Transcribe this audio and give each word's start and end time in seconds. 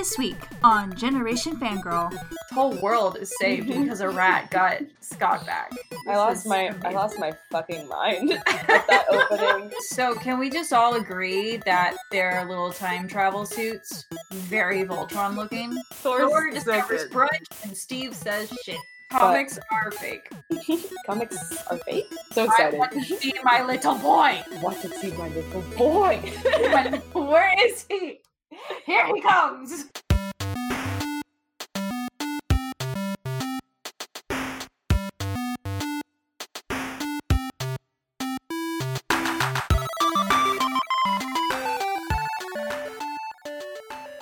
This 0.00 0.16
week 0.16 0.48
on 0.62 0.96
Generation 0.96 1.60
Fangirl. 1.60 2.10
This 2.10 2.38
whole 2.52 2.72
world 2.76 3.18
is 3.20 3.30
saved 3.38 3.68
mhm. 3.68 3.82
because 3.82 4.00
a 4.00 4.08
rat 4.08 4.50
got 4.50 4.78
Scott 5.00 5.44
back. 5.44 5.70
I 6.08 6.16
lost 6.16 6.46
my 6.46 6.74
I 6.82 6.92
lost 6.92 7.18
my 7.18 7.34
fucking 7.50 7.86
mind 7.86 8.32
at 8.46 8.86
that 8.86 9.04
opening. 9.10 9.70
So 9.80 10.14
can 10.14 10.38
we 10.38 10.48
just 10.48 10.72
all 10.72 10.94
agree 10.94 11.58
that 11.66 11.98
their 12.10 12.46
little 12.48 12.72
time 12.72 13.08
travel 13.08 13.44
suits 13.44 14.06
very 14.32 14.84
Voltron 14.84 15.36
looking? 15.36 15.70
Thor's 15.92 16.30
Thor 16.30 16.48
so 16.48 16.54
discovers 16.54 17.04
good. 17.04 17.12
brunch 17.12 17.64
and 17.64 17.76
Steve 17.76 18.14
says 18.14 18.50
shit. 18.64 18.80
Comics 19.10 19.58
are 19.70 19.90
fake. 19.90 20.30
Comics 21.06 21.36
are 21.66 21.76
fake. 21.76 22.06
So 22.32 22.44
excited! 22.44 22.48
I 22.48 22.68
excited. 22.68 22.78
want 22.78 22.92
to 22.92 23.02
see 23.02 23.34
my 23.44 23.62
little 23.64 23.96
boy. 23.96 24.42
want 24.62 24.80
to 24.80 24.88
see 24.96 25.10
my 25.12 25.28
little 25.28 25.62
boy. 25.76 26.16
Where 27.12 27.54
is 27.66 27.84
he? 27.90 28.20
Here 28.86 29.06
he 29.06 29.20
comes. 29.20 29.86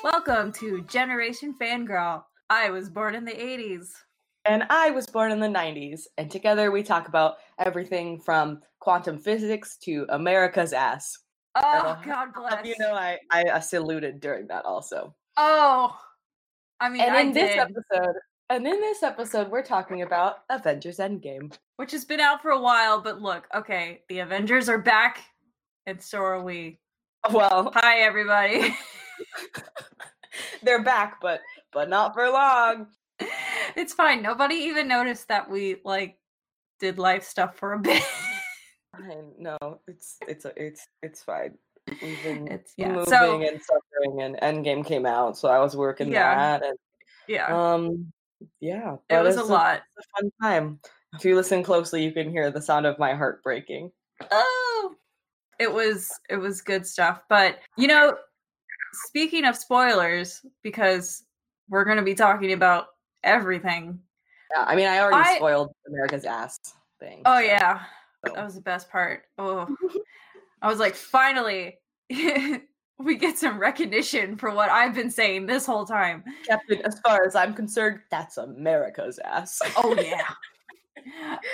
Welcome 0.05 0.53
to 0.53 0.83
Generation 0.83 1.55
Fangirl. 1.59 2.25
I 2.51 2.71
was 2.71 2.91
born 2.91 3.15
in 3.15 3.25
the 3.25 3.33
80s. 3.33 3.89
and 4.45 4.65
I 4.69 4.91
was 4.91 5.07
born 5.07 5.33
in 5.33 5.41
the 5.41 5.47
90s, 5.47 6.03
and 6.19 6.31
together 6.31 6.71
we 6.71 6.83
talk 6.83 7.09
about 7.09 7.37
everything 7.59 8.21
from 8.21 8.61
quantum 8.79 9.19
physics 9.19 9.77
to 9.85 10.07
America's 10.11 10.73
ass. 10.73 11.19
Oh, 11.63 11.99
God 12.05 12.29
bless. 12.35 12.67
You 12.67 12.75
know, 12.79 12.95
I, 12.95 13.19
I 13.31 13.45
uh, 13.45 13.61
saluted 13.61 14.21
during 14.21 14.47
that 14.49 14.65
also. 14.65 15.15
Oh, 15.37 15.97
I 16.81 16.89
mean, 16.89 17.03
And 17.03 17.13
I 17.17 17.21
in 17.23 17.33
this 17.33 17.57
episode, 17.57 18.15
and 18.51 18.67
in 18.67 18.81
this 18.81 19.03
episode, 19.03 19.51
we're 19.51 19.63
talking 19.63 20.03
about 20.03 20.39
Avengers 20.51 20.99
Endgame. 20.99 21.53
which 21.77 21.93
has 21.93 22.05
been 22.05 22.21
out 22.21 22.41
for 22.43 22.51
a 22.51 22.61
while. 22.61 23.01
But 23.01 23.21
look, 23.21 23.47
okay, 23.55 24.03
the 24.09 24.21
Avengers 24.21 24.69
are 24.69 24.79
back, 24.79 25.19
and 25.87 26.01
so 26.01 26.19
are 26.19 26.43
we. 26.43 26.79
Well, 27.33 27.73
Hi, 27.75 28.01
everybody. 28.01 28.75
they're 30.63 30.83
back, 30.83 31.21
but 31.21 31.41
but 31.73 31.89
not 31.89 32.15
for 32.15 32.29
long. 32.31 32.87
it's 33.77 33.93
fine. 33.93 34.23
Nobody 34.23 34.55
even 34.55 34.89
noticed 34.89 35.29
that 35.29 35.51
we 35.51 35.77
like 35.85 36.17
did 36.79 36.99
life 36.99 37.25
stuff 37.25 37.57
for 37.57 37.73
a 37.73 37.79
bit. 37.79 38.03
I 38.99 39.15
no, 39.39 39.57
it's 39.87 40.17
it's 40.27 40.47
it's 40.57 40.87
it's 41.03 41.23
fine. 41.23 41.57
We've 42.03 42.23
been 42.23 42.47
It's- 42.49 42.75
yeah, 42.77 42.89
moving 42.93 43.07
so- 43.07 43.41
and 43.43 43.61
suffering, 43.63 44.21
and 44.23 44.37
Endgame 44.37 44.85
came 44.85 45.07
out, 45.07 45.39
so 45.39 45.49
I 45.49 45.59
was 45.59 45.77
working 45.77 46.13
Yeah. 46.13 46.59
that, 46.59 46.67
and 46.67 46.79
yeah, 47.27 47.47
um, 47.47 48.13
yeah, 48.61 48.97
it 49.09 49.23
was 49.23 49.37
a 49.37 49.45
lot. 49.45 49.83
it's 49.97 50.07
a 50.07 50.21
fun 50.21 50.31
time. 50.43 50.81
If 51.15 51.25
you 51.25 51.35
listen 51.35 51.63
closely, 51.63 52.05
you 52.05 52.13
can 52.13 52.31
hear 52.31 52.51
the 52.51 52.61
sound 52.61 52.85
of 52.85 52.99
my 52.99 53.15
heart 53.15 53.43
breaking. 53.43 53.91
Oh, 54.31 54.95
it 55.59 55.73
was 55.73 56.11
it 56.29 56.37
was 56.37 56.61
good 56.61 56.87
stuff. 56.87 57.23
But 57.29 57.59
you 57.77 57.87
know, 57.87 58.19
speaking 59.07 59.45
of 59.47 59.57
spoilers, 59.57 60.45
because 60.63 61.25
we're 61.71 61.85
going 61.85 61.97
to 61.97 62.03
be 62.03 62.15
talking 62.15 62.53
about 62.53 62.89
everything. 63.25 64.01
Yeah, 64.55 64.65
I 64.67 64.77
mean, 64.77 64.87
I 64.87 64.99
already 65.01 65.29
I- 65.31 65.37
spoiled 65.37 65.73
America's 65.87 66.25
ass 66.25 66.59
thing. 67.01 67.23
Oh 67.25 67.37
so- 67.37 67.41
yeah. 67.41 67.81
That 68.25 68.35
was 68.45 68.55
the 68.55 68.61
best 68.61 68.91
part. 68.91 69.25
Oh, 69.39 69.67
I 70.63 70.69
was 70.69 70.79
like, 70.79 70.95
finally, 70.95 71.79
we 72.99 73.17
get 73.17 73.39
some 73.39 73.59
recognition 73.59 74.37
for 74.37 74.53
what 74.53 74.71
I've 74.71 74.95
been 74.95 75.11
saying 75.11 75.47
this 75.47 75.67
whole 75.67 75.85
time. 75.87 76.25
Captain, 76.47 76.83
as 76.85 76.99
far 77.01 77.25
as 77.25 77.37
I'm 77.37 77.55
concerned, 77.55 78.01
that's 78.11 78.39
America's 78.39 79.19
ass. 79.21 79.61
Oh 79.77 79.97
yeah. 79.97 80.27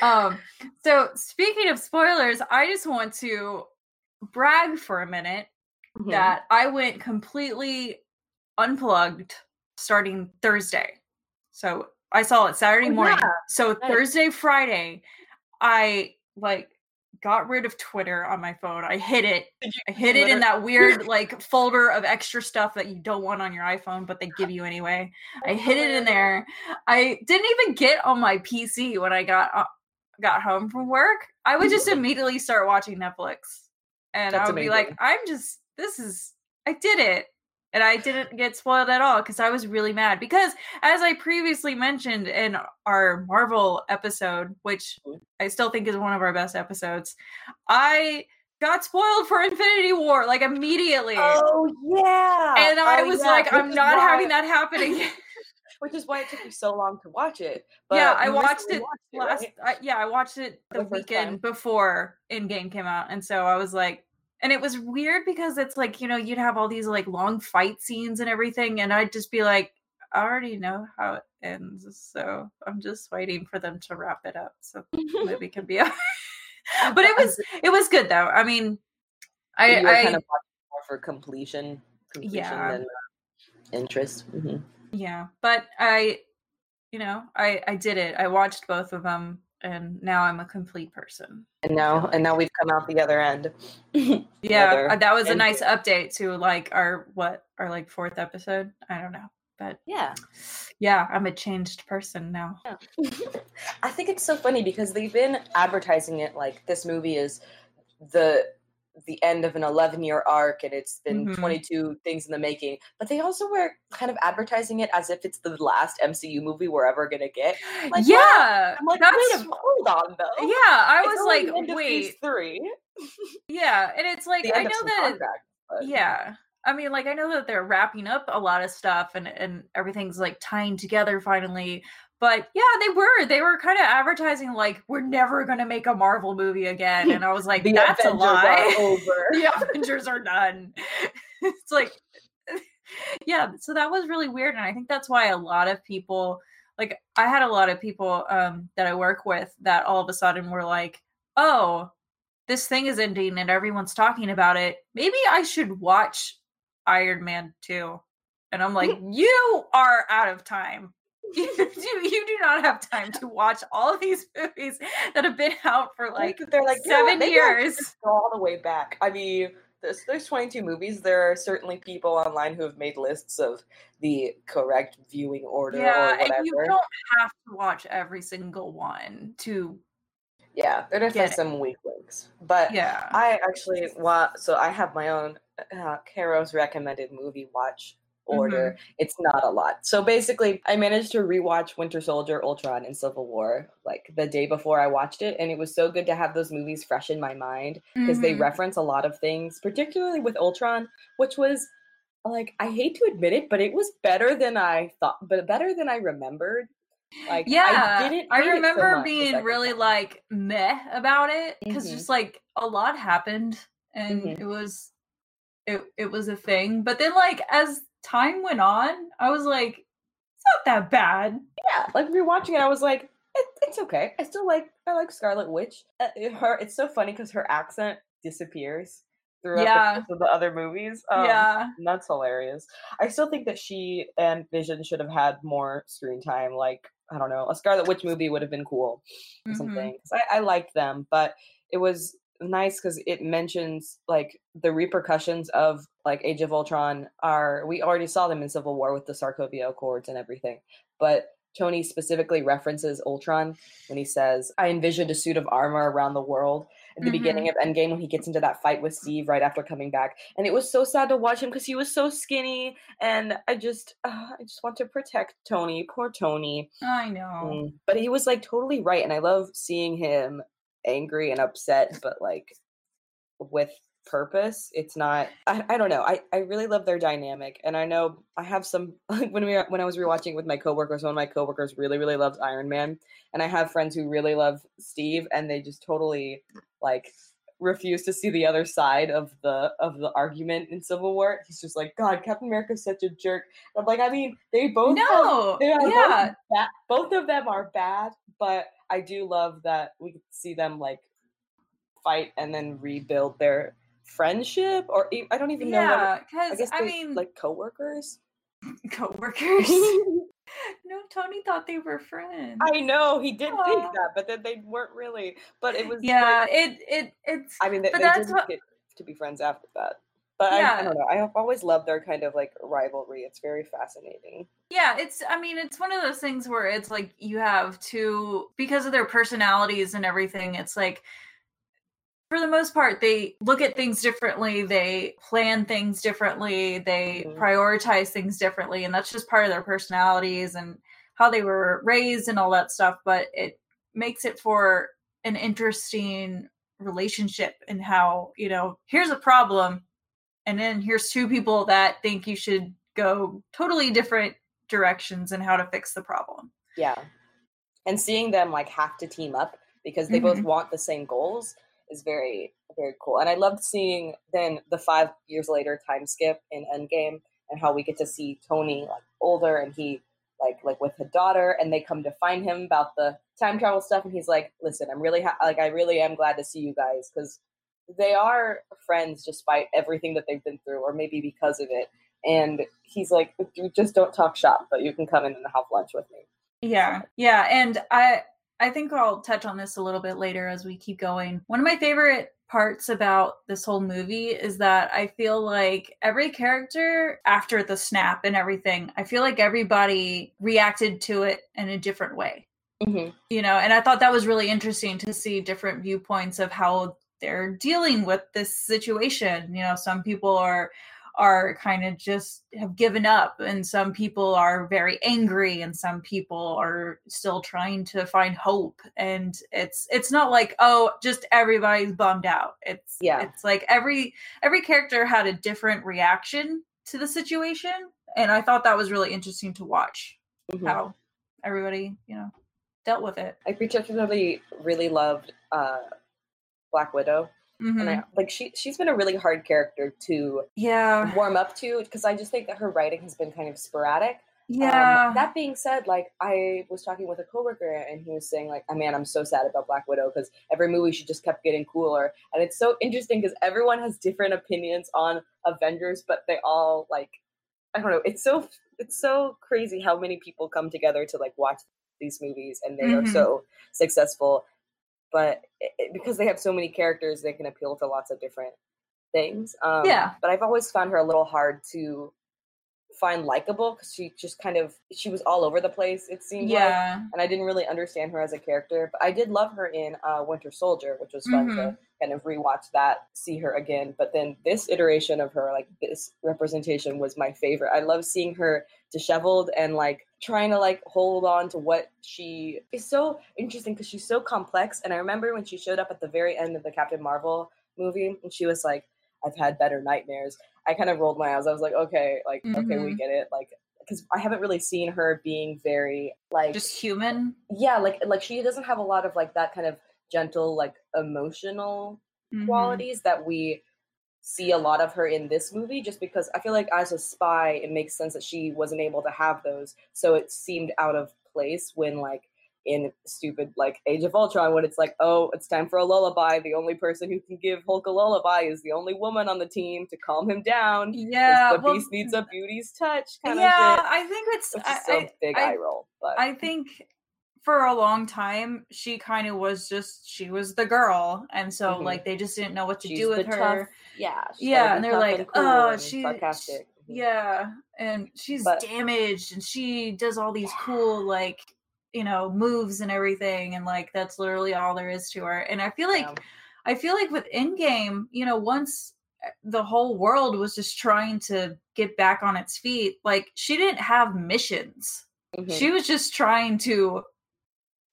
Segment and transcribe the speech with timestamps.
[0.03, 0.39] um.
[0.85, 3.65] So speaking of spoilers, I just want to
[4.33, 5.49] brag for a minute
[5.99, 6.11] Mhm.
[6.11, 8.01] that I went completely
[8.59, 9.35] unplugged
[9.77, 10.95] starting Thursday.
[11.53, 13.19] So I saw it Saturday Oh, morning.
[13.21, 13.29] yeah.
[13.49, 13.75] So.
[13.75, 15.03] Thursday, Friday,
[15.61, 16.69] I like
[17.23, 18.85] got rid of Twitter on my phone.
[18.85, 19.47] I hid it.
[19.89, 23.43] I hid it in that weird like folder of extra stuff that you don't want
[23.43, 25.11] on your iPhone, but they give you anyway.
[25.47, 26.47] I hid it in there.
[26.87, 29.65] I didn't even get on my PC when I got uh,
[30.21, 31.27] got home from work.
[31.45, 33.37] I would just immediately start watching Netflix,
[34.13, 36.33] and I That's would be like, "I'm just this is
[36.67, 37.27] I did it."
[37.75, 40.21] And I didn't get spoiled at all because I was really mad.
[40.21, 40.53] Because,
[40.83, 45.21] as I previously mentioned in our Marvel episode, which Mhm.
[45.41, 47.17] I still think is one of our best episodes,
[47.69, 48.27] I
[48.61, 51.17] got spoiled for Infinity War like immediately.
[51.19, 54.81] Oh yeah, and I Oh, was yeah, like, which I'm not why- having that happen
[54.83, 55.11] again.
[55.81, 57.67] Which is why it took me so long to watch it.
[57.93, 59.41] yeah, I watched it watched last.
[59.43, 59.55] right?
[59.63, 63.57] I, yeah, I watched it the the weekend before Endgame came out, and so I
[63.57, 64.05] was like,
[64.45, 67.41] and it was weird because it's like you know you'd have all these like long
[67.41, 69.73] fight scenes and everything, and I'd just be like,
[70.13, 74.37] I already know how it ends, so I'm just waiting for them to wrap it
[74.37, 75.81] up so the movie can be.
[75.81, 75.91] over.
[76.95, 78.29] but it was it was good though.
[78.29, 78.79] I mean,
[79.59, 80.25] I, I kind of
[80.87, 81.81] for completion,
[82.13, 82.73] completion Yeah.
[82.73, 84.31] than uh, interest.
[84.33, 84.63] Mhm.
[84.93, 86.19] yeah but i
[86.93, 90.45] you know i i did it i watched both of them and now i'm a
[90.45, 91.45] complete person.
[91.63, 93.51] And now, and now we've come out the other end.
[94.43, 98.71] yeah uh, that was a nice update to like our what our like fourth episode?
[98.89, 100.15] I don't know but yeah.
[100.81, 102.61] yeah i'm a changed person now.
[103.83, 107.41] I think it's so funny because they've been advertising it like this movie is
[108.13, 108.45] the
[109.07, 111.37] the end of an 11 year arc and it's been Mhm.
[111.37, 115.25] 22 things in the making but they also were kind of advertising it as if
[115.25, 117.57] it's the last mcu movie we're ever gonna get.
[117.91, 118.77] Like, yeah!
[118.79, 120.47] I'm like that's wait a hold on though.
[120.47, 122.17] Yeah i was like wait.
[122.23, 122.61] three.
[123.49, 125.41] Yeah and it's like i know that contract,
[125.83, 126.35] yeah
[126.65, 129.65] i mean like i know that they're wrapping up a lot of stuff and and
[129.75, 131.83] everything's like tying together finally
[132.25, 135.87] but yeah they were they were kind of advertising like we're never going to make
[135.87, 138.77] a marvel movie again and i was like that's a Avengers are lie.
[138.79, 139.27] over.
[139.33, 140.73] The avengers are done.
[141.43, 141.93] It's like
[143.27, 146.41] yeah so that was really weird and i think that's why a lot of people
[146.79, 150.09] like i had a lot of people um that i work with that all of
[150.09, 151.03] a sudden were like
[151.37, 151.91] oh
[152.49, 154.77] this thing is ending and everyone's talking about it.
[154.95, 156.39] Maybe i should watch
[156.87, 158.01] iron man 2
[158.53, 160.95] and i'm like you are out of time
[161.57, 164.79] you, do, you do not have time to watch all of these movies
[165.15, 168.97] that have been out for like they're like seven years go all the way back
[169.01, 169.51] i mean
[169.85, 171.03] there's, there's 22 movies.
[171.03, 173.63] There are certainly people online who have made lists of
[174.01, 176.81] the correct viewing order Yeah, or and you don't
[177.19, 179.79] have to watch every single one to
[180.55, 182.29] yeah, there are definitely some weak links.
[182.41, 183.09] But yeah.
[183.11, 185.39] I actually want, so I have my own
[185.77, 188.77] uh, Caro's recommended movie watch order.
[188.77, 188.95] Mm-hmm.
[188.99, 189.87] It's not a lot.
[189.87, 194.47] So basically, I managed to rewatch Winter Soldier, Ultron, and Civil War like the day
[194.47, 195.37] before I watched it.
[195.39, 198.35] And it was so good to have those movies fresh in my mind because they
[198.35, 198.41] Mhm.
[198.41, 200.89] reference a lot of things, particularly with Ultron,
[201.19, 201.67] which was
[202.25, 205.75] like, I hate to admit it, but it was better than I thought, but better
[205.75, 206.69] than I remembered.
[207.29, 208.29] Like, yeah, I didn't.
[208.33, 209.79] I it so remember being really time.
[209.79, 211.91] like meh about it because Mhm.
[211.91, 213.59] just like a lot happened
[213.95, 214.41] and Mhm.
[214.41, 214.93] it was
[215.67, 216.83] it it was a thing.
[216.83, 221.41] But then like as time went on, I was like, it's not that bad.
[221.73, 224.13] yeah, like rewatching it, I was like, it, it's okay.
[224.19, 225.85] I still like I like Scarlet Witch.
[226.01, 229.03] Uh, it- her, it's so funny because her accent disappears
[229.43, 230.03] throughout Yeah.
[230.09, 231.05] the, the other movies.
[231.11, 232.67] Um, yeah, that's hilarious.
[233.01, 236.53] I still think that she and Vision should have had more screen time.
[236.53, 239.03] Like I don't know, a Scarlet Witch movie would have been cool
[239.47, 239.57] or Mhm.
[239.57, 239.99] something.
[239.99, 241.35] 'Cause I, I liked them, but
[241.71, 247.65] it was nice because it mentions like the repercussions of like Age of Ultron are
[247.67, 250.61] we already saw them in Civil War with the Sokovia Accords and everything,
[250.99, 251.27] but
[251.57, 253.57] Tony specifically references Ultron
[253.89, 256.67] when he says, "I envisioned a suit of armor around the world."
[256.97, 257.13] At the Mhm.
[257.13, 260.17] beginning of Endgame, when he gets into that fight with Steve right after coming back,
[260.37, 263.55] and it was so sad to watch him because he was so skinny, and I
[263.57, 266.71] just, uh, I just want to protect Tony, poor Tony.
[266.83, 267.21] I know.
[267.45, 270.43] Mm, But he was like totally right, and I love seeing him
[270.87, 272.49] angry and upset, but like
[273.39, 273.71] with
[274.07, 274.71] purpose.
[274.73, 275.29] It's not.
[275.47, 276.03] I, I don't know.
[276.03, 278.95] I, I really love their dynamic, and I know I have some.
[279.09, 281.75] Like when we were, when I was rewatching with my coworkers, one of my coworkers
[281.79, 282.99] really really loves Iron Man,
[283.33, 286.43] and I have friends who really love Steve, and they just totally
[286.83, 287.13] like
[287.61, 291.41] refuse to see the other side of the of the argument in Civil War.
[291.47, 293.45] He's just like, God, Captain America's such a jerk.
[293.79, 296.35] I'm like, I mean, they both have No, they are yeah,
[296.89, 301.01] both, both of them are bad, but I do love that we see them like
[302.05, 305.81] fight and then rebuild their friendship, or I don't even know.
[305.81, 306.21] Yeah.
[306.33, 308.21] I Because I, they, mean, like coworkers.
[308.93, 309.69] coworkers.
[310.85, 312.61] no, Tony thought they were friends.
[312.63, 315.37] I know he did think that, but then they weren't really.
[315.61, 318.49] But it was yeah, like- it it it's I mean, they, they that's didn't what-
[318.49, 318.61] get
[318.97, 319.95] to be friends after that.
[320.39, 321.07] But I, I don't know.
[321.09, 323.23] I have always loved their kind of like rivalry.
[323.23, 324.49] It's very fascinating.
[324.71, 328.51] Yeah, it's I mean, it's one of those things where it's like you have two
[328.57, 331.03] because of their personalities and everything, it's like
[332.29, 337.39] for the most part they look at things differently, they plan things differently, they Mhm.
[337.39, 340.79] prioritize things differently and that's just part of their personalities and
[341.15, 343.61] how they were raised and all that stuff, but it
[343.95, 344.91] makes it for
[345.25, 346.49] an interesting
[346.81, 349.85] relationship and how, you know, here's a problem
[350.47, 354.35] and then here's two people that think you should go totally different
[354.69, 356.51] directions and how to fix the problem.
[356.77, 356.95] Yeah.
[357.87, 360.45] And seeing them like have to team up because they both Mhm.
[360.45, 361.55] want the same goals
[361.91, 363.19] is very, very cool.
[363.19, 367.21] And I loved seeing then the five years later time skip in Endgame
[367.51, 370.03] and how we get to see Tony like older and he
[370.41, 373.81] like like with a daughter and they come to find him about the time travel
[373.81, 376.61] stuff and he's like, listen, I'm really ha- like I really am glad to see
[376.61, 377.39] you guys because
[377.99, 381.89] they are friends despite everything that they've been through or maybe because of it.
[382.25, 385.65] And he's like, "You just don't talk shop, but you can come in and have
[385.73, 386.21] lunch with me.
[386.63, 387.03] Yeah.
[387.17, 388.23] Yeah, and I
[388.61, 391.43] I think I'll touch on this a little bit later as we keep going.
[391.49, 396.31] One of my favorite parts about this whole movie is that I feel like every
[396.31, 401.79] character after the snap and everything, I feel like everybody reacted to it in a
[401.79, 402.47] different way.
[402.83, 403.11] Mm-hmm.
[403.31, 406.97] you know and i thought that was really interesting to see different viewpoints of how
[407.21, 410.71] they're dealing with this situation you know some people are
[411.17, 416.01] are kind of just have given up and some people are very angry and some
[416.01, 421.93] people are still trying to find hope and it's it's not like oh just everybody's
[421.93, 423.23] bummed out it's Yeah.
[423.23, 427.71] it's like every every character had a different reaction to the situation
[428.17, 430.19] and i thought that was really interesting to watch
[430.53, 430.67] Mm-hmm.
[430.67, 430.95] how
[431.45, 432.31] everybody you know
[432.85, 435.79] dealt with it I particularly really loved uh,
[436.75, 437.31] Black Widow,
[437.63, 437.81] Mhm.
[437.81, 440.17] and I like she she's been a really hard character to
[440.57, 443.57] yeah warm up to because I just think that her writing has been kind of
[443.59, 444.17] sporadic.
[444.51, 448.29] Um, yeah that being said, like I was talking with a coworker and he was
[448.29, 451.23] saying like, "Oh man, I'm so sad about Black Widow because every movie she just
[451.29, 456.25] kept getting cooler." And it's so interesting because everyone has different opinions on Avengers, but
[456.29, 457.13] they all like
[457.75, 458.03] I don't know.
[458.05, 458.49] It's so
[458.81, 461.61] it's so crazy how many people come together to like watch
[462.01, 463.13] these movies and they are Mhm.
[463.19, 464.45] so successful.
[465.15, 468.53] But it, because they have so many characters, they can appeal to lots of different
[469.13, 469.55] things.
[469.63, 470.15] Um, Yeah.
[470.21, 472.13] But I've always found her a little hard to
[473.01, 476.09] find likable because she just kind of she was all over the place.
[476.09, 477.01] It seemed like Yeah.
[477.13, 478.89] and I didn't really understand her as a character.
[478.93, 481.57] But I did love her in uh, Winter Soldier, which was fun Mm-hmm.
[481.59, 483.95] to kind of rewatch that, see her again.
[483.97, 487.71] But then this iteration of her, like this representation, was my favorite.
[487.75, 492.61] I love seeing her disheveled and like trying to like hold on to what she
[492.73, 494.81] is so interesting because she's so complex.
[494.85, 497.51] And I remember when she showed up at the very end of the Captain Marvel
[497.77, 498.85] movie, and she was like,
[499.27, 501.47] "I've had better nightmares." I kind of rolled my eyes.
[501.47, 502.99] I was like, "Okay, like okay, we Mhm.
[502.99, 507.35] get it." Like because I haven't really seen her being very like Just human.
[507.51, 509.77] yeah like like she doesn't have a lot of like that kind of
[510.11, 512.01] gentle like emotional
[512.33, 512.47] Mhm.
[512.47, 513.63] qualities that we
[514.27, 516.99] see a lot of her in this movie just because i feel like as a
[516.99, 520.97] spy it makes sense that she wasn't able to have those so it seemed out
[520.97, 522.23] of place when like
[522.65, 526.39] in stupid like age of ultron when it's like oh it's time for a lullaby
[526.41, 529.47] the only person who can give hulk a lullaby is the only woman on the
[529.47, 530.91] team to calm him down.
[530.95, 531.53] Yeah.
[531.53, 534.55] the well, beast needs a mm, beauty's touch kind yeah, of shit I think it's.
[534.55, 536.69] which I, so I- big I- eye roll but I think
[537.45, 541.75] for a long time she kind of was just she was the girl, and so
[541.75, 541.85] Mhm.
[541.85, 543.37] like they just didn't know what to She's do with her.
[543.37, 546.97] tough- yeah Yeah, and they're like, and cool "Oh, she- sarcastic Mhm.
[546.97, 551.41] Yeah, and she's But- damaged, and she does all these cool like
[551.93, 555.41] you know moves and everything, and like that's literally all there is to her.
[555.41, 556.15] And I feel like Yeah.
[556.67, 561.19] I feel like with Endgame, you know, once eh, the whole world was just trying
[561.21, 565.07] to get back on its feet, like she didn't have missions.
[565.37, 565.53] Mhm.
[565.59, 567.05] She was just trying to,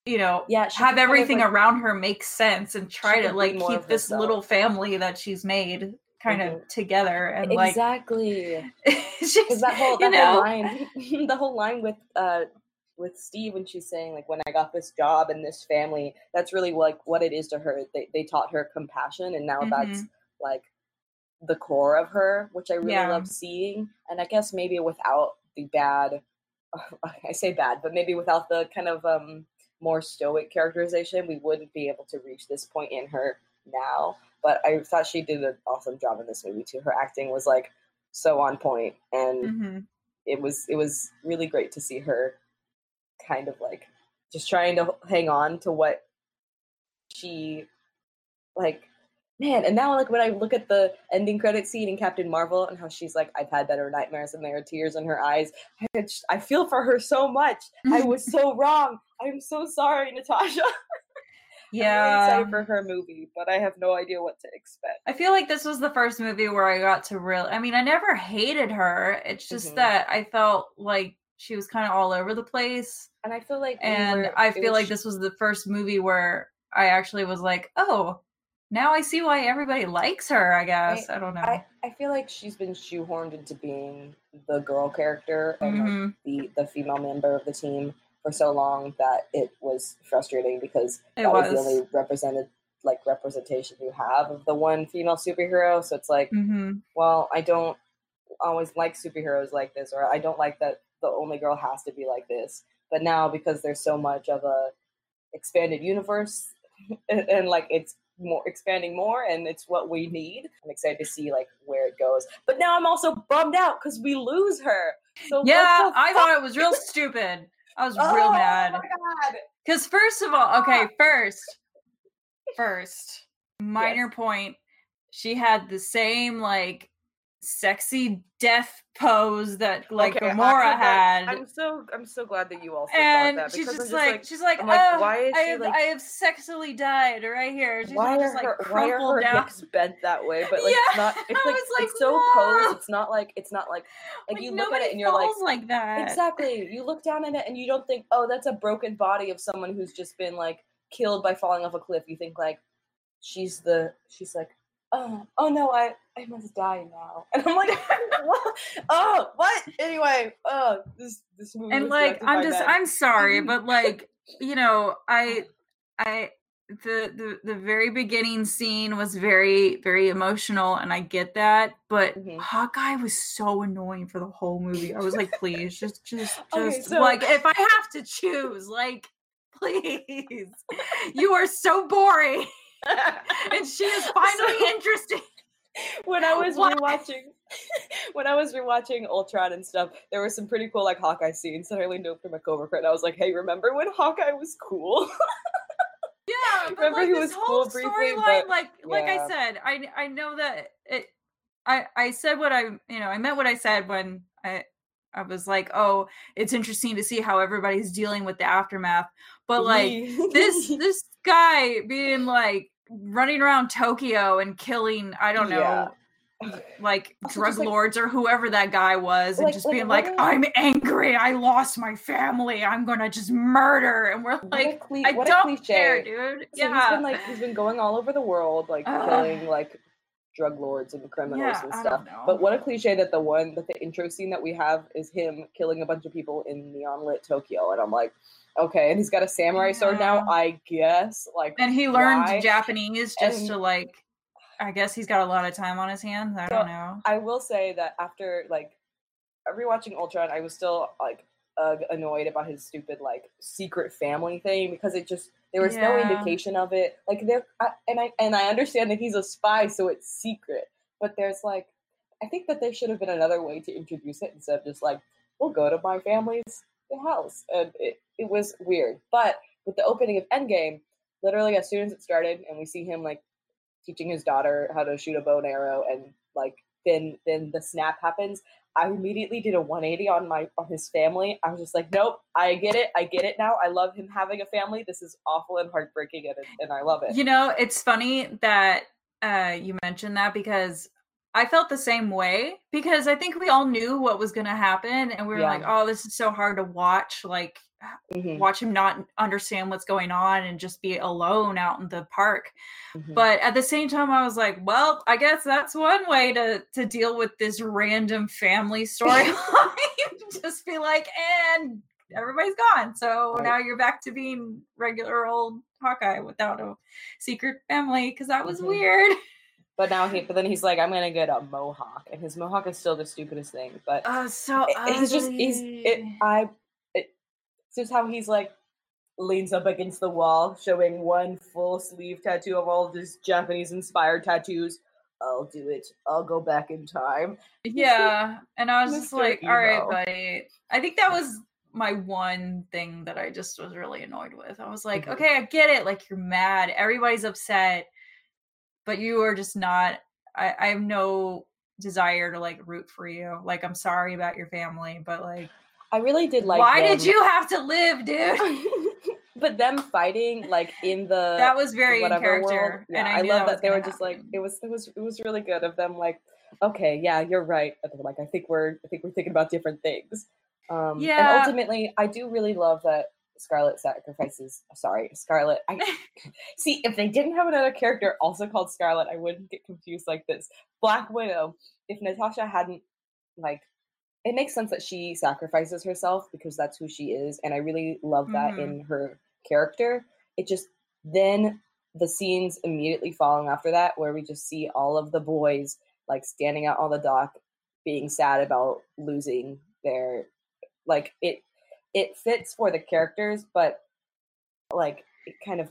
[0.05, 3.53] you know, yeah have of, everything like- around her make sense and try to like
[3.53, 4.19] keep this herself.
[4.19, 6.67] little family that she's made kind of Mhm.
[6.67, 10.87] together and like exactly because that whole that whole know line
[11.27, 12.41] the whole line with uh
[12.97, 16.53] with Steve when she's saying like when I got this job and this family that's
[16.53, 20.03] really like what it is to her they, they taught her compassion and now that's
[20.39, 20.61] like
[21.41, 23.09] the core of her which I really Yeah.
[23.09, 26.21] love seeing and I guess maybe without the bad
[27.03, 29.45] I say bad but maybe without the kind of um
[29.81, 34.15] more stoic characterization we wouldn't be able to reach this point in her now.
[34.43, 36.79] But I thought she did an awesome job in this movie too.
[36.81, 37.71] Her acting was like
[38.11, 39.85] so on point and Mhm.
[40.25, 42.35] it was it was really great to see her
[43.25, 43.87] kind of like
[44.33, 46.03] just trying to hang on to what
[47.07, 47.65] she
[48.55, 48.83] like
[49.39, 52.67] man and now like when i look at the ending credit scene in captain marvel
[52.67, 55.51] and how she's like i've had better nightmares and there are tears in her eyes
[55.81, 57.63] i, just, I feel for her so much.
[57.91, 60.61] I was so wrong i'm so sorry natasha
[61.73, 62.03] Yeah.
[62.03, 65.13] i'm really excited for her movie but i have no idea what to expect I
[65.13, 67.81] feel like this was the first movie where I got to really I mean, I
[67.81, 69.21] never hated her.
[69.25, 69.75] It's just Mhm.
[69.75, 73.09] that I felt like she was kind of all over the place.
[73.23, 75.99] and i feel like we And were- I feel like this was the first movie
[75.99, 78.19] where I actually was like, "Oh,
[78.69, 81.41] now I see why everybody likes her." I guess I, don't know.
[81.41, 84.13] I, I feel like she's been shoehorned into being
[84.47, 86.15] the girl character and like, Mhm.
[86.25, 91.01] the the female member of the team for so long that it was frustrating because
[91.17, 91.51] It that was.
[91.51, 91.65] was.
[91.65, 92.47] the only represented
[92.83, 95.83] like representation you have of the one female superhero.
[95.83, 97.77] So it's like, hmm well, I don't
[98.41, 101.91] always like superheroes like this, or I don't like that the only girl has to
[101.93, 102.63] be like this.
[102.91, 104.69] But now because there's so much of a
[105.33, 106.53] expanded universe
[107.09, 110.43] and, and like it's more expanding more and it's what we need.
[110.63, 112.27] I'm excited to see like where it goes.
[112.45, 114.91] But now I'm also bummed out because we lose her.
[115.29, 117.47] So Yeah, I thought it was real stupid.
[117.77, 118.73] I was Oh real mad.
[118.73, 119.35] my god.
[119.65, 121.43] Because first of all, okay, first,
[122.55, 123.25] first,
[123.59, 124.55] minor point,
[125.11, 126.89] she had the same like
[127.43, 131.27] sexy death pose that like Okay, Gamora had.
[131.27, 133.93] I'm so I'm so glad that you also and thought that she's because just, just
[133.93, 136.01] like, like, she's like, I'm like, "Oh, why is I she, have like- I have
[136.01, 137.83] sexually died right here.
[137.85, 139.35] She's why just like her why are crumpled her down.
[139.43, 140.45] hips bent that way?
[140.51, 142.77] But like it's not it's like, like, it's so "Whoa." posed.
[142.77, 143.85] It's not like it's not like
[144.27, 146.07] like, Like, you look at it and you're like like that.
[146.07, 146.67] exactly.
[146.71, 149.39] You look down at it and you don't think, oh, that's a broken body of
[149.39, 150.59] someone who's just been like
[150.91, 152.03] killed by falling off a cliff.
[152.07, 152.59] You think like
[153.21, 154.49] she's the she's like
[154.93, 157.69] oh oh no I I must die now and I'm like
[158.23, 158.55] what?
[158.89, 162.69] oh what anyway oh this this movie and like i'm just men.
[162.69, 164.09] i'm sorry but like
[164.41, 165.45] you know i
[165.99, 166.29] i
[166.69, 172.17] the, the the very beginning scene was very very emotional and i get that but
[172.17, 172.39] Mhm.
[172.39, 176.77] hawkeye was so annoying for the whole movie i was like please just just Okay,
[176.77, 179.07] just so- like if i have to choose like
[179.59, 180.49] please
[181.13, 182.45] you are so boring
[182.87, 185.21] and she is finally So- interesting
[186.05, 186.73] when I was Why?
[186.73, 187.23] rewatching
[188.13, 191.67] when I was rewatching Ultron and stuff, there were some pretty cool like Hawkeye scenes.
[191.69, 194.31] that I leaned over to my coworker and I was like, "Hey, remember when Hawkeye
[194.33, 195.09] was cool?"
[196.27, 199.81] yeah Remember like he was whole cool briefly, storyline, but- like like I said, I
[199.97, 201.07] I know that it.
[201.65, 204.63] I I said what I you know I meant what I said when I
[205.13, 206.07] I was like, oh,
[206.37, 209.07] it's interesting to see how everybody's dealing with the aftermath.
[209.47, 209.91] But like
[210.31, 215.59] this this guy being like running around Tokyo and killing I don't know
[216.43, 216.59] Yeah.
[216.79, 220.07] like Also drug like- lords or whoever that guy was and just like, being like
[220.17, 225.27] I'm angry I lost my family I'm gonna just murder and we're like I what
[225.27, 226.03] a don't care cliche.
[226.03, 229.07] dude So yeah he's been like he's been going all over the world, like Ugh.
[229.09, 229.79] killing like
[230.35, 232.01] drug lords and criminals yeah and stuff.
[232.25, 235.11] But what a cliche that the one that the intro scene that we have is
[235.11, 238.13] him killing a bunch of people in neon lit Tokyo, and I'm like,
[238.59, 240.27] okay, and he's got a samurai sword now.
[240.29, 242.39] I guess like and he learned why?
[242.41, 244.03] Japanese just And- to like
[244.59, 247.01] I guess he's got a lot of time on his hands I So, don't know
[247.05, 248.71] I will say that after like
[249.49, 251.25] rewatching Ultron, I was still like
[251.57, 255.97] uh, annoyed about his stupid like secret family thing because it just there was no
[255.99, 256.97] indication of it.
[257.07, 260.65] Like there, I, and I and I understand that he's a spy, so it's secret.
[261.01, 261.65] But there's like,
[262.23, 264.81] I think that there should have been another way to introduce it instead of just
[264.83, 264.99] like,
[265.39, 266.63] we'll go to my family's
[266.99, 268.99] house, and it it was weird.
[269.11, 270.81] But with the opening of Endgame,
[271.23, 273.21] literally as soon as it started, and we see him like
[273.85, 276.05] teaching his daughter how to shoot a bow and arrow, and
[276.35, 276.55] like
[276.85, 278.41] then then the snap happens.
[278.75, 281.39] I immediately did a 180 on my on his family.
[281.43, 283.55] I was just like, nope, I get it, I get it now.
[283.63, 284.85] I love him having a family.
[284.87, 287.15] This is awful and heartbreaking, and and I love it.
[287.15, 288.83] You know, it's funny that
[289.21, 290.89] uh, you mentioned that because
[291.33, 294.51] I felt the same way because I think we all knew what was going to
[294.51, 295.49] happen, and we were Yeah.
[295.49, 297.57] like, "Oh, this is so hard to watch." Like,
[298.13, 302.05] Mhm, watch him not understand what's going on and just be alone out in the
[302.11, 302.51] park.
[302.95, 303.15] mhm.
[303.15, 306.63] But at the same time, I was like, "Well, I guess that's one way to
[306.73, 309.33] to deal with this random family storyline.
[310.41, 311.07] just be like,
[311.55, 311.81] and
[312.15, 312.93] everybody's gone.
[312.95, 313.43] So Right.
[313.43, 316.75] now you're back to being regular old Hawkeye without a
[317.19, 318.67] secret family because that was Mhm.
[318.67, 319.17] weird.
[319.81, 322.67] But now he, but then he's like, I'm gonna get a mohawk, and his mohawk
[322.67, 323.71] is still the stupidest thing.
[323.83, 326.05] But Oh, so it- he's just he's it.
[326.21, 326.49] I
[326.93, 327.09] it,
[327.65, 328.51] it's just how he's like
[329.17, 333.71] leans up against the wall, showing one full sleeve tattoo of all of his Japanese
[333.71, 334.77] inspired tattoos.
[335.19, 335.87] I'll do it.
[336.05, 337.39] I'll go back in time.
[337.63, 339.17] yeah, and I was just Mr.
[339.17, 340.47] like, all right, buddy.
[340.69, 341.39] I think that was
[341.73, 344.59] my one thing that I just was really annoyed with.
[344.59, 345.13] I was like, Mhm.
[345.13, 345.85] okay, I get it.
[345.85, 347.87] Like you're mad, everybody's upset,
[348.85, 349.99] but you are just not.
[350.35, 351.45] I, I have no
[351.79, 353.39] desire to like root for you.
[353.43, 355.49] Like I'm sorry about your family, but like,
[355.91, 356.59] I really did like.
[356.59, 358.39] why did you have to live, dude?
[359.41, 362.85] but them fighting like in the that was very in character.
[362.89, 364.89] Yeah, and I, I, love that, that, they were just like it was it was
[364.95, 366.21] it was really good of them like
[366.61, 370.27] okay yeah you're right like I think we're I think we're thinking about different things.
[370.69, 371.17] Um, Yeah.
[371.19, 373.07] and ultimately I do really love that
[373.41, 374.63] Scarlet sacrifices.
[374.75, 375.59] Sorry, Scarlet.
[375.69, 375.79] I
[376.57, 380.25] see if they didn't have another character also called Scarlet, I wouldn't get confused like
[380.27, 380.47] this.
[380.81, 381.55] Black Widow.
[381.89, 382.81] If Natasha hadn't
[383.37, 383.61] like
[384.23, 387.97] it makes sense that she sacrifices herself because that's who she is and i really
[388.03, 388.59] love that Mhm.
[388.59, 390.05] in her character
[390.37, 390.67] it just
[391.03, 391.59] then
[391.95, 395.77] the scenes immediately following after that where we just see all of the boys
[396.07, 397.33] like standing out on the dock
[397.83, 400.27] being sad about losing their
[400.85, 401.41] like it
[401.93, 403.81] it fits for the characters but
[404.73, 405.69] like it kind of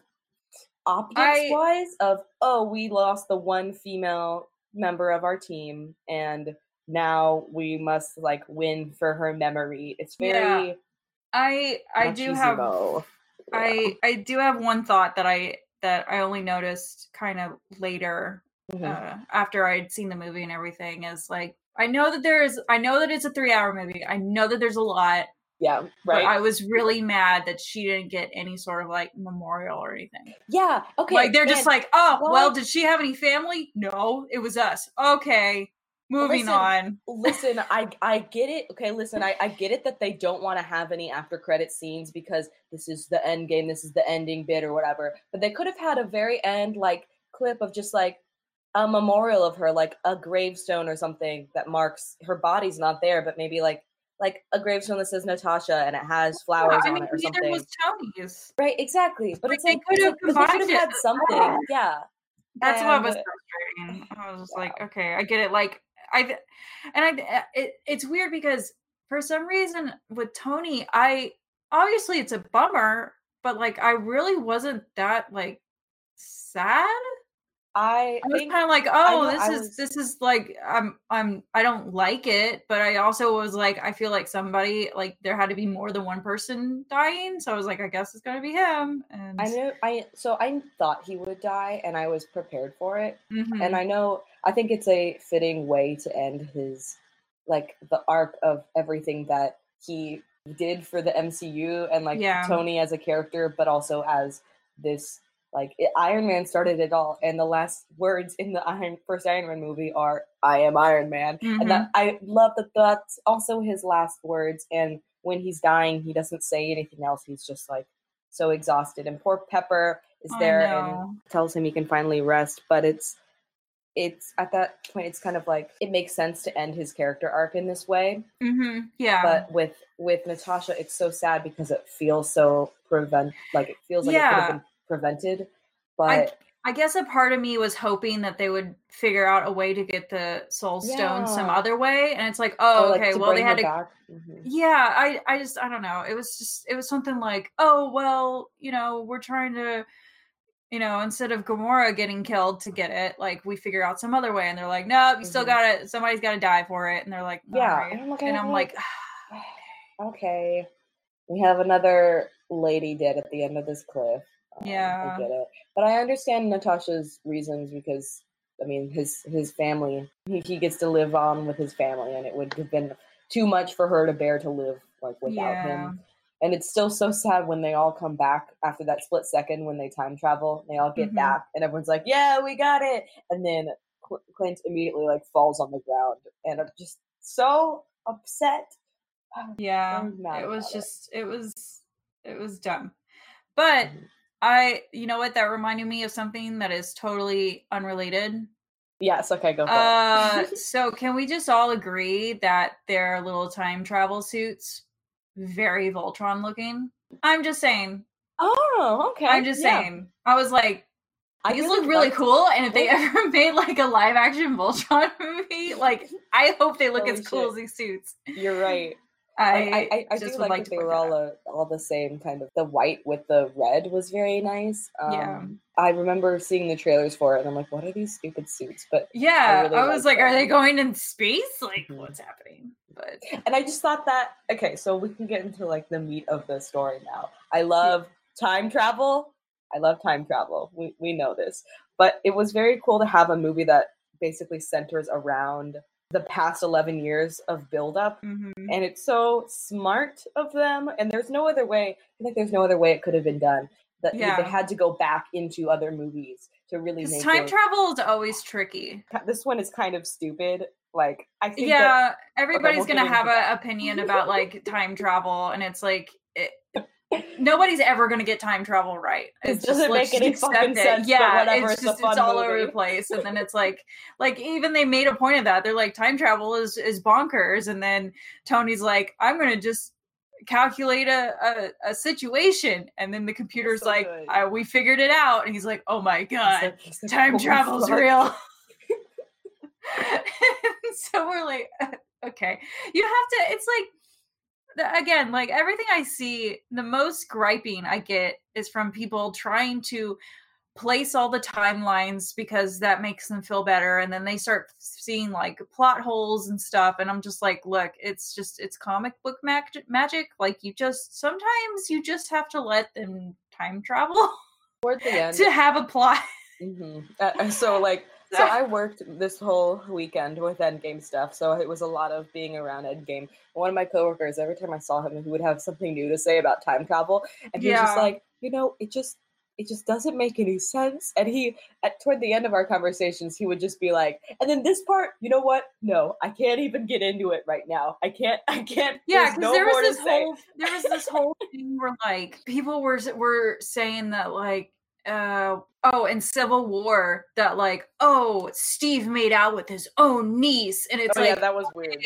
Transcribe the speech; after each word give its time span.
optics 0.87 1.41
wise 1.51 1.95
of 2.01 2.21
oh 2.41 2.63
we 2.65 2.89
lost 2.89 3.29
the 3.29 3.37
one 3.37 3.73
female 3.73 4.49
member 4.75 5.11
of 5.11 5.25
our 5.25 5.37
team 5.39 5.95
and 6.09 6.55
now 6.89 7.45
we 7.53 7.77
must 7.77 8.19
like 8.19 8.43
win 8.49 8.91
for 8.93 9.15
her 9.15 9.33
memory 9.33 9.97
it's 9.99 10.17
very 10.17 10.69
Yeah. 10.69 10.75
I 11.33 11.81
I 11.95 12.11
do 12.11 12.35
have 12.35 12.59
machismo. 12.59 13.05
I 13.53 13.97
I 14.03 14.15
do 14.15 14.39
have 14.39 14.61
one 14.61 14.85
thought 14.85 15.17
that 15.17 15.27
I 15.27 15.59
that 15.83 16.07
I 16.11 16.21
only 16.21 16.43
noticed 16.43 17.09
kind 17.13 17.39
of 17.41 17.53
later 17.79 18.43
Mhm. 18.73 18.85
uh, 18.85 19.19
after 19.33 19.67
I'd 19.67 19.91
seen 19.91 20.09
the 20.09 20.17
movie 20.17 20.43
and 20.43 20.53
everything 20.53 21.05
is 21.05 21.29
like 21.31 21.57
I 21.77 21.87
know 21.87 22.11
that 22.11 22.23
there's 22.23 22.59
I 22.69 22.79
know 22.79 23.01
that 23.01 23.11
it's 23.11 23.25
a 23.25 23.31
three 23.31 23.53
hour 23.53 23.73
movie. 23.73 24.05
I 24.07 24.17
know 24.17 24.49
that 24.49 24.61
there's 24.61 24.77
a 24.77 24.83
lot, 24.83 25.27
yeah 25.61 25.83
but 26.05 26.15
right 26.15 26.25
I 26.27 26.41
was 26.41 26.63
really 26.63 27.03
mad 27.03 27.45
that 27.47 27.61
she 27.61 27.85
didn't 27.85 28.11
get 28.11 28.31
any 28.33 28.57
sort 28.57 28.83
of 28.85 28.91
like 28.91 29.13
memorial 29.17 29.79
or 29.79 29.95
anything. 29.95 30.35
yeah 30.49 30.83
okay 30.99 31.15
like 31.15 31.33
they're 31.33 31.47
just 31.47 31.67
like, 31.67 31.89
oh 31.93 32.19
well, 32.23 32.51
did 32.51 32.67
she 32.67 32.83
have 32.83 33.01
any 33.01 33.15
family? 33.15 33.71
No, 33.75 34.27
it 34.31 34.39
was 34.39 34.57
us. 34.57 34.89
Okay, 34.99 35.71
moving 36.11 36.47
Listen, 36.47 36.53
on. 36.53 36.99
listen 37.07 37.61
i 37.71 37.89
i 38.03 38.19
get 38.19 38.51
it 38.51 38.67
okay 38.71 38.91
listen 38.91 39.23
i 39.23 39.37
i 39.41 39.49
get 39.49 39.71
it 39.71 39.85
that 39.85 40.01
they 40.01 40.13
don't 40.13 40.43
want 40.43 40.59
to 40.59 40.65
have 40.65 40.91
any 40.93 41.11
after 41.11 41.39
credit 41.39 41.71
scenes 41.71 42.11
because 42.11 42.49
this 42.73 42.89
is 42.89 43.07
the 43.07 43.25
end 43.27 43.49
game 43.49 43.69
this 43.69 43.85
is 43.85 43.93
the 43.93 44.07
ending 44.09 44.45
bit 44.45 44.65
or 44.65 44.75
whatever 44.75 45.15
but 45.31 45.41
they 45.41 45.51
could 45.51 45.67
have 45.67 45.79
had 45.79 45.99
a 45.99 46.05
very 46.05 46.45
end 46.45 46.77
like 46.77 47.07
clip 47.33 47.59
of 47.61 47.73
just 47.73 47.95
like 47.95 48.19
a 48.75 48.87
memorial 48.87 49.45
of 49.45 49.57
her 49.57 49.73
like 49.73 49.95
a 50.05 50.17
gravestone 50.17 50.89
or 50.89 50.97
something 50.97 51.49
that 51.55 51.69
marks 51.69 52.17
her 52.23 52.37
body's 52.37 52.79
not 52.79 53.01
there 53.01 53.23
but 53.23 53.39
maybe 53.39 53.61
like 53.61 53.83
like 54.21 54.45
a 54.53 54.61
gravestone 54.61 54.99
that 54.99 55.07
says 55.07 55.25
natasha 55.25 55.85
and 55.87 55.97
it 55.97 56.03
has 56.07 56.43
flowers 56.43 56.83
I 56.85 56.89
on 56.89 56.95
mean, 56.95 57.03
it 57.05 57.09
or 57.13 57.17
neither 57.17 57.35
something 57.35 57.51
was 57.51 57.67
Tony's. 58.17 58.53
right 58.59 58.75
exactly 58.79 59.37
but 59.41 59.51
Like, 59.51 59.57
it's 59.57 59.65
like, 59.65 59.79
could 59.89 59.99
have 60.03 60.13
like, 60.13 60.21
they 60.21 60.29
should 60.29 60.35
combined 60.37 60.71
have 60.71 60.81
had 60.81 60.91
something 61.01 61.59
yeah 61.71 61.95
That's 62.61 62.83
what 62.83 63.03
was 63.03 63.15
And- 63.17 63.25
frustrating. 63.25 64.09
I 64.19 64.31
was 64.33 64.41
just 64.43 64.57
like, 64.59 64.73
okay, 64.81 65.15
I 65.15 65.23
get 65.23 65.41
it. 65.41 65.53
Like 65.53 65.81
I, 66.13 66.37
and 66.95 67.05
I, 67.05 67.11
uh, 67.39 67.43
it, 67.55 67.75
it's 67.87 68.05
weird 68.05 68.33
because 68.33 68.73
for 69.09 69.23
some 69.23 69.47
reason 69.47 69.93
with 70.11 70.35
Tony, 70.35 70.85
I 70.93 71.33
obviously 71.71 72.19
it's 72.19 72.33
a 72.33 72.41
bummer, 72.53 73.15
but 73.45 73.57
like 73.59 73.79
I 73.79 73.93
really 73.93 74.37
wasn't 74.37 74.83
that 74.97 75.33
like 75.33 75.63
sad. 76.17 76.91
I 77.75 78.21
I 78.25 78.29
was 78.29 78.41
kind 78.43 78.65
of 78.65 78.69
like, 78.69 78.87
oh, 78.91 79.23
know, 79.23 79.31
this 79.31 79.41
I 79.41 79.53
is 79.53 79.61
was- 79.61 79.77
this 79.77 79.97
is 79.97 80.17
like 80.21 80.57
I'm 80.67 80.99
I'm 81.09 81.43
I 81.55 81.63
don't 81.63 81.95
like 81.95 82.27
it, 82.27 82.65
but 82.69 82.81
I 82.81 82.97
also 82.97 83.37
was 83.37 83.55
like, 83.55 83.79
I 83.83 83.93
feel 83.93 84.11
like 84.11 84.27
somebody 84.27 84.91
like 84.95 85.17
there 85.23 85.37
had 85.37 85.51
to 85.51 85.55
be 85.55 85.67
more 85.67 85.93
than 85.93 86.05
one 86.05 86.21
person 86.21 86.85
dying, 86.91 87.39
so 87.39 87.53
I 87.53 87.57
was 87.57 87.67
like, 87.67 87.81
I 87.81 87.87
guess 87.89 88.13
it's 88.15 88.23
gonna 88.25 88.41
be 88.41 88.53
him. 88.53 89.05
And 89.11 89.41
I 89.41 89.45
know 89.45 89.73
I 89.83 90.07
so 90.15 90.37
I 90.41 90.61
thought 90.79 91.05
he 91.05 91.17
would 91.17 91.41
die 91.41 91.81
and 91.85 91.97
I 91.97 92.09
was 92.09 92.25
prepared 92.25 92.75
for 92.79 92.99
it. 92.99 93.19
Mhm. 93.31 93.61
And 93.65 93.77
I 93.77 93.85
know 93.85 94.25
I 94.45 94.51
think 94.53 94.71
it's 94.71 94.89
a 94.89 95.19
fitting 95.21 95.67
way 95.69 95.95
to 96.03 96.17
end 96.17 96.43
his 96.53 96.97
like 97.47 97.77
the 97.91 98.03
arc 98.09 98.37
of 98.43 98.65
everything 98.77 99.27
that 99.27 99.59
he 99.85 100.23
did 100.57 100.87
for 100.87 101.03
the 101.03 101.11
MCU 101.17 101.89
and 101.93 102.05
like 102.05 102.19
Yeah. 102.21 102.43
Tony 102.49 102.79
as 102.81 102.93
a 102.93 102.99
character, 102.99 103.49
but 103.57 103.69
also 103.69 104.03
as 104.09 104.43
this 104.79 105.21
like 105.53 105.75
it, 105.79 105.91
Iron 105.97 106.27
Man 106.27 106.47
started 106.47 106.79
it 106.81 106.93
all, 106.93 107.19
and 107.23 107.39
the 107.39 107.45
last 107.45 107.85
words 107.97 108.35
in 108.37 108.53
the 108.53 108.63
Iron 108.67 108.97
first 109.07 109.27
Iron 109.27 109.49
Man 109.49 109.61
movie 109.61 109.93
are 109.93 110.25
"I 110.43 110.61
am 110.61 110.77
Iron 110.77 111.11
Man," 111.11 111.39
and 111.61 111.71
that 111.71 111.91
I 111.95 112.19
love 112.23 112.53
that 112.57 112.71
that's 112.75 113.19
also 113.27 113.61
his 113.61 113.83
last 113.83 114.19
words. 114.23 114.67
And 114.71 115.01
when 115.23 115.41
he's 115.41 115.61
dying, 115.61 116.03
he 116.03 116.13
doesn't 116.13 116.43
say 116.45 116.71
anything 116.71 117.05
else. 117.05 117.25
He's 117.25 117.45
just 117.45 117.69
like 117.69 117.87
so 118.31 118.51
exhausted. 118.51 119.07
And 119.07 119.21
poor 119.21 119.39
Pepper 119.51 120.01
is 120.23 120.33
there 120.39 120.61
and 120.79 121.21
tells 121.31 121.55
him 121.55 121.65
he 121.65 121.73
can 121.73 121.87
finally 121.87 122.21
rest, 122.21 122.63
but 122.69 122.85
it's 122.85 123.17
it's 123.97 124.33
at 124.39 124.53
that 124.53 124.89
point 124.93 125.07
it's 125.09 125.19
kind 125.19 125.37
of 125.37 125.45
like 125.49 125.71
it 125.81 125.91
makes 125.91 126.15
sense 126.15 126.45
to 126.45 126.57
end 126.57 126.77
his 126.77 126.93
character 126.93 127.29
arc 127.29 127.57
in 127.57 127.67
this 127.67 127.89
way 127.89 128.23
Mhm. 128.41 128.89
yeah, 128.99 129.21
but 129.21 129.51
with 129.53 129.83
with 129.99 130.25
natasha 130.29 130.79
it's 130.79 130.95
so 130.95 131.11
sad 131.11 131.43
because 131.43 131.73
it 131.73 131.89
feels 131.89 132.33
so 132.33 132.73
prevent 132.89 133.35
like 133.53 133.69
it 133.71 133.77
feels 133.89 134.07
like 134.07 134.15
it 134.15 134.29
could 134.29 134.39
have 134.39 134.47
been 134.49 134.63
prevented 134.91 135.47
but 135.97 136.09
I 136.11 136.29
I 136.63 136.73
guess 136.73 136.95
a 136.95 137.05
part 137.05 137.33
of 137.33 137.41
me 137.41 137.57
was 137.57 137.75
hoping 137.75 138.21
that 138.21 138.37
they 138.37 138.51
would 138.51 138.75
figure 138.89 139.27
out 139.27 139.49
a 139.49 139.53
way 139.53 139.73
to 139.73 139.83
get 139.83 140.11
the 140.11 140.45
Soul 140.51 140.83
Stone 140.83 141.27
some 141.27 141.49
other 141.49 141.75
way, 141.79 142.13
and 142.15 142.29
it's 142.29 142.39
like, 142.39 142.53
or, 142.53 142.57
oh, 142.61 142.89
like, 142.91 143.01
okay, 143.01 143.15
well 143.15 143.35
they 143.35 143.41
had 143.41 143.57
to 143.57 143.63
back. 143.63 143.91
Mhm. 144.13 144.43
yeah 144.45 144.93
i 144.97 145.21
i 145.27 145.39
just 145.39 145.57
i 145.59 145.69
don't 145.71 145.81
know 145.83 146.05
it 146.07 146.15
was 146.15 146.37
just 146.37 146.67
it 146.69 146.75
was 146.75 146.87
something 146.89 147.19
like 147.21 147.51
oh 147.59 147.91
well 147.93 148.51
you 148.59 148.73
know 148.73 149.03
we're 149.03 149.21
trying 149.21 149.55
to 149.55 149.87
you 150.73 150.79
know 150.81 151.01
instead 151.01 151.31
of 151.33 151.45
gamora 151.45 151.97
getting 151.97 152.23
killed 152.25 152.61
to 152.61 152.71
get 152.73 152.91
it 152.91 153.15
like 153.19 153.43
we 153.45 153.57
figure 153.57 153.85
out 153.85 154.01
some 154.01 154.13
other 154.13 154.33
way 154.35 154.49
and 154.49 154.59
they're 154.59 154.67
like 154.67 154.87
no 154.89 155.15
you 155.19 155.25
still 155.25 155.45
Mhm. 155.45 155.53
got 155.55 155.65
it 155.65 155.89
somebody's 155.91 156.21
got 156.21 156.33
to 156.35 156.41
die 156.41 156.65
for 156.69 156.91
it 156.91 157.05
and 157.05 157.13
they're 157.13 157.23
like 157.23 157.43
yeah 157.55 157.73
"Alright." 157.73 157.93
and 157.93 158.01
i'm 158.03 158.11
like, 158.11 158.23
and 158.23 158.37
i'm 158.37 158.51
like 158.51 158.75
okay 160.03 160.67
we 161.29 161.41
have 161.41 161.61
another 161.61 162.29
lady 162.51 162.95
dead 162.97 163.17
at 163.17 163.31
the 163.31 163.45
end 163.45 163.57
of 163.57 163.65
this 163.67 163.85
cliff 163.85 164.23
Yeah. 164.65 165.01
i 165.03 165.19
get 165.19 165.31
it 165.31 165.49
but 165.75 165.85
i 165.85 165.99
understand 166.01 166.51
natasha's 166.51 167.19
reasons 167.25 167.71
because 167.71 168.23
i 168.63 168.67
mean 168.67 168.91
his 168.91 169.23
his 169.23 169.53
family 169.53 170.11
he, 170.27 170.41
he 170.41 170.57
gets 170.59 170.77
to 170.79 170.89
live 170.89 171.15
on 171.15 171.47
with 171.47 171.57
his 171.57 171.73
family 171.73 172.15
and 172.15 172.27
it 172.27 172.35
would 172.35 172.53
have 172.55 172.71
been 172.71 172.95
too 173.31 173.47
much 173.47 173.75
for 173.75 173.89
her 173.89 174.07
to 174.07 174.13
bear 174.13 174.39
to 174.39 174.51
live 174.51 174.81
like 175.03 175.17
without 175.23 175.57
Yeah. 175.57 175.63
him 175.63 176.01
and 176.43 176.55
it's 176.55 176.71
still 176.71 176.89
so 176.91 177.11
sad 177.11 177.47
when 177.47 177.61
they 177.61 177.75
all 177.75 177.93
come 177.93 178.17
back 178.17 178.49
after 178.65 178.83
that 178.85 179.03
split 179.03 179.27
second 179.27 179.65
when 179.65 179.79
they 179.79 179.89
time 179.89 180.17
travel 180.17 180.65
they 180.69 180.79
all 180.79 180.93
get 180.93 181.11
Mhm. 181.13 181.17
back 181.17 181.47
and 181.55 181.63
everyone's 181.65 181.89
like 181.89 182.03
yeah 182.07 182.41
we 182.41 182.55
got 182.57 182.83
it 182.83 183.05
and 183.31 183.45
then 183.45 183.69
clint 184.35 184.61
immediately 184.65 185.05
like 185.05 185.25
falls 185.27 185.61
on 185.61 185.71
the 185.71 185.79
ground 185.81 186.19
and 186.45 186.61
i'm 186.61 186.69
just 186.79 186.99
so 187.21 187.85
upset 188.07 188.67
yeah 189.59 190.05
it 190.05 190.47
was 190.49 190.65
about 190.67 190.71
it. 190.71 190.73
just 190.73 191.09
it 191.13 191.25
was 191.25 191.83
it 192.25 192.39
was 192.39 192.59
dumb 192.59 192.91
but 193.57 193.87
Mhm. 193.87 194.09
I 194.43 194.83
you 194.93 195.07
know 195.07 195.19
what 195.19 195.35
that 195.35 195.45
reminded 195.45 195.87
me 195.87 196.03
of 196.03 196.11
something 196.11 196.59
that 196.59 196.71
is 196.71 196.95
totally 196.95 197.67
unrelated 197.73 198.47
yes 199.01 199.31
okay 199.33 199.53
go 199.53 199.67
for 199.67 199.73
Uh, 199.73 200.41
it 200.51 200.59
so 200.73 200.91
can 200.91 201.15
we 201.15 201.27
just 201.27 201.49
all 201.49 201.71
agree 201.71 202.35
that 202.35 202.73
their 202.89 203.21
little 203.23 203.49
time 203.49 203.83
travel 203.85 204.23
suits 204.23 204.83
very 205.37 205.91
Voltron 205.91 206.43
looking? 206.43 206.91
I'm 207.23 207.43
just 207.43 207.61
saying. 207.61 208.05
oh 208.39 209.11
okay 209.13 209.27
I'm 209.27 209.45
just 209.45 209.63
yeah. 209.63 209.81
saying. 209.81 210.09
I 210.27 210.35
was 210.35 210.53
like, 210.53 210.87
I 211.45 211.55
these 211.55 211.67
look 211.67 211.87
really 211.87 212.11
cool, 212.11 212.47
and 212.49 212.67
if 212.67 212.75
they 212.75 212.89
ever 212.89 213.29
made 213.31 213.53
like 213.53 213.79
a 213.79 213.87
live 213.87 214.17
action 214.17 214.57
Voltron 214.57 215.11
movie, 215.21 215.75
like 215.75 216.11
I 216.33 216.55
hope 216.59 216.79
they 216.79 216.91
look 216.91 217.07
Holy 217.07 217.13
as 217.19 217.27
cool 217.27 217.43
shit. 217.43 217.49
as 217.51 217.55
these 217.57 217.75
suits. 217.75 218.15
you're 218.27 218.61
right 218.61 218.97
I 219.41 219.45
I, 219.45 219.59
I, 219.59 219.89
I, 219.91 220.07
I 220.13 220.19
just 220.19 220.39
would 220.39 220.41
like, 220.41 220.51
like 220.51 220.69
they 220.69 220.77
were 220.77 220.93
all 220.93 221.13
a, 221.13 221.33
all 221.47 221.65
the 221.65 221.79
same 221.79 222.19
kind 222.19 222.43
of 222.43 222.49
the 222.55 222.65
white 222.65 223.01
with 223.07 223.27
the 223.29 223.51
red 223.57 223.91
was 223.91 224.11
very 224.11 224.41
nice. 224.41 224.91
Um, 225.03 225.13
Yeah. 225.13 225.43
I 225.79 225.91
remember 225.91 226.39
seeing 226.39 226.69
the 226.69 226.77
trailers 226.77 227.17
for 227.17 227.37
it 227.37 227.41
and 227.41 227.49
I'm 227.49 227.55
like, 227.55 227.73
what 227.73 227.85
are 227.85 227.93
these 227.93 228.15
stupid 228.17 228.49
suits? 228.49 228.87
But 228.91 229.09
yeah, 229.15 229.63
I, 229.65 229.71
really 229.71 229.89
was 229.89 230.05
like 230.05 230.19
like, 230.19 230.25
are 230.25 230.33
they 230.33 230.47
going 230.47 230.79
in 230.79 230.95
space? 230.95 231.63
Like, 231.63 231.87
Mhm. 231.89 231.97
what's 231.97 232.21
happening? 232.21 232.73
But 232.95 233.23
and 233.47 233.55
I 233.55 233.63
just 233.63 233.81
thought 233.81 234.05
that 234.07 234.33
okay, 234.53 234.77
so 234.77 234.97
we 234.97 235.09
can 235.11 235.27
get 235.27 235.45
into 235.45 235.65
like 235.65 235.89
the 235.89 236.01
meat 236.01 236.29
of 236.29 236.47
the 236.47 236.61
story 236.61 236.99
now. 237.05 237.31
I 237.53 237.63
love 237.63 238.07
time 238.39 238.71
travel. 238.71 239.35
I 239.75 239.79
love 239.79 240.03
time 240.03 240.27
travel. 240.27 240.71
We 240.75 240.95
we 240.99 241.13
know 241.15 241.35
this. 241.35 241.63
But 241.97 242.21
it 242.25 242.35
was 242.35 242.53
very 242.53 242.81
cool 242.85 242.99
to 242.99 243.07
have 243.07 243.31
a 243.31 243.37
movie 243.37 243.65
that 243.65 243.87
basically 244.21 244.61
centers 244.61 245.09
around 245.11 245.77
the 246.11 246.21
past 246.21 246.63
11 246.63 246.99
years 246.99 247.41
of 247.49 247.71
buildup 247.71 248.23
mhm. 248.23 248.53
and 248.57 248.85
it's 248.85 249.05
so 249.05 249.45
smart 249.49 250.23
of 250.37 250.53
them 250.53 250.91
and 250.99 251.11
there's 251.11 251.31
no 251.31 251.49
other 251.49 251.65
way 251.65 251.97
i 252.21 252.25
think 252.25 252.35
there's 252.35 252.53
no 252.53 252.63
other 252.63 252.79
way 252.79 252.93
it 252.93 253.03
could 253.03 253.15
have 253.15 253.25
been 253.25 253.39
done 253.39 253.69
that 254.03 254.15
Yeah. 254.15 254.37
they 254.37 254.49
had 254.49 254.67
to 254.69 254.75
go 254.75 254.93
back 254.95 255.27
into 255.33 255.69
other 255.69 255.93
movies 255.93 256.49
to 256.71 256.79
really 256.79 257.05
make 257.05 257.23
time 257.23 257.47
travel 257.47 257.93
is 257.93 258.01
always 258.01 258.43
tricky. 258.43 259.05
this 259.27 259.45
one 259.45 259.61
is 259.61 259.71
kind 259.71 259.95
of 259.95 260.07
stupid 260.07 260.67
like 260.93 261.29
i 261.41 261.49
think 261.49 261.69
that 261.69 261.81
yeah 261.81 262.15
everybody's 262.37 262.79
we'll 262.79 262.87
gonna 262.87 263.07
have 263.07 263.29
an 263.29 263.53
opinion 263.57 264.01
about 264.01 264.27
like 264.27 264.65
time 264.65 264.97
travel 264.97 265.51
and 265.51 265.63
it's 265.63 265.83
like 265.83 266.11
it, 266.35 266.51
nobody's 267.39 267.81
ever 267.81 268.07
gonna 268.09 268.23
get 268.25 268.39
time 268.39 268.65
travel 268.65 268.99
right 268.99 269.27
It 269.45 269.51
it's 269.51 269.67
just, 269.67 269.79
doesn't 269.79 269.91
let's 269.91 270.13
make 270.13 270.23
any 270.23 270.35
fucking 270.35 270.71
it. 270.73 270.77
sense, 270.77 271.09
yeah 271.09 271.41
whatever, 271.41 271.65
it's 271.67 271.75
it's 271.75 271.83
just 271.83 272.01
it's 272.03 272.19
all 272.19 272.39
over 272.39 272.65
the 272.65 272.71
place 272.71 273.11
and 273.11 273.25
then 273.25 273.37
it's 273.37 273.55
like 273.55 273.85
like 274.21 274.39
even 274.39 274.73
they 274.73 274.85
made 274.85 275.07
a 275.07 275.15
point 275.15 275.39
of 275.39 275.45
that 275.45 275.65
they're 275.65 275.75
like 275.75 275.95
time 275.95 276.17
travel 276.17 276.55
is 276.55 276.77
is 276.77 277.03
bonkers 277.03 277.69
and 277.69 277.83
then 277.83 278.13
tony's 278.47 278.81
like 278.81 279.15
i'm 279.21 279.39
gonna 279.39 279.61
just 279.61 279.93
calculate 280.47 281.07
a, 281.09 281.35
a, 281.85 281.91
a 281.91 281.95
situation 281.95 282.89
and 282.97 283.13
then 283.13 283.27
the 283.27 283.33
computer's 283.33 283.81
so 283.81 283.87
like. 283.87 284.09
I, 284.29 284.43
uh, 284.43 284.49
we 284.49 284.65
figured 284.65 284.99
it 284.99 285.11
out 285.11 285.45
and 285.47 285.55
he's 285.55 285.67
like 285.67 285.83
oh 285.87 286.01
my 286.01 286.25
god 286.25 286.63
like- 286.63 286.87
it's 286.87 287.03
like, 287.03 287.11
time 287.13 287.33
holy 287.33 287.45
travel's 287.45 287.89
fuck. 287.89 287.99
real. 287.99 288.35
so 290.95 291.29
we're 291.29 291.45
like, 291.45 291.69
uh, 291.81 291.87
okay, 292.27 292.61
you 292.95 293.03
have 293.03 293.49
to. 293.49 293.55
It's 293.55 293.67
like 293.67 293.89
again, 294.77 295.33
like 295.33 295.51
everything 295.51 295.87
I 295.93 296.03
see, 296.03 296.59
the 296.71 296.83
most 296.83 297.29
griping 297.29 297.85
I 297.85 297.99
get 297.99 298.41
is 298.55 298.69
from 298.69 298.93
people 298.93 299.33
trying 299.33 299.81
to 299.83 300.17
place 300.77 301.15
all 301.15 301.29
the 301.29 301.41
timelines 301.41 302.35
because 302.35 302.79
that 302.79 303.03
makes 303.03 303.29
them 303.29 303.43
feel 303.43 303.65
better 303.65 303.99
and 303.99 304.13
then 304.13 304.25
they 304.25 304.37
start 304.37 304.69
seeing 304.79 305.31
like 305.31 305.61
plot 305.75 306.01
holes 306.01 306.49
and 306.49 306.61
stuff 306.61 306.97
and 307.01 307.11
i'm 307.11 307.21
just 307.21 307.43
like 307.43 307.61
look 307.67 307.93
it's 308.01 308.35
just 308.35 308.61
it's 308.61 308.77
comic 308.77 309.13
book 309.25 309.37
mag- 309.43 309.65
magic 309.89 310.29
like 310.39 310.59
you 310.63 310.73
just 310.73 311.19
sometimes 311.19 311.91
you 311.91 312.01
just 312.03 312.31
have 312.31 312.49
to 312.49 312.61
let 312.61 312.95
them 312.95 313.35
time 313.53 313.83
travel 313.83 314.31
Toward 314.81 315.03
the 315.03 315.11
end. 315.11 315.37
to 315.37 315.51
have 315.51 315.77
a 315.77 315.83
plot. 315.83 316.19
Hmm 316.63 317.01
uh, 317.19 317.51
so 317.51 317.81
like 317.81 318.07
so 318.33 318.43
I 318.51 318.63
worked 318.63 319.03
this 319.07 319.39
whole 319.39 319.83
weekend 319.89 320.39
with 320.39 320.59
Endgame 320.59 321.03
stuff, 321.03 321.35
so 321.35 321.53
it 321.53 321.69
was 321.69 321.81
a 321.81 321.87
lot 321.87 322.13
of 322.13 322.33
being 322.33 322.57
around 322.57 322.85
Endgame. 322.85 323.29
One 323.55 323.69
of 323.69 323.75
my 323.75 323.85
coworkers, 323.85 324.39
every 324.39 324.57
time 324.57 324.73
I 324.73 324.79
saw 324.79 325.03
him, 325.03 325.23
he 325.23 325.31
would 325.31 325.41
have 325.41 325.61
something 325.61 325.95
new 325.95 326.09
to 326.09 326.19
say 326.19 326.39
about 326.39 326.65
time 326.65 326.87
travel, 326.87 327.25
and 327.53 327.63
he 327.63 327.71
was 327.71 327.81
just 327.81 327.97
like, 327.97 328.23
you 328.41 328.51
know, 328.51 328.77
it 328.81 328.91
just 328.91 329.19
it 329.61 329.69
just 329.69 329.85
doesn't 329.85 330.17
make 330.17 330.39
any 330.39 330.59
sense. 330.59 331.13
And 331.19 331.29
he, 331.29 331.55
at 331.83 332.01
toward 332.01 332.21
the 332.21 332.33
end 332.33 332.47
of 332.47 332.55
our 332.55 332.65
conversations, 332.65 333.37
he 333.37 333.45
would 333.45 333.61
just 333.61 333.79
be 333.79 333.93
like, 333.93 334.19
and 334.41 334.49
then 334.49 334.63
this 334.63 334.81
part, 334.85 335.11
you 335.21 335.29
know 335.29 335.41
what? 335.41 335.65
No, 335.83 336.17
I 336.23 336.31
can't 336.31 336.61
even 336.61 336.87
get 336.87 337.03
into 337.03 337.33
it 337.33 337.45
right 337.47 337.65
now. 337.69 337.99
I 338.03 338.09
can't. 338.09 338.41
I 338.49 338.63
can't. 338.63 339.03
Yeah, 339.07 339.27
because 339.27 339.39
no 339.39 339.53
there 339.53 339.67
was 339.67 339.97
this 339.97 339.99
whole 339.99 340.37
there 340.57 340.73
was 340.73 340.83
this 340.85 341.07
whole 341.07 341.37
thing 341.53 341.77
where 341.79 341.95
like 342.03 342.43
people 342.47 342.81
were 342.81 342.99
were 343.15 343.59
saying 343.61 344.11
that 344.11 344.33
like 344.33 344.73
uh 345.07 345.61
oh 345.85 346.05
in 346.07 346.21
Civil 346.21 346.67
War 346.67 347.27
that 347.37 347.57
like 347.57 347.89
oh 348.01 348.51
Steve 348.53 349.07
made 349.07 349.33
out 349.33 349.55
with 349.55 349.69
his 349.69 349.89
own 349.97 350.39
niece 350.39 350.87
and 350.93 351.01
it's 351.01 351.17
Oh 351.17 351.21
like 351.21 351.31
yeah, 351.31 351.41
that 351.41 351.55
was 351.55 351.71
weird. 351.75 351.97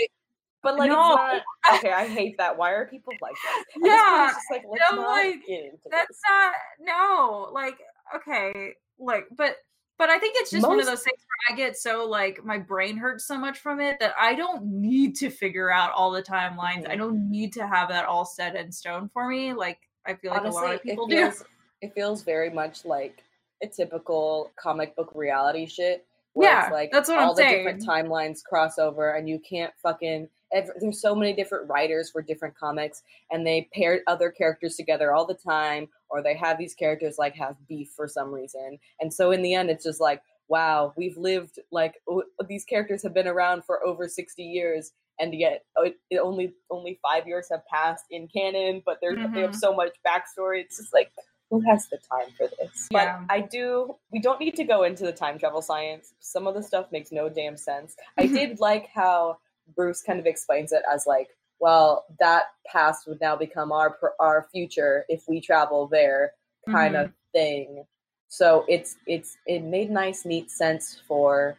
But 0.63 0.79
like, 0.79 0.91
No. 0.91 0.97
not, 0.97 1.43
okay, 1.75 1.93
I 1.93 2.07
hate 2.09 2.39
that. 2.39 2.57
Why 2.57 2.71
are 2.73 2.87
people 2.87 3.19
like 3.21 3.35
that? 3.43 3.65
At 3.77 3.83
Yeah, 3.87 4.27
just 4.33 4.51
like 4.51 4.63
no, 4.65 5.03
like, 5.03 5.43
that's 5.91 6.09
this. 6.09 6.21
not 6.31 6.55
no 6.81 7.51
like 7.53 7.77
okay 8.17 8.73
like 8.99 9.27
but 9.37 9.57
but 9.99 10.09
I 10.11 10.19
think 10.19 10.35
it's 10.39 10.51
just 10.51 10.67
one 10.67 10.81
of 10.81 10.87
those 10.87 11.03
things 11.03 11.19
where 11.19 11.55
I 11.55 11.57
get 11.57 11.77
so 11.77 12.05
like 12.07 12.45
my 12.45 12.59
brain 12.59 12.97
hurts 12.97 13.27
so 13.27 13.39
much 13.39 13.59
from 13.59 13.81
it 13.81 13.99
that 14.01 14.15
I 14.19 14.35
don't 14.35 14.65
need 14.65 15.15
to 15.17 15.31
figure 15.31 15.71
out 15.71 15.93
all 15.93 16.11
the 16.11 16.23
timelines. 16.23 16.89
I 16.89 16.95
Mhm. 16.95 16.99
don't 16.99 17.31
need 17.31 17.53
to 17.55 17.67
have 17.67 17.89
that 17.91 18.05
all 18.07 18.25
set 18.25 18.57
in 18.57 18.73
stone 18.73 19.09
for 19.13 19.29
me. 19.29 19.53
Like 19.53 19.79
I 20.07 20.15
feel 20.15 20.33
like 20.33 20.45
a 20.45 20.49
lot 20.51 20.75
of 20.75 20.83
people 20.83 21.07
do. 21.07 21.17
feels, 21.17 21.45
It 21.85 21.95
feels 21.95 22.23
very 22.23 22.51
much 22.51 22.85
like 22.85 23.23
a 23.63 23.67
typical 23.67 24.51
comic 24.57 24.97
book 24.97 25.13
reality 25.15 25.67
shit. 25.67 26.07
Where 26.33 26.51
Yeah, 26.51 26.65
it's 26.65 26.73
like 26.73 26.91
that's 26.91 27.09
what 27.09 27.19
all 27.19 27.31
I'm 27.31 27.37
the 27.37 27.43
different 27.45 27.87
timelines 27.87 28.43
cross 28.43 28.79
over, 28.79 29.11
and 29.13 29.29
you 29.29 29.39
can't 29.39 29.73
fucking. 29.83 30.29
ev 30.53 30.71
there's 30.81 31.01
so 31.01 31.15
many 31.15 31.33
different 31.33 31.69
writers 31.69 32.11
for 32.11 32.23
different 32.23 32.57
comics, 32.57 33.03
and 33.31 33.47
they 33.47 33.69
pair 33.73 34.01
other 34.09 34.31
characters 34.31 34.75
together 34.77 35.13
all 35.13 35.27
the 35.27 35.35
time, 35.35 35.89
or 36.09 36.23
they 36.23 36.35
have 36.35 36.59
these 36.59 36.75
characters 36.75 37.19
like 37.19 37.35
have 37.37 37.55
beef 37.69 37.91
for 37.95 38.09
some 38.09 38.33
reason, 38.33 38.79
and 39.01 39.13
so 39.13 39.31
in 39.31 39.43
the 39.43 39.55
end, 39.55 39.71
it's 39.71 39.85
just 39.85 40.01
like, 40.01 40.23
wow, 40.49 40.93
we've 40.97 41.17
lived 41.17 41.59
like 41.71 42.01
o- 42.09 42.25
these 42.49 42.65
characters 42.65 43.03
have 43.03 43.15
been 43.15 43.29
around 43.29 43.65
for 43.65 43.85
over 43.87 44.09
sixty 44.09 44.43
years, 44.43 44.91
and 45.21 45.35
yet 45.35 45.65
it, 45.79 45.97
it 46.11 46.19
only 46.19 46.53
only 46.71 46.99
five 47.01 47.29
years 47.29 47.47
have 47.51 47.65
passed 47.69 48.07
in 48.11 48.27
canon, 48.27 48.83
but 48.85 48.99
they're, 49.01 49.15
they 49.35 49.43
have 49.43 49.51
Mhm. 49.53 49.55
so 49.55 49.73
much 49.73 49.93
backstory. 50.05 50.63
It's 50.63 50.79
just 50.79 50.93
like 50.93 51.13
who 51.55 51.71
has 51.71 51.87
the 51.89 51.99
time 51.99 52.33
for 52.37 52.49
this? 52.59 52.89
Yeah. 52.91 53.19
But 53.27 53.35
I 53.35 53.41
do. 53.41 53.95
We 54.11 54.21
don't 54.21 54.41
need 54.41 54.57
to 54.57 54.65
go 54.65 54.83
into 54.83 55.05
the 55.05 55.13
time 55.13 55.39
travel 55.39 55.63
science. 55.63 56.15
Some 56.21 56.47
of 56.47 56.55
the 56.55 56.63
stuff 56.63 56.91
makes 56.91 57.13
no 57.13 57.29
damn 57.29 57.57
sense. 57.57 57.95
I 58.19 58.27
did 58.39 58.59
like 58.61 58.89
how 58.93 59.39
Bruce 59.77 60.03
kind 60.03 60.19
of 60.19 60.27
explains 60.27 60.73
it 60.73 60.83
as 60.93 61.07
like, 61.07 61.29
well, 61.61 62.05
that 62.19 62.45
past 62.67 63.07
would 63.07 63.21
now 63.21 63.37
become 63.37 63.71
our 63.71 63.97
our 64.19 64.49
future 64.51 65.05
if 65.09 65.23
we 65.29 65.41
travel 65.41 65.87
there, 65.87 66.33
kind 66.69 66.95
mm-hmm. 66.95 67.05
of 67.05 67.13
thing. 67.33 67.85
So 68.29 68.65
it's 68.69 68.97
it's 69.07 69.37
it 69.47 69.63
made 69.63 69.91
nice, 69.91 70.25
neat 70.25 70.51
sense 70.51 71.01
for 71.07 71.57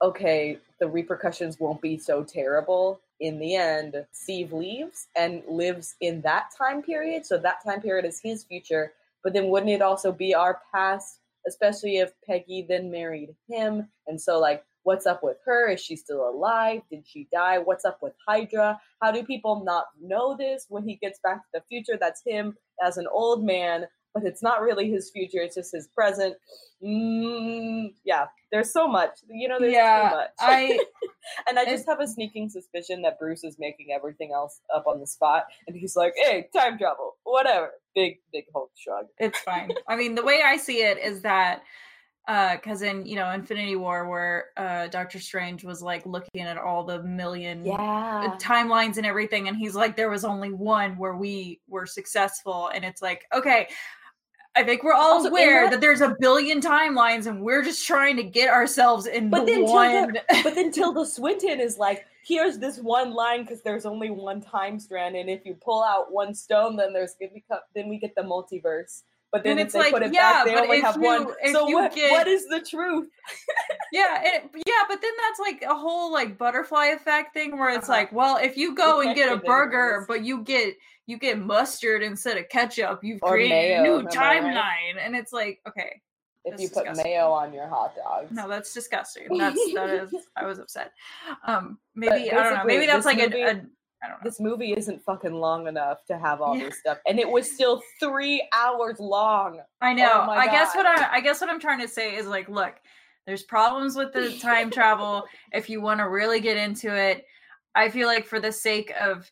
okay, 0.00 0.58
the 0.78 0.88
repercussions 0.88 1.58
won't 1.58 1.80
be 1.80 1.98
so 1.98 2.22
terrible. 2.22 3.00
In 3.20 3.40
the 3.40 3.56
end, 3.56 4.06
Steve 4.12 4.52
leaves 4.52 5.08
and 5.16 5.42
lives 5.48 5.96
in 6.00 6.20
that 6.20 6.50
time 6.56 6.82
period. 6.82 7.26
So 7.26 7.36
that 7.38 7.64
time 7.64 7.80
period 7.80 8.04
is 8.04 8.20
his 8.20 8.44
future. 8.44 8.92
But 9.24 9.32
then 9.32 9.48
wouldn't 9.48 9.72
it 9.72 9.82
also 9.82 10.12
be 10.12 10.34
our 10.34 10.60
past, 10.72 11.20
especially 11.46 11.98
if 11.98 12.12
Peggy 12.26 12.66
then 12.68 12.90
married 12.90 13.34
him? 13.48 13.88
And 14.06 14.20
so, 14.20 14.38
like, 14.38 14.64
what's 14.84 15.06
up 15.06 15.22
with 15.22 15.36
her? 15.44 15.68
Is 15.68 15.80
she 15.80 15.96
still 15.96 16.28
alive? 16.28 16.82
Did 16.90 17.06
she 17.06 17.28
die? 17.32 17.58
What's 17.58 17.84
up 17.84 17.98
with 18.00 18.14
Hydra? 18.26 18.80
How 19.02 19.12
do 19.12 19.22
people 19.22 19.62
not 19.64 19.86
know 20.00 20.36
this 20.36 20.66
when 20.68 20.88
he 20.88 20.96
gets 20.96 21.18
back 21.22 21.38
to 21.38 21.48
the 21.54 21.62
future? 21.68 21.98
That's 22.00 22.22
him 22.24 22.56
as 22.82 22.96
an 22.96 23.06
old 23.12 23.44
man, 23.44 23.86
but 24.20 24.28
it's 24.28 24.42
not 24.42 24.60
really 24.60 24.90
his 24.90 25.10
future, 25.10 25.40
it's 25.40 25.56
just 25.56 25.72
his 25.72 25.88
present. 25.88 26.34
Mm, 26.82 27.92
yeah, 28.04 28.26
there's 28.52 28.72
so 28.72 28.86
much. 28.86 29.10
You 29.28 29.48
know, 29.48 29.58
there's 29.58 29.72
yeah, 29.72 30.10
so 30.10 30.16
much. 30.16 30.30
I 30.38 30.78
and 31.48 31.58
I 31.58 31.64
just 31.64 31.86
have 31.88 32.00
a 32.00 32.06
sneaking 32.06 32.48
suspicion 32.50 33.02
that 33.02 33.18
Bruce 33.18 33.44
is 33.44 33.56
making 33.58 33.88
everything 33.94 34.30
else 34.32 34.60
up 34.74 34.86
on 34.86 35.00
the 35.00 35.06
spot, 35.06 35.46
and 35.66 35.76
he's 35.76 35.96
like, 35.96 36.14
"Hey, 36.16 36.48
time 36.54 36.78
travel, 36.78 37.16
whatever." 37.24 37.70
Big, 37.94 38.18
big 38.32 38.44
Hulk 38.54 38.70
shrug. 38.76 39.06
it's 39.18 39.40
fine. 39.40 39.70
I 39.88 39.96
mean, 39.96 40.14
the 40.14 40.22
way 40.22 40.40
I 40.44 40.56
see 40.56 40.84
it 40.84 40.98
is 40.98 41.22
that 41.22 41.62
because 42.52 42.82
in 42.82 43.06
you 43.06 43.16
know 43.16 43.30
Infinity 43.30 43.76
War, 43.76 44.08
where 44.08 44.46
uh, 44.56 44.88
Doctor 44.88 45.18
Strange 45.18 45.64
was 45.64 45.82
like 45.82 46.04
looking 46.04 46.42
at 46.42 46.58
all 46.58 46.84
the 46.84 47.02
million 47.02 47.62
uh, 47.62 47.64
Yeah, 47.64 48.36
timelines 48.38 48.98
and 48.98 49.06
everything, 49.06 49.48
and 49.48 49.56
he's 49.56 49.74
like, 49.74 49.96
there 49.96 50.10
was 50.10 50.24
only 50.24 50.52
one 50.52 50.98
where 50.98 51.16
we 51.16 51.60
were 51.68 51.86
successful, 51.86 52.68
and 52.68 52.84
it's 52.84 53.00
like, 53.00 53.24
okay. 53.34 53.68
I 54.56 54.64
think 54.64 54.82
we're 54.82 54.92
all 54.92 55.14
Also, 55.18 55.28
aware 55.28 55.64
that- 55.64 55.72
that, 55.72 55.80
there's 55.80 56.00
a 56.00 56.16
billion 56.18 56.60
timelines, 56.60 57.26
and 57.26 57.42
we're 57.42 57.62
just 57.62 57.86
trying 57.86 58.16
to 58.16 58.24
get 58.24 58.48
ourselves 58.48 59.06
in 59.06 59.30
But 59.30 59.46
the 59.46 59.52
then 59.52 59.62
one. 59.64 59.90
Tilda, 59.90 60.22
but 60.42 60.54
then 60.54 60.72
Tilda 60.72 61.06
Swinton 61.16 61.60
is 61.60 61.78
like, 61.78 62.06
"Here's 62.24 62.58
this 62.58 62.78
one 62.78 63.12
line 63.12 63.42
because 63.42 63.62
there's 63.62 63.86
only 63.86 64.10
one 64.10 64.40
time 64.40 64.80
strand, 64.80 65.14
and 65.16 65.30
if 65.30 65.44
you 65.44 65.54
pull 65.54 65.82
out 65.84 66.10
one 66.12 66.34
stone, 66.34 66.76
then 66.76 66.92
there's 66.92 67.14
then 67.74 67.88
we 67.88 67.98
get 67.98 68.14
the 68.16 68.22
multiverse." 68.22 69.02
But 69.30 69.44
then 69.44 69.58
it's 69.58 69.74
they 69.74 69.80
like, 69.80 69.92
put 69.92 70.02
it 70.02 70.12
yeah, 70.14 70.32
back, 70.32 70.44
they 70.46 70.54
but 70.54 70.64
only 70.64 70.80
have 70.80 70.96
one. 70.96 71.22
you- 71.22 71.36
if 71.42 71.52
So 71.52 71.66
what? 71.66 71.94
get- 71.94 72.10
what 72.12 72.26
is 72.26 72.46
the 72.46 72.60
truth? 72.60 73.08
Yeah, 73.92 74.20
it, 74.22 74.50
yeah, 74.66 74.84
but 74.86 75.00
then 75.00 75.10
that's 75.18 75.40
like 75.40 75.62
a 75.62 75.74
whole 75.74 76.12
like 76.12 76.36
butterfly 76.36 76.86
effect 76.88 77.32
thing 77.32 77.58
where 77.58 77.70
it's 77.70 77.88
Uh-huh. 77.88 77.98
like, 78.00 78.12
well, 78.12 78.36
if 78.36 78.56
you 78.56 78.74
go 78.74 79.00
and 79.00 79.14
get 79.14 79.32
a 79.32 79.38
burger, 79.38 80.04
but 80.06 80.22
you 80.24 80.42
get 80.42 80.74
you 81.06 81.18
get 81.18 81.38
mustard 81.38 82.02
instead 82.02 82.36
of 82.36 82.48
ketchup, 82.50 83.00
you've 83.02 83.20
Or 83.22 83.30
created 83.32 83.80
mayo, 83.80 83.98
a 83.98 84.02
new 84.02 84.08
timeline, 84.08 84.54
right? 84.54 84.94
and 85.00 85.16
it's 85.16 85.32
like, 85.32 85.60
okay, 85.66 86.02
If 86.44 86.60
you 86.60 86.68
put 86.68 86.84
disgusting. 86.84 87.04
mayo 87.12 87.30
on 87.30 87.54
your 87.54 87.66
hot 87.66 87.96
dogs, 87.96 88.30
no, 88.30 88.46
that's 88.46 88.74
disgusting. 88.74 89.26
That's 89.38 89.58
that 89.74 89.88
is. 89.90 90.14
I 90.36 90.44
was 90.44 90.58
upset. 90.58 90.92
Um, 91.46 91.78
maybe 91.94 92.30
I 92.30 92.34
don't 92.44 92.54
know. 92.58 92.64
Maybe 92.64 92.84
that's 92.86 93.06
like 93.06 93.18
a, 93.20 93.28
movie- 93.30 93.42
a. 93.42 93.62
I 94.02 94.08
don't 94.08 94.22
know. 94.22 94.30
this 94.30 94.38
movie 94.38 94.72
isn't 94.72 95.02
fucking 95.02 95.34
long 95.34 95.66
enough 95.66 96.04
to 96.06 96.18
have 96.18 96.40
all 96.40 96.56
this 96.56 96.78
stuff, 96.78 96.98
and 97.08 97.18
it 97.18 97.28
was 97.28 97.50
still 97.50 97.82
three 97.98 98.46
hours 98.52 99.00
long. 99.00 99.60
I 99.80 99.92
oh 99.92 99.94
know. 99.94 100.24
Oh 100.28 100.30
I 100.30 100.46
guess 100.46 100.74
what 100.74 100.84
God. 100.84 101.00
I 101.00 101.16
I 101.16 101.20
guess 101.20 101.40
what 101.40 101.50
I'm 101.50 101.60
trying 101.60 101.80
to 101.80 101.88
say 101.88 102.16
is 102.16 102.26
like, 102.26 102.48
look, 102.48 102.74
there's 103.26 103.42
problems 103.42 103.96
with 103.96 104.12
the 104.12 104.38
time 104.40 104.70
travel. 104.70 105.24
If 105.52 105.68
you 105.68 105.80
want 105.80 106.00
to 106.00 106.08
really 106.08 106.40
get 106.40 106.56
into 106.56 106.94
it, 106.94 107.24
I 107.74 107.90
feel 107.90 108.06
like 108.06 108.24
for 108.24 108.40
the 108.40 108.52
sake 108.52 108.92
of 109.00 109.30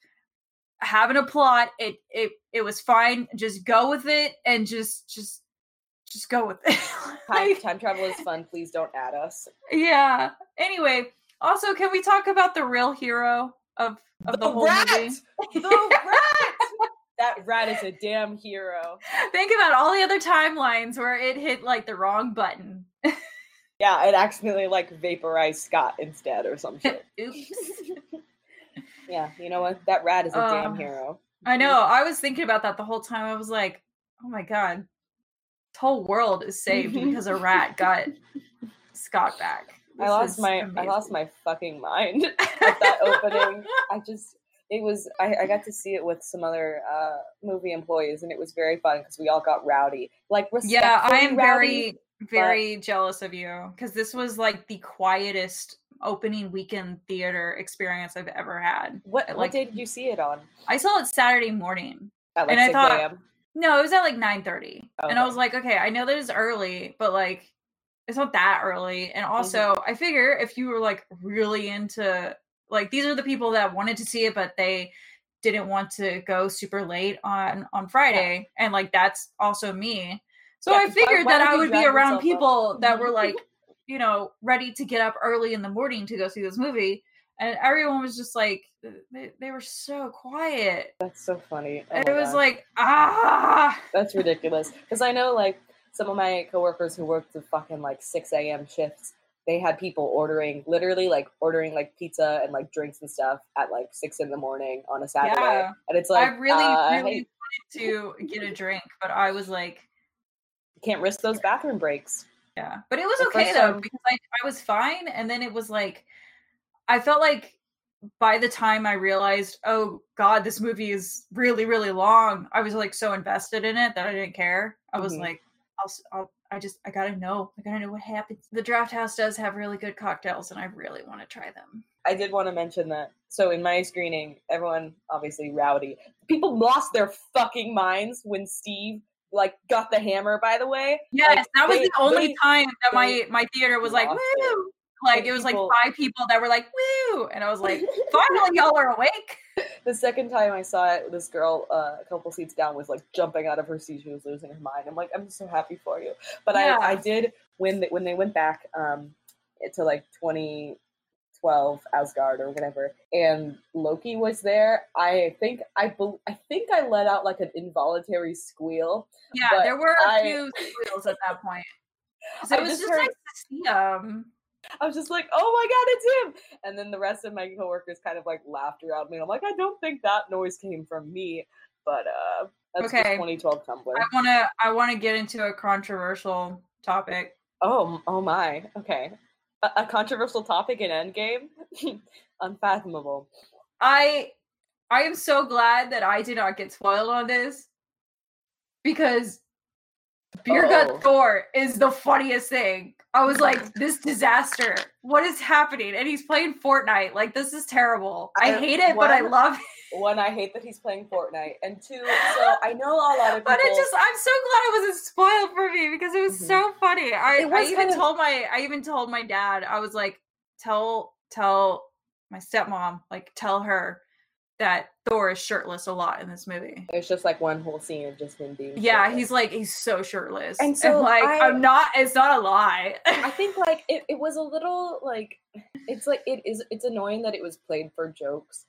having 0.79 1.17
a 1.17 1.23
plot, 1.23 1.71
it 1.79 1.97
it 2.11 2.33
it 2.53 2.63
was 2.63 2.81
fine. 2.81 3.29
Just 3.37 3.65
go 3.65 3.89
with 3.91 4.07
it 4.07 4.35
and 4.45 4.67
just 4.67 5.09
just 5.09 5.43
just 6.11 6.29
go 6.29 6.47
with 6.47 6.59
it. 6.65 6.79
Time, 7.27 7.57
time 7.57 7.79
travel 7.81 8.05
is 8.05 8.15
fun. 8.21 8.47
Please 8.49 8.71
don't 8.71 8.91
add 8.95 9.13
us. 9.15 9.49
yeah. 9.73 10.31
Anyway, 10.59 11.09
also, 11.41 11.75
can 11.75 11.91
we 11.91 12.01
talk 12.01 12.29
about 12.29 12.55
the 12.55 12.65
real 12.65 12.93
hero 12.93 13.53
of 13.79 13.99
of 14.27 14.41
the, 14.41 14.51
whole 14.51 14.67
rat! 14.67 14.89
movie? 14.91 15.17
The 15.55 15.61
rat! 16.07 16.91
that 17.19 17.47
rat 17.47 17.69
is 17.69 17.83
a 17.83 17.93
damn 17.93 18.37
hero. 18.39 18.99
Think 19.33 19.53
about 19.55 19.75
all 19.75 19.93
the 19.95 20.03
other 20.03 20.21
timelines 20.21 20.99
where 20.99 21.17
it 21.19 21.37
hit 21.37 21.63
like 21.65 21.87
the 21.87 21.97
wrong 21.97 22.35
button. 22.35 22.87
Yeah, 23.81 24.07
it 24.07 24.15
accidentally 24.15 24.69
like 24.69 24.91
vaporized 25.01 25.63
Scott 25.63 25.97
instead 25.99 26.47
or 26.47 26.57
some 26.57 26.81
shit. 26.81 27.05
Oops. 27.21 27.53
yeah, 29.09 29.31
you 29.41 29.51
know 29.51 29.61
what? 29.63 29.81
That 29.87 30.05
rat 30.05 30.27
is 30.27 30.37
a 30.37 30.43
damn 30.43 30.75
Uh, 30.75 30.77
hero. 30.77 31.21
I 31.47 31.57
know. 31.59 31.83
I 31.83 32.05
was 32.05 32.19
thinking 32.21 32.45
about 32.45 32.63
that 32.65 32.77
the 32.79 32.85
whole 32.85 33.01
time. 33.03 33.27
I 33.27 33.37
was 33.37 33.51
like, 33.51 33.83
oh 34.25 34.29
my 34.29 34.43
god, 34.43 34.79
this 35.59 35.81
whole 35.81 36.05
world 36.05 36.45
is 36.45 36.63
saved 36.65 36.95
because 36.95 37.27
a 37.29 37.37
rat 37.37 37.77
got 37.77 38.09
Scott 38.95 39.39
back. 39.39 39.76
I 40.01 40.09
lost 40.09 40.39
my 40.39 40.65
I 40.77 40.85
lost 40.85 41.11
my 41.11 41.29
fucking 41.45 41.81
mind 41.81 42.25
at 42.39 42.81
that 42.81 42.99
opening. 43.03 43.65
I 43.91 43.99
just 44.01 44.37
it 44.71 44.83
was 44.83 45.09
I, 45.21 45.35
I 45.43 45.47
got 45.47 45.65
to 45.65 45.73
see 45.73 45.95
it 45.95 46.05
with 46.05 46.23
some 46.23 46.43
other 46.45 46.83
uh 46.91 47.19
movie 47.43 47.73
employees 47.73 48.23
and 48.23 48.33
it 48.33 48.39
was 48.39 48.53
very 48.53 48.79
fun 48.79 48.99
because 48.99 49.19
we 49.19 49.29
all 49.29 49.41
got 49.41 49.65
rowdy. 49.65 50.11
Like 50.31 50.49
yeah, 50.65 51.01
I 51.03 51.19
am 51.21 51.37
rowdy. 51.37 51.67
very, 51.69 51.99
very 52.31 52.77
jealous 52.77 53.23
of 53.23 53.33
you 53.33 53.73
because 53.75 53.93
this 53.93 54.13
was 54.15 54.39
like 54.39 54.67
the 54.67 54.79
quietest 54.79 55.79
opening 56.03 56.53
weekend 56.53 57.01
theater 57.09 57.53
experience 57.55 58.17
I've 58.17 58.29
ever 58.29 58.61
had. 58.61 59.01
What 59.05 59.29
like- 59.29 59.37
what 59.37 59.53
day 59.53 59.65
did 59.65 59.77
you 59.77 59.87
see 59.87 60.09
it 60.09 60.19
on? 60.21 60.41
I 60.69 60.77
saw 60.77 60.99
it 60.99 61.07
Saturday 61.07 61.51
morning. 61.51 62.11
At 62.35 62.49
like 62.49 62.59
And 62.59 62.61
I 62.61 62.73
thought- 62.73 63.01
a.m. 63.01 63.19
No, 63.59 63.79
it 63.79 63.83
was 63.83 63.93
at 63.93 64.03
like 64.03 64.19
nine 64.19 64.43
thirty, 64.43 64.87
and 65.03 65.19
I 65.19 65.25
was 65.25 65.35
like, 65.35 65.55
okay, 65.55 65.79
I 65.79 65.89
know 65.89 66.05
that 66.05 66.19
it's 66.19 66.29
early, 66.29 66.95
but 66.99 67.15
like, 67.15 67.51
it's 68.09 68.17
not 68.17 68.33
that 68.33 68.61
early. 68.65 69.13
And 69.13 69.25
also, 69.25 69.59
Mm-hmm. 69.75 69.91
I 69.91 69.95
figure 69.95 70.33
if 70.37 70.57
you 70.57 70.69
were 70.69 70.79
like 70.81 71.05
really 71.23 71.69
into 71.69 72.37
like 72.71 72.91
these 72.91 73.05
are 73.07 73.15
the 73.15 73.23
people 73.23 73.51
that 73.53 73.75
wanted 73.75 73.97
to 73.99 74.05
see 74.07 74.25
it, 74.27 74.35
but 74.35 74.55
they 74.57 74.93
didn't 75.43 75.69
want 75.69 75.91
to 75.93 76.23
go 76.27 76.49
super 76.49 76.85
late 76.85 77.19
on 77.23 77.67
on 77.73 77.89
Friday, 77.89 78.49
and 78.59 78.73
like 78.73 78.91
that's 78.93 79.29
also 79.39 79.73
me. 79.73 80.23
So 80.61 80.73
Yeah, 80.73 80.79
I 80.79 80.81
'cause 80.87 80.89
why- 80.89 80.95
figured 81.07 81.27
why 81.27 81.39
that 81.39 81.49
I 81.49 81.57
would 81.57 81.71
be 81.71 81.85
around 81.85 82.15
yourself 82.15 82.19
up? 82.19 82.23
people 82.23 82.79
that 82.81 82.99
were 82.99 83.11
Mhm. 83.11 83.15
like, 83.15 83.35
you 83.87 83.99
know, 83.99 84.33
ready 84.43 84.73
to 84.73 84.85
get 84.85 85.01
up 85.01 85.15
early 85.23 85.55
in 85.55 85.63
the 85.63 85.69
morning 85.69 86.07
to 86.07 86.17
go 86.17 86.27
see 86.29 86.43
this 86.43 86.59
movie. 86.59 87.05
And 87.39 87.57
everyone 87.63 88.01
was 88.01 88.17
just 88.17 88.35
like, 88.35 88.63
they, 89.13 89.31
they 89.39 89.51
were 89.51 89.61
so 89.61 90.09
quiet. 90.09 90.95
That's 90.99 91.21
so 91.21 91.37
funny. 91.37 91.85
Oh 91.91 91.99
it 92.01 92.09
was 92.13 92.31
God. 92.31 92.35
like, 92.37 92.67
ah, 92.79 93.79
That's 93.93 94.15
ridiculous. 94.15 94.71
Because 94.73 95.03
I 95.03 95.13
know, 95.13 95.35
like, 95.35 95.61
some 95.97 96.09
of 96.09 96.17
my 96.17 96.47
coworkers 96.53 96.95
who 96.97 97.05
worked 97.05 97.33
the 97.33 97.41
fucking 97.43 97.81
like 97.81 98.03
six 98.03 98.33
a.m. 98.33 98.67
shifts, 98.67 99.15
they 99.47 99.59
had 99.59 99.79
people 99.79 100.05
ordering, 100.15 100.63
literally, 100.67 101.09
like 101.09 101.29
ordering 101.41 101.73
like 101.75 101.97
pizza 101.99 102.41
and 102.43 102.53
like 102.53 102.71
drinks 102.73 103.01
and 103.01 103.11
stuff 103.11 103.41
at 103.57 103.71
like 103.71 103.89
six 103.93 104.21
in 104.21 104.31
the 104.31 104.37
morning 104.37 104.83
on 104.89 105.03
a 105.03 105.09
Saturday, 105.09 105.41
Yeah. 105.41 105.73
and 105.89 105.97
it's 105.97 106.11
like 106.11 106.29
I 106.29 106.37
really, 106.37 106.65
uh, 106.65 106.91
really 106.93 107.29
wanted 107.75 108.19
to 108.21 108.27
get 108.27 108.43
a 108.43 108.53
drink, 108.55 108.83
but 109.01 109.11
I 109.11 109.31
was 109.33 109.49
like, 109.49 109.79
can't 110.85 111.01
risk 111.01 111.21
those 111.21 111.41
bathroom 111.41 111.79
breaks. 111.79 112.27
yeah. 112.57 112.79
But 112.91 112.99
it 112.99 113.07
was 113.07 113.19
The 113.21 113.27
okay 113.29 113.53
though 113.53 113.73
time- 113.73 113.81
because 113.81 114.01
I, 114.07 114.15
I 114.43 114.47
was 114.47 114.61
fine, 114.61 115.09
and 115.09 115.29
then 115.31 115.43
it 115.43 115.53
was 115.53 115.71
like, 115.71 116.05
I 116.89 117.01
felt 117.01 117.21
like 117.21 117.55
by 118.21 118.39
the 118.39 118.49
time 118.49 118.87
I 118.87 118.93
realized, 118.93 119.59
oh 119.65 120.03
god, 120.17 120.45
this 120.45 120.61
movie 120.61 120.91
is 120.91 121.25
really, 121.33 121.65
really 121.65 121.93
long, 121.93 122.47
I 122.53 122.61
was 122.63 122.75
like 122.75 122.95
so 122.95 123.15
invested 123.15 123.65
in 123.65 123.77
it 123.77 123.95
that 123.95 124.07
I 124.07 124.13
didn't 124.13 124.35
care. 124.35 124.77
I 124.93 125.01
was 125.01 125.15
Mhm. 125.15 125.21
like, 125.21 125.43
I'll, 126.13 126.31
I 126.51 126.59
just, 126.59 126.79
I 126.87 126.91
gotta 126.91 127.17
know, 127.17 127.51
I 127.59 127.63
gotta 127.63 127.81
know 127.81 127.91
what 127.93 128.01
happens. 128.01 128.47
The 128.53 128.63
Draft 128.63 128.93
House 128.93 129.17
does 129.17 129.37
have 129.37 129.57
really 129.57 129.77
good 129.77 129.97
cocktails, 129.97 130.51
and 130.51 130.61
I 130.61 130.65
really 130.67 131.03
want 131.07 131.21
to 131.21 131.27
try 131.27 131.51
them. 131.53 131.83
I 132.07 132.15
did 132.15 132.31
want 132.31 132.47
to 132.49 132.53
mention 132.53 132.89
that. 132.91 133.11
So 133.29 133.51
in 133.51 133.63
my 133.63 133.83
screening, 133.83 134.39
everyone 134.51 134.93
obviously 135.11 135.51
rowdy. 135.53 135.97
People 136.29 136.57
lost 136.57 136.93
their 136.93 137.13
fucking 137.35 137.75
minds 137.75 138.21
when 138.25 138.47
Steve 138.47 139.01
like 139.33 139.55
got 139.69 139.91
the 139.91 139.99
hammer. 139.99 140.39
By 140.41 140.57
the 140.57 140.67
way, 140.69 141.01
Yes, 141.11 141.37
Like, 141.37 141.47
that 141.57 141.69
was 141.69 141.79
they- 141.79 141.85
the 141.85 141.93
only 141.99 142.27
they- 142.29 142.35
time 142.43 142.67
that 142.83 142.95
my 142.95 143.27
my 143.29 143.45
theater 143.53 143.81
was 143.81 143.93
like 143.93 144.09
woo. 144.09 144.71
Like 145.07 145.25
it 145.25 145.33
was 145.33 145.45
like 145.45 145.57
five 145.57 145.95
people 145.95 146.27
that 146.29 146.41
were 146.41 146.49
like 146.49 146.67
woo, 147.13 147.27
and 147.27 147.43
I 147.43 147.51
was 147.51 147.61
like, 147.61 147.81
finally 148.13 148.51
y'all 148.53 148.77
are 148.77 148.95
awake. 148.95 149.39
the 149.85 149.95
second 149.95 150.29
time 150.31 150.53
I 150.53 150.63
saw 150.63 150.93
it, 150.95 151.11
this 151.13 151.29
girl 151.29 151.67
uh, 151.71 151.97
a 152.03 152.05
couple 152.09 152.31
seats 152.33 152.53
down 152.55 152.75
was 152.75 152.89
like 152.89 153.01
jumping 153.15 153.47
out 153.47 153.59
of 153.59 153.67
her 153.69 153.79
seat. 153.79 154.03
She 154.03 154.11
was 154.11 154.25
losing 154.27 154.51
her 154.51 154.61
mind. 154.61 154.85
I'm 154.87 154.95
like, 154.95 155.11
I'm 155.15 155.31
so 155.31 155.47
happy 155.47 155.79
for 155.83 156.01
you. 156.01 156.13
But 156.45 156.57
Yeah. 156.57 156.77
I, 156.81 156.91
I 156.93 156.95
did 156.97 157.33
when 157.57 157.81
they, 157.81 157.87
when 157.89 158.05
they 158.05 158.15
went 158.15 158.35
back 158.35 158.67
um, 158.77 159.13
to 159.75 159.83
like 159.85 160.05
2012 160.21 161.81
Asgard 161.95 162.41
or 162.41 162.51
whatever, 162.51 162.95
and 163.13 163.57
Loki 163.75 164.17
was 164.17 164.41
there. 164.41 164.83
I 164.97 165.37
think 165.41 165.61
I 165.77 165.89
bel 165.89 166.21
I 166.29 166.37
think 166.49 166.69
I 166.73 166.87
let 166.87 167.07
out 167.07 167.25
like 167.25 167.41
an 167.41 167.51
involuntary 167.55 168.35
squeal. 168.35 169.09
Yeah, 169.35 169.49
there 169.63 169.77
were 169.77 169.97
a 170.07 170.11
I- 170.11 170.23
few 170.23 170.51
squeals 170.57 171.07
at 171.07 171.17
that 171.27 171.41
point. 171.43 171.65
So 172.49 172.57
I 172.57 172.59
it 172.59 172.63
was 172.63 172.71
just 172.71 172.81
just 172.81 172.91
heard- 172.93 172.99
nice 172.99 173.09
to 173.09 173.47
see 173.49 173.61
them. 173.65 174.25
I 174.81 174.87
was 174.87 174.95
just 174.95 175.11
like, 175.11 175.29
oh 175.33 175.53
my 175.53 175.67
god, 175.69 175.87
it's 175.89 176.37
him! 176.39 176.59
And 176.65 176.79
then 176.79 176.91
the 176.91 176.99
rest 176.99 177.25
of 177.25 177.35
my 177.35 177.49
coworkers 177.59 177.99
kind 178.05 178.19
of 178.19 178.27
like 178.27 178.43
laughed 178.47 178.83
around 178.85 179.11
me. 179.11 179.17
And 179.17 179.23
I'm 179.23 179.29
like, 179.29 179.45
I 179.45 179.53
don't 179.57 179.81
think 179.81 180.03
that 180.03 180.31
noise 180.31 180.57
came 180.57 180.87
from 180.89 181.13
me, 181.13 181.47
but 181.85 182.07
uh, 182.07 182.47
that's 182.75 182.93
Okay. 182.93 183.15
2012 183.15 183.65
Tumblr. 183.65 183.93
I 183.97 184.05
wanna 184.13 184.49
I 184.63 184.73
wanna 184.73 184.97
get 184.97 185.17
into 185.17 185.45
a 185.45 185.53
controversial 185.53 186.63
topic. 186.83 187.37
Oh, 187.63 188.03
oh 188.07 188.21
my. 188.21 188.65
Okay. 188.77 189.13
A, 189.63 189.71
a 189.79 189.87
controversial 189.87 190.43
topic 190.43 190.81
in 190.81 190.91
Endgame? 190.91 191.49
Unfathomable. 192.41 193.29
I 193.81 194.33
I 194.91 195.03
am 195.03 195.15
so 195.15 195.45
glad 195.45 195.91
that 195.93 196.03
I 196.03 196.23
did 196.23 196.37
not 196.37 196.57
get 196.57 196.73
spoiled 196.73 197.11
on 197.11 197.27
this 197.27 197.69
because 198.85 199.41
Beer 200.45 200.63
Gut 200.69 200.89
Uh-oh. 200.91 200.99
Thor 200.99 201.45
is 201.55 201.79
the 201.79 201.91
funniest 201.91 202.49
thing. 202.49 202.95
I 203.15 203.25
was 203.25 203.41
like, 203.41 203.73
this 203.75 203.99
disaster. 203.99 204.77
What 205.03 205.25
is 205.25 205.41
happening? 205.41 205.95
And 205.95 206.07
he's 206.07 206.23
playing 206.23 206.55
Fortnite. 206.63 207.15
Like, 207.15 207.33
this 207.35 207.53
is 207.55 207.65
terrible. 207.65 208.31
I 208.39 208.53
hate 208.53 208.79
it, 208.81 208.95
but 208.95 209.11
I 209.11 209.21
love 209.21 209.55
it. 209.55 209.99
One, 210.01 210.19
I 210.19 210.29
hate 210.31 210.53
that 210.53 210.63
he's 210.63 210.79
playing 210.79 211.07
Fortnite. 211.07 211.55
And 211.63 211.81
two, 211.81 211.95
so 211.97 212.55
I 212.63 212.75
know 212.75 212.93
a 212.95 213.17
lot 213.17 213.31
of 213.31 213.35
people. 213.37 213.43
But 213.47 213.61
it 213.61 213.75
just 213.77 213.95
I'm 213.97 214.17
so 214.19 214.31
glad 214.51 214.61
it 214.65 214.81
wasn't 214.81 215.07
spoiled 215.07 215.51
for 215.55 215.73
me 215.73 215.89
because 215.91 216.15
it 216.15 216.21
was 216.21 216.39
Mhm. 216.43 216.47
so 216.47 216.73
funny. 216.81 217.15
I, 217.15 217.49
I 217.51 217.65
even 217.65 217.89
of- 217.89 217.95
told 217.95 218.19
my 218.19 218.45
I 218.53 218.61
even 218.61 218.83
told 218.83 219.11
my 219.11 219.23
dad, 219.23 219.65
I 219.65 219.79
was 219.81 219.95
like, 219.95 220.21
tell 220.59 221.15
tell 221.31 221.87
my 222.31 222.39
stepmom, 222.39 223.01
like 223.11 223.31
tell 223.37 223.63
her 223.63 224.03
that 224.59 224.87
Thor 225.09 225.31
is 225.31 225.39
shirtless 225.39 225.87
a 225.87 225.93
lot 225.93 226.21
in 226.21 226.29
this 226.29 226.47
movie. 226.47 226.87
There's 226.91 227.09
just 227.09 227.25
like 227.25 227.41
one 227.41 227.63
whole 227.63 227.79
scene 227.79 228.09
of 228.09 228.19
just 228.19 228.39
him 228.39 228.55
being. 228.55 228.75
Yeah, 228.77 229.05
shirtless. 229.05 229.19
he's 229.19 229.31
like 229.31 229.51
he's 229.51 229.75
so 229.75 230.03
shirtless. 230.03 230.57
And 230.61 230.77
so 230.77 231.01
like 231.01 231.25
I- 231.25 231.49
I'm 231.49 231.61
not 231.61 231.89
it's 231.95 232.15
not 232.15 232.39
a 232.39 232.41
lie. 232.41 232.97
I 233.07 233.31
think 233.31 233.57
like 233.59 233.85
it, 233.89 234.05
it 234.09 234.19
was 234.19 234.37
a 234.37 234.43
little 234.43 235.01
like 235.03 235.39
it's 235.89 236.07
like 236.07 236.23
it 236.27 236.43
is 236.45 236.65
it's 236.71 236.85
annoying 236.85 237.23
that 237.23 237.35
it 237.35 237.43
was 237.43 237.57
played 237.57 237.91
for 237.95 238.09
jokes, 238.09 238.65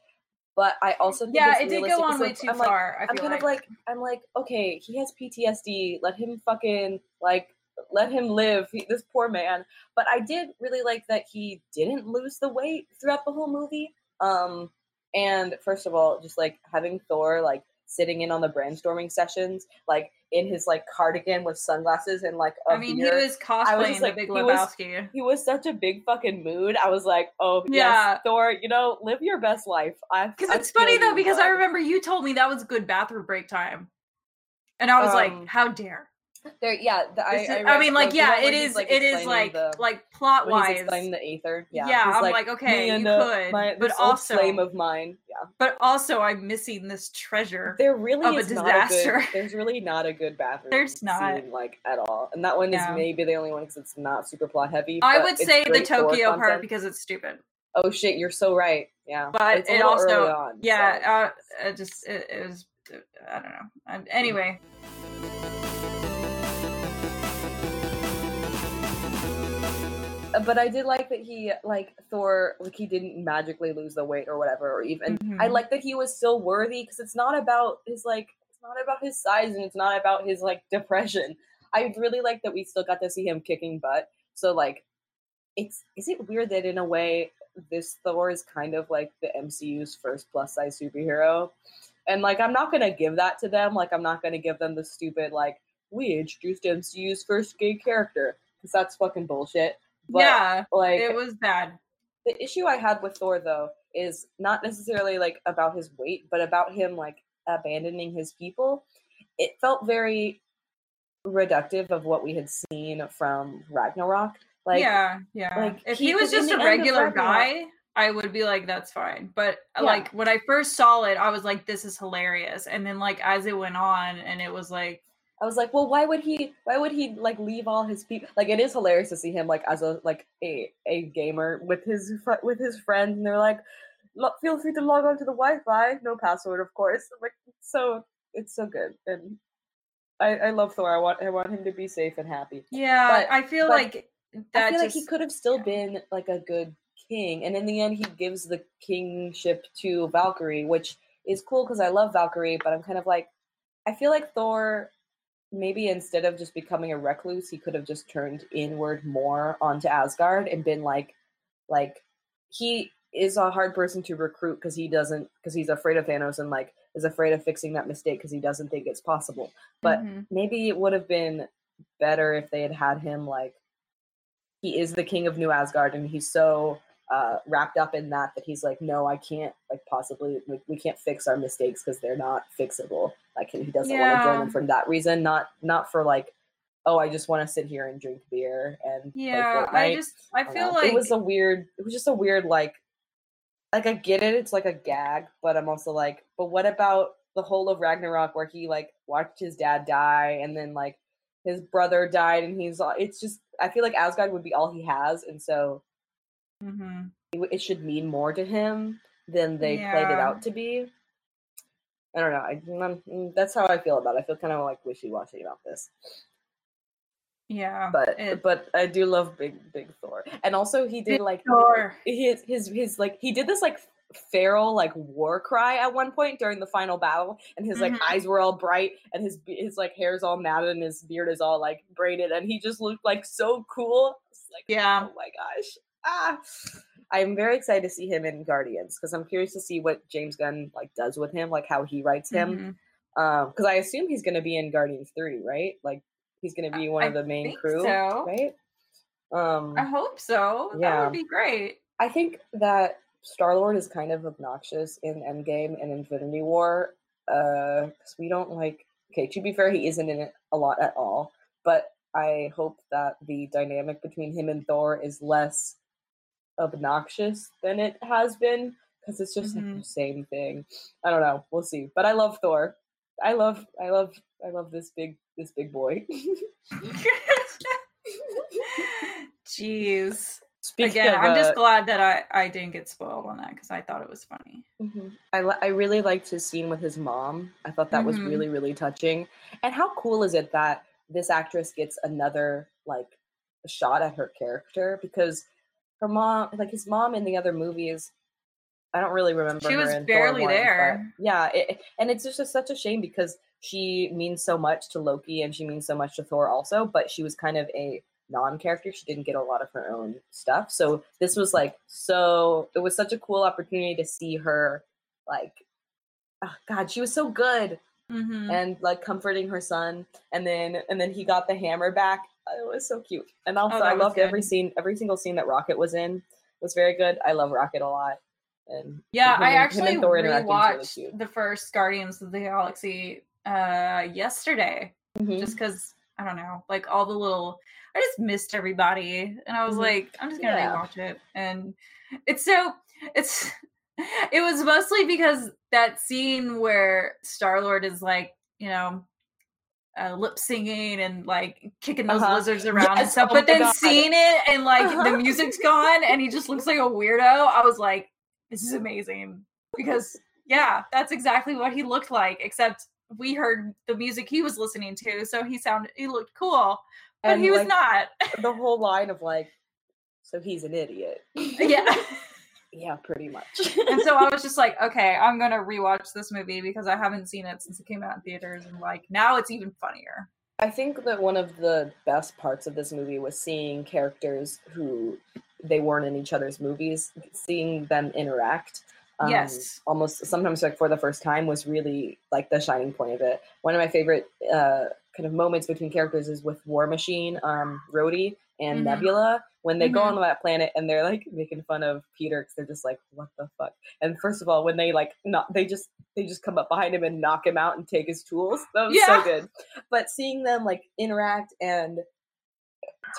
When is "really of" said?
47.95-48.36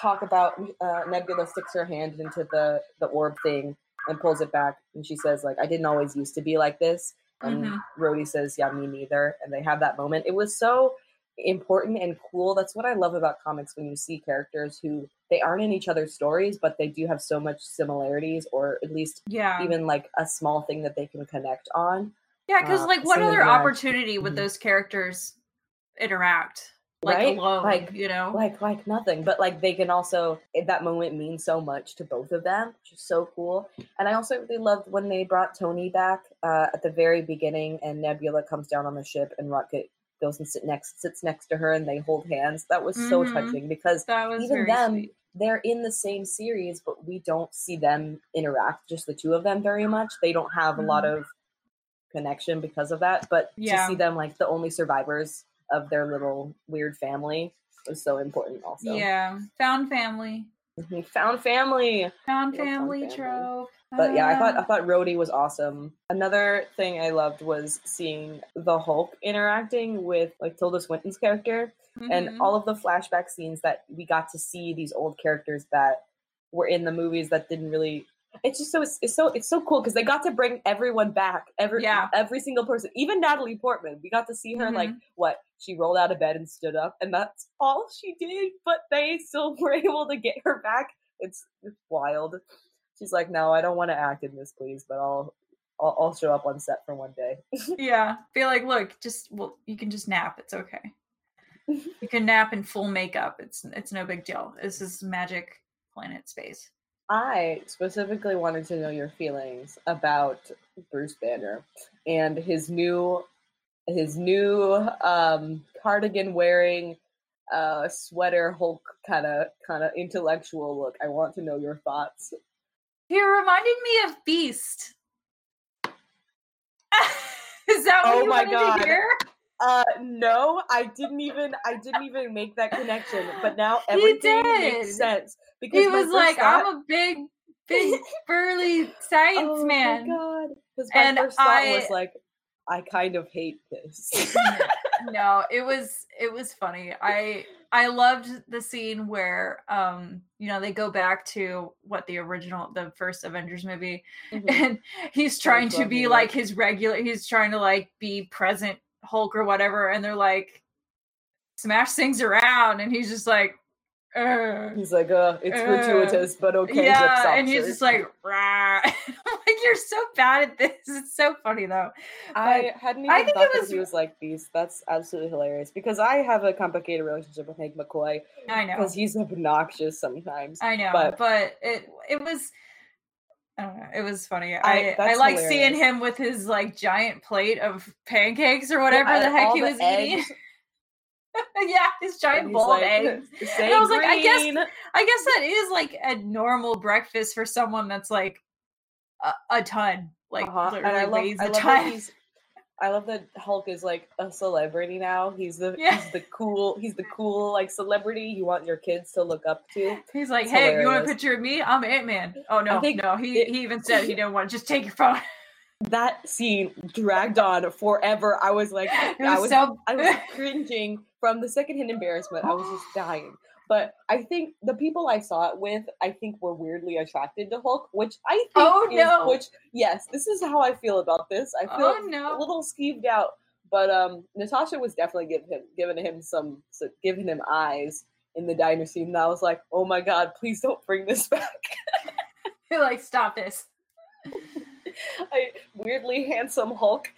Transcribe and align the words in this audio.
talk 0.01 0.23
about 0.23 0.55
uh, 0.81 1.03
Nebula 1.11 1.47
sticks 1.47 1.75
her 1.75 1.85
hand 1.85 2.19
into 2.19 2.45
the 2.51 2.83
the 2.99 3.07
orb 3.09 3.37
thing 3.43 3.77
and 4.09 4.19
pulls 4.19 4.41
it 4.41 4.51
back, 4.51 4.79
and 4.95 5.05
she 5.05 5.17
says 5.17 5.45
like, 5.45 5.59
I 5.61 5.67
didn't 5.67 5.85
always 5.85 6.17
used 6.17 6.35
to 6.37 6.41
be 6.41 6.57
like 6.57 6.79
this. 6.79 7.13
And 7.43 7.67
Mhm. 7.67 7.79
Rhodey 7.99 8.27
says, 8.27 8.57
Yeah, 8.57 8.71
me 8.71 8.87
neither. 8.87 9.37
And 9.45 9.53
they 9.53 9.63
have 9.63 9.81
that 9.81 9.99
moment. 9.99 10.25
It 10.27 10.35
was 10.35 10.59
so 10.59 10.97
important 11.39 11.99
and 12.03 12.17
cool. 12.31 12.55
That's 12.55 12.75
what 12.75 12.85
I 12.85 12.95
love 12.95 13.15
about 13.15 13.43
comics 13.43 13.77
when 13.77 13.87
you 13.87 13.97
see 13.97 14.19
characters 14.19 14.79
who 14.83 15.09
they 15.31 15.41
aren't 15.41 15.63
in 15.63 15.73
each 15.73 15.89
other's 15.89 16.15
stories, 16.15 16.59
but 16.59 16.77
they 16.79 16.89
do 16.89 17.07
have 17.07 17.23
so 17.23 17.39
much 17.39 17.61
similarities, 17.61 18.47
or 18.53 18.79
at 18.83 18.93
least 18.93 19.23
Yeah, 19.29 19.63
even 19.63 19.87
like 19.87 20.09
a 20.19 20.27
small 20.27 20.63
thing 20.63 20.83
that 20.83 20.97
they 20.97 21.07
can 21.07 21.25
connect 21.27 21.69
on. 21.75 22.13
yeah, 22.49 22.61
because 22.61 22.83
uh, 22.83 22.87
like, 22.87 23.05
what 23.05 23.21
other 23.23 23.45
opportunity 23.45 24.19
would 24.19 24.33
Mhm. 24.33 24.37
those 24.37 24.59
characters 24.59 25.35
interact 26.01 26.73
like 27.03 27.19
Right? 27.19 27.39
alone? 27.39 27.63
Like- 27.63 27.93
you 27.93 28.09
know, 28.09 28.33
Like 28.35 28.61
like 28.61 28.87
nothing, 28.87 29.23
but 29.23 29.39
like 29.39 29.61
they 29.61 29.73
can 29.75 29.89
also 29.91 30.41
that 30.67 30.83
moment 30.83 31.15
mean 31.15 31.39
so 31.39 31.61
much 31.61 31.95
to 31.97 32.05
both 32.05 32.33
of 32.33 32.43
them, 32.43 32.69
which 32.83 32.93
is 32.93 33.01
so 33.01 33.27
cool. 33.37 33.69
And 33.99 34.09
I 34.09 34.15
also 34.15 34.41
really 34.41 34.59
loved 34.59 34.91
when 34.91 35.09
they 35.09 35.25
brought 35.25 35.55
Tony 35.55 35.89
back 35.91 36.25
uh, 36.43 36.67
at 36.75 36.83
the 36.83 36.91
very 36.91 37.23
beginning, 37.23 37.79
and 37.83 38.01
Nebula 38.03 38.43
comes 38.43 38.67
down 38.67 38.85
on 38.87 38.95
the 38.95 39.05
ship, 39.05 39.33
and 39.39 39.51
Rocket 39.51 39.91
goes 40.21 40.39
and 40.39 40.49
sit 40.49 40.65
next 40.65 41.01
sits 41.01 41.23
next 41.23 41.47
to 41.47 41.57
her, 41.57 41.73
and 41.73 41.87
they 41.87 41.99
hold 41.99 42.27
hands. 42.29 42.67
That 42.71 42.85
was 42.85 42.97
so 43.09 43.25
Mhm. 43.25 43.33
touching 43.33 43.69
because 43.69 44.05
even 44.43 44.67
them 44.67 44.93
sweet. 44.93 45.15
they're 45.35 45.57
in 45.59 45.83
the 45.83 45.93
same 45.93 46.25
series 46.25 46.81
but 46.81 47.05
we 47.05 47.19
don't 47.21 47.55
see 47.55 47.77
them 47.77 48.21
interact 48.35 48.89
just 48.89 49.07
the 49.07 49.15
two 49.15 49.35
of 49.35 49.43
them 49.45 49.63
very 49.63 49.87
much 49.87 50.13
they 50.23 50.33
don't 50.33 50.53
have 50.55 50.79
a 50.79 50.83
lot 50.83 51.05
of 51.05 51.27
connection 52.11 52.61
because 52.61 52.91
of 52.91 53.01
that 53.01 53.29
but 53.31 53.51
Mm-hmm. 53.53 53.63
Yeah. 53.65 53.77
to 53.87 53.93
see 53.93 53.95
them 53.95 54.17
like 54.17 54.37
the 54.39 54.49
only 54.49 54.71
survivors 54.71 55.45
of 55.71 55.91
their 55.91 56.07
little 56.07 56.55
weird 56.67 56.97
family 56.97 57.53
was 57.87 58.03
so 58.03 58.17
important 58.19 58.65
also 58.65 58.97
Yeah, 58.97 59.39
found 59.59 59.91
family, 59.91 60.47
Mhm. 60.79 61.05
found 61.07 61.41
family 61.41 62.11
found 62.27 62.55
Yeah, 62.55 62.59
found 62.65 62.71
family 62.71 63.01
family. 63.09 63.17
trope. 63.17 63.71
but 63.97 64.15
yeah 64.15 64.27
i 64.29 64.35
thought 64.39 64.55
i 64.57 64.59
Ah. 64.61 64.65
thought 64.65 64.83
Rhodey 64.83 65.17
was 65.17 65.31
awesome 65.31 65.93
another 66.11 66.67
thing 66.77 67.01
i 67.01 67.11
loved 67.11 67.41
was 67.43 67.81
seeing 67.85 68.41
the 68.55 68.79
hulk 68.79 69.17
interacting 69.23 70.05
with 70.05 70.33
like 70.41 70.57
tilda 70.57 70.81
swinton's 70.81 71.17
character 71.19 71.73
and 72.11 72.29
Mhm. 72.29 72.41
all 72.41 72.55
of 72.55 72.65
the 72.65 72.75
flashback 72.75 73.29
scenes 73.29 73.61
that 73.63 73.85
we 73.89 74.05
got 74.05 74.29
to 74.31 74.39
see 74.39 74.73
these 74.73 74.93
old 74.93 75.19
characters 75.19 75.67
that 75.73 76.05
were 76.53 76.67
in 76.67 76.85
the 76.85 76.93
movies 76.93 77.29
that 77.31 77.49
didn't 77.49 77.71
really 77.71 78.07
it's 78.45 78.59
just 78.59 78.71
so 78.71 78.83
it's 78.83 79.15
so 79.15 79.29
it's 79.29 79.49
so 79.49 79.61
cool 79.63 79.81
because 79.81 79.95
they 79.95 80.03
got 80.03 80.23
to 80.23 80.31
bring 80.31 80.61
everyone 80.67 81.11
back 81.11 81.47
every 81.59 81.83
Yeah. 81.83 82.09
every 82.15 82.41
single 82.41 82.67
person 82.67 82.91
even 82.95 83.21
natalie 83.21 83.57
portman 83.57 83.99
we 84.03 84.11
got 84.11 84.27
to 84.27 84.35
see 84.35 84.55
her 84.57 84.71
like 84.71 84.91
mm-hmm. 84.91 84.99
what 85.17 85.39
she 85.59 85.77
rolled 85.77 85.97
out 85.97 86.13
of 86.13 86.21
bed 86.21 86.37
and 86.37 86.49
stood 86.49 86.77
up 86.77 86.97
and 87.01 87.13
that's 87.13 87.49
all 87.61 87.89
she 88.01 88.15
did 88.19 88.53
but 88.65 88.81
they 88.91 89.19
still 89.19 89.57
were 89.61 89.73
able 89.73 90.07
to 90.07 90.17
get 90.17 90.37
her 90.45 90.61
back 90.63 90.89
it's, 91.21 91.45
it's 91.63 91.77
wild 91.89 92.37
she's 92.99 93.13
like 93.13 93.31
no 93.31 93.53
i 93.53 93.61
don't 93.61 93.77
want 93.77 93.91
to 93.91 93.99
act 93.99 94.25
in 94.25 94.35
this 94.37 94.53
please 94.57 94.85
but 94.89 94.97
i'll 94.97 95.35
I'll, 95.81 95.97
I'll 96.01 96.15
show 96.15 96.35
up 96.35 96.47
on 96.47 96.59
set 96.61 96.85
for 96.85 96.95
one 96.95 97.15
day 97.17 97.37
yeah. 97.79 98.17
Be 98.35 98.45
like, 98.45 98.65
look, 98.65 98.99
just 99.01 99.31
well, 99.31 99.59
you 99.67 99.77
can 99.77 99.91
just 99.91 100.09
nap. 100.09 100.39
It's 100.39 100.55
okay. 100.55 100.81
You 102.01 102.09
can 102.09 102.25
nap 102.25 102.55
in 102.55 102.63
full 102.63 102.89
makeup. 102.89 103.37
It's 103.41 103.63
it's 103.75 103.93
no 103.93 104.07
big 104.07 104.25
deal. 104.25 104.55
This 104.63 104.81
is 104.81 105.03
magic 105.03 105.53
planet 105.93 106.27
space. 106.27 106.71
I 107.11 107.63
specifically 107.67 108.37
wanted 108.37 108.67
to 108.67 108.77
know 108.77 108.91
your 108.91 109.09
feelings 109.09 109.79
about 109.87 110.51
Bruce 110.93 111.15
Banner 111.15 111.63
and 112.07 112.37
his 112.37 112.69
new 112.69 113.25
his 113.87 114.19
new 114.19 114.75
um 115.03 115.65
cardigan 115.83 116.35
wearing 116.35 116.97
uh 117.53 117.89
sweater 117.89 118.53
Hulk 118.53 118.83
kind 119.07 119.25
of 119.25 119.47
kind 119.67 119.83
of 119.83 119.93
intellectual 119.97 120.79
look. 120.79 120.97
I 121.03 121.09
want 121.09 121.35
to 121.37 121.43
know 121.43 121.57
your 121.57 121.77
thoughts. 121.77 122.35
He 123.09 123.19
reminded 123.23 123.77
me 123.83 124.11
of 124.11 124.25
Beast. 124.27 124.95
is 127.71 127.85
that 127.85 128.03
what 128.05 128.17
Oh 128.17 128.23
you 128.25 128.29
my 128.29 128.45
wanted 128.45 128.51
God. 128.53 128.77
to 128.79 128.85
hear? 128.85 129.09
Uh 129.61 129.85
no, 130.01 130.63
I 130.71 130.85
didn't 130.97 131.21
even 131.21 131.55
I 131.67 131.77
didn't 131.77 132.05
even 132.05 132.33
make 132.33 132.55
that 132.57 132.71
connection, 132.71 133.27
but 133.43 133.57
now 133.57 133.81
everything 133.89 134.43
makes 134.43 134.97
sense 134.97 135.37
because 135.61 135.81
He 135.81 135.89
was 135.89 136.13
like, 136.13 136.37
thought- 136.37 136.65
I'm 136.67 136.77
a 136.77 136.83
big, 136.87 137.19
big, 137.67 138.01
burly 138.27 138.93
science 139.01 139.65
man. 139.65 140.03
oh 140.03 140.07
man. 140.07 140.09
my 140.09 140.15
god. 140.17 140.49
Because 140.77 140.91
my 140.95 141.01
And 141.03 141.19
first 141.19 141.37
thought 141.37 141.67
was 141.67 141.91
like 141.91 142.13
I 142.71 142.83
kind 142.83 143.17
of 143.17 143.29
hate 143.33 143.61
this. 143.73 144.37
no, 145.11 145.43
it 145.51 145.63
was 145.63 146.07
it 146.21 146.33
was 146.33 146.53
funny. 146.55 146.95
I 147.01 147.47
I 147.73 147.89
loved 147.89 148.29
the 148.49 148.61
scene 148.61 149.09
where 149.09 149.65
um 149.69 150.23
you 150.39 150.49
know 150.49 150.61
they 150.61 150.73
go 150.73 150.91
back 150.91 151.25
to 151.27 151.73
what 151.83 152.07
the 152.07 152.19
original 152.19 152.71
the 152.75 152.93
first 152.97 153.25
Avengers 153.25 153.65
movie 153.65 154.05
Mhm. 154.33 154.51
and 154.51 154.79
he's 155.13 155.39
trying 155.39 155.69
to 155.71 155.85
be 155.87 156.07
like- 156.07 156.31
his 156.31 156.55
regular 156.57 156.97
he's 156.97 157.27
trying 157.27 157.51
to 157.51 157.59
like 157.59 157.91
be 157.99 158.23
present 158.31 158.79
Hulk 159.05 159.35
or 159.37 159.45
whatever 159.45 159.89
and 159.91 160.05
they're 160.05 160.17
like 160.17 160.63
smash 161.57 161.93
things 161.93 162.21
around 162.23 162.81
and 162.81 162.93
he's 162.93 163.09
just 163.09 163.27
like 163.27 163.55
uh, 164.17 164.71
He's 164.75 164.91
like, 164.91 165.11
uh, 165.11 165.37
it's 165.43 165.61
Uh, 165.61 165.67
gratuitous, 165.67 166.35
but 166.35 166.57
okay. 166.57 166.87
yeah, 166.87 167.35
and 167.35 167.47
he's 167.47 167.67
just 167.67 167.83
like, 167.83 168.07
Rah. 168.25 168.81
Like, 169.47 169.57
you're 169.63 169.75
so 169.77 169.97
bad 170.17 170.43
at 170.51 170.59
this. 170.59 170.73
It's 170.89 171.15
so 171.15 171.37
funny 171.43 171.67
though. 171.67 171.91
I 172.35 172.73
hadn't 172.81 173.05
even 173.05 173.15
I 173.15 173.23
think 173.23 173.35
thought 173.37 173.45
it 173.45 173.53
that 173.53 173.61
was- 173.61 173.71
he 173.71 173.79
was 173.79 173.93
like 173.93 174.19
these. 174.19 174.49
That's 174.55 174.83
absolutely 174.89 175.31
hilarious 175.31 175.71
because 175.71 175.99
I 175.99 176.17
have 176.17 176.43
a 176.45 176.53
complicated 176.55 177.05
relationship 177.05 177.47
with 177.49 177.59
Hank 177.59 177.77
McCoy 177.77 178.21
I 178.49 178.65
know. 178.65 178.77
because 178.79 178.95
he's 178.95 179.15
obnoxious 179.17 180.01
sometimes. 180.01 180.59
I 180.63 180.77
know, 180.77 180.91
but, 180.93 181.19
but- 181.19 181.57
it 181.63 181.89
it 182.09 182.21
was 182.23 182.51
I 183.59 183.63
don't 183.63 183.77
know, 183.77 183.87
it 183.95 184.03
was 184.03 184.27
funny. 184.27 184.55
I 184.57 184.95
I- 184.99 185.11
I, 185.11 185.15
like 185.17 185.39
seeing 185.39 185.75
him 185.75 185.99
with 186.01 186.17
his 186.17 186.47
like 186.47 186.77
giant 186.77 187.23
plate 187.25 187.59
of 187.59 187.93
pancakes 188.07 188.71
or 188.71 188.81
whatever 188.81 189.11
Yeah, 189.11 189.19
the 189.19 189.31
heck 189.37 189.53
he 189.53 189.63
was 189.63 189.81
eating. 189.81 190.25
yeah, 191.69 191.89
his 192.01 192.19
giant 192.19 192.53
bowl 192.53 192.69
like, 192.69 192.83
of 192.83 192.89
eggs. 192.89 193.27
Say 193.57 193.73
I 193.73 193.79
was 193.81 193.91
like, 193.91 194.05
I 194.05 194.21
guess- 194.23 194.43
green." 194.43 194.59
I 194.59 195.05
guess 195.05 195.25
that 195.25 195.43
is 195.45 195.71
like 195.71 195.97
a 196.03 196.15
normal 196.17 196.77
breakfast 196.77 197.35
for 197.35 197.45
someone 197.45 197.89
that's 197.89 198.11
like 198.11 198.39
a, 199.25 199.33
a 199.51 199.63
ton. 199.63 200.11
Like 200.31 200.47
Uh-huh, 200.47 200.71
literally 200.73 200.89
and 200.89 200.97
I 200.97 201.05
love, 201.05 201.13
weighs 201.25 201.37
I 201.41 201.45
a 201.45 201.47
love 201.47 201.55
that 201.55 201.63
ton. 201.63 201.91
he's. 201.93 202.13
I 202.81 202.91
love 202.91 203.07
that 203.07 203.27
Hulk 203.37 203.69
is 203.69 203.83
like 203.83 204.09
a 204.19 204.31
celebrity 204.31 204.99
now. 204.99 205.31
He's 205.31 205.59
the 205.59 205.75
Yeah. 205.79 205.97
he's 206.01 206.13
the 206.13 206.21
cool 206.21 206.79
he's 206.79 206.95
the 206.95 207.05
cool 207.13 207.53
like 207.53 207.71
celebrity 207.71 208.23
you 208.23 208.45
want 208.45 208.65
your 208.65 208.77
kids 208.77 209.13
to 209.13 209.23
look 209.23 209.45
up 209.47 209.69
to. 209.75 209.99
He's 210.13 210.31
like, 210.31 210.45
It's 210.45 210.53
"Hey, 210.53 210.81
you 210.81 210.87
want 210.87 211.05
a 211.05 211.07
picture 211.07 211.35
of 211.35 211.41
me? 211.41 211.61
I'm 211.63 211.83
Ant 211.85 212.07
Man." 212.07 212.35
Oh 212.49 212.61
no, 212.61 212.81
no. 212.81 213.17
He 213.17 213.41
it- 213.41 213.49
he 213.49 213.63
even 213.63 213.83
said 213.83 214.03
he 214.05 214.15
didn't 214.15 214.33
want. 214.33 214.49
To. 214.51 214.57
Just 214.57 214.69
take 214.69 214.85
your 214.85 214.95
phone. 214.95 215.21
That 215.83 216.29
scene 216.29 216.73
dragged 216.93 217.39
on 217.39 217.71
forever. 217.71 218.37
I 218.43 218.51
was 218.51 218.73
like, 218.73 218.89
It 218.93 219.21
I 219.25 219.35
was, 219.39 219.43
was 219.43 219.51
so. 219.51 219.79
I 219.87 219.95
was 219.95 220.17
cringing 220.35 221.05
from 221.21 221.41
the 221.41 221.49
secondhand 221.49 221.89
embarrassment. 221.89 222.45
I 222.45 222.53
was 222.53 222.69
just 222.69 222.85
dying. 222.97 223.37
But 223.69 223.95
I 224.09 224.23
think 224.23 224.55
the 224.63 224.75
people 224.75 225.09
I 225.09 225.21
saw 225.21 225.51
it 225.51 225.59
with, 225.61 225.85
I 226.01 226.11
think 226.11 226.37
were 226.41 226.55
weirdly 226.55 226.97
attracted 226.97 227.51
to 227.51 227.61
Hulk, 227.61 227.89
which 227.93 228.15
I 228.27 228.37
think 228.37 228.51
Oh, 228.57 228.89
is, 228.91 228.97
no. 228.97 229.29
which 229.29 229.45
yes, 229.75 230.07
this 230.11 230.27
is 230.27 230.41
how 230.41 230.61
I 230.61 230.75
feel 230.75 231.01
about 231.01 231.29
this. 231.29 231.53
I 231.61 231.67
feel 231.77 231.95
Oh, 231.99 232.07
no. 232.07 232.37
a 232.37 232.39
little 232.39 232.63
skeeved 232.63 233.05
out. 233.05 233.31
But 233.71 233.91
um 233.91 234.25
Natasha 234.35 234.79
was 234.79 234.95
definitely 234.95 235.27
giving 235.27 235.49
him 235.51 235.61
giving 235.77 235.99
him 236.05 236.23
some 236.23 236.63
giving 237.03 237.29
him 237.29 237.43
eyes 237.51 238.05
in 238.37 238.47
the 238.47 238.55
diner 238.55 238.87
scene. 238.87 239.09
And 239.09 239.17
I 239.19 239.27
was 239.27 239.43
like, 239.43 239.61
oh 239.71 239.85
my 239.85 240.01
god, 240.01 240.33
please 240.41 240.61
don't 240.63 240.85
bring 240.87 241.05
this 241.05 241.29
back. 241.35 241.51
You're 242.71 242.81
like, 242.81 243.03
stop 243.03 243.37
this. 243.37 243.67
I 245.33 245.51
weirdly 245.75 246.25
handsome 246.25 246.75
Hulk 246.75 247.09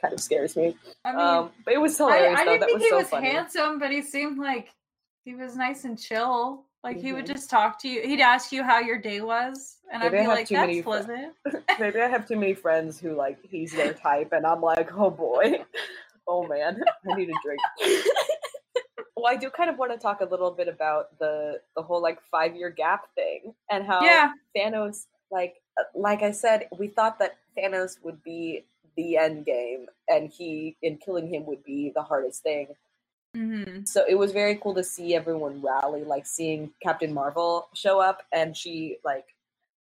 kind 0.00 0.12
of 0.12 0.20
scares 0.20 0.56
me. 0.56 0.76
I 1.04 1.12
mean, 1.12 1.20
um, 1.20 1.50
but 1.64 1.74
it 1.74 1.80
was 1.80 1.98
I, 2.00 2.04
hilarious 2.16 2.40
I 2.40 2.44
though. 2.44 2.50
didn't 2.50 2.60
That 2.60 2.66
think 2.66 2.74
was 2.78 2.82
he 2.84 2.90
so 2.90 2.96
was 2.98 3.08
funny. 3.08 3.28
handsome, 3.30 3.78
but 3.78 3.90
he 3.92 4.02
seemed 4.02 4.38
like 4.38 4.68
he 5.24 5.34
was 5.34 5.56
nice 5.56 5.84
and 5.84 5.98
chill. 5.98 6.64
Like 6.82 6.96
he 7.00 7.12
would 7.12 7.26
Mhm. 7.26 7.34
just 7.34 7.48
talk 7.48 7.78
to 7.80 7.88
you. 7.88 8.02
He'd 8.02 8.20
ask 8.20 8.50
you 8.50 8.64
how 8.64 8.80
your 8.80 8.98
day 8.98 9.20
was, 9.20 9.78
and 9.92 10.02
Maybe 10.02 10.18
I'd 10.18 10.22
be 10.22 10.26
like, 10.26 10.48
"That's 10.48 10.82
pleasant." 10.82 11.36
Maybe 11.78 12.00
I 12.00 12.08
have 12.08 12.26
too 12.26 12.36
many 12.36 12.54
friends 12.54 12.98
who 12.98 13.14
like 13.14 13.38
he's 13.44 13.72
their 13.72 13.92
type, 14.08 14.32
and 14.32 14.44
I'm 14.44 14.60
like, 14.60 14.92
oh 14.98 15.10
boy, 15.10 15.64
oh 16.26 16.46
man, 16.48 16.82
I 17.08 17.14
need 17.14 17.30
a 17.30 17.34
drink. 17.44 17.60
well, 19.16 19.26
I 19.32 19.36
do 19.36 19.48
kind 19.48 19.70
of 19.70 19.78
want 19.78 19.92
to 19.92 19.98
talk 19.98 20.22
a 20.22 20.24
little 20.24 20.50
bit 20.50 20.66
about 20.66 21.16
the 21.20 21.60
the 21.76 21.82
whole 21.82 22.02
like 22.02 22.20
five 22.20 22.56
year 22.56 22.70
gap 22.70 23.14
thing 23.14 23.54
and 23.70 23.86
how 23.86 24.04
yeah, 24.04 24.32
Thanos, 24.56 25.06
like 25.30 25.62
uh, 25.78 25.84
like 25.94 26.22
I 26.22 26.32
said, 26.32 26.68
we 26.76 26.88
thought 26.88 27.20
that 27.20 27.38
Thanos 27.56 28.02
would 28.02 28.24
be 28.24 28.64
the 28.96 29.18
end 29.18 29.46
game, 29.46 29.86
and 30.08 30.28
he 30.28 30.76
in 30.82 30.98
killing 30.98 31.28
him 31.32 31.46
would 31.46 31.62
be 31.62 31.92
the 31.94 32.02
hardest 32.02 32.42
thing. 32.42 32.74
Hmm 33.34 33.84
So 33.84 34.04
it 34.08 34.14
was 34.16 34.32
very 34.32 34.56
cool 34.56 34.74
to 34.74 34.84
see 34.84 35.14
everyone 35.14 35.62
rally, 35.62 36.04
like 36.04 36.26
seeing 36.26 36.70
Captain 36.82 37.12
Marvel 37.12 37.68
show 37.74 38.00
up, 38.00 38.22
and 38.32 38.56
she 38.56 38.98
like 39.04 39.26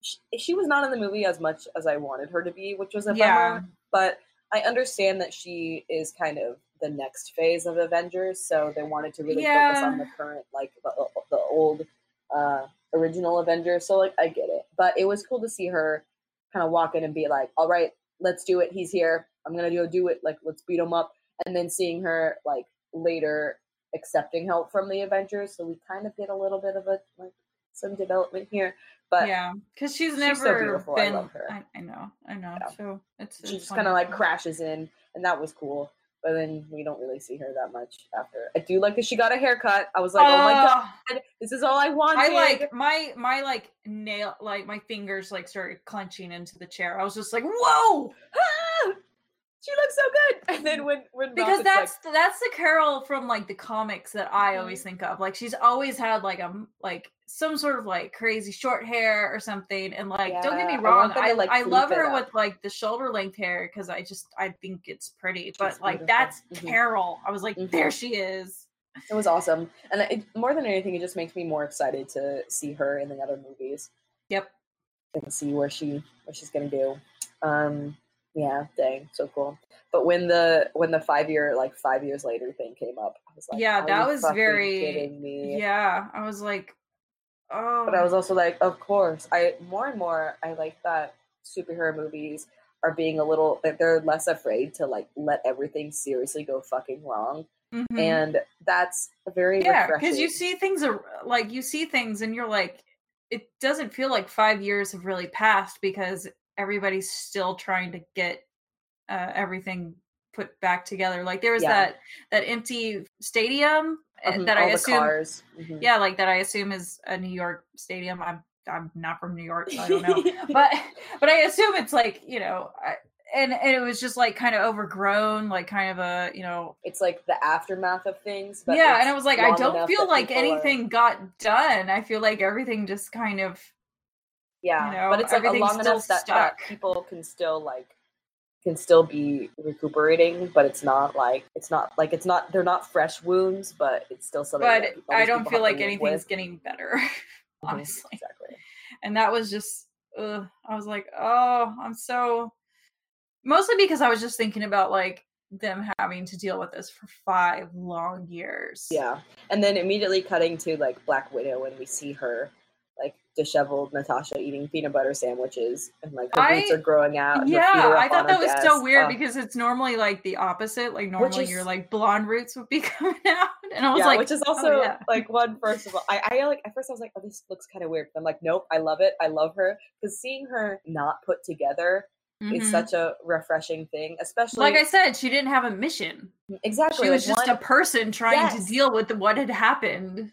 she, 0.02 0.18
she 0.38 0.54
was 0.54 0.66
not 0.66 0.84
in 0.84 0.90
the 0.90 0.96
movie 0.96 1.24
as 1.24 1.40
much 1.40 1.66
as 1.76 1.86
I 1.86 1.96
wanted 1.96 2.30
her 2.30 2.42
to 2.42 2.50
be, 2.50 2.74
which 2.74 2.94
was 2.94 3.06
a 3.06 3.14
Yeah. 3.14 3.34
bummer. 3.34 3.64
But 3.92 4.18
I 4.52 4.60
understand 4.60 5.20
that 5.20 5.34
she 5.34 5.84
is 5.88 6.12
kind 6.12 6.38
of 6.38 6.56
the 6.80 6.88
next 6.88 7.32
phase 7.34 7.66
of 7.66 7.76
Avengers, 7.76 8.40
so 8.40 8.72
they 8.74 8.82
wanted 8.82 9.14
to 9.14 9.24
really 9.24 9.44
focus 9.44 9.82
on 9.82 9.98
the 9.98 10.06
current, 10.16 10.44
like 10.54 10.72
the 10.84 10.92
the 11.30 11.38
old 11.38 11.86
uh, 12.34 12.66
original 12.94 13.38
Avengers. 13.40 13.86
So 13.86 13.98
like 13.98 14.14
I 14.18 14.28
get 14.28 14.48
it, 14.48 14.62
but 14.76 14.94
it 14.96 15.06
was 15.06 15.24
cool 15.26 15.40
to 15.40 15.48
see 15.48 15.66
her 15.66 16.04
kind 16.52 16.64
of 16.64 16.70
walk 16.70 16.94
in 16.94 17.04
and 17.04 17.14
be 17.14 17.28
like, 17.28 17.50
"All 17.56 17.68
right, 17.68 17.92
let's 18.20 18.44
do 18.44 18.60
it. 18.60 18.72
He's 18.72 18.90
here. 18.92 19.26
I'm 19.46 19.54
gonna 19.56 19.70
go 19.70 19.86
do 19.86 20.08
it. 20.08 20.20
Like 20.22 20.38
let's 20.44 20.62
beat 20.62 20.78
him 20.78 20.92
up." 20.92 21.12
And 21.46 21.54
then 21.56 21.68
seeing 21.70 22.02
her 22.02 22.38
like 22.46 22.66
later 22.92 23.58
accepting 23.94 24.46
help 24.46 24.70
from 24.70 24.88
the 24.88 25.02
Avengers, 25.02 25.56
so 25.56 25.66
we 25.66 25.76
kind 25.88 26.06
of 26.06 26.16
get 26.16 26.28
a 26.28 26.36
little 26.36 26.60
bit 26.60 26.76
of 26.76 26.86
a 26.86 26.98
like 27.18 27.32
some 27.72 27.94
development 27.94 28.48
here. 28.50 28.74
But 29.10 29.28
yeah, 29.28 29.52
because 29.74 29.94
she's 29.96 30.12
she's 30.12 30.18
so 30.18 30.44
never 30.44 30.58
beautiful. 30.62 30.94
I 30.98 31.10
been. 31.10 31.14
her. 31.14 31.46
I, 31.50 31.62
I 31.76 31.80
know, 31.80 32.10
I 32.28 32.34
know. 32.34 32.56
Yeah. 32.60 32.68
So 32.76 33.00
it's 33.18 33.38
she 33.38 33.56
it's 33.56 33.64
just 33.64 33.74
kind 33.74 33.88
of 33.88 33.92
like 33.92 34.10
crashes 34.10 34.60
in, 34.60 34.88
and 35.14 35.24
that 35.24 35.40
was 35.40 35.52
cool. 35.52 35.90
But 36.22 36.34
then 36.34 36.66
we 36.70 36.84
don't 36.84 37.00
really 37.00 37.18
see 37.18 37.38
her 37.38 37.46
that 37.54 37.72
much 37.72 38.06
after. 38.16 38.50
I 38.54 38.58
do 38.58 38.78
like 38.78 38.94
that 38.96 39.06
she 39.06 39.16
got 39.16 39.32
a 39.32 39.36
haircut. 39.36 39.88
I 39.96 40.00
was 40.00 40.12
like, 40.12 40.26
oh 40.26 40.38
my 40.38 40.52
god, 40.52 41.22
this 41.40 41.50
is 41.50 41.62
all 41.62 41.78
I 41.78 41.88
wanted. 41.88 42.20
I 42.20 42.28
like 42.28 42.72
my 42.72 43.12
my 43.16 43.40
like 43.40 43.72
nail 43.86 44.36
like 44.40 44.66
my 44.66 44.78
fingers 44.80 45.32
like 45.32 45.48
started 45.48 45.82
clenching 45.86 46.30
into 46.30 46.58
the 46.58 46.66
chair. 46.66 47.00
I 47.00 47.04
was 47.04 47.14
just 47.14 47.32
like, 47.32 47.44
whoa, 47.44 48.12
Ah! 48.36 48.69
She 49.62 49.70
looks 49.72 49.94
so 49.96 50.02
good. 50.12 50.36
And 50.56 50.66
then 50.66 50.84
when 50.84 51.04
when 51.12 51.34
because 51.34 51.62
that's 51.62 51.96
like, 52.04 52.12
that's 52.14 52.38
the 52.40 52.50
Carol 52.54 53.02
from 53.02 53.28
like 53.28 53.46
the 53.46 53.54
comics 53.54 54.12
that 54.12 54.32
I 54.32 54.56
always 54.56 54.82
think 54.82 55.02
of. 55.02 55.20
Like 55.20 55.34
she's 55.34 55.54
always 55.54 55.96
had 55.96 56.22
like 56.22 56.40
a 56.40 56.52
like 56.82 57.10
some 57.26 57.56
sort 57.56 57.78
of 57.78 57.86
like 57.86 58.12
crazy 58.12 58.50
short 58.52 58.84
hair 58.84 59.32
or 59.32 59.38
something. 59.38 59.92
And 59.92 60.08
like, 60.08 60.32
don't 60.42 60.56
get 60.56 60.66
me 60.66 60.72
Yeah, 60.72 60.80
I 60.80 60.82
wrong, 60.82 61.12
I 61.14 61.32
like, 61.34 61.48
I 61.50 61.62
love 61.62 61.90
her 61.90 62.12
with 62.12 62.28
like 62.34 62.60
the 62.62 62.68
shoulder 62.70 63.10
length 63.12 63.36
hair 63.36 63.70
because 63.72 63.88
I 63.88 64.02
just 64.02 64.26
I 64.36 64.48
think 64.60 64.82
it's 64.86 65.10
pretty. 65.20 65.52
But 65.58 65.68
It's 65.72 65.80
like 65.80 66.00
beautiful. 66.00 66.06
that's 66.18 66.42
Mhm. 66.52 66.68
Carol. 66.68 67.20
I 67.26 67.30
was 67.30 67.42
like, 67.42 67.56
Mhm. 67.56 67.70
there 67.70 67.90
she 67.92 68.16
is. 68.16 68.66
it 69.08 69.14
was 69.14 69.28
awesome, 69.28 69.70
and 69.92 70.00
it, 70.10 70.24
more 70.36 70.52
than 70.52 70.66
anything, 70.66 70.96
it 70.96 71.00
just 71.00 71.14
makes 71.14 71.36
me 71.36 71.44
more 71.44 71.62
excited 71.62 72.08
to 72.08 72.42
see 72.48 72.72
her 72.72 72.98
in 72.98 73.08
the 73.08 73.16
other 73.22 73.36
movies. 73.36 73.90
Yep. 74.30 74.50
and 75.14 75.32
see 75.32 75.52
where 75.52 75.70
she 75.70 76.02
what 76.24 76.34
she's 76.36 76.50
gonna 76.50 76.68
do. 76.68 76.96
Um, 77.42 77.96
yeah, 78.34 78.66
dang, 78.76 79.08
so 79.12 79.28
cool. 79.28 79.58
But 79.92 80.06
when 80.06 80.28
the 80.28 80.70
when 80.74 80.90
the 80.90 81.00
five 81.00 81.28
year 81.30 81.54
like 81.56 81.74
five 81.76 82.04
years 82.04 82.24
later 82.24 82.52
thing 82.52 82.74
came 82.78 82.98
up, 82.98 83.16
I 83.28 83.32
was 83.34 83.48
like, 83.50 83.60
Yeah, 83.60 83.80
"Are 83.80 83.86
that 83.86 84.06
was 84.06 84.24
very- 84.34 84.80
kidding 84.80 85.20
me. 85.20 85.58
Yeah, 85.58 86.06
I 86.14 86.24
was 86.24 86.40
like, 86.40 86.74
oh, 87.50 87.84
But 87.86 87.94
I 87.96 88.02
was 88.02 88.12
also 88.12 88.34
like, 88.34 88.56
of 88.60 88.78
course. 88.78 89.26
I 89.32 89.54
more 89.68 89.88
and 89.88 89.98
more 89.98 90.36
I 90.44 90.52
like 90.54 90.76
that 90.84 91.14
superhero 91.44 91.94
movies 91.96 92.46
are 92.84 92.92
being 92.92 93.18
a 93.18 93.24
little 93.24 93.60
that 93.64 93.78
they're 93.78 94.00
less 94.00 94.26
afraid 94.26 94.74
to 94.74 94.86
like 94.86 95.08
let 95.16 95.42
everything 95.44 95.90
seriously 95.92 96.44
go 96.44 96.60
fucking 96.60 97.02
wrong. 97.04 97.46
mhm. 97.74 97.98
And 97.98 98.40
that's 98.64 99.10
a 99.26 99.30
very 99.32 99.62
yeah, 99.62 99.86
because 99.86 100.18
you 100.18 100.28
see 100.30 100.54
things 100.54 100.82
are 100.82 101.02
like 101.24 101.50
you 101.50 101.62
see 101.62 101.84
things, 101.84 102.22
and 102.22 102.34
you're 102.34 102.48
like, 102.48 102.84
it 103.30 103.50
doesn't 103.60 103.92
feel 103.92 104.08
like 104.10 104.28
five 104.28 104.62
years 104.62 104.92
have 104.92 105.04
really 105.04 105.26
passed 105.26 105.80
because 105.80 106.26
everybody's 106.64 107.10
still 107.10 107.54
trying 107.54 107.90
to 107.92 108.00
get 108.14 108.44
uh, 109.08 109.32
everything 109.34 109.94
put 110.32 110.58
back 110.60 110.84
together. 110.84 111.24
Like 111.24 111.40
there 111.42 111.52
was 111.52 111.62
Yeah. 111.62 111.70
that 111.70 112.00
that 112.30 112.42
empty 112.48 113.06
stadium 113.20 113.98
uh, 114.24 114.32
Mhm, 114.32 114.46
that 114.46 114.58
I 114.58 114.66
assume. 114.70 115.02
Mhm. 115.58 115.78
yeah, 115.82 115.96
like 115.96 116.16
that 116.18 116.28
I 116.28 116.36
assume 116.36 116.70
is 116.72 117.00
a 117.06 117.16
New 117.16 117.30
York 117.30 117.64
stadium. 117.76 118.22
I'm 118.22 118.44
I'm 118.70 118.90
not 118.94 119.18
from 119.18 119.34
New 119.34 119.42
York, 119.42 119.70
so 119.70 119.80
I 119.82 119.88
don't 119.88 120.02
know, 120.02 120.22
but 120.52 120.70
but 121.18 121.28
I 121.28 121.38
assume 121.42 121.74
it's 121.74 121.92
like 121.92 122.20
you 122.26 122.38
know, 122.38 122.70
I, 122.78 122.96
and 123.34 123.52
and 123.52 123.72
it 123.74 123.80
was 123.80 123.98
just 124.00 124.16
like 124.16 124.36
kind 124.36 124.54
of 124.54 124.60
overgrown, 124.60 125.48
like 125.48 125.66
kind 125.66 125.90
of 125.90 125.98
a 125.98 126.30
you 126.34 126.42
know 126.42 126.76
it's 126.84 127.00
like 127.00 127.24
the 127.26 127.42
aftermath 127.44 128.06
of 128.06 128.20
things. 128.20 128.62
But 128.64 128.76
yeah, 128.76 129.00
and 129.00 129.08
I 129.08 129.12
was 129.14 129.24
like, 129.24 129.38
I 129.40 129.56
don't 129.56 129.86
feel 129.88 130.06
like 130.06 130.28
people 130.28 130.42
are- 130.42 130.46
anything 130.54 130.88
got 130.88 131.38
done. 131.38 131.88
I 131.90 132.02
feel 132.02 132.20
like 132.20 132.42
everything 132.42 132.86
just 132.86 133.10
kind 133.10 133.40
of 133.40 133.58
yeah, 134.62 134.90
you 134.90 134.96
know, 134.96 135.10
but 135.10 135.20
it's 135.20 135.32
like 135.32 135.44
a 135.44 135.50
long 135.52 135.80
enough 135.80 136.06
that, 136.08 136.26
that 136.26 136.58
people 136.68 137.02
can 137.08 137.22
still 137.22 137.60
like 137.60 137.96
can 138.62 138.76
still 138.76 139.02
be 139.02 139.50
recuperating, 139.62 140.48
but 140.54 140.66
it's 140.66 140.82
not 140.82 141.16
like 141.16 141.44
it's 141.54 141.70
not 141.70 141.92
like 141.96 142.12
it's 142.12 142.26
not 142.26 142.52
they're 142.52 142.62
not 142.62 142.90
fresh 142.90 143.22
wounds, 143.22 143.72
but 143.72 144.06
it's 144.10 144.26
still 144.26 144.44
something. 144.44 144.68
but 145.06 145.14
I 145.14 145.24
don't 145.24 145.48
feel 145.48 145.62
like 145.62 145.80
anything's 145.80 146.00
with. 146.22 146.28
getting 146.28 146.56
better, 146.56 146.90
Mhm, 147.64 147.72
honestly. 147.72 148.10
exactly. 148.12 148.56
And 149.02 149.16
that 149.16 149.32
was 149.32 149.50
just, 149.50 149.86
ugh, 150.18 150.46
I 150.66 150.74
was 150.74 150.86
like, 150.86 151.06
oh, 151.18 151.74
I'm 151.82 151.94
so. 151.94 152.52
Mostly 153.44 153.76
because 153.78 154.02
I 154.02 154.10
was 154.10 154.20
just 154.20 154.36
thinking 154.36 154.64
about 154.64 154.90
like 154.90 155.24
them 155.50 155.88
having 155.98 156.26
to 156.26 156.36
deal 156.36 156.58
with 156.60 156.72
this 156.72 156.90
for 156.90 157.06
five 157.24 157.68
long 157.74 158.26
years. 158.28 158.86
Yeah, 158.90 159.20
and 159.48 159.64
then 159.64 159.78
immediately 159.78 160.20
cutting 160.20 160.58
to 160.58 160.76
like 160.76 161.04
Black 161.06 161.32
Widow 161.32 161.60
when 161.62 161.78
we 161.78 161.86
see 161.86 162.12
her 162.12 162.50
disheveled 163.44 163.92
Natasha 163.92 164.38
eating 164.38 164.68
peanut 164.68 164.92
butter 164.92 165.14
sandwiches 165.14 165.92
and 166.02 166.12
like 166.12 166.28
her 166.34 166.54
boots 166.54 166.70
I- 166.70 166.74
are 166.74 166.78
growing 166.78 167.16
out. 167.16 167.40
and 167.42 167.42
her 167.42 167.46
feet 167.46 167.52
Yeah, 167.54 167.94
I 167.96 168.08
thought 168.08 168.28
that 168.28 168.38
was 168.38 168.48
desk. 168.48 168.66
so 168.66 168.82
weird 168.82 169.08
because 169.08 169.36
it's 169.36 169.56
normally 169.56 169.96
like 169.96 170.22
the 170.22 170.36
opposite. 170.36 170.92
Like 170.92 171.10
normally 171.10 171.46
your 171.46 171.60
is- 171.60 171.66
like 171.66 171.90
blonde 171.90 172.28
roots 172.28 172.54
would 172.56 172.68
be 172.68 172.80
coming 172.98 173.14
out, 173.26 173.48
and 173.74 173.86
I 173.86 173.90
was 173.92 174.00
yeah, 174.00 174.06
like, 174.06 174.18
which 174.18 174.30
is 174.30 174.42
oh, 174.46 174.54
also 174.54 174.82
yeah. 174.82 174.98
like 175.08 175.28
one. 175.30 175.58
First 175.58 175.86
of 175.86 175.94
all, 175.94 176.04
I, 176.10 176.20
I 176.42 176.46
like 176.46 176.60
at 176.66 176.74
first 176.74 176.90
I 176.90 176.92
was 176.92 177.00
like, 177.00 177.12
oh, 177.16 177.20
this 177.24 177.44
looks 177.48 177.66
kind 177.66 177.82
of 177.84 177.90
weird. 177.90 178.08
But 178.12 178.20
I'm 178.20 178.24
like, 178.24 178.42
nope, 178.42 178.66
I 178.70 178.78
love 178.78 179.00
it. 179.00 179.14
I 179.20 179.28
love 179.28 179.54
her 179.56 179.78
because 180.02 180.20
seeing 180.20 180.46
her 180.46 180.80
not 180.86 181.22
put 181.24 181.42
together 181.44 182.04
is 182.42 182.62
Mhm. 182.68 182.70
such 182.70 182.92
a 182.94 183.14
refreshing 183.24 183.86
thing, 183.88 184.16
especially 184.20 184.60
like 184.60 184.74
I 184.74 184.84
said, 184.84 185.12
she 185.14 185.28
didn't 185.28 185.50
have 185.50 185.64
a 185.64 185.70
mission. 185.70 186.30
exactly. 186.64 187.06
She 187.06 187.10
was 187.10 187.26
like, 187.28 187.36
just 187.36 187.48
one- 187.48 187.56
a 187.56 187.60
person 187.60 188.10
trying 188.12 188.38
Yes. 188.38 188.64
to 188.64 188.70
deal 188.72 188.90
with 188.92 189.10
what 189.12 189.36
had 189.36 189.50
happened. 189.50 190.32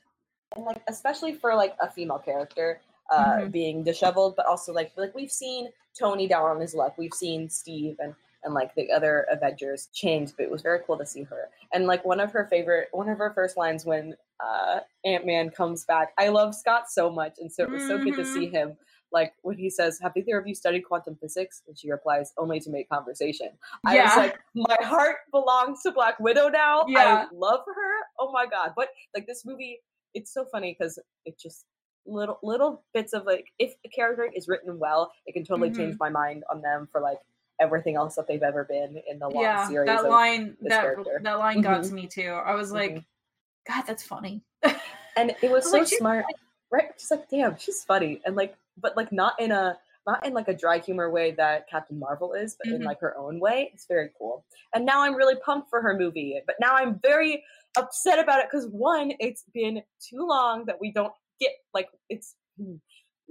and 0.56 0.64
like 0.66 0.82
especially 0.88 1.34
for 1.34 1.54
like 1.54 1.76
a 1.82 1.92
female 1.92 2.18
character 2.20 2.80
uh 3.10 3.38
Mhm. 3.38 3.52
being 3.52 3.84
disheveled 3.84 4.36
but 4.36 4.46
also 4.46 4.74
like 4.74 4.92
like 4.98 5.14
we've 5.16 5.32
seen 5.32 5.70
tony 5.98 6.28
down 6.28 6.44
on 6.50 6.60
his 6.60 6.74
luck. 6.76 6.98
We've 6.98 7.14
seen 7.14 7.50
steve 7.50 7.96
and 8.00 8.14
and 8.44 8.54
like 8.54 8.74
the 8.76 8.92
other 8.92 9.26
avengers 9.32 9.88
change 9.94 10.32
but 10.38 10.44
it 10.44 10.52
was 10.52 10.62
very 10.62 10.80
cool 10.86 10.98
to 10.98 11.06
see 11.06 11.24
her. 11.24 11.50
And 11.74 11.86
like 11.88 12.06
one 12.06 12.20
of 12.20 12.32
her 12.32 12.46
favorite 12.50 12.90
one 12.92 13.10
of 13.10 13.18
her 13.18 13.32
first 13.34 13.58
lines 13.58 13.86
when 13.86 14.16
uh 14.40 14.82
ant-man 15.06 15.50
comes 15.50 15.84
back 15.86 16.14
i 16.20 16.28
love 16.30 16.54
scott 16.54 16.90
so 16.92 17.10
much 17.10 17.36
and 17.40 17.52
so 17.52 17.64
it 17.64 17.72
was 17.72 17.88
so 17.88 17.98
good 17.98 18.14
to 18.16 18.24
see 18.26 18.48
him 18.48 18.78
like 19.12 19.34
when 19.42 19.58
he 19.58 19.70
says 19.70 19.98
have 20.02 20.12
either 20.16 20.38
of 20.38 20.46
you 20.46 20.54
studied 20.54 20.82
quantum 20.82 21.16
physics? 21.16 21.64
And 21.66 21.80
she 21.80 21.90
replies 21.90 22.34
only 22.38 22.60
to 22.60 22.70
make 22.70 22.90
conversation. 22.90 23.58
I 23.86 23.96
was 24.02 24.12
Yeah. 24.14 24.16
like 24.18 24.38
my 24.54 24.78
heart 24.82 25.20
belongs 25.32 25.82
to 25.84 25.92
black 25.92 26.20
widow 26.20 26.50
now. 26.50 26.86
Yeah. 26.90 27.26
i 27.32 27.34
love 27.34 27.62
her. 27.66 27.92
Oh 28.20 28.32
my 28.34 28.46
god. 28.46 28.74
But 28.76 28.90
like 29.16 29.26
this 29.26 29.46
movie 29.46 29.80
it's 30.14 30.34
so 30.34 30.44
funny 30.52 30.76
because 30.78 31.00
it 31.26 31.40
just 31.40 31.66
little 32.08 32.40
little 32.42 32.84
bits 32.94 33.14
of 33.14 33.26
like 33.26 33.48
if 33.60 33.76
a 33.86 33.90
character 33.90 34.30
is 34.34 34.48
written 34.48 34.80
well, 34.80 35.12
it 35.26 35.34
can 35.34 35.44
totally 35.44 35.70
Mm-hmm. 35.70 35.78
change 35.78 35.98
my 36.00 36.10
mind 36.10 36.44
on 36.50 36.62
them 36.62 36.88
for 36.92 37.02
like 37.02 37.20
everything 37.60 37.96
else 37.96 38.16
that 38.16 38.28
they've 38.28 38.44
ever 38.44 38.64
been 38.64 39.02
in 39.10 39.20
the 39.20 39.28
long 39.28 39.44
yeah, 39.44 39.68
series. 39.68 39.88
that 39.88 40.08
line 40.10 40.56
that 40.62 40.82
character. 40.82 41.20
that 41.24 41.40
line 41.40 41.62
got 41.62 41.82
Mhm. 41.82 41.88
to 41.90 41.94
me 41.94 42.08
too. 42.08 42.30
I 42.30 42.54
was 42.56 42.72
like, 42.72 42.92
Mhm. 42.94 43.06
God, 43.68 43.84
that's 43.88 44.04
funny. 44.04 44.42
and 45.18 45.32
it 45.42 45.50
was 45.50 45.64
was 45.66 45.72
so 45.72 45.78
like, 45.80 45.88
smart, 45.88 46.26
right? 46.72 46.98
Just 46.98 47.12
like 47.12 47.28
damn, 47.30 47.58
she's 47.58 47.84
funny, 47.84 48.22
and 48.26 48.36
like 48.36 48.56
but 48.78 48.96
like 48.96 49.12
not 49.12 49.40
in 49.40 49.52
a 49.52 49.78
not 50.06 50.26
in 50.26 50.34
like 50.34 50.48
a 50.48 50.54
dry 50.54 50.78
humor 50.78 51.10
way 51.10 51.32
that 51.32 51.68
Captain 51.70 52.00
Marvel 52.00 52.32
is, 52.34 52.56
but 52.56 52.72
in 52.72 52.82
Mhm. 52.82 52.86
like 52.86 53.00
her 53.02 53.18
own 53.18 53.40
way. 53.42 53.72
It's 53.74 53.86
very 53.88 54.10
cool. 54.18 54.46
And 54.74 54.86
now 54.86 55.02
I'm 55.02 55.16
really 55.16 55.36
pumped 55.36 55.70
for 55.70 55.82
her 55.82 55.98
movie, 55.98 56.40
but 56.46 56.56
now 56.62 56.76
I'm 56.76 56.98
very 57.00 57.44
upset 57.76 58.18
about 58.18 58.40
it 58.40 58.46
because 58.50 58.68
one, 58.68 59.12
it's 59.20 59.44
been 59.54 59.84
too 60.00 60.26
long 60.26 60.64
that 60.66 60.80
we 60.80 60.92
don't 60.94 61.12
get 61.40 61.52
like 61.74 61.90
it's. 62.10 62.36
mm, 62.60 62.80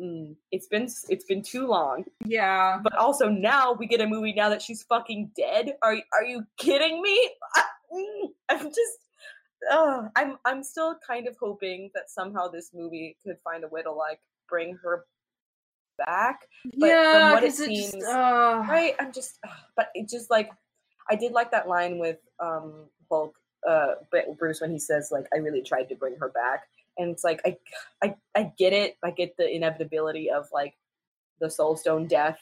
mm, 0.00 0.36
it's 0.52 0.66
been 0.68 0.88
it's 1.08 1.24
been 1.24 1.42
too 1.42 1.66
long 1.66 2.04
Yeah, 2.26 2.78
but 2.82 2.94
also 2.96 3.28
now 3.28 3.72
we 3.72 3.86
get 3.86 4.00
a 4.00 4.06
movie 4.06 4.32
now 4.34 4.48
that 4.50 4.60
she's 4.62 4.82
fucking 4.82 5.30
dead. 5.36 5.74
Are 5.82 5.96
are 6.12 6.24
you 6.24 6.44
kidding 6.58 7.00
me? 7.02 7.30
I, 7.54 7.62
mm, 7.94 8.28
I'm 8.50 8.66
just, 8.68 8.98
uh, 9.72 10.02
I'm 10.14 10.36
I'm 10.44 10.62
still 10.62 10.96
kind 11.06 11.26
of 11.26 11.36
hoping 11.40 11.90
that 11.94 12.10
somehow 12.10 12.48
this 12.48 12.70
movie 12.74 13.16
could 13.24 13.38
find 13.42 13.64
a 13.64 13.68
way 13.68 13.82
to 13.82 13.90
like 13.92 14.20
bring 14.48 14.76
her 14.82 15.06
back. 15.98 16.46
But 16.76 16.86
yeah, 16.88 17.12
from 17.12 17.32
what 17.32 17.42
it 17.42 17.46
it 17.46 17.56
just, 17.56 17.92
seems- 17.92 18.04
uh, 18.04 18.64
Right? 18.68 18.94
I'm 19.00 19.12
just, 19.12 19.38
ugh, 19.46 19.50
but 19.76 19.88
it 19.94 20.08
just 20.08 20.30
like, 20.30 20.50
I 21.08 21.14
did 21.16 21.32
like 21.32 21.50
that 21.52 21.68
line 21.68 21.98
with 21.98 22.18
um 22.38 22.90
Hulk, 23.10 23.34
uh, 23.68 23.94
Bru- 24.10 24.34
Bruce 24.38 24.60
when 24.60 24.70
he 24.70 24.78
says 24.78 25.08
like, 25.10 25.24
I 25.32 25.38
really 25.38 25.62
tried 25.62 25.88
to 25.88 25.94
bring 25.94 26.16
her 26.20 26.28
back, 26.28 26.64
and 26.98 27.10
it's 27.10 27.24
like 27.24 27.40
I 27.44 27.56
I 28.02 28.14
I 28.34 28.52
get 28.58 28.72
it. 28.72 28.96
I 29.04 29.10
get 29.10 29.36
the 29.36 29.48
inevitability 29.48 30.30
of 30.30 30.48
like 30.52 30.74
the 31.40 31.50
Soul 31.50 31.76
Stone 31.76 32.06
death. 32.06 32.40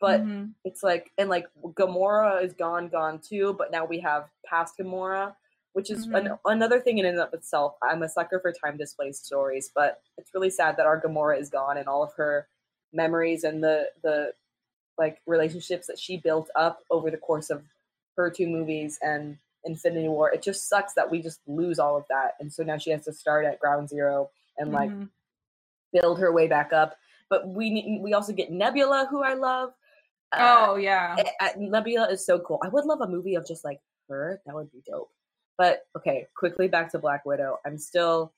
But 0.00 0.22
mhm. 0.22 0.52
it's 0.64 0.82
like 0.82 1.10
and 1.18 1.28
like 1.28 1.46
Gamora 1.62 2.42
is 2.42 2.52
gone, 2.52 2.88
gone 2.88 3.20
too. 3.20 3.54
But 3.58 3.72
now 3.72 3.84
we 3.84 4.00
have 4.00 4.28
past 4.44 4.74
Gamora, 4.78 5.34
which 5.72 5.90
is 5.90 6.06
an, 6.06 6.30
another 6.44 6.80
thing 6.80 6.98
in 6.98 7.06
and 7.06 7.18
of 7.18 7.32
itself. 7.32 7.76
I'm 7.82 8.02
a 8.02 8.08
sucker 8.08 8.38
for 8.40 8.52
time 8.52 8.76
displaced 8.76 9.24
stories, 9.26 9.70
but 9.74 10.02
it's 10.18 10.32
really 10.34 10.50
sad 10.50 10.76
that 10.76 10.86
our 10.86 11.00
Gamora 11.00 11.40
is 11.40 11.48
gone 11.48 11.78
and 11.78 11.88
all 11.88 12.02
of 12.02 12.12
her 12.14 12.46
memories 12.92 13.44
and 13.44 13.62
the 13.62 13.88
the 14.02 14.32
like 14.98 15.20
relationships 15.26 15.86
that 15.86 15.98
she 15.98 16.16
built 16.16 16.48
up 16.56 16.80
over 16.90 17.10
the 17.10 17.16
course 17.16 17.50
of 17.50 17.62
her 18.16 18.30
two 18.30 18.46
movies 18.46 18.98
and 19.02 19.38
Infinity 19.66 20.08
War. 20.08 20.32
It 20.32 20.42
just 20.42 20.68
sucks 20.68 20.94
that 20.94 21.10
we 21.10 21.20
just 21.20 21.40
lose 21.46 21.78
all 21.78 21.96
of 21.96 22.04
that, 22.08 22.34
and 22.40 22.52
so 22.52 22.62
now 22.62 22.78
she 22.78 22.90
has 22.90 23.04
to 23.04 23.12
start 23.12 23.44
at 23.44 23.58
ground 23.60 23.88
zero 23.88 24.30
and 24.56 24.72
like 24.72 24.90
Mhm. 24.90 25.10
build 25.92 26.18
her 26.20 26.32
way 26.32 26.46
back 26.46 26.72
up. 26.72 26.96
But 27.28 27.48
we 27.48 27.70
need, 27.70 28.00
we 28.02 28.14
also 28.14 28.32
get 28.32 28.50
Nebula, 28.52 29.06
who 29.10 29.22
I 29.22 29.34
love. 29.34 29.74
Uh, 30.32 30.66
oh 30.70 30.76
yeah, 30.76 31.16
eh, 31.18 31.30
eh, 31.40 31.52
Nebula 31.56 32.08
is 32.10 32.24
so 32.24 32.38
cool. 32.40 32.60
I 32.62 32.68
would 32.68 32.84
love 32.84 33.00
a 33.00 33.06
movie 33.06 33.34
of 33.34 33.46
just 33.46 33.64
like 33.64 33.80
her. 34.08 34.40
That 34.46 34.54
would 34.54 34.70
be 34.72 34.82
dope. 34.86 35.10
But 35.58 35.86
okay, 35.96 36.28
quickly 36.36 36.68
back 36.68 36.90
to 36.92 36.98
Black 36.98 37.24
Widow. 37.26 37.58
I'm 37.64 37.78
still 37.78 38.32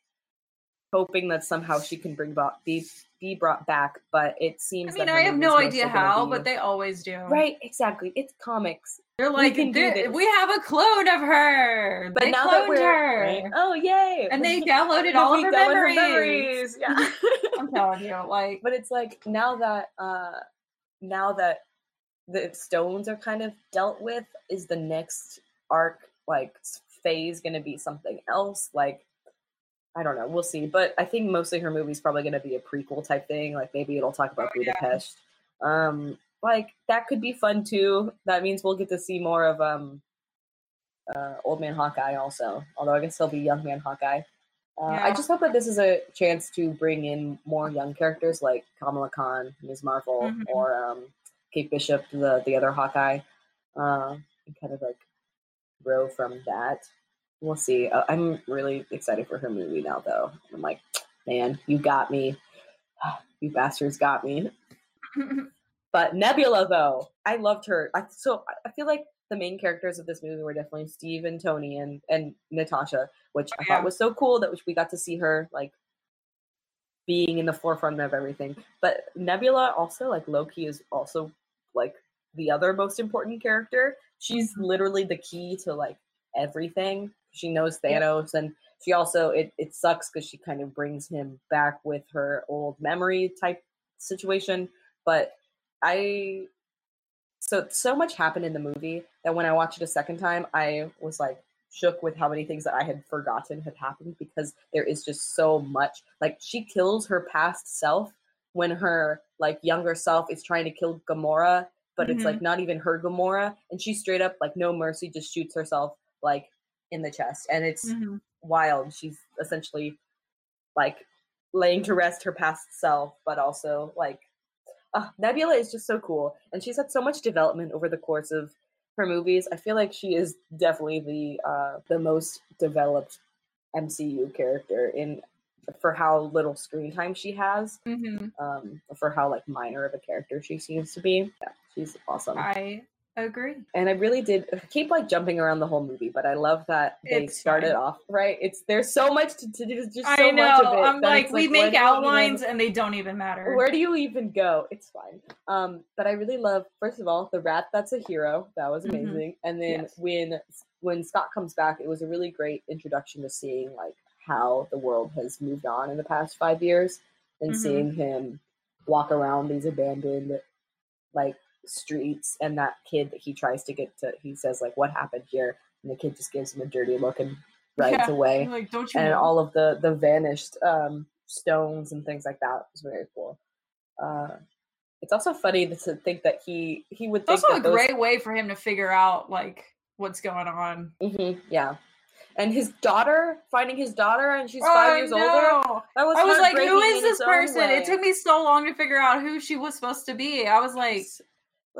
hoping 0.92 1.28
that 1.28 1.44
somehow 1.44 1.80
she 1.80 1.96
can 1.96 2.14
bring 2.14 2.32
back 2.32 2.52
be 2.64 2.86
be 3.20 3.34
brought 3.34 3.66
back. 3.66 4.00
But 4.12 4.36
it 4.40 4.60
seems. 4.60 4.92
I 4.94 4.98
mean, 4.98 5.06
that 5.06 5.14
I 5.16 5.20
have 5.22 5.36
no 5.38 5.56
idea 5.58 5.88
how, 5.88 6.24
be- 6.26 6.30
but 6.30 6.44
they 6.44 6.56
always 6.56 7.02
do. 7.02 7.16
right, 7.16 7.56
exactly. 7.62 8.12
It's 8.16 8.32
comics. 8.40 9.00
They're 9.18 9.30
like, 9.30 9.56
"There- 9.56 9.72
this." 9.94 10.08
we 10.08 10.24
have 10.24 10.50
a 10.50 10.60
clone 10.60 11.08
of 11.08 11.20
her. 11.20 12.10
But 12.14 12.22
they 12.22 12.30
now 12.30 12.46
cloned 12.46 12.50
that 12.52 12.68
we're 12.68 12.80
her, 12.80 13.20
right? 13.22 13.52
oh 13.54 13.74
yay, 13.74 14.28
and 14.30 14.44
they 14.44 14.60
downloaded 14.74 15.14
all 15.16 15.34
of 15.34 15.42
her 15.42 15.50
downloaded 15.50 15.94
memories. 15.96 16.76
Yeah. 16.80 17.10
I'm 17.58 17.68
telling 17.74 18.04
you, 18.04 18.16
like, 18.28 18.60
but 18.62 18.72
it's 18.72 18.90
like 18.92 19.20
now 19.26 19.56
that 19.56 19.90
uh 19.98 20.32
now 21.00 21.32
that 21.32 21.64
the 22.28 22.50
stones 22.52 23.08
are 23.08 23.16
kind 23.16 23.42
of 23.42 23.52
dealt 23.72 24.00
with 24.00 24.24
is 24.50 24.66
the 24.66 24.76
next 24.76 25.40
arc 25.70 25.98
like 26.28 26.54
phase 27.02 27.40
going 27.40 27.54
to 27.54 27.60
be 27.60 27.78
something 27.78 28.18
else 28.28 28.68
like 28.74 29.06
i 29.96 30.02
don't 30.02 30.16
know 30.16 30.26
we'll 30.26 30.42
see 30.42 30.66
but 30.66 30.92
i 30.98 31.04
think 31.04 31.30
mostly 31.30 31.58
her 31.58 31.70
movie's 31.70 32.00
probably 32.00 32.22
going 32.22 32.32
to 32.34 32.40
be 32.40 32.56
a 32.56 32.60
prequel 32.60 33.06
type 33.06 33.26
thing 33.28 33.54
like 33.54 33.70
maybe 33.72 33.96
it'll 33.96 34.12
talk 34.12 34.32
about 34.32 34.50
Oh, 34.54 34.60
yeah. 34.60 34.72
budapest 34.80 35.16
um 35.62 36.18
like 36.42 36.68
that 36.86 37.06
could 37.06 37.20
be 37.20 37.32
fun 37.32 37.64
too 37.64 38.12
that 38.26 38.42
means 38.42 38.62
we'll 38.62 38.76
get 38.76 38.88
to 38.88 38.98
see 38.98 39.18
more 39.18 39.44
of 39.46 39.60
um 39.60 40.00
uh 41.14 41.34
old 41.44 41.60
man 41.60 41.74
hawkeye 41.74 42.14
also 42.14 42.62
although 42.76 42.94
i 42.94 43.00
guess 43.00 43.18
he'll 43.18 43.28
be 43.28 43.38
young 43.40 43.62
man 43.64 43.78
hawkeye 43.80 44.20
uh, 44.80 45.00
I 45.02 45.10
just 45.10 45.26
hope 45.26 45.40
that 45.40 45.52
this 45.52 45.66
is 45.66 45.76
a 45.80 46.02
chance 46.14 46.50
to 46.50 46.70
bring 46.70 47.04
in 47.04 47.36
more 47.44 47.68
young 47.68 47.94
characters 47.94 48.42
like 48.42 48.64
Kamala 48.80 49.10
Khan, 49.10 49.52
Ms. 49.60 49.82
Marvel, 49.82 50.20
Mhm. 50.22 50.44
or 50.46 50.72
um, 50.72 51.12
Kate 51.52 51.68
Bishop, 51.68 52.04
the 52.12 52.44
the 52.46 52.54
other 52.54 52.70
Hawkeye, 52.70 53.18
uh, 53.76 54.16
and 54.46 54.60
kind 54.60 54.72
of 54.72 54.80
like 54.80 54.98
grow 55.82 56.06
from 56.08 56.40
that. 56.46 56.88
We'll 57.40 57.56
see. 57.56 57.88
Uh, 57.88 58.04
I'm 58.08 58.40
really 58.46 58.86
excited 58.92 59.26
for 59.26 59.36
her 59.38 59.50
movie 59.50 59.82
now, 59.82 59.98
though. 59.98 60.30
I'm 60.54 60.62
like, 60.62 60.78
man, 61.26 61.58
you 61.66 61.78
got 61.78 62.12
me. 62.12 62.36
you 63.40 63.50
bastards 63.50 63.98
got 63.98 64.22
me. 64.22 64.48
But 65.92 66.14
Nebula, 66.14 66.68
though, 66.68 67.08
I 67.24 67.36
loved 67.36 67.66
her. 67.66 67.90
I, 67.94 68.02
so 68.10 68.44
I 68.66 68.70
feel 68.72 68.86
like 68.86 69.04
the 69.30 69.36
main 69.36 69.58
characters 69.58 69.98
of 69.98 70.06
this 70.06 70.22
movie 70.22 70.42
were 70.42 70.54
definitely 70.54 70.88
Steve 70.88 71.24
and 71.24 71.40
Tony 71.40 71.78
and 71.78 72.00
and 72.08 72.34
Natasha, 72.50 73.08
which 73.32 73.50
I 73.58 73.64
thought 73.64 73.84
was 73.84 73.96
so 73.96 74.12
cool 74.14 74.40
that 74.40 74.50
we 74.66 74.74
got 74.74 74.90
to 74.90 74.98
see 74.98 75.16
her 75.16 75.48
like 75.52 75.72
being 77.06 77.38
in 77.38 77.46
the 77.46 77.52
forefront 77.52 78.00
of 78.00 78.14
everything. 78.14 78.56
But 78.80 79.04
Nebula 79.16 79.74
also 79.76 80.08
like 80.08 80.28
Loki 80.28 80.66
is 80.66 80.82
also 80.92 81.30
like 81.74 81.94
the 82.34 82.50
other 82.50 82.72
most 82.72 83.00
important 83.00 83.42
character. 83.42 83.96
She's 84.18 84.52
mm-hmm. 84.52 84.64
literally 84.64 85.04
the 85.04 85.16
key 85.16 85.58
to 85.64 85.74
like 85.74 85.96
everything. 86.36 87.10
She 87.32 87.50
knows. 87.50 87.78
Thanos 87.80 88.34
and 88.34 88.52
she 88.82 88.92
also 88.92 89.30
it 89.30 89.52
it 89.58 89.74
sucks 89.74 90.10
because 90.10 90.28
she 90.28 90.38
kind 90.38 90.62
of 90.62 90.74
brings 90.74 91.08
him 91.08 91.38
back 91.50 91.80
with 91.84 92.02
her 92.12 92.44
old 92.48 92.76
memory 92.80 93.32
type 93.40 93.62
situation. 93.98 94.68
But 95.04 95.32
I 95.82 96.46
so 97.40 97.66
so 97.70 97.94
much 97.94 98.14
happened 98.14 98.44
in 98.44 98.52
the 98.52 98.58
movie 98.58 99.04
that 99.24 99.34
when 99.34 99.46
I 99.46 99.52
watched 99.52 99.80
it 99.80 99.84
a 99.84 99.88
second 99.88 100.18
time, 100.18 100.46
I 100.54 100.90
was 101.00 101.20
like 101.20 101.42
shook 101.70 102.02
with 102.02 102.16
how 102.16 102.28
many 102.28 102.44
things 102.44 102.64
that 102.64 102.74
I 102.74 102.82
had 102.82 103.04
forgotten 103.04 103.60
had 103.60 103.76
happened 103.76 104.16
because 104.18 104.54
there 104.72 104.82
is 104.84 105.04
just 105.04 105.34
so 105.34 105.58
much. 105.60 106.02
Like 106.20 106.38
she 106.40 106.64
kills 106.64 107.06
her 107.06 107.28
past 107.30 107.78
self 107.78 108.12
when 108.54 108.70
her 108.70 109.20
like 109.38 109.58
younger 109.62 109.94
self 109.94 110.30
is 110.30 110.42
trying 110.42 110.64
to 110.64 110.70
kill 110.70 111.00
Gamora, 111.08 111.68
but 111.96 112.10
it's 112.10 112.24
like 112.24 112.40
not 112.42 112.58
even 112.60 112.78
her 112.78 112.98
Gamora, 113.00 113.54
and 113.70 113.80
she 113.80 113.94
straight 113.94 114.20
up 114.22 114.36
like 114.40 114.56
no 114.56 114.72
mercy 114.72 115.08
just 115.08 115.32
shoots 115.32 115.54
herself 115.54 115.94
like 116.22 116.48
in 116.90 117.02
the 117.02 117.10
chest, 117.10 117.46
and 117.50 117.64
it's 117.64 117.92
Mhm. 117.92 118.20
wild. 118.42 118.92
She's 118.94 119.18
essentially 119.40 119.98
like 120.74 121.06
laying 121.52 121.82
to 121.82 121.94
rest 121.94 122.22
her 122.24 122.32
past 122.32 122.68
self, 122.80 123.14
but 123.24 123.38
also 123.38 123.92
like 123.96 124.27
uh, 124.94 125.08
Nebula 125.18 125.54
is 125.54 125.70
just 125.70 125.86
so 125.86 125.98
cool, 125.98 126.36
and 126.52 126.62
she's 126.62 126.76
had 126.76 126.90
so 126.90 127.00
much 127.02 127.20
development 127.22 127.72
over 127.72 127.88
the 127.88 127.96
course 127.96 128.30
of 128.30 128.52
her 128.96 129.06
movies. 129.06 129.46
I 129.52 129.56
feel 129.56 129.76
like 129.76 129.92
she 129.92 130.14
is 130.14 130.36
definitely 130.56 131.00
the 131.00 131.48
uh, 131.48 131.80
the 131.88 131.98
most 131.98 132.42
developed 132.58 133.18
MCU 133.76 134.34
character 134.34 134.88
in 134.88 135.22
for 135.80 135.92
how 135.92 136.20
little 136.32 136.56
screen 136.56 136.92
time 136.92 137.12
she 137.14 137.32
has, 137.32 137.78
Mhm. 137.86 138.32
um, 138.38 138.80
for 138.96 139.10
how 139.10 139.28
like 139.28 139.46
minor 139.46 139.84
of 139.84 139.92
a 139.94 139.98
character 139.98 140.42
she 140.42 140.58
seems 140.58 140.94
to 140.94 141.00
be. 141.00 141.30
Yeah, 141.42 141.48
she's 141.74 141.96
awesome. 142.08 142.38
I 142.38 142.82
agree. 143.22 143.54
and 143.74 143.88
I 143.88 143.92
really 143.92 144.22
did 144.22 144.46
keep 144.70 144.90
like 144.90 145.08
jumping 145.08 145.38
around 145.40 145.60
the 145.60 145.66
whole 145.66 145.82
movie, 145.84 146.08
but 146.08 146.26
I 146.26 146.34
love 146.34 146.64
that 146.68 146.98
they 147.04 147.24
It's 147.24 147.38
started 147.38 147.68
fine. 147.68 147.76
off 147.76 147.98
right. 148.08 148.38
It's 148.40 148.62
there's 148.68 148.92
so 148.92 149.12
much 149.12 149.36
to, 149.38 149.50
to 149.52 149.66
do, 149.66 149.84
just 149.86 149.96
so 149.96 150.04
I 150.06 150.30
know. 150.30 150.46
much 150.48 150.60
of 150.64 150.72
it. 150.74 150.80
I'm 150.82 151.00
like, 151.00 151.30
we 151.32 151.48
make 151.48 151.74
outlines 151.74 152.40
even- 152.42 152.50
and 152.52 152.60
they 152.60 152.70
don't 152.70 152.94
even 152.94 153.16
matter. 153.18 153.56
where 153.56 153.70
do 153.70 153.78
you 153.78 153.94
even 153.96 154.30
go? 154.30 154.66
It's 154.70 154.90
fine. 154.90 155.20
Um, 155.48 155.80
but 155.96 156.06
I 156.06 156.12
really 156.12 156.36
love 156.38 156.66
first 156.80 157.00
of 157.00 157.08
all 157.08 157.28
the 157.32 157.40
rat 157.40 157.66
that's 157.72 157.92
a 157.92 157.98
hero. 157.98 158.48
That 158.56 158.70
was 158.70 158.84
Mhm. 158.84 158.88
amazing. 158.90 159.36
And 159.44 159.60
then 159.60 159.80
Yes. 159.82 159.94
when 159.98 160.40
when 160.80 161.02
Scott 161.02 161.28
comes 161.34 161.54
back, 161.54 161.80
it 161.80 161.88
was 161.88 162.02
a 162.02 162.06
really 162.06 162.30
great 162.30 162.62
introduction 162.68 163.22
to 163.22 163.28
seeing 163.30 163.74
like 163.74 163.94
how 164.24 164.68
the 164.70 164.78
world 164.78 165.10
has 165.16 165.40
moved 165.40 165.66
on 165.66 165.90
in 165.90 165.96
the 165.96 166.04
past 166.04 166.36
five 166.36 166.62
years 166.62 167.00
and 167.40 167.52
Mhm. 167.52 167.56
seeing 167.56 167.92
him 167.92 168.38
walk 168.86 169.10
around 169.10 169.48
these 169.48 169.64
abandoned 169.66 170.40
like 171.14 171.34
streets 171.68 172.36
and 172.40 172.56
that 172.58 172.76
kid 172.90 173.10
that 173.10 173.20
he 173.20 173.32
tries 173.32 173.62
to 173.64 173.72
get 173.72 173.96
to 173.98 174.12
he 174.22 174.34
says 174.34 174.60
like 174.60 174.76
what 174.76 174.90
happened 174.90 175.24
here 175.28 175.56
and 175.82 175.92
the 175.92 175.96
kid 175.96 176.16
just 176.16 176.32
gives 176.32 176.52
him 176.54 176.62
a 176.62 176.66
dirty 176.66 176.98
look 176.98 177.20
and 177.20 177.36
rides 177.76 178.08
Yeah. 178.08 178.10
away 178.10 178.46
like, 178.48 178.70
don't 178.70 178.92
you 178.94 179.00
and 179.00 179.10
know? 179.10 179.20
all 179.20 179.38
of 179.38 179.52
the 179.52 179.78
the 179.82 179.94
vanished 179.94 180.56
um 180.62 181.06
stones 181.26 181.92
and 181.92 182.04
things 182.06 182.24
like 182.24 182.40
that 182.40 182.66
was 182.72 182.80
very 182.82 183.06
cool 183.14 183.38
uh 184.02 184.28
it's 185.02 185.12
also 185.12 185.32
funny 185.32 185.66
to 185.66 185.94
think 185.96 186.22
that 186.22 186.40
he 186.44 186.84
he 186.90 187.08
would 187.08 187.22
it's 187.22 187.30
think 187.30 187.44
also 187.50 187.60
a 187.60 187.62
those, 187.62 187.72
great 187.86 187.98
way 187.98 188.18
for 188.18 188.34
him 188.34 188.48
to 188.48 188.56
figure 188.56 188.90
out 188.90 189.30
like 189.30 189.64
what's 189.96 190.20
going 190.20 190.48
on. 190.48 190.92
Mhm, 191.02 191.40
yeah 191.50 191.76
and 192.36 192.52
his 192.52 192.70
daughter 192.80 193.38
finding 193.50 193.76
his 193.76 193.92
daughter 193.92 194.30
and 194.36 194.48
she's 194.50 194.62
five 194.62 194.92
Oh, 194.92 194.96
years 194.96 195.12
older 195.12 195.62
that 195.96 196.06
was 196.06 196.16
I 196.16 196.24
was 196.24 196.38
like, 196.38 196.56
who 196.56 196.78
is 196.80 197.02
this 197.02 197.20
person? 197.24 197.70
It 197.70 197.84
took 197.84 198.00
me 198.00 198.12
so 198.12 198.42
long 198.42 198.66
to 198.66 198.74
figure 198.74 198.98
out 198.98 199.20
who 199.20 199.40
she 199.40 199.56
was 199.56 199.74
supposed 199.74 200.06
to 200.06 200.14
be. 200.14 200.46
I 200.46 200.60
was 200.60 200.74
like, 200.74 201.06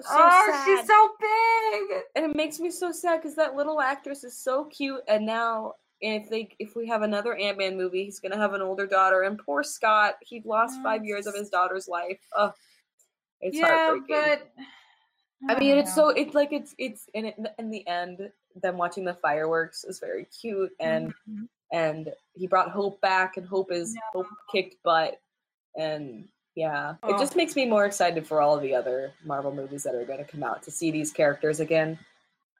so 0.02 0.08
oh, 0.10 0.46
sad. 0.50 0.64
she's 0.64 0.86
so 0.86 1.10
big. 1.20 2.02
and 2.16 2.30
it 2.30 2.36
makes 2.36 2.58
me 2.60 2.70
so 2.70 2.92
sad 2.92 3.20
because 3.20 3.34
that 3.36 3.54
little 3.54 3.80
actress 3.80 4.24
is 4.24 4.36
so 4.36 4.64
cute 4.66 5.00
and 5.08 5.24
now 5.26 5.74
if 6.00 6.28
they 6.30 6.48
if 6.58 6.76
we 6.76 6.86
have 6.86 7.02
another 7.02 7.34
ant-man 7.36 7.76
movie 7.76 8.04
he's 8.04 8.20
gonna 8.20 8.36
have 8.36 8.54
an 8.54 8.62
older 8.62 8.86
daughter 8.86 9.22
and 9.22 9.38
poor 9.38 9.62
scott 9.64 10.14
he 10.20 10.40
lost 10.44 10.80
five 10.82 11.04
years 11.04 11.26
of 11.26 11.34
his 11.34 11.48
daughter's 11.50 11.88
life 11.88 12.20
oh 12.36 12.52
it's 13.40 13.56
yeah, 13.56 13.66
heartbreaking 13.66 14.16
but 14.16 14.50
I 15.48 15.58
mean, 15.58 15.70
don't 15.70 15.78
it's 15.78 15.96
know. 15.96 16.10
so 16.10 16.16
it's 16.16 16.34
like 16.34 16.52
it's 16.52 16.74
it's 16.78 17.06
in 17.14 17.26
it 17.26 17.36
in 17.58 17.70
the 17.70 17.86
end. 17.86 18.30
Them 18.60 18.76
watching 18.76 19.04
the 19.04 19.14
fireworks 19.14 19.84
is 19.84 20.00
very 20.00 20.24
cute, 20.24 20.72
and 20.80 21.14
Mhm. 21.30 21.48
and 21.72 22.12
he 22.34 22.46
brought 22.48 22.70
Hope 22.70 23.00
back, 23.00 23.36
and 23.36 23.46
Hope 23.46 23.70
is 23.70 23.96
Hope 24.12 24.26
kicked 24.50 24.82
butt, 24.82 25.20
and 25.76 26.28
yeah, 26.58 26.90
it 26.90 27.14
Oh. 27.14 27.18
just 27.18 27.36
makes 27.36 27.54
me 27.54 27.64
more 27.66 27.86
excited 27.86 28.26
for 28.26 28.40
all 28.40 28.56
of 28.56 28.62
the 28.62 28.74
other 28.74 29.12
Marvel 29.24 29.54
movies 29.54 29.84
that 29.84 29.94
are 29.94 30.04
going 30.04 30.18
to 30.18 30.24
come 30.24 30.42
out 30.42 30.60
to 30.64 30.72
see 30.72 30.90
these 30.90 31.12
characters 31.12 31.60
again. 31.60 31.96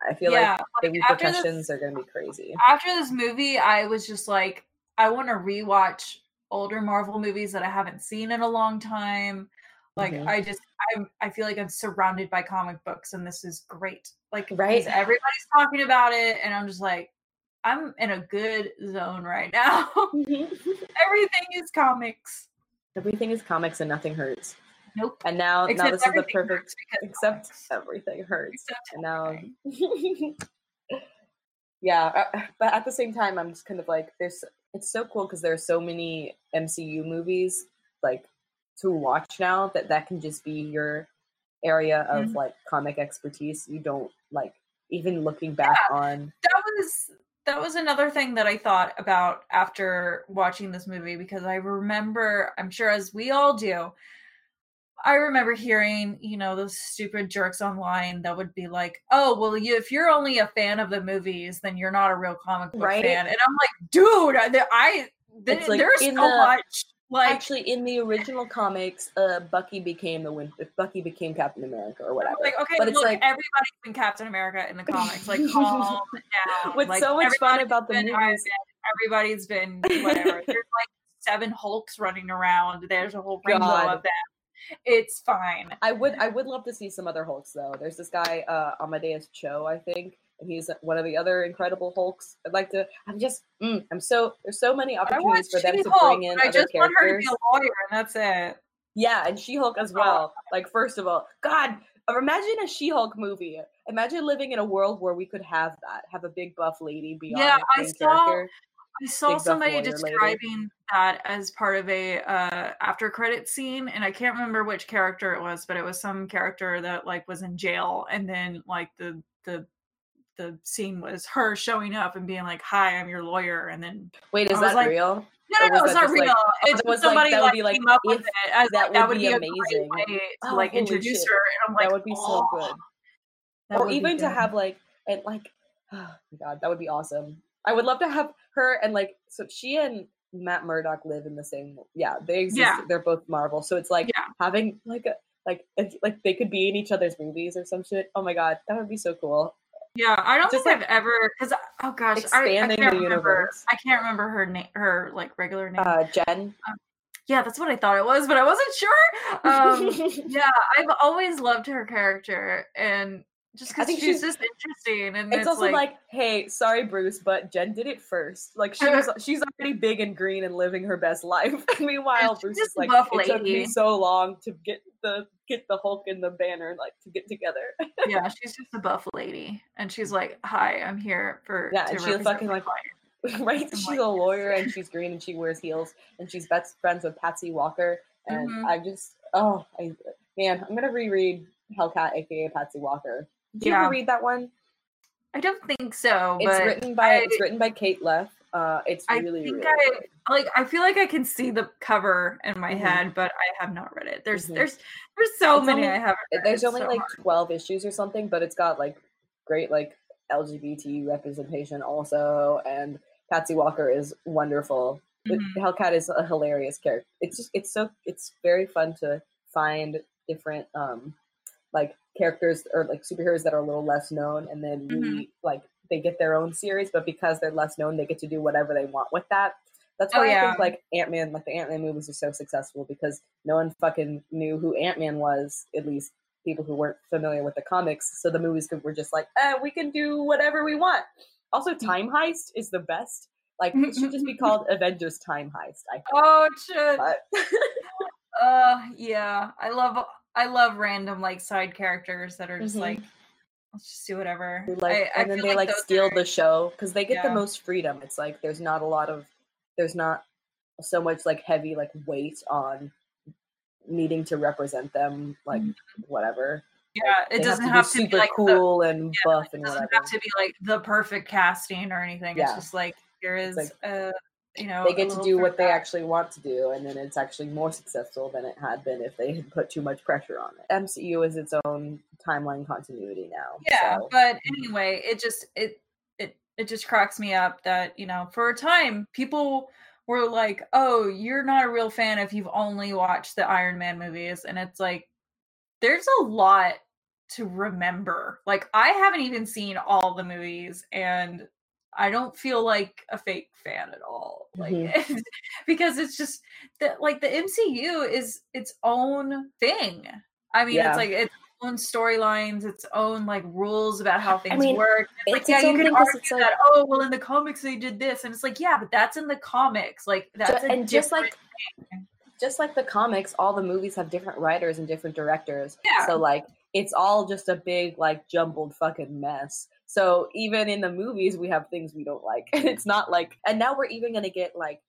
I 0.09 0.15
feel 0.15 0.31
Yeah, 0.31 0.53
like 0.53 0.83
the 0.83 0.89
like, 0.91 1.01
repercussions 1.11 1.69
are 1.69 1.79
going 1.79 1.95
to 1.97 2.03
be 2.05 2.09
crazy. 2.09 2.55
after 2.69 2.87
this 2.91 3.11
movie, 3.11 3.59
I 3.59 3.87
was 3.87 4.07
just 4.07 4.29
like, 4.29 4.65
I 4.99 5.11
want 5.11 5.27
to 5.27 5.35
rewatch 5.35 6.19
older 6.53 6.81
Marvel 6.81 7.19
movies 7.19 7.51
that 7.51 7.65
I 7.65 7.69
haven't 7.69 8.01
seen 8.01 8.31
in 8.31 8.41
a 8.41 8.49
long 8.49 8.79
time. 8.79 9.51
Like 9.97 10.13
Mhm. 10.13 10.29
I 10.29 10.41
just 10.43 10.61
I'm 10.95 11.11
I 11.21 11.29
feel 11.29 11.45
like 11.45 11.59
I'm 11.59 11.69
surrounded 11.69 12.31
by 12.31 12.43
comic 12.43 12.83
books 12.85 13.15
and 13.15 13.27
this 13.27 13.45
is 13.45 13.65
great. 13.67 14.11
Like 14.31 14.47
Right. 14.53 14.87
everybody's 14.87 15.47
talking 15.57 15.83
about 15.83 16.13
it 16.13 16.39
and 16.45 16.55
I'm 16.55 16.69
just 16.69 16.81
like 16.81 17.11
I'm 17.65 17.95
in 17.99 18.13
a 18.13 18.21
good 18.21 18.71
zone 18.93 19.25
right 19.25 19.53
now. 19.53 19.91
Everything 20.15 21.47
is 21.55 21.73
comics. 21.75 22.48
Everything 22.99 23.31
is 23.31 23.41
comics, 23.43 23.81
and 23.81 23.89
nothing 23.89 24.15
hurts. 24.15 24.57
Nope. 24.97 25.23
And 25.25 25.39
now, 25.39 25.67
now 25.67 25.91
this 25.91 26.05
is 26.05 26.13
the 26.13 26.25
perfect. 26.33 26.75
Except 27.03 27.45
comics. 27.45 27.67
everything 27.71 28.25
hurts. 28.25 28.65
Except 28.69 28.93
and 28.93 29.03
now 29.03 29.39
yeah 31.81 32.25
uh, 32.35 32.41
but 32.59 32.75
at 32.75 32.85
the 32.85 32.91
same 32.91 33.15
time 33.15 33.39
i'm 33.39 33.51
just 33.51 33.65
kind 33.65 33.79
of 33.79 33.87
like 33.87 34.09
there's 34.19 34.43
it's 34.75 34.91
so 34.91 35.05
cool 35.05 35.27
because 35.27 35.41
there's 35.41 35.65
so 35.65 35.81
many 35.81 36.37
mcu 36.53 37.05
movies 37.07 37.67
like 38.03 38.25
to 38.81 38.91
watch 38.91 39.39
now 39.39 39.69
that 39.75 39.89
that 39.89 40.09
can 40.09 40.21
just 40.21 40.43
be 40.45 40.53
your 40.61 41.07
area 41.65 42.01
of 42.11 42.27
Mhm. 42.31 42.35
like 42.35 42.55
comic 42.69 42.99
expertise 42.99 43.69
you 43.69 43.79
don't 43.79 44.11
like 44.33 44.55
even 44.91 45.23
looking 45.23 45.55
back 45.55 45.79
on 45.93 46.33
that 46.43 46.63
was 46.77 47.11
that 47.49 47.59
was 47.59 47.77
another 47.77 48.11
thing 48.11 48.35
that 48.35 48.47
I 48.47 48.59
thought 48.59 48.93
about 48.99 49.45
after 49.51 50.27
watching 50.29 50.71
this 50.71 50.87
movie 50.87 51.17
because 51.17 51.45
I 51.45 51.55
remember, 51.55 52.53
I'm 52.59 52.69
sure 52.71 52.91
as 52.91 53.15
we 53.15 53.31
all 53.31 53.55
do, 53.57 53.91
I 55.03 55.15
remember 55.15 55.55
hearing, 55.55 56.19
you 56.21 56.37
know, 56.37 56.55
those 56.55 56.77
stupid 56.77 57.31
jerks 57.31 57.63
online 57.63 58.21
that 58.23 58.37
would 58.37 58.53
be 58.55 58.69
like, 58.69 59.03
"Oh, 59.11 59.39
well, 59.39 59.57
you 59.57 59.77
if 59.77 59.91
you're 59.91 60.11
only 60.11 60.41
a 60.41 60.49
fan 60.49 60.79
of 60.79 60.91
the 60.91 61.01
movies, 61.01 61.61
then 61.61 61.79
you're 61.79 61.91
not 61.91 62.11
a 62.11 62.17
real 62.17 62.37
comic 62.45 62.73
book 62.73 62.83
Right. 62.83 63.03
fan." 63.03 63.27
And 63.27 63.37
I'm 63.47 63.55
like, 63.55 63.91
"Dude, 63.91 64.37
I, 64.37 64.67
I 64.71 65.09
like 65.47 65.79
there's 65.79 66.01
so 66.01 66.11
the- 66.13 66.37
much 66.37 66.85
like 67.11 67.31
actually 67.31 67.61
in 67.63 67.85
the 67.85 67.99
original 67.99 68.45
comics 68.47 69.11
uh 69.17 69.41
bucky 69.41 69.81
became 69.81 70.23
the 70.23 70.33
win 70.33 70.53
bucky 70.77 71.01
became 71.01 71.35
captain 71.35 71.65
america 71.65 72.03
or 72.03 72.15
whatever 72.15 72.37
like, 72.43 72.55
okay, 72.61 72.75
but 72.79 72.89
it's 72.89 72.95
look, 72.97 73.05
like- 73.05 73.19
everybody's 73.23 73.73
been 73.85 73.93
Captain 73.95 74.27
America 74.27 74.69
in 74.69 74.77
the 74.77 74.85
comics. 74.85 75.27
Like, 75.27 75.41
calm 75.53 75.81
down. 75.83 76.75
What's 76.77 76.89
like, 76.89 77.03
so 77.03 77.17
much 77.17 77.33
fun 77.39 77.61
about 77.61 77.89
the 77.89 77.95
Iron 77.95 78.07
movies- 78.07 78.45
Man, 78.47 78.91
everybody's 78.95 79.47
been 79.47 79.81
whatever. 80.05 80.43
There's 80.47 80.47
like 80.47 80.89
seven 81.21 81.51
Hulks 81.51 81.99
running 81.99 82.31
around. 82.31 82.87
There's 82.89 83.15
a 83.15 83.23
whole 83.23 83.41
rainbow 83.47 83.67
God. 83.67 83.97
of 83.97 84.03
them. 84.03 84.79
It's 84.85 85.21
fine. 85.21 85.75
I 85.83 85.93
would 85.93 86.15
I 86.15 86.29
would 86.29 86.47
love 86.47 86.65
to 86.65 86.75
see 86.75 86.91
some 86.91 87.07
other 87.07 87.25
Hulks 87.25 87.53
though. 87.53 87.75
There's 87.81 87.97
this 87.97 88.11
guy 88.11 88.45
uh 88.49 88.73
Amadeus 88.83 89.29
Cho, 89.33 89.67
I 89.67 89.79
think, 89.79 90.19
he's 90.47 90.71
one 90.83 90.99
of 90.99 91.05
the 91.05 91.17
other 91.17 91.45
incredible 91.45 91.93
Hulks. 91.95 92.37
I'd 92.47 92.53
like 92.53 92.71
to. 92.71 92.87
I'm 93.07 93.19
just 93.19 93.43
mm, 93.63 93.85
I'm 93.93 94.01
so 94.01 94.35
there's 94.45 94.61
so 94.61 94.75
many 94.75 94.97
opportunities 94.99 95.49
for 95.51 95.61
them 95.61 95.77
to 95.77 95.83
She-Hulk, 95.83 96.01
bring 96.19 96.23
in 96.25 96.39
I 96.41 96.49
other 96.49 96.53
just 96.53 96.69
want 96.75 96.93
her 96.99 97.07
to 97.07 97.09
characters. 97.11 97.25
be 97.25 97.31
a 97.31 97.53
lawyer, 97.57 97.71
and 97.91 97.99
that's 97.99 98.17
it. 98.17 98.57
Yeah, 98.95 99.25
and 99.27 99.39
She 99.39 99.57
Hulk 99.57 99.79
as 99.79 99.93
all. 99.95 100.01
well. 100.01 100.35
Like 100.53 100.69
first 100.71 100.99
of 100.99 101.07
all, 101.07 101.27
God, 101.43 101.77
imagine 102.09 102.57
a 102.65 102.67
She 102.69 102.89
Hulk 102.89 103.17
movie. 103.17 103.61
Imagine 103.89 104.27
living 104.27 104.53
in 104.53 104.59
a 104.59 104.65
world 104.65 105.01
where 105.01 105.15
we 105.15 105.25
could 105.27 105.43
have 105.43 105.77
that, 105.83 106.03
have 106.11 106.25
a 106.25 106.29
big 106.29 106.55
buff 106.57 106.79
lady 106.81 107.17
be 107.21 107.33
Yeah, 107.37 107.59
I 107.77 107.85
saw- 107.87 108.27
character. 108.27 108.51
I 109.01 109.07
saw 109.07 109.29
Big 109.35 109.41
somebody 109.43 109.71
lawyer 109.75 109.83
lady. 109.83 109.91
describing 109.93 110.69
that 110.93 111.21
as 111.25 111.53
part 111.53 111.77
of 111.77 111.89
a 111.89 112.21
uh, 112.23 112.73
after 112.81 113.09
credit 113.11 113.49
scene, 113.49 113.87
and 113.87 114.03
I 114.03 114.11
can't 114.11 114.35
remember 114.35 114.65
which 114.65 114.89
character 114.89 115.35
it 115.35 115.41
was, 115.41 115.65
but 115.67 115.77
it 115.77 115.85
was 115.85 116.01
some 116.01 116.27
character 116.27 116.81
that 116.81 117.07
like 117.07 117.29
was 117.29 117.43
in 117.43 117.57
jail, 117.57 118.07
and 118.11 118.29
then 118.29 118.61
like 118.67 118.91
the 118.99 119.23
the 119.45 119.65
the 120.39 120.57
scene 120.63 121.01
was 121.01 121.27
her 121.27 121.55
showing 121.57 121.95
up 121.95 122.17
and 122.17 122.27
being 122.27 122.45
like, 122.45 122.63
"Hi, 122.63 122.97
I'm 122.99 123.09
your 123.09 123.23
lawyer," 123.23 123.69
and 123.69 123.83
then 123.83 124.11
Wait, 124.33 124.51
is 124.51 124.59
that 124.61 124.75
like- 124.75 124.89
real? 124.89 125.27
No, 125.51 125.67
no, 125.69 125.75
no, 125.79 125.85
it's 125.85 125.95
not 125.95 126.05
like- 126.11 126.21
real. 126.21 126.35
oh, 126.37 126.51
it's 126.65 126.83
was, 126.85 127.03
like- 127.03 127.09
somebody 127.09 127.35
like, 127.37 127.53
be, 127.55 127.63
like, 127.63 127.75
came 127.77 127.89
up 127.89 128.01
with 128.05 128.21
it 128.21 128.27
as 128.53 128.69
that 128.71 128.93
that 128.93 129.09
would 129.09 129.17
be 129.19 129.29
be, 129.29 129.33
amazing. 129.33 129.53
a 129.85 129.89
great 129.89 130.09
way 130.11 130.19
to 130.19 130.21
Oh, 130.51 130.55
like 130.55 130.71
holy 130.73 130.81
introduce 130.81 131.21
shit. 131.23 131.29
her. 131.29 131.37
And 131.37 131.69
I'm 131.69 131.75
like, 131.75 131.89
that 131.89 131.93
would 131.93 132.05
be 132.05 132.15
so 132.15 132.23
"Oh, 132.23 132.49
good. 132.53 132.73
that 133.71 133.81
or 133.81 133.91
even 133.91 134.17
to 134.19 134.29
have 134.29 134.53
like 134.55 134.79
and 135.09 135.23
like 135.25 135.51
oh 135.93 135.97
my 136.33 136.39
god 136.39 136.59
that 136.63 136.69
would 136.69 136.79
be 136.79 136.89
awesome 136.89 137.37
i 137.67 137.73
would 137.73 137.85
love 137.87 137.99
to 137.99 138.09
have 138.09 138.33
her 138.55 138.75
and 138.83 138.93
like 138.95 139.17
so 139.29 139.47
she 139.49 139.77
and 139.77 140.07
matt 140.35 140.65
murdock 140.67 141.01
live 141.07 141.25
in 141.27 141.35
the 141.35 141.45
same 141.45 141.79
yeah 141.95 142.17
they 142.27 142.41
exist 142.41 142.59
Yeah. 142.61 142.83
they're 142.89 142.99
both 142.99 143.27
marvel 143.29 143.63
so 143.63 143.77
it's 143.77 143.91
like 143.91 144.09
Yeah. 144.17 144.25
having 144.41 144.79
like 144.85 145.07
a 145.07 145.15
like 145.47 145.65
like 146.03 146.23
they 146.25 146.35
could 146.35 146.51
be 146.51 146.69
in 146.69 146.77
each 146.77 146.93
other's 146.93 147.15
movies 147.19 147.57
or 147.57 147.65
some 147.65 147.83
shit 147.85 148.11
oh 148.15 148.21
my 148.23 148.35
god 148.35 148.59
that 148.69 148.77
would 148.77 148.89
be 148.89 148.99
so 148.99 149.15
cool 149.15 149.55
Yeah, 149.99 150.23
I 150.25 150.39
don't 150.39 150.49
Just, 150.53 150.63
think 150.63 150.79
like, 150.79 150.89
I've 150.89 150.97
ever 150.99 151.33
because 151.37 151.53
oh 151.83 151.91
gosh, 151.91 152.23
I, 152.33 152.45
I 152.45 152.49
can't 152.55 152.71
the 152.71 152.77
remember. 152.77 153.03
universe. 153.03 153.65
I 153.69 153.75
can't 153.85 154.01
remember 154.01 154.29
her 154.29 154.47
name, 154.47 154.69
her 154.75 155.11
like 155.13 155.37
regular 155.37 155.71
name. 155.71 155.83
uh 155.85 156.05
jen 156.05 156.55
yeah, 157.27 157.43
that's 157.43 157.59
what 157.59 157.69
I 157.69 157.77
thought 157.77 157.99
it 157.99 158.05
was, 158.07 158.27
but 158.27 158.39
I 158.39 158.45
wasn't 158.45 158.75
sure. 158.75 158.91
Um, 159.45 160.11
yeah, 160.29 160.49
I've 160.79 160.87
always 161.03 161.41
loved 161.41 161.67
her 161.67 161.85
character, 161.85 162.65
and 162.75 163.23
just 163.57 163.73
because 163.73 163.89
she's, 163.89 163.99
she's- 163.99 164.21
just 164.21 164.39
interesting, 164.41 165.17
and 165.17 165.33
it's, 165.33 165.41
it's, 165.41 165.49
also 165.49 165.63
like, 165.63 165.73
like, 165.73 165.95
hey 166.11 166.49
sorry 166.49 166.85
bruce 166.85 167.19
but 167.19 167.51
jen 167.51 167.73
did 167.75 167.87
it 167.87 168.01
first 168.01 168.53
like 168.57 168.75
she 168.75 168.89
was 168.89 169.09
she's 169.19 169.43
already 169.43 169.73
big 169.73 170.01
and 170.01 170.17
green 170.17 170.45
and 170.45 170.55
living 170.55 170.85
her 170.85 170.97
best 170.97 171.25
life 171.25 171.65
meanwhile 171.81 172.39
bruce 172.41 172.59
is 172.59 172.73
like 172.77 172.91
it 172.93 173.27
took 173.27 173.43
me 173.43 173.67
so 173.67 173.99
long 173.99 174.37
to 174.43 174.53
get 174.65 174.81
the 175.03 175.27
get 175.49 175.67
the 175.69 175.77
hulk 175.79 176.05
and 176.07 176.23
the 176.23 176.31
banner 176.31 176.77
like 176.79 176.93
to 177.03 177.11
get 177.11 177.27
together 177.29 177.75
yeah, 178.09 178.29
she's 178.29 178.55
just 178.57 178.73
a 178.75 178.79
buff 178.79 179.07
lady, 179.15 179.63
and 179.77 179.91
she's 179.91 180.13
like, 180.13 180.39
"Hi, 180.45 180.81
I'm 180.83 180.99
here 180.99 181.41
for 181.45 181.71
Yeah, 181.73 181.89
and 181.89 182.01
she'll 182.01 182.19
fucking, 182.21 182.49
like, 182.49 182.65
client." 182.65 183.43
right? 183.45 183.69
She's 183.71 183.87
like, 183.87 183.99
a 183.99 184.03
lawyer 184.03 184.51
and 184.53 184.71
she's 184.71 184.89
green 184.89 185.13
and 185.13 185.23
she 185.23 185.35
wears 185.35 185.59
heels 185.59 185.95
and 186.19 186.31
she's 186.31 186.47
best 186.47 186.81
friends 186.81 187.03
with 187.05 187.17
Patsy 187.17 187.51
Walker. 187.51 187.99
And 188.29 188.49
Mhm. 188.49 188.65
I 188.67 188.79
just, 188.79 189.15
oh, 189.35 189.67
I, 189.79 189.93
man, 190.37 190.65
I'm 190.69 190.75
gonna 190.77 190.93
reread 190.93 191.45
Hellcat, 191.77 192.15
aka 192.15 192.49
Patsy 192.51 192.79
Walker. 192.79 193.27
Did 193.55 193.67
you 193.67 193.73
Yeah. 193.73 193.81
ever 193.83 193.91
read 193.91 194.07
that 194.07 194.23
one? 194.23 194.51
I 195.35 195.41
don't 195.41 195.63
think 195.67 195.93
so, 195.95 196.39
It's 196.41 196.65
written 196.65 196.95
by 196.95 197.09
I- 197.09 197.17
it's 197.25 197.41
written 197.41 197.59
by 197.59 197.71
Kate 197.71 198.03
Leth. 198.03 198.33
Uh, 198.53 198.81
it's 198.87 199.05
I 199.09 199.15
think 199.15 199.25
really 199.27 199.47
I- 199.49 199.51
good. 199.51 200.05
like 200.31 200.47
I 200.57 200.65
feel 200.65 200.81
like 200.81 200.97
I 200.97 201.07
can 201.07 201.25
see 201.25 201.51
the 201.51 201.69
cover 201.81 202.39
in 202.45 202.59
my 202.59 202.73
Mhm. 202.73 202.79
head, 202.81 203.15
but 203.15 203.31
I 203.33 203.63
have 203.65 203.75
not 203.75 203.95
read 203.95 204.07
it. 204.07 204.25
There's 204.25 204.47
Mhm. 204.49 204.55
there's 204.55 204.79
there's 205.17 205.39
so 205.39 205.59
It's 205.59 205.67
many 205.67 205.83
only- 205.87 205.89
I 205.97 205.99
haven't. 205.99 206.19
Read. 206.33 206.45
There's 206.45 206.65
only 206.65 206.81
so 206.81 206.87
like 206.89 207.01
hard. 207.01 207.11
12 207.21 207.51
issues 207.51 207.85
or 207.85 207.91
something, 207.91 208.27
but 208.29 208.43
it's 208.43 208.55
got 208.55 208.79
like 208.79 208.97
great 209.45 209.71
like 209.71 209.97
LGBT 210.33 211.07
representation 211.07 211.83
also, 211.83 212.61
and 212.67 212.99
Patsy 213.31 213.55
Walker 213.55 213.91
is 213.91 214.15
wonderful. 214.25 215.01
Mhm. 215.27 215.39
Hellcat 215.57 215.93
is 215.93 216.09
a 216.09 216.25
hilarious 216.27 216.79
character. 216.79 217.07
It's 217.21 217.37
just 217.37 217.51
it's 217.53 217.71
so 217.73 217.91
it's 218.07 218.33
very 218.43 218.65
fun 218.67 218.95
to 219.01 219.23
find 219.53 220.03
different 220.27 220.67
um 220.75 221.15
like 221.75 221.95
characters 222.17 222.67
or 222.73 222.85
like 222.85 223.03
superheroes 223.03 223.43
that 223.45 223.53
are 223.53 223.59
a 223.59 223.63
little 223.63 223.85
less 223.85 224.11
known, 224.11 224.49
and 224.51 224.65
then 224.65 224.89
Mhm. 224.89 225.01
we 225.03 225.33
like 225.43 225.63
they 225.91 226.01
get 226.01 226.19
their 226.19 226.35
own 226.35 226.53
series, 226.53 226.91
but 226.93 227.05
because 227.07 227.41
they're 227.41 227.51
less 227.51 227.79
known, 227.79 227.97
they 227.97 228.07
get 228.07 228.19
to 228.21 228.27
do 228.27 228.41
whatever 228.41 228.75
they 228.75 228.85
want 228.87 229.09
with 229.13 229.25
that. 229.31 229.55
That's 229.99 230.15
Oh, 230.15 230.21
why 230.21 230.37
I 230.37 230.41
think 230.47 230.59
like 230.59 230.83
Ant 230.93 231.11
Man, 231.11 231.33
like 231.33 231.45
the 231.45 231.55
Ant 231.57 231.71
Man 231.71 231.83
movies 231.83 232.09
are 232.09 232.13
so 232.13 232.31
successful 232.31 232.85
because 232.89 233.21
no 233.45 233.57
one 233.57 233.75
fucking 233.81 234.23
knew 234.31 234.57
who 234.59 234.77
Ant 234.77 234.99
Man 234.99 235.19
was, 235.19 235.67
at 235.77 235.87
least 235.87 236.13
people 236.45 236.65
who 236.65 236.75
weren't 236.77 236.97
familiar 237.11 237.43
with 237.43 237.57
the 237.57 237.63
comics. 237.63 238.21
So 238.23 238.31
the 238.31 238.39
movies 238.39 238.69
could, 238.69 238.83
were 238.85 238.93
just 238.93 239.13
like, 239.13 239.27
eh, 239.37 239.55
we 239.61 239.71
can 239.73 239.91
do 239.91 240.23
whatever 240.23 240.63
we 240.65 240.77
want. 240.77 241.05
Also, 241.53 241.75
Mm. 241.75 241.85
Time 241.85 242.11
Heist 242.11 242.53
is 242.55 242.71
the 242.71 242.79
best. 242.79 243.29
Like, 243.61 243.73
it 243.75 243.97
should 243.97 244.13
just 244.13 244.25
be 244.25 244.37
called 244.43 244.67
Avengers 244.71 245.19
Time 245.19 245.51
Heist. 245.51 245.83
I 245.91 245.95
think. 245.95 246.05
Oh 246.15 246.49
it 246.53 246.59
should. 246.65 246.97
But 246.99 247.17
Uh 248.41 248.81
yeah. 248.97 249.51
I 249.61 249.71
love 249.71 250.05
I 250.37 250.47
love 250.47 250.77
random 250.77 251.21
like 251.21 251.41
side 251.41 251.75
characters 251.75 252.37
that 252.37 252.51
are 252.51 252.61
just 252.61 252.77
Mhm. 252.77 252.81
like 252.81 253.01
let's 253.73 253.91
just 253.91 254.07
do 254.07 254.17
whatever. 254.17 254.65
like, 254.79 254.93
I- 255.17 255.21
I 255.21 255.23
and 255.23 255.31
then 255.31 255.41
they 255.41 255.55
like 255.55 255.69
those 255.69 255.83
steal 255.83 256.05
are- 256.05 256.15
the 256.15 256.25
show 256.25 256.71
because 256.75 256.93
they 256.93 257.05
get 257.05 257.23
the 257.23 257.31
most 257.31 257.61
freedom. 257.63 258.01
It's 258.03 258.19
like 258.19 258.41
there's 258.41 258.61
not 258.61 258.83
a 258.83 258.87
lot 258.87 259.09
of, 259.09 259.27
there's 259.77 259.95
not 259.95 260.25
so 260.81 261.01
much 261.03 261.27
like 261.27 261.43
heavy 261.43 261.75
like 261.75 261.91
weight 262.07 262.43
on 262.49 262.91
needing 263.87 264.25
to 264.25 264.37
represent 264.37 264.93
them 264.93 265.37
like 265.47 265.63
whatever. 266.07 266.63
Yeah, 266.95 267.03
Like, 267.31 267.41
it 267.41 267.45
doesn't 267.45 267.65
have 267.65 267.75
have 267.75 267.87
to 267.87 267.93
to 267.93 267.99
be 267.99 268.05
super 268.05 268.17
like 268.19 268.31
the, 268.31 268.35
cool 268.37 268.83
and 268.83 269.05
yeah, 269.15 269.19
buff 269.25 269.47
it 269.47 269.55
and 269.57 269.65
doesn't 269.65 269.81
whatever. 269.83 270.03
have 270.03 270.11
to 270.11 270.19
be 270.19 270.31
like 270.39 270.55
the 270.63 270.81
perfect 270.81 271.29
casting 271.29 271.93
or 271.93 272.01
anything. 272.03 272.39
It's 272.39 272.55
just 272.55 272.75
like 272.75 272.97
here 273.21 273.37
is 273.37 273.57
like- 273.57 273.71
uh 273.83 274.13
you 274.57 274.67
know 274.67 274.85
they 274.89 274.95
get 274.95 275.11
to 275.11 275.23
do 275.23 275.39
what 275.39 275.57
they 275.57 275.67
actually 275.71 276.03
want 276.03 276.33
to 276.33 276.41
do, 276.41 276.71
and 276.73 276.85
then 276.85 276.97
it's 276.99 277.17
actually 277.17 277.47
more 277.49 277.71
successful 277.71 278.29
than 278.31 278.45
it 278.45 278.57
had 278.61 278.83
been 278.83 279.01
if 279.03 279.17
they 279.17 279.33
had 279.35 279.51
put 279.53 279.71
too 279.71 279.83
much 279.83 280.03
pressure 280.03 280.41
on 280.41 280.51
it. 280.59 280.73
MCU 280.73 281.25
is 281.25 281.37
its 281.37 281.55
own 281.65 282.01
timeline 282.27 282.67
continuity 282.67 283.29
now. 283.33 283.59
Yeah, 283.67 283.99
so- 283.99 284.09
but 284.11 284.39
anyway, 284.47 285.01
it 285.05 285.21
just 285.21 285.47
it 285.57 285.81
it 286.19 286.37
it 286.57 286.69
just 286.69 286.87
cracks 286.89 287.19
me 287.21 287.35
up 287.35 287.63
that 287.65 287.99
you 287.99 288.07
know 288.07 288.29
for 288.33 288.49
a 288.51 288.57
time 288.57 289.07
people 289.13 289.71
were 290.07 290.29
like, 290.29 290.63
"Oh, 290.73 291.07
you're 291.09 291.45
not 291.45 291.65
a 291.65 291.71
real 291.71 291.91
fan 291.91 292.19
if 292.19 292.33
you've 292.33 292.49
only 292.53 292.93
watched 292.95 293.37
the 293.37 293.49
Iron 293.49 293.79
Man 293.79 293.99
movies," 293.99 294.45
and 294.45 294.59
it's 294.59 294.81
like 294.81 295.09
there's 295.81 296.07
a 296.21 296.25
lot 296.25 296.75
to 297.31 297.47
remember. 297.47 298.41
Like 298.47 298.69
I 298.75 298.89
haven't 298.91 299.21
even 299.21 299.47
seen 299.47 299.77
all 299.77 300.15
the 300.15 300.25
movies, 300.25 300.87
and 300.93 301.47
I 301.97 302.11
don't 302.11 302.37
feel 302.37 302.65
like 302.65 303.05
a 303.11 303.19
fake 303.19 303.51
fan 303.65 303.91
at 303.91 304.03
all. 304.03 304.49
Like 304.57 304.73
Mhm. 304.75 305.23
because 305.67 305.99
it's 305.99 306.17
just 306.17 306.43
that 306.81 307.01
like 307.03 307.21
the 307.21 307.29
MCU 307.29 308.03
is 308.11 308.41
its 308.55 308.75
own 308.83 309.51
thing. 309.61 310.07
I 310.55 310.65
mean, 310.65 310.77
Yeah. 310.77 310.89
it's 310.91 310.97
like 310.97 311.11
its 311.11 311.35
own 311.63 311.77
storylines, 311.77 312.65
its 312.65 312.85
own 312.95 313.27
like 313.27 313.45
rules 313.47 314.01
about 314.01 314.21
how 314.21 314.39
things 314.39 314.59
mean, 314.63 314.77
work. 314.77 315.09
It's, 315.27 315.33
like 315.33 315.41
it's 315.43 315.49
yeah, 315.51 315.61
you 315.61 315.77
can 315.77 315.95
argue 315.95 316.19
it's 316.21 316.31
like- 316.31 316.41
that 316.41 316.53
oh 316.67 316.85
well 316.89 317.01
in 317.03 317.11
the 317.11 317.19
comics 317.19 317.63
they 317.63 317.77
did 317.77 317.99
this, 317.99 318.25
and 318.25 318.33
it's 318.35 318.43
like 318.43 318.61
yeah, 318.61 318.77
but 318.79 318.91
that's 318.91 319.17
in 319.17 319.27
the 319.27 319.37
comics. 319.37 320.07
Like 320.07 320.31
that's 320.35 320.65
a 320.65 320.71
and 320.71 320.89
just 320.89 321.13
like 321.13 321.37
different- 321.79 322.07
just 322.41 322.59
like 322.61 322.75
the 322.75 322.85
comics, 322.85 323.35
all 323.39 323.53
the 323.53 323.63
movies 323.63 323.97
have 323.97 324.11
different 324.11 324.39
writers 324.39 324.79
and 324.79 324.87
different 324.87 325.17
directors. 325.17 325.77
Yeah. 325.85 326.07
So 326.07 326.17
like 326.17 326.47
it's 326.75 326.93
all 326.93 327.27
just 327.27 327.49
a 327.49 327.57
big 327.57 327.99
like 327.99 328.29
jumbled 328.29 328.75
fucking 328.77 329.19
mess. 329.21 329.67
So 329.87 330.29
even 330.35 330.69
in 330.69 330.81
the 330.81 330.93
movies 330.93 331.37
we 331.37 331.49
have 331.49 331.69
things 331.69 331.95
we 331.95 332.05
don't 332.05 332.23
like. 332.25 332.49
And 332.53 332.65
it's 332.67 332.87
not 332.87 333.11
like 333.11 333.37
and 333.47 333.59
now 333.59 333.77
we're 333.77 333.87
even 333.87 334.13
gonna 334.13 334.29
get 334.29 334.55
like 334.55 334.81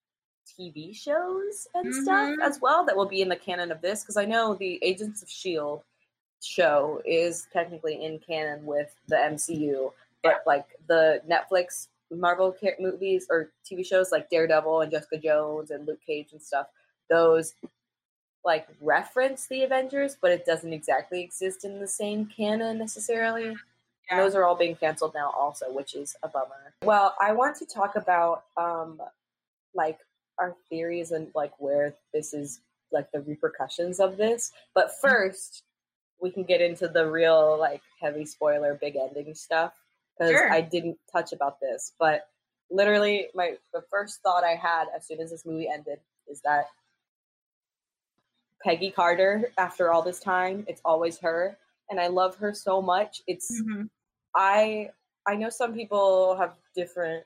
TV 0.60 0.96
shows 0.96 1.68
and 1.74 1.94
stuff 1.94 2.30
Mhm. 2.30 2.36
as 2.44 2.60
well 2.62 2.84
that 2.86 2.96
will 2.98 3.08
be 3.08 3.22
in 3.22 3.30
the 3.30 3.36
canon 3.36 3.72
of 3.72 3.82
this 3.82 4.02
because 4.04 4.18
I 4.18 4.26
know 4.26 4.56
the 4.56 4.80
Agents 4.84 5.22
of 5.24 5.30
Shield 5.30 5.82
show 6.42 7.02
is 7.06 7.48
technically 7.52 8.04
in 8.04 8.20
canon 8.20 8.66
with 8.66 8.96
the 9.08 9.16
MCU, 9.16 9.92
but 10.24 10.44
like 10.46 10.66
the 10.88 11.22
Netflix 11.30 11.88
Marvel 12.12 12.56
movies 12.80 13.28
or 13.30 13.52
TV 13.70 13.86
shows 13.86 14.12
like 14.12 14.30
Daredevil 14.30 14.82
and 14.82 14.92
Jessica 14.92 15.18
Jones 15.18 15.72
and 15.72 15.86
Luke 15.86 16.00
Cage 16.06 16.32
and 16.32 16.42
stuff, 16.42 16.68
those 17.10 17.54
like 18.44 18.68
reference 18.82 19.48
the 19.48 19.64
Avengers, 19.64 20.18
but 20.20 20.32
it 20.32 20.46
doesn't 20.46 20.74
exactly 20.74 21.22
exist 21.22 21.66
in 21.66 21.80
the 21.80 21.88
same 21.88 22.26
canon 22.26 22.78
necessarily. 22.78 23.48
And 23.50 23.60
Yeah. 24.10 24.24
those 24.24 24.34
are 24.34 24.44
all 24.44 24.56
being 24.56 24.76
canceled 24.76 25.14
now 25.14 25.30
also, 25.32 25.72
which 25.72 25.94
is 25.94 26.16
a 26.24 26.28
bummer. 26.30 26.74
Well, 26.84 27.16
I 27.20 27.34
want 27.34 27.58
to 27.58 27.66
talk 27.66 27.96
about 27.96 28.46
um 28.58 29.02
like 29.76 30.00
our 30.40 30.56
theories 30.70 31.12
and 31.12 31.30
like 31.36 31.52
where 31.60 31.94
this 32.14 32.34
is 32.34 32.62
like 32.92 33.12
the 33.12 33.22
repercussions 33.22 34.00
of 34.00 34.18
this. 34.18 34.52
But 34.74 34.92
first, 35.00 35.64
we 36.22 36.32
can 36.32 36.44
get 36.44 36.62
into 36.62 36.88
the 36.88 37.10
real 37.10 37.58
like 37.58 37.82
heavy 38.02 38.26
spoiler 38.26 38.76
big 38.76 38.96
ending 38.96 39.34
stuff 39.34 39.74
because 40.18 40.32
Sure. 40.32 40.52
I 40.52 40.62
didn't 40.62 40.98
touch 41.12 41.32
about 41.34 41.60
this, 41.60 41.94
but 42.00 42.28
literally 42.70 43.28
my 43.34 43.56
the 43.74 43.82
first 43.90 44.22
thought 44.22 44.44
I 44.44 44.56
had 44.56 44.86
as 44.96 45.08
soon 45.08 45.20
as 45.22 45.32
this 45.32 45.46
movie 45.46 45.68
ended 45.70 46.00
is 46.28 46.42
that 46.42 46.66
Peggy 48.64 48.92
Carter 48.92 49.52
after 49.58 49.92
all 49.92 50.02
this 50.02 50.20
time, 50.20 50.66
it's 50.68 50.82
always 50.84 51.18
her 51.20 51.58
and 51.90 52.00
I 52.00 52.08
love 52.08 52.36
her 52.38 52.54
so 52.54 52.82
much. 52.82 53.22
It's 53.28 53.62
Mhm. 53.62 53.90
I 54.36 54.92
I 55.26 55.36
know 55.36 55.50
some 55.50 55.74
people 55.74 56.36
have 56.36 56.56
different 56.76 57.26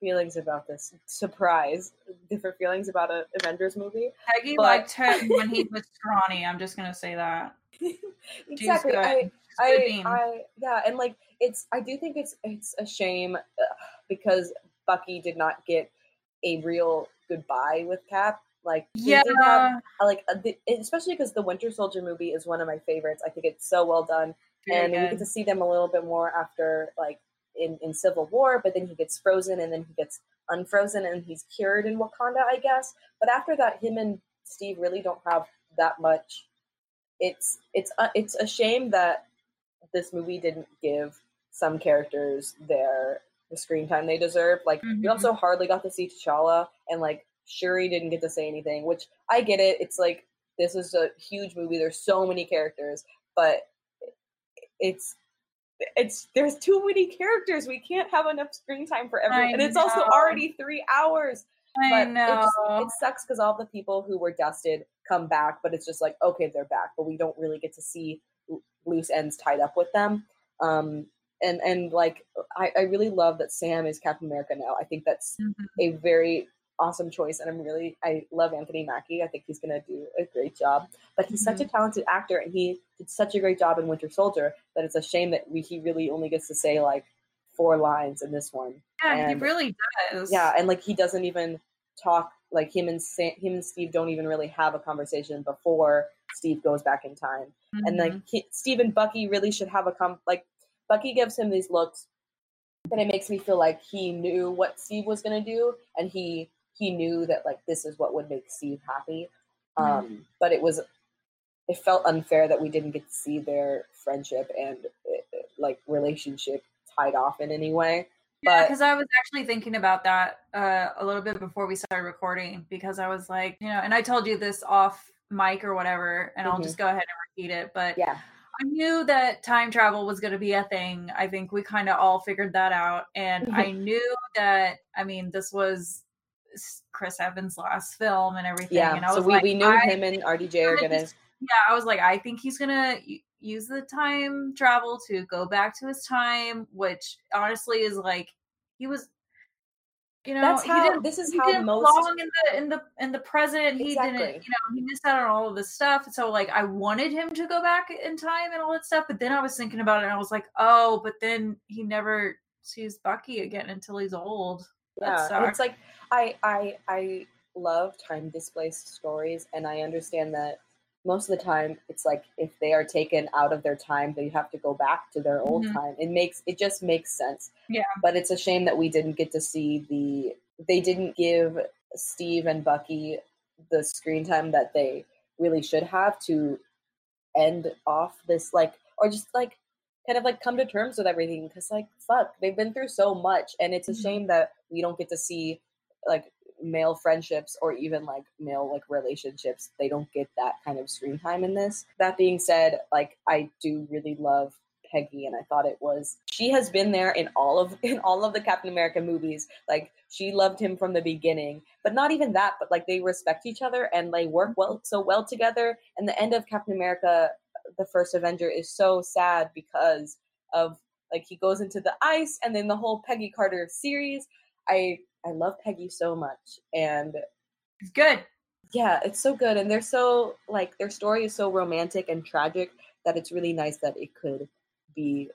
feelings 0.00 0.36
about 0.36 0.66
this. 0.66 0.94
Surprise, 1.06 1.92
different 2.30 2.56
feelings 2.56 2.88
about 2.88 3.10
a 3.10 3.26
Avengers 3.38 3.76
movie. 3.76 4.12
Peggy 4.26 4.54
but- 4.56 4.62
liked 4.62 4.92
him 4.92 5.28
when 5.28 5.48
he 5.50 5.64
was 5.64 5.82
scrawny. 5.94 6.44
I'm 6.46 6.58
just 6.58 6.76
gonna 6.76 6.94
say 6.94 7.14
that. 7.14 7.54
exactly. 8.48 8.92
good. 8.92 9.00
I 9.00 9.30
good 9.58 10.06
I. 10.06 10.08
I 10.08 10.40
yeah, 10.60 10.80
and 10.86 10.96
like 10.96 11.16
it's 11.40 11.66
I 11.72 11.80
do 11.80 11.96
think 11.96 12.16
it's 12.16 12.36
it's 12.44 12.74
a 12.78 12.86
shame 12.86 13.36
uh, 13.36 13.74
because 14.08 14.52
Bucky 14.86 15.20
did 15.20 15.36
not 15.36 15.64
get 15.66 15.90
a 16.44 16.60
real 16.62 17.08
goodbye 17.28 17.84
with 17.86 18.00
Cap. 18.08 18.42
Like 18.64 18.86
yeah, 18.94 19.22
have 19.42 19.80
like 20.00 20.24
uh, 20.28 20.34
the, 20.42 20.58
especially 20.78 21.14
because 21.14 21.32
the 21.32 21.42
Winter 21.42 21.70
Soldier 21.70 22.02
movie 22.02 22.30
is 22.30 22.46
one 22.46 22.60
of 22.60 22.66
my 22.66 22.78
favorites. 22.78 23.22
I 23.24 23.30
think 23.30 23.46
it's 23.46 23.68
so 23.68 23.86
well 23.86 24.04
done, 24.04 24.34
very 24.66 24.84
and 24.84 24.92
we 24.92 24.98
get 24.98 25.18
to 25.18 25.26
see 25.26 25.42
them 25.42 25.62
a 25.62 25.68
little 25.68 25.88
bit 25.88 26.04
more 26.04 26.30
after 26.36 26.92
like 26.98 27.20
in 27.56 27.78
in 27.82 27.94
Civil 27.94 28.26
War, 28.26 28.60
but 28.62 28.74
then 28.74 28.86
he 28.86 28.94
gets 28.94 29.18
frozen 29.18 29.60
and 29.60 29.72
then 29.72 29.86
he 29.88 29.94
gets 29.94 30.20
unfrozen 30.50 31.06
and 31.06 31.24
he's 31.24 31.44
cured 31.54 31.86
in 31.86 31.98
Wakanda, 31.98 32.42
I 32.50 32.58
guess. 32.62 32.94
But 33.18 33.30
after 33.30 33.56
that, 33.56 33.82
him 33.82 33.96
and 33.96 34.20
Steve 34.44 34.78
really 34.78 35.00
don't 35.00 35.20
have 35.26 35.46
that 35.78 36.00
much. 36.00 36.46
It's 37.20 37.58
it's 37.74 37.92
uh, 37.98 38.08
it's 38.14 38.34
a 38.34 38.46
shame 38.46 38.90
that 38.90 39.26
this 39.92 40.12
movie 40.12 40.38
didn't 40.38 40.66
give 40.82 41.18
some 41.50 41.78
characters 41.78 42.54
their 42.60 43.20
the 43.50 43.56
screen 43.56 43.86
time 43.88 44.06
they 44.06 44.18
deserve. 44.18 44.60
Like 44.64 44.80
Mhm. 44.82 45.02
we 45.02 45.08
also 45.08 45.32
hardly 45.32 45.66
got 45.66 45.82
to 45.82 45.90
see 45.90 46.08
T'Challa, 46.08 46.68
and 46.88 47.00
like 47.00 47.26
Shuri 47.46 47.88
didn't 47.88 48.10
get 48.10 48.20
to 48.22 48.30
say 48.30 48.48
anything, 48.48 48.84
which 48.84 49.06
I 49.28 49.40
get 49.42 49.60
it. 49.60 49.80
It's 49.80 49.98
like 49.98 50.24
this 50.58 50.74
is 50.74 50.94
a 50.94 51.10
huge 51.18 51.56
movie. 51.56 51.78
There's 51.78 51.98
so 51.98 52.26
many 52.26 52.44
characters, 52.44 53.04
but 53.36 53.68
it's 54.78 55.16
it's 55.96 56.28
there's 56.34 56.56
too 56.56 56.86
many 56.86 57.06
characters. 57.06 57.66
We 57.66 57.80
can't 57.80 58.10
have 58.10 58.26
enough 58.26 58.54
screen 58.54 58.86
time 58.86 59.08
for 59.08 59.20
everyone, 59.20 59.48
I 59.48 59.52
and 59.52 59.62
it's 59.62 59.76
also 59.76 60.02
already 60.02 60.52
three 60.52 60.84
hours. 60.92 61.44
I 61.78 61.90
But 61.90 62.08
it, 62.08 62.14
know. 62.14 62.36
just, 62.42 62.56
it 62.80 62.90
sucks 63.00 63.24
because 63.24 63.38
all 63.38 63.56
the 63.56 63.66
people 63.66 64.02
who 64.02 64.18
were 64.18 64.32
dusted 64.32 64.84
come 65.06 65.26
back, 65.26 65.58
but 65.62 65.74
it's 65.74 65.86
just 65.86 66.00
like 66.00 66.16
okay, 66.22 66.50
they're 66.52 66.64
back, 66.64 66.90
but 66.96 67.04
we 67.06 67.16
don't 67.16 67.36
really 67.38 67.58
get 67.58 67.72
to 67.74 67.82
see 67.82 68.20
loose 68.86 69.10
ends 69.10 69.36
tied 69.36 69.60
up 69.60 69.76
with 69.76 69.90
them. 69.92 70.26
Um, 70.60 71.06
and 71.42 71.60
and 71.62 71.92
like 71.92 72.26
I, 72.56 72.72
I 72.76 72.80
really 72.82 73.08
love 73.10 73.38
that 73.38 73.52
Sam 73.52 73.86
is 73.86 73.98
Captain 73.98 74.26
America 74.26 74.54
now. 74.56 74.76
I 74.80 74.84
think 74.84 75.04
that's 75.04 75.36
Mhm. 75.40 75.54
a 75.78 75.90
very 75.92 76.48
awesome 76.78 77.10
choice, 77.10 77.40
and 77.40 77.48
I'm 77.50 77.62
really 77.62 77.96
I 78.02 78.26
love 78.30 78.52
Anthony 78.52 78.84
Mackie. 78.84 79.22
I 79.22 79.26
think 79.28 79.44
he's 79.46 79.58
gonna 79.60 79.80
do 79.82 80.06
a 80.18 80.24
great 80.24 80.56
job. 80.56 80.88
But 81.16 81.26
he's 81.26 81.42
such 81.42 81.60
a 81.60 81.64
talented 81.66 82.04
actor, 82.08 82.38
and 82.38 82.52
he 82.52 82.80
did 82.98 83.08
such 83.10 83.34
a 83.34 83.40
great 83.40 83.58
job 83.58 83.78
in 83.78 83.86
Winter 83.86 84.10
Soldier 84.10 84.54
that 84.76 84.84
it's 84.84 84.94
a 84.96 85.02
shame 85.02 85.30
that 85.30 85.50
we, 85.50 85.60
he 85.62 85.78
really 85.80 86.10
only 86.10 86.28
gets 86.28 86.48
to 86.48 86.54
say 86.54 86.80
like 86.80 87.04
four 87.60 87.76
lines 87.76 88.22
in 88.22 88.32
this 88.32 88.54
one. 88.54 88.74
Yeah, 89.04 89.16
he 89.26 89.32
and- 89.32 89.42
really 89.42 89.76
does. 90.12 90.32
Yeah, 90.32 90.54
and 90.56 90.66
like 90.66 90.82
he 90.82 90.94
doesn't 90.94 91.24
even 91.26 91.60
talk. 92.02 92.32
Like 92.50 92.74
him 92.74 92.88
and 92.88 93.00
Sa- 93.00 93.36
him 93.36 93.52
and 93.52 93.64
Steve 93.64 93.92
don't 93.92 94.08
even 94.08 94.26
really 94.26 94.46
have 94.48 94.74
a 94.74 94.78
conversation 94.78 95.42
before 95.42 96.06
Steve 96.34 96.62
goes 96.62 96.82
back 96.82 97.04
in 97.04 97.14
time 97.14 97.52
and 97.86 97.96
like 97.96 98.12
Mhm. 98.12 98.22
he, 98.26 98.46
Steve 98.50 98.80
and 98.80 98.92
Bucky 98.94 99.28
really 99.28 99.52
should 99.52 99.68
have 99.68 99.86
a 99.86 99.92
com 99.92 100.18
like 100.26 100.44
Bucky 100.88 101.12
gives 101.12 101.38
him 101.38 101.50
these 101.50 101.70
looks 101.70 102.06
and 102.90 103.00
it 103.00 103.06
makes 103.06 103.28
me 103.30 103.38
feel 103.38 103.56
like 103.58 103.80
he 103.82 104.10
knew 104.10 104.50
what 104.50 104.80
Steve 104.80 105.06
was 105.06 105.22
gonna 105.22 105.40
do 105.40 105.76
and 105.96 106.10
he 106.10 106.50
he 106.72 106.90
knew 106.90 107.26
that 107.26 107.44
like 107.44 107.64
this 107.66 107.84
is 107.84 107.98
what 108.00 108.14
would 108.14 108.28
make 108.30 108.50
Steve 108.50 108.80
happy. 108.86 109.28
Mhm. 109.78 109.84
Um 109.84 110.26
but 110.40 110.50
it 110.50 110.60
was 110.62 110.80
it 111.68 111.76
felt 111.78 112.04
unfair 112.06 112.48
that 112.48 112.60
we 112.60 112.68
didn't 112.68 112.90
get 112.92 113.06
to 113.06 113.14
see 113.14 113.38
their 113.38 113.86
friendship 113.92 114.50
and 114.58 114.78
uh, 114.86 115.38
like 115.58 115.78
relationship 115.86 116.64
tied 116.98 117.14
off 117.14 117.40
in 117.40 117.50
any 117.50 117.72
way. 117.72 118.08
Yeah, 118.42 118.60
But 118.60 118.68
because 118.68 118.80
I 118.80 118.94
was 118.94 119.06
actually 119.18 119.44
thinking 119.44 119.76
about 119.76 120.02
that 120.04 120.40
uh, 120.54 120.88
a 120.98 121.04
little 121.04 121.22
bit 121.22 121.38
before 121.38 121.66
we 121.66 121.76
started 121.76 122.04
recording 122.04 122.66
because 122.70 122.98
I 122.98 123.08
was 123.08 123.28
like, 123.28 123.58
you 123.60 123.68
know, 123.68 123.80
and 123.82 123.92
I 123.92 124.00
told 124.02 124.26
you 124.26 124.38
this 124.38 124.62
off 124.66 125.10
mic 125.30 125.62
or 125.62 125.74
whatever, 125.74 126.32
and 126.36 126.48
I'll 126.48 126.58
Mhm. 126.58 126.62
just 126.64 126.78
go 126.78 126.86
ahead 126.86 126.96
and 126.96 127.36
repeat 127.36 127.52
it. 127.52 127.72
But 127.74 127.98
yeah, 127.98 128.16
I 128.60 128.64
knew 128.64 129.04
that 129.04 129.42
time 129.42 129.70
travel 129.70 130.06
was 130.06 130.20
going 130.20 130.32
to 130.32 130.38
be 130.38 130.52
a 130.54 130.64
thing. 130.64 131.10
I 131.14 131.28
think 131.28 131.52
we 131.52 131.62
kind 131.62 131.88
of 131.88 131.98
all 131.98 132.20
figured 132.20 132.52
that 132.54 132.72
out. 132.72 133.06
And 133.14 133.46
Mhm. 133.46 133.54
I 133.54 133.70
knew 133.72 134.16
that, 134.36 134.78
I 134.96 135.04
mean, 135.04 135.30
this 135.30 135.52
was 135.52 136.04
Chris 136.92 137.20
Evans' 137.20 137.56
last 137.58 137.94
film 137.96 138.36
and 138.36 138.46
everything. 138.46 138.78
yeah. 138.78 138.96
And 138.96 139.04
I 139.04 139.10
So 139.10 139.16
was 139.16 139.26
we, 139.26 139.34
like, 139.34 139.42
we 139.42 139.54
knew 139.54 139.70
him 139.70 140.02
and 140.02 140.22
RDJ 140.22 140.64
are 140.64 140.76
gonna 140.76 140.88
gonna 140.88 141.08
yeah, 141.42 141.48
I 141.68 141.74
was 141.74 141.84
like, 141.84 142.00
I 142.00 142.18
think 142.18 142.40
he's 142.40 142.58
gonna 142.58 142.98
y- 143.06 143.20
use 143.40 143.66
the 143.66 143.82
time 143.82 144.54
travel 144.56 144.98
to 145.08 145.24
go 145.26 145.46
back 145.46 145.78
to 145.80 145.86
his 145.88 146.04
time, 146.04 146.66
which 146.72 147.18
honestly 147.34 147.78
is 147.78 147.96
like 147.96 148.28
he 148.78 148.86
was, 148.86 149.08
you 150.26 150.34
know, 150.34 150.42
That's 150.42 150.62
he 150.62 150.68
how 150.68 150.84
didn't, 150.88 151.02
this 151.02 151.18
is 151.18 151.32
he 151.32 151.38
how 151.38 151.60
most 151.62 151.82
belong 151.82 152.18
in 152.18 152.28
the 152.28 152.56
in 152.58 152.68
the 152.68 152.82
in 152.98 153.12
the 153.12 153.18
present. 153.20 153.78
He 153.78 153.92
Exactly. 153.92 154.18
didn't, 154.18 154.44
you 154.44 154.50
know, 154.50 154.74
he 154.74 154.80
missed 154.82 155.04
out 155.06 155.20
on 155.22 155.30
all 155.30 155.48
of 155.48 155.56
this 155.56 155.72
stuff. 155.72 156.06
So 156.12 156.30
like, 156.30 156.50
I 156.50 156.64
wanted 156.64 157.12
him 157.12 157.30
to 157.30 157.46
go 157.46 157.62
back 157.62 157.88
in 157.90 158.16
time 158.16 158.52
and 158.52 158.62
all 158.62 158.72
that 158.72 158.84
stuff, 158.84 159.06
but 159.08 159.18
then 159.18 159.32
I 159.32 159.40
was 159.40 159.56
thinking 159.56 159.80
about 159.80 160.02
it 160.02 160.04
and 160.04 160.12
I 160.12 160.18
was 160.18 160.30
like, 160.30 160.46
oh, 160.58 161.00
but 161.02 161.14
then 161.20 161.56
he 161.66 161.82
never 161.82 162.36
sees 162.62 162.98
Bucky 162.98 163.40
again 163.40 163.70
until 163.70 163.98
he's 163.98 164.14
old. 164.14 164.66
Yeah 165.00 165.48
it's 165.48 165.58
like 165.58 165.76
i 166.10 166.36
i 166.42 166.76
i 166.88 167.26
love 167.54 167.94
time 168.06 168.28
displaced 168.30 168.94
stories 168.94 169.46
and 169.54 169.66
i 169.66 169.80
understand 169.80 170.32
that 170.34 170.58
most 171.04 171.28
of 171.30 171.38
the 171.38 171.42
time 171.42 171.78
it's 171.88 172.04
like 172.04 172.24
if 172.36 172.50
they 172.60 172.72
are 172.72 172.84
taken 172.84 173.28
out 173.34 173.52
of 173.52 173.62
their 173.62 173.76
time 173.76 174.12
they 174.14 174.28
have 174.28 174.50
to 174.50 174.58
go 174.58 174.74
back 174.74 175.10
to 175.12 175.20
their 175.22 175.40
old 175.40 175.64
Mhm. 175.64 175.72
time 175.72 175.96
it 175.98 176.10
makes 176.10 176.42
it 176.46 176.58
just 176.58 176.82
makes 176.82 177.10
sense 177.16 177.50
Yeah. 177.68 177.84
but 178.02 178.16
it's 178.16 178.30
a 178.30 178.36
shame 178.36 178.64
that 178.66 178.76
we 178.76 178.88
didn't 178.88 179.12
get 179.16 179.32
to 179.32 179.40
see 179.40 179.78
the 179.88 180.36
they 180.68 180.80
didn't 180.80 181.16
give 181.16 181.58
steve 181.94 182.46
and 182.46 182.62
bucky 182.64 183.18
the 183.70 183.82
screen 183.82 184.24
time 184.24 184.50
that 184.50 184.72
they 184.74 185.04
really 185.38 185.62
should 185.62 185.82
have 185.84 186.18
to 186.20 186.58
end 187.36 187.72
off 187.86 188.20
this 188.26 188.52
like 188.52 188.74
or 188.98 189.08
just 189.08 189.28
like 189.34 189.56
kind 190.06 190.18
of 190.18 190.24
like 190.24 190.40
come 190.42 190.56
to 190.56 190.66
terms 190.66 190.98
with 190.98 191.06
everything 191.06 191.48
because 191.48 191.70
like 191.70 191.86
fuck 191.98 192.34
they've 192.40 192.56
been 192.56 192.72
through 192.74 192.88
so 192.88 193.14
much 193.14 193.54
and 193.60 193.72
it's 193.74 193.88
a 193.88 193.92
Mhm. 193.92 194.02
shame 194.02 194.26
that 194.26 194.52
we 194.70 194.80
don't 194.82 194.98
get 194.98 195.08
to 195.08 195.16
see 195.16 195.60
like 196.06 196.30
male 196.62 196.94
friendships 196.94 197.56
or 197.62 197.72
even 197.72 198.04
like 198.04 198.24
male 198.38 198.70
like 198.72 198.82
relationships 198.88 199.70
they 199.78 199.88
don't 199.88 200.10
get 200.12 200.28
that 200.36 200.54
kind 200.64 200.78
of 200.78 200.90
screen 200.90 201.18
time 201.18 201.44
in 201.44 201.54
this. 201.54 201.86
That 201.98 202.16
being 202.16 202.38
said 202.38 202.80
like 202.92 203.18
i 203.28 203.48
do 203.62 203.86
really 203.90 204.16
love 204.18 204.52
peggy 204.90 205.26
and 205.26 205.36
i 205.36 205.42
thought 205.48 205.66
it 205.66 205.78
was 205.80 206.16
she 206.30 206.50
has 206.50 206.68
been 206.68 206.90
there 206.90 207.12
in 207.12 207.28
all 207.36 207.60
of 207.60 207.76
in 207.82 207.98
all 208.00 208.24
of 208.24 208.32
the 208.32 208.40
captain 208.40 208.70
america 208.70 209.00
movies. 209.00 209.48
Like 209.68 209.92
she 210.08 210.32
loved 210.32 210.58
him 210.58 210.76
from 210.76 210.92
the 210.92 211.02
beginning. 211.02 211.62
But 211.84 211.94
not 211.94 212.10
even 212.10 212.32
that 212.32 212.54
but 212.58 212.70
like 212.70 212.86
they 212.86 213.00
respect 213.00 213.46
each 213.46 213.62
other 213.62 213.90
and 213.94 214.12
they 214.12 214.26
work 214.26 214.52
well 214.56 214.80
so 214.84 215.00
well 215.00 215.24
together. 215.24 215.78
And 215.96 216.08
the 216.08 216.20
end 216.20 216.34
of 216.34 216.46
captain 216.46 216.74
america 216.74 217.30
the 217.78 217.86
first 217.86 218.14
avenger 218.14 218.48
is 218.50 218.70
so 218.70 219.02
sad 219.02 219.50
because 219.54 220.16
of 220.52 220.78
like 221.12 221.24
he 221.28 221.36
goes 221.36 221.60
into 221.60 221.80
the 221.80 221.94
ice 222.02 222.38
and 222.44 222.54
then 222.54 222.68
the 222.68 222.76
whole 222.76 223.02
peggy 223.06 223.30
carter 223.30 223.68
series. 223.70 224.26
I 224.68 224.98
i 225.24 225.30
love 225.30 225.54
peggy 225.62 225.88
so 225.88 226.14
much 226.16 226.58
and 226.74 227.14
It's 227.80 227.90
good. 227.90 228.24
yeah 228.72 229.00
it's 229.04 229.20
so 229.20 229.34
good 229.34 229.56
and 229.56 229.70
they're 229.70 229.80
so 229.82 230.36
like 230.48 230.76
their 230.78 230.90
story 230.90 231.24
is 231.24 231.34
so 231.34 231.50
romantic 231.50 232.08
and 232.08 232.24
tragic 232.24 232.70
that 233.04 233.16
it's 233.16 233.32
really 233.32 233.52
nice 233.52 233.78
that 233.78 233.96
it 233.96 234.14
could 234.14 234.48
be 234.94 235.30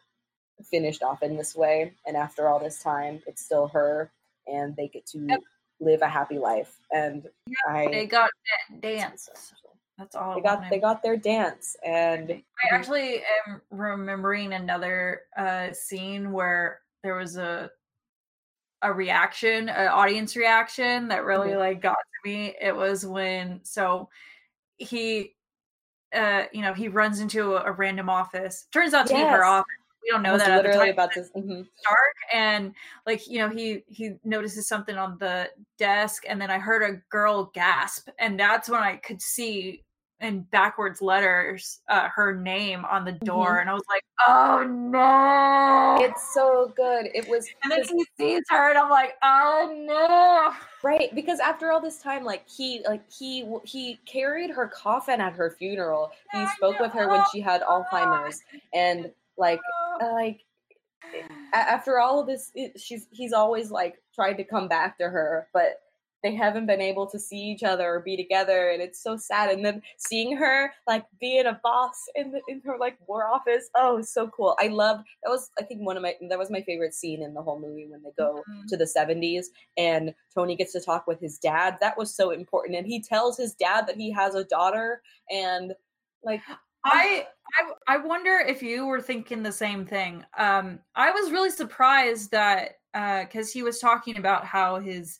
finished 0.64 1.04
off 1.04 1.22
in 1.24 1.36
this 1.36 1.56
way 1.56 1.94
and 2.06 2.16
after 2.16 2.48
all 2.48 2.60
this 2.60 2.80
time 2.82 3.22
it's 3.28 3.44
still 3.44 3.68
her 3.68 4.12
and 4.48 4.76
they 4.76 4.88
get 4.88 5.06
to 5.08 5.20
Yep. 5.28 5.40
live 5.82 6.02
a 6.02 6.08
happy 6.08 6.38
life 6.38 6.80
and 6.92 7.28
i 7.68 7.88
They 7.92 8.06
got 8.06 8.30
that 8.72 8.82
dance. 8.82 9.30
That's 9.98 10.16
all. 10.16 10.36
They 10.36 10.42
got 10.42 10.70
they 10.70 10.80
got 10.80 11.02
their 11.04 11.16
dance 11.18 11.76
and 11.86 12.32
I 12.32 12.76
actually 12.76 13.22
am 13.48 13.62
remembering 13.72 14.54
another 14.54 15.22
uh, 15.38 15.72
scene 15.74 16.32
where 16.34 16.82
there 17.04 17.16
was 17.16 17.38
a 17.38 17.70
a 18.86 18.94
reaction, 18.94 19.70
an 19.70 19.88
audience 19.88 20.36
reaction 20.36 21.08
that 21.10 21.26
really 21.26 21.50
Mhm. 21.50 21.60
like 21.60 21.82
got 21.82 21.98
to 21.98 22.30
me. 22.30 22.56
It 22.62 22.76
was 22.76 23.06
when 23.06 23.64
so 23.64 24.10
he, 24.78 25.36
uh, 26.14 26.46
you 26.54 26.62
know, 26.62 26.74
he 26.74 26.88
runs 26.88 27.20
into 27.20 27.56
a, 27.56 27.64
a 27.66 27.72
random 27.72 28.10
office. 28.10 28.68
Turns 28.72 28.94
out 28.94 29.08
to 29.08 29.14
be 29.14 29.20
Yes. 29.20 29.32
her 29.32 29.44
office. 29.44 29.66
We 30.04 30.12
don't 30.12 30.24
know 30.24 30.38
that 30.38 30.64
literally 30.64 30.90
about 30.92 31.14
to 31.14 31.22
mhm. 31.36 31.68
dark 31.84 32.16
and 32.34 32.76
like 33.06 33.28
you 33.28 33.40
know 33.40 33.50
he 33.50 33.84
he 33.88 34.16
notices 34.24 34.68
something 34.68 34.98
on 34.98 35.18
the 35.20 35.50
desk 35.80 36.26
and 36.28 36.40
then 36.40 36.52
i 36.52 36.60
heard 36.60 36.84
a 36.84 37.02
girl 37.10 37.52
gasp 37.54 38.10
and 38.20 38.40
that's 38.40 38.70
when 38.70 38.82
i 38.82 38.98
could 38.98 39.22
see 39.22 39.85
in 40.22 40.42
backwards 40.44 41.02
letters 41.02 41.82
uh 41.90 42.08
her 42.08 42.34
name 42.34 42.86
on 42.86 43.04
the 43.04 43.12
door 43.12 43.60
and 43.60 43.70
i 43.70 43.74
was 43.74 43.84
like 43.90 44.04
oh 44.28 44.64
no! 44.64 45.98
It's 46.00 46.34
so 46.34 46.72
good. 46.76 47.08
It 47.14 47.28
was 47.28 47.48
and 47.64 47.72
then 47.72 47.84
he 47.84 48.06
sees 48.18 48.44
her 48.50 48.70
and 48.70 48.78
i'm 48.78 48.90
like 48.90 49.16
oh 49.24 49.74
no! 49.86 50.54
Right, 50.86 51.14
because 51.16 51.40
after 51.40 51.72
all 51.72 51.82
this 51.82 51.98
time, 51.98 52.24
like 52.24 52.48
he, 52.48 52.84
like 52.88 53.02
he, 53.12 53.44
he 53.64 54.00
carried 54.06 54.52
her 54.52 54.68
coffin 54.68 55.20
at 55.20 55.34
her 55.34 55.56
funeral. 55.58 56.12
He 56.32 56.46
spoke 56.58 56.80
with 56.80 56.92
her 56.92 57.10
when 57.10 57.24
she 57.32 57.42
had 57.42 57.64
Alzheimer's, 57.64 58.40
and 58.72 59.12
like, 59.36 59.60
uh, 60.00 60.12
like 60.14 60.42
after 61.54 61.98
all 62.00 62.20
of 62.20 62.28
this, 62.28 62.52
it, 62.54 62.80
she's 62.80 63.08
he's 63.12 63.34
always 63.34 63.72
like 63.72 63.96
tried 64.14 64.34
to 64.34 64.44
come 64.44 64.68
back 64.68 64.98
to 65.00 65.10
her, 65.10 65.48
but 65.54 65.82
they 66.24 66.34
haven't 66.36 66.66
been 66.66 66.82
able 66.82 67.08
to 67.08 67.20
see 67.20 67.38
each 67.38 67.64
other 67.64 67.88
or 67.96 68.00
be 68.00 68.18
together, 68.18 68.70
and 68.70 68.82
it's 68.82 69.02
so 69.02 69.16
sad. 69.18 69.50
And 69.52 69.64
then 69.66 69.82
seeing 69.98 70.36
her 70.38 70.74
like 70.88 71.06
being 71.20 71.46
a 71.46 71.60
boss 71.64 71.96
in 72.16 72.32
the, 72.32 72.42
in 72.48 72.62
her 72.62 72.78
like 72.78 72.98
war 73.08 73.28
office, 73.28 73.70
oh, 73.76 74.02
so 74.02 74.28
cool. 74.30 74.56
I 74.60 74.68
loved 74.68 75.06
that 75.24 75.30
was 75.30 75.52
I 75.60 75.64
think 75.64 75.82
one 75.82 75.98
of 75.98 76.04
my 76.04 76.16
that 76.30 76.40
was 76.40 76.50
my 76.52 76.62
favorite 76.64 76.94
scene 76.94 77.22
in 77.22 77.34
the 77.34 77.42
whole 77.44 77.60
movie 77.60 77.88
when 77.88 78.02
they 78.04 78.12
go 78.18 78.44
Mhm. 78.50 78.68
to 78.70 78.78
the 78.78 78.88
70s 78.88 79.50
and 79.78 80.14
Tony 80.34 80.56
gets 80.56 80.74
to 80.74 80.82
talk 80.82 81.08
with 81.08 81.20
his 81.20 81.38
dad. 81.38 81.78
That 81.82 81.98
was 81.98 82.16
so 82.16 82.32
important. 82.32 82.78
And 82.78 82.88
he 82.88 83.02
tells 83.02 83.38
his 83.38 83.54
dad 83.54 83.88
that 83.88 83.98
he 83.98 84.12
has 84.12 84.36
a 84.36 84.44
daughter 84.46 85.02
and 85.30 85.74
like 86.24 86.42
I, 86.84 87.28
I 87.60 87.72
I 87.88 87.98
wonder 87.98 88.38
if 88.38 88.62
you 88.62 88.86
were 88.86 89.02
thinking 89.02 89.44
the 89.44 89.52
same 89.52 89.86
thing. 89.86 90.24
Um, 90.38 90.80
I 90.96 91.12
was 91.12 91.32
really 91.32 91.50
surprised 91.50 92.32
that 92.32 92.80
because 92.94 93.50
uh, 93.50 93.54
he 93.54 93.64
was 93.64 93.80
talking 93.80 94.18
about 94.18 94.46
how 94.46 94.80
his, 94.80 95.18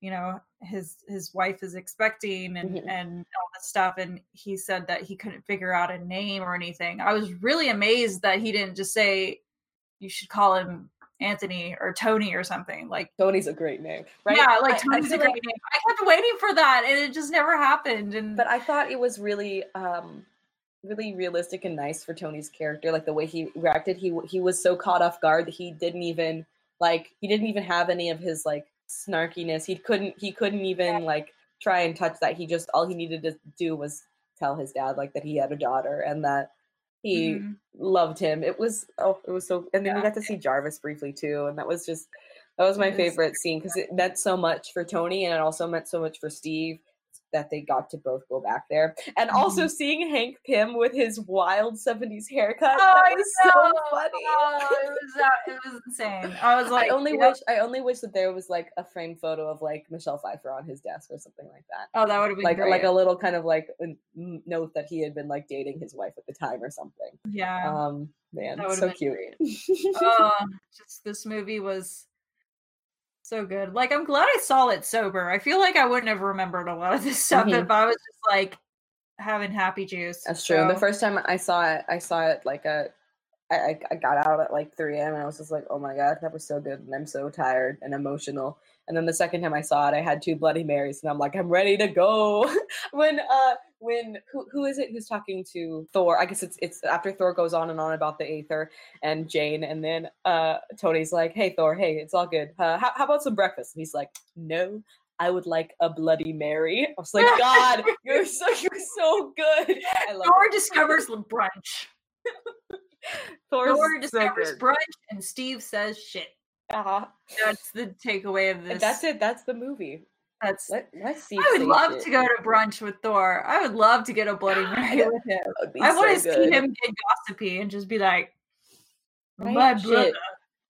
you 0.00 0.10
know, 0.10 0.40
his 0.62 0.96
his 1.08 1.34
wife 1.34 1.62
is 1.62 1.74
expecting 1.74 2.56
and 2.56 2.76
Mhm. 2.76 2.88
and 2.88 3.26
all 3.36 3.48
this 3.54 3.66
stuff, 3.66 3.94
and 3.98 4.20
he 4.32 4.56
said 4.56 4.86
that 4.86 5.02
he 5.02 5.16
couldn't 5.16 5.44
figure 5.44 5.72
out 5.72 5.90
a 5.90 5.98
name 5.98 6.42
or 6.42 6.54
anything. 6.54 7.00
I 7.00 7.12
was 7.12 7.32
really 7.42 7.68
amazed 7.70 8.22
that 8.22 8.38
he 8.38 8.52
didn't 8.52 8.76
just 8.76 8.92
say 8.92 9.40
you 10.00 10.08
should 10.08 10.28
call 10.28 10.54
him 10.54 10.90
Anthony 11.20 11.76
or 11.80 11.92
Tony 11.92 12.34
or 12.34 12.44
something 12.44 12.88
like. 12.88 13.10
Tony's 13.18 13.48
a 13.48 13.52
great 13.52 13.80
name, 13.80 14.04
right? 14.24 14.36
Yeah, 14.36 14.58
like 14.62 14.74
I- 14.74 14.76
I 14.76 14.78
Tony's 15.00 15.10
a 15.12 15.18
great 15.18 15.30
like- 15.32 15.42
name. 15.44 15.56
I 15.72 15.78
kept 15.88 16.06
waiting 16.06 16.36
for 16.38 16.54
that, 16.54 16.84
and 16.86 16.96
it 16.98 17.12
just 17.12 17.32
never 17.32 17.56
happened. 17.56 18.14
And 18.14 18.36
but 18.36 18.46
I 18.46 18.60
thought 18.60 18.92
it 18.92 19.00
was 19.00 19.18
really, 19.18 19.64
um, 19.74 20.24
really 20.84 21.12
realistic 21.14 21.64
and 21.64 21.74
nice 21.74 22.04
for 22.04 22.14
Tony's 22.14 22.48
character. 22.48 22.92
Like 22.92 23.04
the 23.04 23.12
way 23.12 23.26
he 23.26 23.50
reacted, 23.56 23.96
he 23.96 24.16
he 24.28 24.40
was 24.40 24.62
so 24.62 24.76
caught 24.76 25.02
off 25.02 25.20
guard 25.20 25.46
that 25.46 25.54
he 25.54 25.72
didn't 25.72 26.04
even 26.04 26.46
like 26.78 27.10
he 27.20 27.26
didn't 27.26 27.48
even 27.48 27.64
have 27.64 27.90
any 27.90 28.10
of 28.10 28.20
his 28.20 28.46
like 28.46 28.68
snarkiness. 28.88 29.64
He 29.64 29.76
couldn't 29.76 30.14
he 30.18 30.32
couldn't 30.32 30.64
even 30.64 31.04
like 31.04 31.34
try 31.60 31.80
and 31.80 31.96
touch 31.96 32.18
that. 32.20 32.36
He 32.36 32.46
just 32.46 32.70
all 32.74 32.86
he 32.86 32.94
needed 32.94 33.22
to 33.22 33.38
do 33.58 33.76
was 33.76 34.04
tell 34.38 34.56
his 34.56 34.72
dad 34.72 34.96
like 34.96 35.12
that 35.12 35.24
he 35.24 35.36
had 35.36 35.52
a 35.52 35.56
daughter 35.56 36.00
and 36.00 36.24
that 36.24 36.52
he 37.02 37.34
Mhm. 37.34 37.56
loved 37.74 38.18
him. 38.18 38.42
It 38.42 38.58
was 38.58 38.86
oh, 38.98 39.20
it 39.26 39.30
was 39.30 39.46
so. 39.46 39.68
And 39.72 39.84
then 39.86 39.94
we 39.94 40.02
got 40.02 40.14
to 40.14 40.22
see 40.22 40.36
Jarvis 40.36 40.78
briefly 40.78 41.12
too, 41.12 41.46
and 41.46 41.58
that 41.58 41.66
was 41.68 41.86
just 41.86 42.08
that 42.56 42.64
was 42.64 42.78
my 42.78 42.90
favorite 42.92 43.36
scene 43.36 43.58
because 43.60 43.76
it 43.76 43.92
meant 43.92 44.18
so 44.18 44.36
much 44.36 44.72
for 44.72 44.84
Tony, 44.84 45.24
and 45.24 45.34
it 45.34 45.40
also 45.40 45.66
meant 45.68 45.88
so 45.88 46.00
much 46.00 46.18
for 46.18 46.30
Steve 46.30 46.80
that 47.32 47.50
they 47.50 47.60
got 47.60 47.90
to 47.90 47.96
both 47.98 48.28
go 48.28 48.40
back 48.40 48.64
there. 48.70 48.94
And 49.16 49.30
also 49.30 49.64
Mhm. 49.64 49.70
seeing 49.70 50.10
Hank 50.10 50.36
Pym 50.46 50.76
with 50.76 50.92
his 50.92 51.20
wild 51.20 51.78
'70s 51.78 52.28
haircut 52.28 52.76
Oh, 52.80 52.94
that 52.94 53.14
was 53.14 53.32
so 53.42 53.50
funny. 53.90 54.10
Oh, 54.26 54.76
it 54.82 54.90
was 54.90 55.14
that, 55.16 55.32
it 55.46 55.58
was 55.64 55.80
insane. 55.86 56.36
I 56.42 56.60
was 56.60 56.70
like, 56.72 56.90
I 56.90 56.94
only 56.94 57.16
wish 57.16 57.36
I 57.48 57.58
only 57.58 57.80
wish 57.80 58.00
that 58.00 58.12
there 58.12 58.32
was 58.32 58.48
like 58.48 58.70
a 58.76 58.84
framed 58.84 59.20
photo 59.20 59.48
of 59.48 59.62
like 59.62 59.86
Michelle 59.90 60.18
Pfeiffer 60.18 60.50
on 60.50 60.64
his 60.66 60.80
desk 60.80 61.10
or 61.10 61.18
something 61.18 61.46
like 61.52 61.64
that. 61.70 61.88
Oh, 61.94 62.06
that 62.06 62.18
would 62.18 62.28
have 62.30 62.36
been 62.36 62.44
Like 62.44 62.56
great. 62.56 62.70
like 62.70 62.82
a 62.84 62.90
little 62.90 63.16
kind 63.16 63.36
of 63.36 63.44
like 63.44 63.68
note 64.14 64.74
that 64.74 64.86
he 64.86 65.00
had 65.00 65.14
been 65.14 65.28
like 65.28 65.46
dating 65.48 65.78
his 65.80 65.94
wife 65.94 66.14
at 66.18 66.26
the 66.26 66.32
time 66.34 66.62
or 66.62 66.70
something. 66.70 67.10
yeah. 67.30 67.70
Um, 67.86 68.08
man, 68.32 68.58
so 68.76 68.90
cute. 68.90 69.16
oh, 69.40 70.30
just 70.76 71.04
this 71.04 71.24
movie 71.24 71.60
was 71.60 72.07
so 73.28 73.44
good. 73.44 73.74
Like, 73.74 73.92
I'm 73.92 74.04
glad 74.04 74.26
I 74.34 74.38
saw 74.42 74.68
it 74.68 74.84
sober. 74.84 75.30
I 75.30 75.38
feel 75.38 75.58
like 75.58 75.76
I 75.76 75.86
wouldn't 75.86 76.08
have 76.08 76.20
remembered 76.20 76.68
a 76.68 76.74
lot 76.74 76.94
of 76.94 77.04
this 77.04 77.24
stuff 77.24 77.46
Mhm. 77.46 77.62
if 77.62 77.70
I 77.70 77.86
was 77.86 77.94
just 77.96 78.18
like 78.30 78.56
having 79.18 79.52
happy 79.52 79.84
juice. 79.84 80.24
That's 80.24 80.44
true. 80.44 80.66
The 80.68 80.76
first 80.76 81.00
time 81.00 81.18
I 81.24 81.36
saw 81.36 81.64
it, 81.74 81.84
I 81.88 81.98
saw 81.98 82.26
it 82.28 82.42
like 82.44 82.64
a. 82.64 82.88
I, 83.50 83.56
I 83.56 83.80
I 83.92 83.94
got 83.94 84.26
out 84.26 84.40
at 84.40 84.52
like 84.52 84.76
3 84.76 84.98
a.m. 84.98 85.14
and 85.14 85.22
I 85.22 85.26
was 85.26 85.38
just 85.38 85.50
like, 85.50 85.64
oh 85.70 85.78
my 85.78 85.96
god, 85.96 86.18
that 86.20 86.32
was 86.32 86.46
so 86.46 86.60
good, 86.60 86.80
and 86.80 86.94
I'm 86.94 87.06
so 87.06 87.30
tired 87.30 87.78
and 87.82 87.94
emotional. 87.94 88.58
And 88.88 88.96
then 88.96 89.06
the 89.06 89.12
second 89.14 89.40
time 89.42 89.54
I 89.54 89.62
saw 89.62 89.88
it, 89.88 89.94
I 89.94 90.00
had 90.02 90.20
two 90.22 90.36
Bloody 90.36 90.64
Marys, 90.64 91.02
and 91.02 91.10
I'm 91.10 91.18
like, 91.18 91.34
I'm 91.34 91.48
ready 91.48 91.76
to 91.78 91.88
go. 91.88 92.54
when 92.92 93.20
uh 93.20 93.54
when 93.80 94.18
who 94.32 94.46
who 94.50 94.64
is 94.64 94.78
it 94.78 94.90
who's 94.90 95.06
talking 95.06 95.44
to 95.52 95.86
Thor? 95.92 96.20
I 96.20 96.24
guess 96.26 96.42
it's 96.42 96.58
it's 96.62 96.82
after 96.84 97.12
Thor 97.12 97.32
goes 97.32 97.54
on 97.54 97.70
and 97.70 97.80
on 97.80 97.92
about 97.92 98.18
the 98.18 98.24
Aether 98.24 98.70
and 99.02 99.28
Jane, 99.28 99.64
and 99.64 99.82
then 99.82 100.08
uh 100.24 100.58
Tony's 100.78 101.12
like, 101.12 101.32
hey 101.34 101.54
Thor, 101.56 101.74
hey, 101.74 101.94
it's 101.96 102.14
all 102.14 102.26
good. 102.26 102.50
Uh, 102.58 102.78
how 102.78 102.92
how 102.94 103.04
about 103.04 103.22
some 103.22 103.34
breakfast? 103.34 103.74
And 103.74 103.80
he's 103.80 103.94
like, 103.94 104.10
no. 104.36 104.82
I 105.20 105.30
would 105.30 105.46
like 105.46 105.74
a 105.80 105.90
Bloody 105.90 106.32
Mary. 106.32 106.86
I 106.86 106.92
was 106.96 107.12
like, 107.12 107.26
God, 107.38 107.82
you're 108.04 108.24
so 108.24 108.46
you're 108.50 108.80
so 108.96 109.32
good. 109.36 109.76
I 110.08 110.12
love 110.12 110.26
Thor 110.26 110.48
discovers 110.48 111.06
brunch. 111.06 111.86
Thor's 113.50 113.70
Thor 113.76 113.98
discovers 114.00 114.52
good. 114.52 114.60
brunch, 114.60 114.74
and 115.10 115.22
Steve 115.22 115.60
says 115.60 115.98
shit. 115.98 116.28
Uh-huh. 116.72 117.06
That's 117.44 117.72
the 117.72 117.94
takeaway 118.04 118.50
of 118.52 118.58
And 118.58 118.66
this. 118.70 118.80
That's 118.80 119.02
it. 119.02 119.18
That's 119.18 119.42
the 119.42 119.54
movie. 119.54 120.04
That's. 120.42 120.70
Let, 120.70 120.88
see. 121.18 121.36
I 121.36 121.56
would 121.58 121.66
love 121.66 122.02
to 122.02 122.10
go 122.10 122.22
to 122.22 122.42
brunch 122.42 122.80
with 122.80 122.96
Thor. 123.02 123.44
I 123.46 123.60
would 123.62 123.74
love 123.74 124.04
to 124.04 124.12
get 124.12 124.28
a 124.28 124.34
Bloody 124.34 124.62
Mary 124.62 125.04
with 125.06 125.22
him. 125.26 125.40
I 125.82 125.94
want 125.94 126.14
to 126.14 126.20
see 126.20 126.50
him 126.50 126.72
get 126.82 126.94
gossipy 127.26 127.60
and 127.60 127.70
just 127.70 127.88
be 127.88 127.98
like, 127.98 128.34
Right? 129.38 129.54
"My 129.54 129.74
brother." 129.74 130.12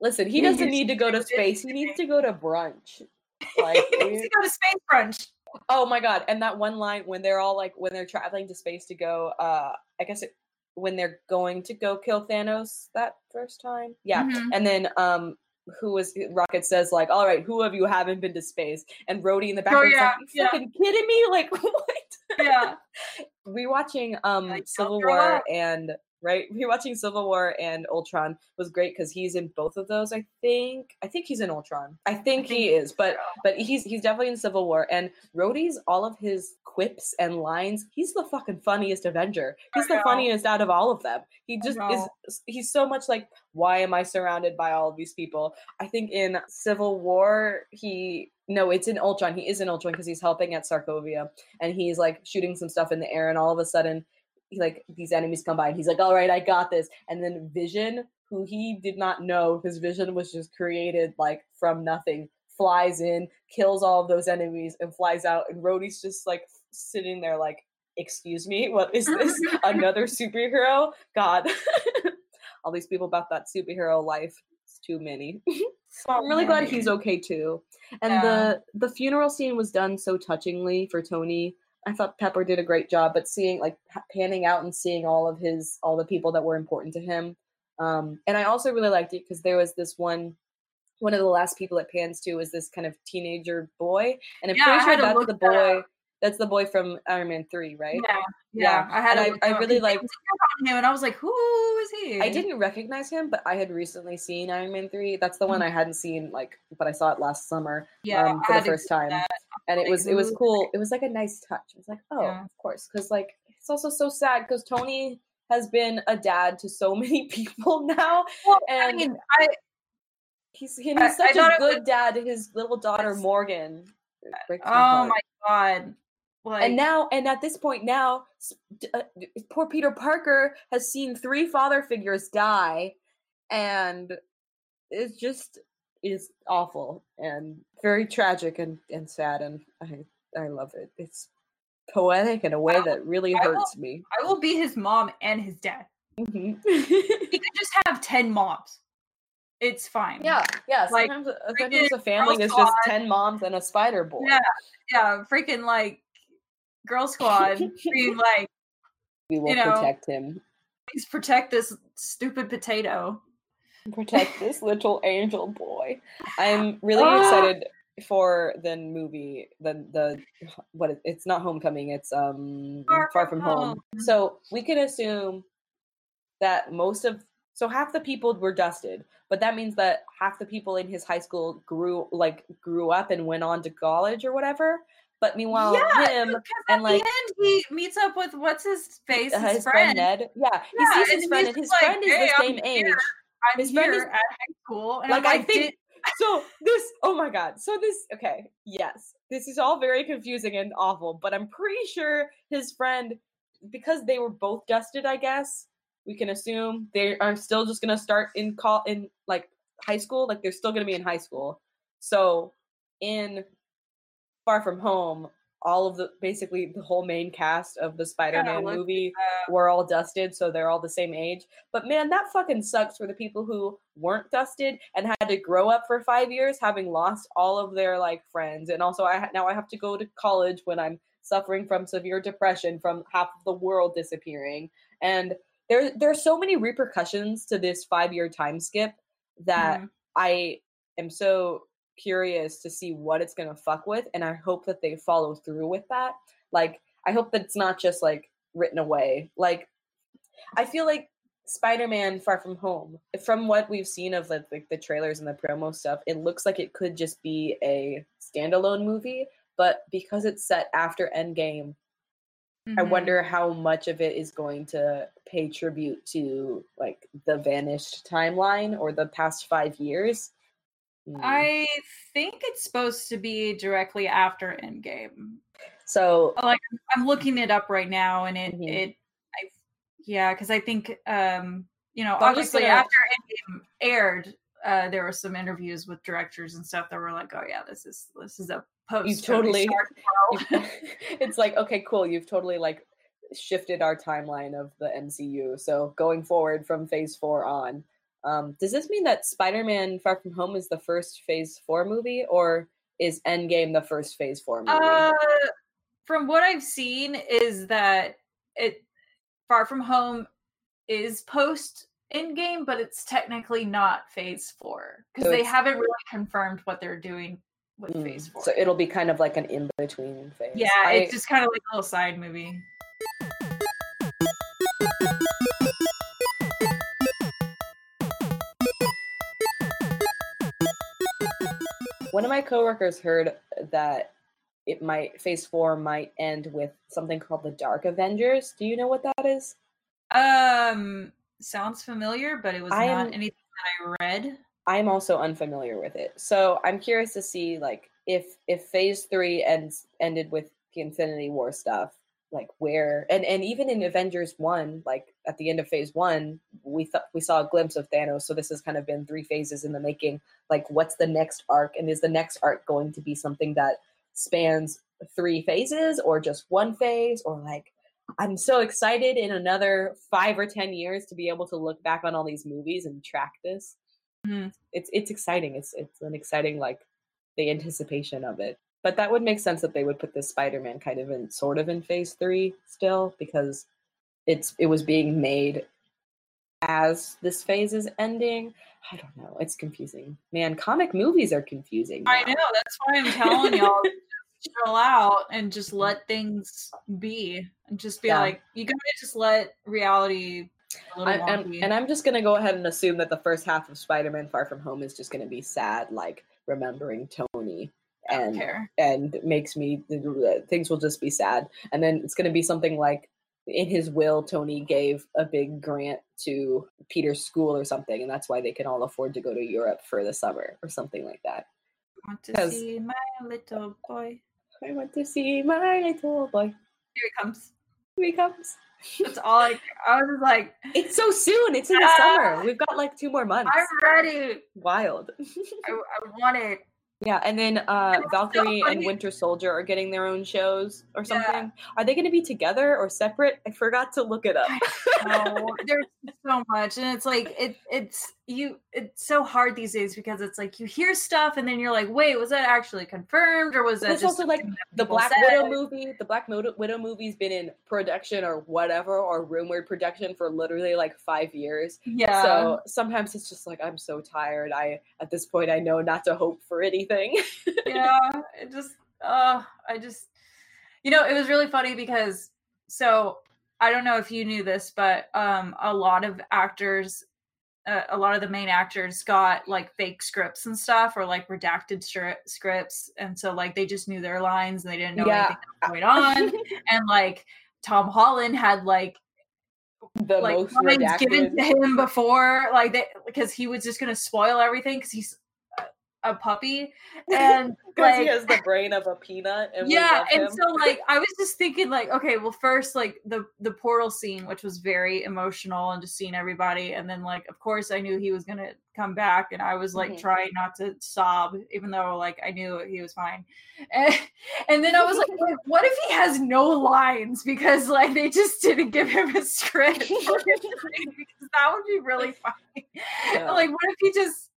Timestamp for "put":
379.98-380.14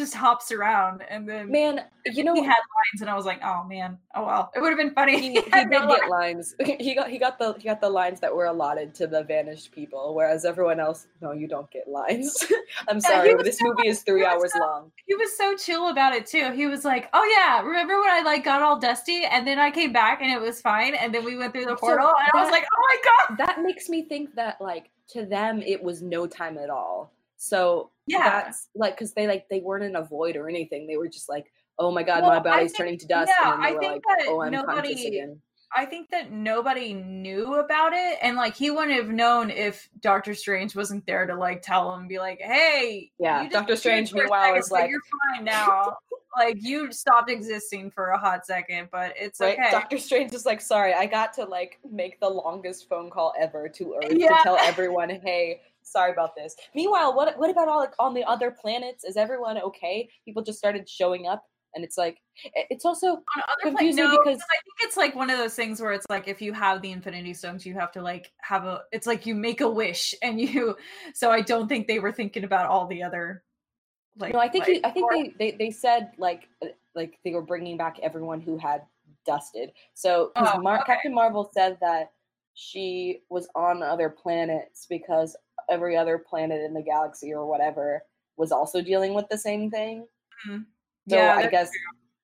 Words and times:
just 0.00 0.14
hops 0.14 0.50
around 0.50 1.02
and 1.10 1.28
then 1.28 1.50
Man, 1.50 1.84
you 2.06 2.24
know 2.24 2.34
he 2.34 2.42
had 2.42 2.48
lines, 2.54 3.02
and 3.02 3.10
I 3.10 3.14
was 3.14 3.26
like, 3.26 3.40
"Oh 3.44 3.62
man, 3.64 3.98
oh 4.14 4.24
well." 4.24 4.50
It 4.56 4.60
would 4.60 4.70
have 4.70 4.78
been 4.78 4.94
funny. 4.94 5.20
he, 5.20 5.28
he 5.40 5.50
did 5.50 5.68
no 5.70 5.86
get 5.86 6.08
lines. 6.08 6.54
lines. 6.58 6.78
He 6.80 6.94
got 6.94 7.10
he 7.10 7.18
got 7.18 7.38
the 7.38 7.52
he 7.58 7.64
got 7.64 7.80
the 7.80 7.90
lines 7.90 8.20
that 8.20 8.34
were 8.34 8.46
allotted 8.46 8.94
to 8.96 9.06
the 9.06 9.22
vanished 9.24 9.72
people, 9.72 10.14
whereas 10.14 10.44
everyone 10.44 10.80
else, 10.80 11.06
no, 11.20 11.32
you 11.32 11.46
don't 11.46 11.70
get 11.70 11.88
lines. 11.88 12.36
I'm 12.88 13.00
sorry, 13.00 13.34
this 13.34 13.58
so- 13.58 13.66
movie 13.66 13.88
is 13.88 14.02
three 14.02 14.24
hours 14.24 14.52
so- 14.52 14.58
long. 14.60 14.92
He 15.06 15.14
was 15.14 15.36
so 15.36 15.54
chill 15.56 15.88
about 15.90 16.14
it 16.14 16.26
too. 16.26 16.50
He 16.52 16.66
was 16.66 16.84
like, 16.84 17.10
"Oh 17.12 17.24
yeah, 17.36 17.60
remember 17.60 18.00
when 18.00 18.10
I 18.10 18.22
like 18.22 18.44
got 18.44 18.62
all 18.62 18.78
dusty, 18.78 19.24
and 19.24 19.46
then 19.46 19.58
I 19.58 19.70
came 19.70 19.92
back 19.92 20.22
and 20.22 20.32
it 20.32 20.40
was 20.40 20.60
fine, 20.60 20.94
and 20.94 21.14
then 21.14 21.24
we 21.24 21.36
went 21.36 21.52
through 21.52 21.66
the 21.66 21.76
So 21.76 21.86
portal, 21.86 22.08
and 22.08 22.28
I 22.32 22.42
was 22.42 22.50
like, 22.50 22.64
oh 22.64 22.82
my 22.88 23.36
god, 23.36 23.46
That 23.46 23.62
makes 23.62 23.88
me 23.88 24.02
think 24.04 24.34
that 24.36 24.60
like 24.60 24.90
to 25.08 25.26
them 25.26 25.60
it 25.62 25.82
was 25.82 26.00
no 26.02 26.26
time 26.26 26.56
at 26.56 26.70
all. 26.70 27.12
So 27.36 27.90
Yeah. 28.10 28.28
that's 28.42 28.68
like 28.74 28.94
because 28.96 29.12
they 29.14 29.26
like 29.26 29.46
they 29.50 29.60
weren't 29.60 29.84
in 29.84 29.96
a 29.96 30.02
void 30.02 30.36
or 30.36 30.48
anything. 30.48 30.86
They 30.86 30.96
were 30.96 31.08
just 31.08 31.28
like, 31.28 31.52
oh 31.78 31.90
my 31.90 32.02
god, 32.02 32.22
Well, 32.22 32.30
my 32.32 32.40
body's 32.40 32.72
think- 32.72 32.78
turning 32.78 32.98
to 32.98 33.06
dust, 33.06 33.30
yeah, 33.40 33.54
and 33.54 33.64
they 33.64 33.68
I 33.68 33.72
were 33.72 33.80
think 33.80 33.92
like, 33.92 34.02
that 34.18 34.26
oh, 34.28 34.40
I'm 34.42 34.52
conscious 34.52 34.68
nobody- 34.76 35.06
again. 35.08 35.40
I 35.72 35.84
think 35.86 36.10
that 36.10 36.32
nobody 36.32 36.94
knew 36.94 37.54
about 37.60 37.92
it, 37.92 38.18
and 38.22 38.36
like 38.36 38.56
he 38.56 38.72
wouldn't 38.72 38.90
have 38.98 39.08
known 39.10 39.50
if 39.50 39.88
Doctor 40.00 40.34
Strange 40.34 40.74
wasn't 40.74 41.06
there 41.06 41.26
to 41.26 41.36
like 41.36 41.62
tell 41.62 41.94
him, 41.94 42.08
be 42.08 42.18
like, 42.18 42.40
"Hey, 42.40 43.12
Yeah, 43.20 43.48
Doctor 43.48 43.76
Strange, 43.76 44.10
for 44.10 44.16
a 44.16 44.20
meanwhile, 44.22 44.56
is 44.56 44.72
like- 44.72 44.90
you're 44.90 45.00
fine 45.34 45.44
now." 45.44 45.96
like 46.36 46.56
you 46.60 46.92
stopped 46.92 47.28
existing 47.28 47.90
for 47.90 48.10
a 48.10 48.18
hot 48.18 48.46
second, 48.46 48.88
but 48.92 49.12
it's 49.16 49.40
Right? 49.40 49.58
okay. 49.58 49.70
Doctor 49.72 49.98
Strange 49.98 50.32
is 50.32 50.46
like, 50.46 50.60
sorry, 50.60 50.94
I 50.94 51.06
got 51.06 51.32
to 51.34 51.44
like 51.44 51.78
make 51.90 52.20
the 52.20 52.28
longest 52.28 52.88
phone 52.88 53.10
call 53.10 53.32
ever 53.38 53.68
to 53.68 53.94
Earth 53.96 54.12
Yeah. 54.12 54.36
to 54.36 54.42
tell 54.44 54.56
everyone, 54.58 55.10
hey, 55.10 55.60
sorry 55.90 56.12
about 56.12 56.34
this. 56.36 56.54
Meanwhile, 56.74 57.14
what 57.14 57.38
what 57.38 57.50
about 57.50 57.68
all 57.68 57.78
like 57.78 57.94
on 57.98 58.14
the 58.14 58.24
other 58.24 58.50
planets? 58.50 59.04
Is 59.04 59.16
everyone 59.16 59.58
okay? 59.58 60.08
People 60.24 60.42
just 60.42 60.58
started 60.58 60.88
showing 60.88 61.26
up, 61.26 61.44
and 61.74 61.84
it's 61.84 61.98
like, 61.98 62.18
it's 62.70 62.84
also 62.84 63.06
on 63.08 63.22
other 63.36 63.70
confusing 63.76 64.04
no, 64.04 64.10
because- 64.10 64.40
I 64.40 64.56
think 64.62 64.76
it's 64.82 64.96
like 64.96 65.14
one 65.14 65.30
of 65.30 65.38
those 65.38 65.54
things 65.54 65.80
where 65.80 65.92
it's 65.92 66.06
like 66.08 66.28
if 66.28 66.40
you 66.42 66.52
have 66.52 66.82
the 66.82 66.90
Infinity 66.92 67.34
Stones, 67.34 67.64
you 67.66 67.74
have 67.74 67.92
to 67.92 68.02
like 68.02 68.32
have 68.42 68.64
a. 68.64 68.82
It's 68.92 69.06
like 69.06 69.26
you 69.26 69.34
make 69.34 69.60
a 69.60 69.68
wish, 69.68 70.14
and 70.22 70.40
you. 70.40 70.76
So 71.14 71.30
I 71.30 71.40
don't 71.40 71.68
think 71.68 71.86
they 71.86 71.98
were 71.98 72.12
thinking 72.12 72.44
about 72.44 72.66
all 72.66 72.86
the 72.86 73.02
other. 73.02 73.42
Like 74.18 74.32
no, 74.32 74.40
I 74.40 74.48
think 74.48 74.66
like, 74.66 74.80
I 74.84 74.90
think 74.90 75.06
or- 75.10 75.14
they, 75.14 75.34
they 75.38 75.50
they 75.56 75.70
said 75.70 76.12
like 76.18 76.48
uh, 76.62 76.68
like 76.94 77.18
they 77.24 77.32
were 77.32 77.42
bringing 77.42 77.76
back 77.76 77.98
everyone 78.02 78.40
who 78.40 78.58
had 78.58 78.82
dusted. 79.26 79.70
So 79.94 80.32
Oh, 80.34 80.58
Mar- 80.60 80.80
okay. 80.80 80.94
Captain 80.94 81.14
Marvel 81.14 81.50
said 81.54 81.78
that 81.80 82.10
she 82.54 83.20
was 83.30 83.48
on 83.54 83.82
other 83.82 84.08
planets 84.10 84.86
because 84.88 85.36
every 85.70 85.96
other 85.96 86.18
planet 86.18 86.60
in 86.62 86.74
the 86.74 86.82
galaxy 86.82 87.32
or 87.32 87.46
whatever 87.46 88.02
was 88.36 88.52
also 88.52 88.80
dealing 88.82 89.14
with 89.14 89.28
the 89.28 89.38
same 89.38 89.70
thing. 89.70 90.06
Mhm. 90.46 90.66
So 91.08 91.16
Yeah, 91.16 91.36
I 91.36 91.46
guess 91.48 91.70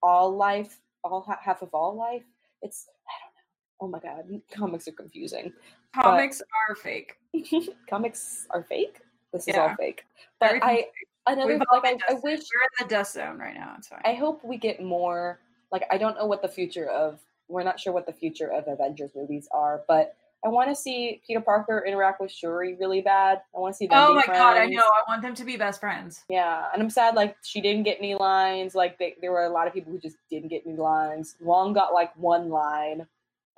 all 0.03 0.35
life, 0.35 0.81
all 1.05 1.23
half 1.41 1.63
of 1.63 1.73
all 1.73 1.95
life, 1.95 2.25
it's 2.63 2.89
I 3.09 3.13
don't 3.23 3.35
know. 3.35 3.43
Oh 3.81 3.89
my 3.89 4.01
god, 4.01 4.43
comics 4.51 4.89
are 4.89 4.93
confusing. 4.93 5.53
comics 5.95 6.43
are 6.69 6.75
fake. 6.77 7.17
comics 7.89 8.47
are 8.51 8.63
fake. 8.63 9.01
This 9.33 9.49
is 9.49 9.57
all 9.57 9.75
fake. 9.77 10.05
But 10.41 10.57
Everything's 10.57 10.85
I 11.27 11.33
another 11.33 11.59
like 11.59 11.85
I, 12.09 12.13
I 12.13 12.15
wish 12.15 12.41
we're 12.41 12.63
in 12.63 12.71
the 12.81 12.89
dust 12.89 13.15
zone 13.15 13.39
right 13.39 13.55
now. 13.55 13.75
It's 13.79 13.89
fine. 13.89 14.01
I 14.05 14.15
hope 14.15 14.45
we 14.45 14.57
get 14.57 14.83
more. 14.83 15.41
Like 15.73 15.85
I 15.91 15.99
don't 15.99 16.17
know 16.17 16.27
what 16.27 16.43
the 16.43 16.49
future 16.49 16.89
of 16.89 17.21
we're 17.49 17.63
not 17.63 17.79
sure 17.79 17.93
what 17.93 18.07
the 18.07 18.13
future 18.13 18.51
of 18.51 18.67
Avengers 18.67 19.11
movies 19.15 19.49
are, 19.53 19.83
but 19.87 20.17
I 20.45 20.49
want 20.49 20.69
to 20.69 20.77
see 20.77 21.21
Peter 21.27 21.41
Parker 21.41 21.85
interact 21.87 22.21
with 22.21 22.31
Shuri 22.31 22.77
really 22.79 23.01
bad. 23.01 23.43
I 23.55 23.59
want 23.59 23.75
to 23.75 23.77
see 23.77 23.87
them. 23.87 23.99
oh 23.99 24.15
my 24.15 24.23
god, 24.27 24.57
I 24.57 24.67
know. 24.67 24.83
I 24.83 25.03
want 25.09 25.23
them 25.23 25.35
to 25.35 25.45
be 25.45 25.57
best 25.57 25.81
friends. 25.81 26.25
Yeah, 26.29 26.67
and 26.73 26.83
I'm 26.83 26.91
sad 26.91 27.15
like 27.15 27.37
she 27.43 27.61
didn't 27.61 27.83
get 27.83 27.99
any 27.99 28.15
lines. 28.15 28.75
Like 28.75 28.99
they, 28.99 29.17
there 29.21 29.33
were 29.33 29.45
a 29.45 29.51
lot 29.51 29.67
of 29.67 29.75
people 29.75 29.93
who 29.93 29.99
just 29.99 30.17
didn't 30.31 30.49
get 30.49 30.63
any 30.67 30.77
lines. 30.77 31.37
Wong 31.41 31.73
got 31.73 31.93
like 31.93 32.17
one 32.17 32.49
line. 32.49 33.07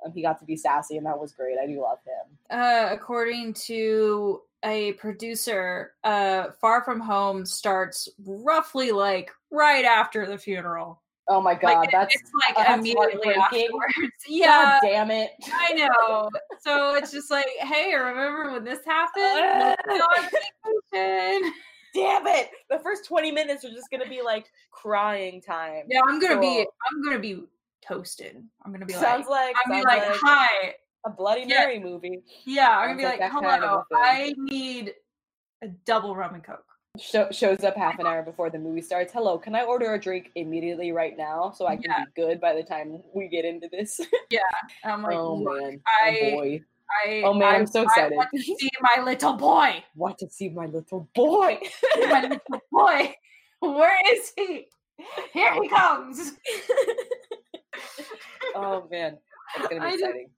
And 0.01 0.13
he 0.13 0.21
got 0.21 0.39
to 0.39 0.45
be 0.45 0.55
sassy, 0.55 0.95
and 0.95 1.05
that 1.05 1.19
was 1.19 1.33
great. 1.33 1.57
I 1.61 1.67
do 1.67 1.81
love 1.81 1.97
him. 2.05 2.57
Uh, 2.57 2.87
according 2.89 3.53
to 3.65 4.41
a 4.63 4.93
producer, 4.93 5.91
uh, 6.05 6.51
Far 6.61 6.83
From 6.83 7.01
Home 7.01 7.45
starts 7.45 8.07
roughly 8.25 8.91
like 8.93 9.29
right 9.51 9.83
after 9.83 10.25
the 10.25 10.37
funeral. 10.37 11.01
Oh 11.29 11.39
my 11.39 11.53
god, 11.53 11.77
like, 11.81 11.91
that's 11.91 12.15
it's 12.15 12.31
like 12.47 12.55
that's 12.55 12.79
immediately 12.79 13.35
afterwards. 13.35 13.93
Yeah, 14.27 14.79
God 14.81 14.87
damn 14.87 15.11
it. 15.11 15.29
I 15.53 15.73
know. 15.73 16.29
So 16.59 16.95
it's 16.95 17.11
just 17.11 17.29
like, 17.29 17.47
hey, 17.59 17.93
remember 17.95 18.51
when 18.51 18.63
this 18.63 18.83
happened? 18.83 19.75
Let's 19.77 19.81
go 19.87 19.93
on 19.93 20.23
vacation. 20.23 21.53
damn 21.93 22.25
it. 22.27 22.49
The 22.69 22.79
first 22.79 23.05
20 23.05 23.31
minutes 23.31 23.63
are 23.63 23.69
just 23.69 23.91
gonna 23.91 24.09
be 24.09 24.23
like 24.23 24.47
crying 24.71 25.39
time. 25.41 25.83
Yeah, 25.87 26.01
I'm 26.07 26.19
gonna 26.19 26.39
be. 26.41 26.61
I'm 26.61 27.03
gonna 27.03 27.19
be 27.19 27.43
toasted. 27.87 28.43
I'm 28.65 28.71
gonna 28.71 28.87
be 28.87 28.93
sounds 28.93 29.27
like. 29.27 29.53
like 29.53 29.55
I'm 29.65 29.71
gonna 29.71 29.83
sounds 29.83 30.01
be 30.01 30.01
like, 30.01 30.09
like 30.09 30.19
hi. 30.21 30.73
a 31.05 31.11
Bloody 31.11 31.41
Yeah. 31.41 31.59
Mary 31.59 31.79
movie. 31.79 32.23
Yeah, 32.45 32.75
I'm 32.77 32.89
gonna 32.89 32.97
be 32.97 33.03
like 33.03 33.19
like, 33.19 33.31
that 33.31 33.31
kind 33.31 33.63
of 33.63 33.69
hello. 33.69 33.83
I 33.93 34.33
need 34.37 34.93
a 35.61 35.67
double 35.85 36.15
rum 36.15 36.33
and 36.33 36.43
coke. 36.43 36.65
Show, 36.97 37.29
shows 37.31 37.63
up 37.63 37.77
half 37.77 37.99
an 37.99 38.07
hour 38.07 38.23
before 38.23 38.49
the 38.49 38.57
movie 38.57 38.81
starts. 38.81 39.13
Hello, 39.13 39.37
can 39.37 39.53
I 39.53 39.63
order 39.63 39.93
a 39.93 39.99
drink 39.99 40.31
immediately 40.35 40.91
right 40.91 41.15
now 41.15 41.51
so 41.55 41.67
I 41.67 41.75
can 41.75 41.83
Yeah. 41.85 42.05
be 42.05 42.21
good 42.21 42.41
by 42.41 42.55
the 42.55 42.63
time 42.63 43.01
we 43.13 43.27
get 43.27 43.45
into 43.45 43.69
this? 43.71 44.01
Yeah, 44.31 44.39
I'm 44.83 45.03
like, 45.03 45.15
oh 45.15 45.37
man, 45.37 45.79
I- 45.85 46.19
oh 46.23 46.31
boy, 46.31 46.61
I, 47.05 47.21
Oh, 47.23 47.33
man, 47.35 47.47
I, 47.53 47.57
I'm 47.57 47.67
so 47.67 47.81
I 47.81 47.83
excited. 47.83 48.15
want 48.17 48.29
to 48.33 48.41
see 48.41 48.69
my 48.81 49.03
little 49.03 49.33
boy. 49.33 49.83
want 49.95 50.17
to 50.17 50.29
see 50.29 50.49
my 50.49 50.65
little 50.65 51.07
boy. 51.13 51.59
My 52.09 52.21
little 52.23 52.61
boy. 52.71 53.13
Where 53.59 53.97
is 54.11 54.33
he? 54.35 54.67
Here 55.31 55.53
he 55.61 55.69
comes. 55.69 56.33
oh 58.55 58.87
man, 58.91 59.17
it's 59.57 59.67
gonna 59.67 59.81
be 59.81 59.87
I 59.87 59.91
just- 59.91 60.03
exciting. 60.03 60.29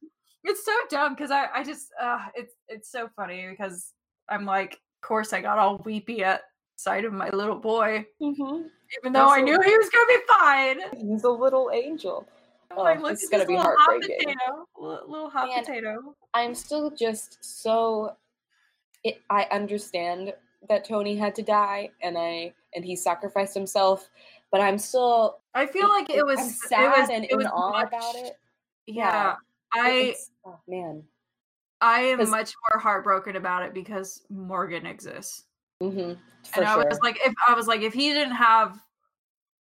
It's 0.44 0.66
so 0.66 0.74
dumb 0.90 1.14
because 1.16 1.32
I, 1.32 1.48
I 1.56 1.64
just 1.64 1.88
uh 2.00 2.26
it's 2.36 2.54
it's 2.68 2.92
so 2.92 3.10
funny 3.16 3.48
because 3.50 3.94
I'm 4.28 4.44
like, 4.46 4.78
course 5.02 5.34
I 5.34 5.42
got 5.42 5.58
all 5.58 5.78
weepy 5.86 6.24
at 6.24 6.42
sight 6.76 7.06
of 7.06 7.14
my 7.14 7.30
little 7.30 7.56
boy, 7.58 8.06
Mm-hmm. 8.22 8.68
even 9.00 9.14
though 9.14 9.20
I 9.28 9.40
Also- 9.40 9.42
knew 9.42 9.62
he 9.62 9.78
was 9.78 9.90
gonna 9.90 10.08
be 10.08 10.18
fine. 10.28 10.80
He's 11.12 11.24
a 11.24 11.30
little 11.30 11.70
angel. 11.74 12.28
Oh, 12.76 12.84
like, 12.84 13.02
look 13.02 13.12
it's 13.14 13.28
gonna 13.28 13.44
this 13.44 13.48
be 13.50 13.58
little 13.58 13.72
hot 13.72 13.78
heartbreaking. 13.80 14.18
potato. 14.20 14.68
Little, 14.80 15.10
little 15.12 15.30
hot 15.30 15.50
potato. 15.54 16.16
I'm 16.34 16.56
still 16.56 16.90
just 16.92 17.38
so. 17.42 18.16
It, 19.04 19.20
I 19.30 19.44
understand 19.52 20.34
that 20.70 20.86
Tony 20.86 21.16
had 21.18 21.36
to 21.36 21.42
die, 21.42 21.90
and 22.02 22.18
I 22.18 22.54
and 22.74 22.86
he 22.86 22.96
sacrificed 22.96 23.54
himself, 23.54 24.10
but 24.52 24.62
I'm 24.62 24.78
still. 24.78 25.40
I 25.54 25.66
feel 25.66 25.90
like 25.90 26.10
it 26.10 26.26
was 26.26 26.40
I'm 26.40 26.46
it 26.48 26.52
sad 26.54 27.00
was, 27.02 27.10
and 27.10 27.26
it 27.26 27.32
in 27.32 27.38
was 27.40 27.48
awe 27.48 27.72
much- 27.72 27.88
about 27.88 28.16
it. 28.16 28.38
Yeah, 28.88 29.32
It- 29.34 29.38
I 29.74 30.16
oh 30.46 30.60
man, 30.68 31.04
I 31.82 32.02
am 32.02 32.30
much 32.30 32.54
more 32.70 32.80
heartbroken 32.80 33.36
about 33.36 33.64
it 33.64 33.74
because 33.74 34.22
Morgan 34.30 34.86
exists. 34.86 35.44
hmm 35.82 36.14
and 36.56 36.66
I 36.66 36.74
sure. 36.74 36.86
was 36.88 37.00
like, 37.02 37.20
if 37.24 37.34
I 37.48 37.54
was 37.54 37.68
like, 37.68 37.82
if 37.82 37.94
he 37.94 38.10
didn't 38.14 38.36
have 38.36 38.80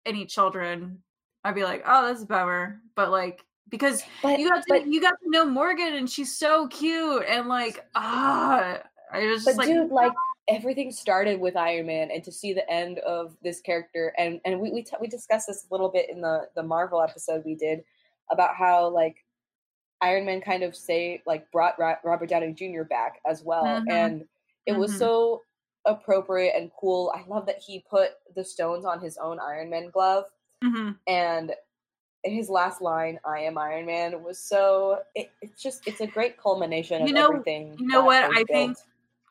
any 0.05 0.25
children, 0.25 0.99
I'd 1.43 1.55
be 1.55 1.63
like, 1.63 1.83
oh, 1.85 2.07
that's 2.07 2.23
a 2.23 2.25
bummer. 2.25 2.79
But 2.95 3.11
like, 3.11 3.45
because 3.69 4.03
but, 4.21 4.39
you 4.39 4.49
got 4.49 4.57
to 4.57 4.63
but, 4.67 4.87
you 4.87 5.01
got 5.01 5.15
to 5.23 5.29
know 5.29 5.45
Morgan, 5.45 5.93
and 5.95 6.09
she's 6.09 6.35
so 6.35 6.67
cute, 6.67 7.23
and 7.27 7.47
like, 7.47 7.85
ah, 7.95 8.79
I 9.11 9.25
was 9.25 9.45
but 9.45 9.51
just 9.51 9.57
like, 9.57 9.67
dude, 9.67 9.91
like 9.91 10.11
everything 10.49 10.91
started 10.91 11.39
with 11.39 11.55
Iron 11.55 11.87
Man, 11.87 12.11
and 12.11 12.23
to 12.23 12.31
see 12.31 12.53
the 12.53 12.69
end 12.69 12.99
of 12.99 13.35
this 13.43 13.61
character, 13.61 14.13
and 14.17 14.41
and 14.45 14.59
we 14.59 14.71
we, 14.71 14.83
t- 14.83 14.97
we 14.99 15.07
discussed 15.07 15.47
this 15.47 15.65
a 15.69 15.73
little 15.73 15.89
bit 15.89 16.09
in 16.09 16.21
the 16.21 16.47
the 16.55 16.63
Marvel 16.63 17.01
episode 17.01 17.43
we 17.45 17.55
did 17.55 17.83
about 18.31 18.55
how 18.55 18.87
like 18.89 19.23
Iron 20.01 20.25
Man 20.25 20.41
kind 20.41 20.63
of 20.63 20.75
say 20.75 21.21
like 21.25 21.49
brought 21.51 21.77
Ro- 21.79 21.95
Robert 22.03 22.29
Downey 22.29 22.53
Jr. 22.53 22.83
back 22.83 23.21
as 23.25 23.43
well, 23.43 23.63
Mhm. 23.63 23.89
and 23.89 24.27
it 24.65 24.73
was 24.73 24.93
Mhm. 24.93 24.97
so 24.99 25.43
appropriate 25.85 26.53
and 26.55 26.71
cool. 26.79 27.11
I 27.15 27.23
love 27.27 27.45
that 27.47 27.59
he 27.59 27.79
put 27.89 28.11
the 28.35 28.43
stones 28.43 28.85
on 28.85 28.99
his 28.99 29.17
own 29.17 29.39
Iron 29.39 29.69
Man 29.69 29.89
glove, 29.89 30.25
Mhm. 30.63 30.97
and 31.07 31.55
his 32.23 32.51
last 32.51 32.83
line 32.83 33.19
i 33.25 33.39
am 33.39 33.57
iron 33.57 33.83
man 33.83 34.21
was 34.21 34.37
so 34.37 35.01
it, 35.15 35.31
it's 35.41 35.59
just 35.59 35.87
it's 35.87 36.01
a 36.01 36.05
great 36.05 36.37
culmination 36.37 37.01
of 37.01 37.07
You 37.07 37.15
know- 37.15 37.29
everything 37.29 37.75
you 37.79 37.87
know 37.87 38.05
what? 38.05 38.29
was 38.29 38.37
I 38.37 38.43
think. 38.43 38.77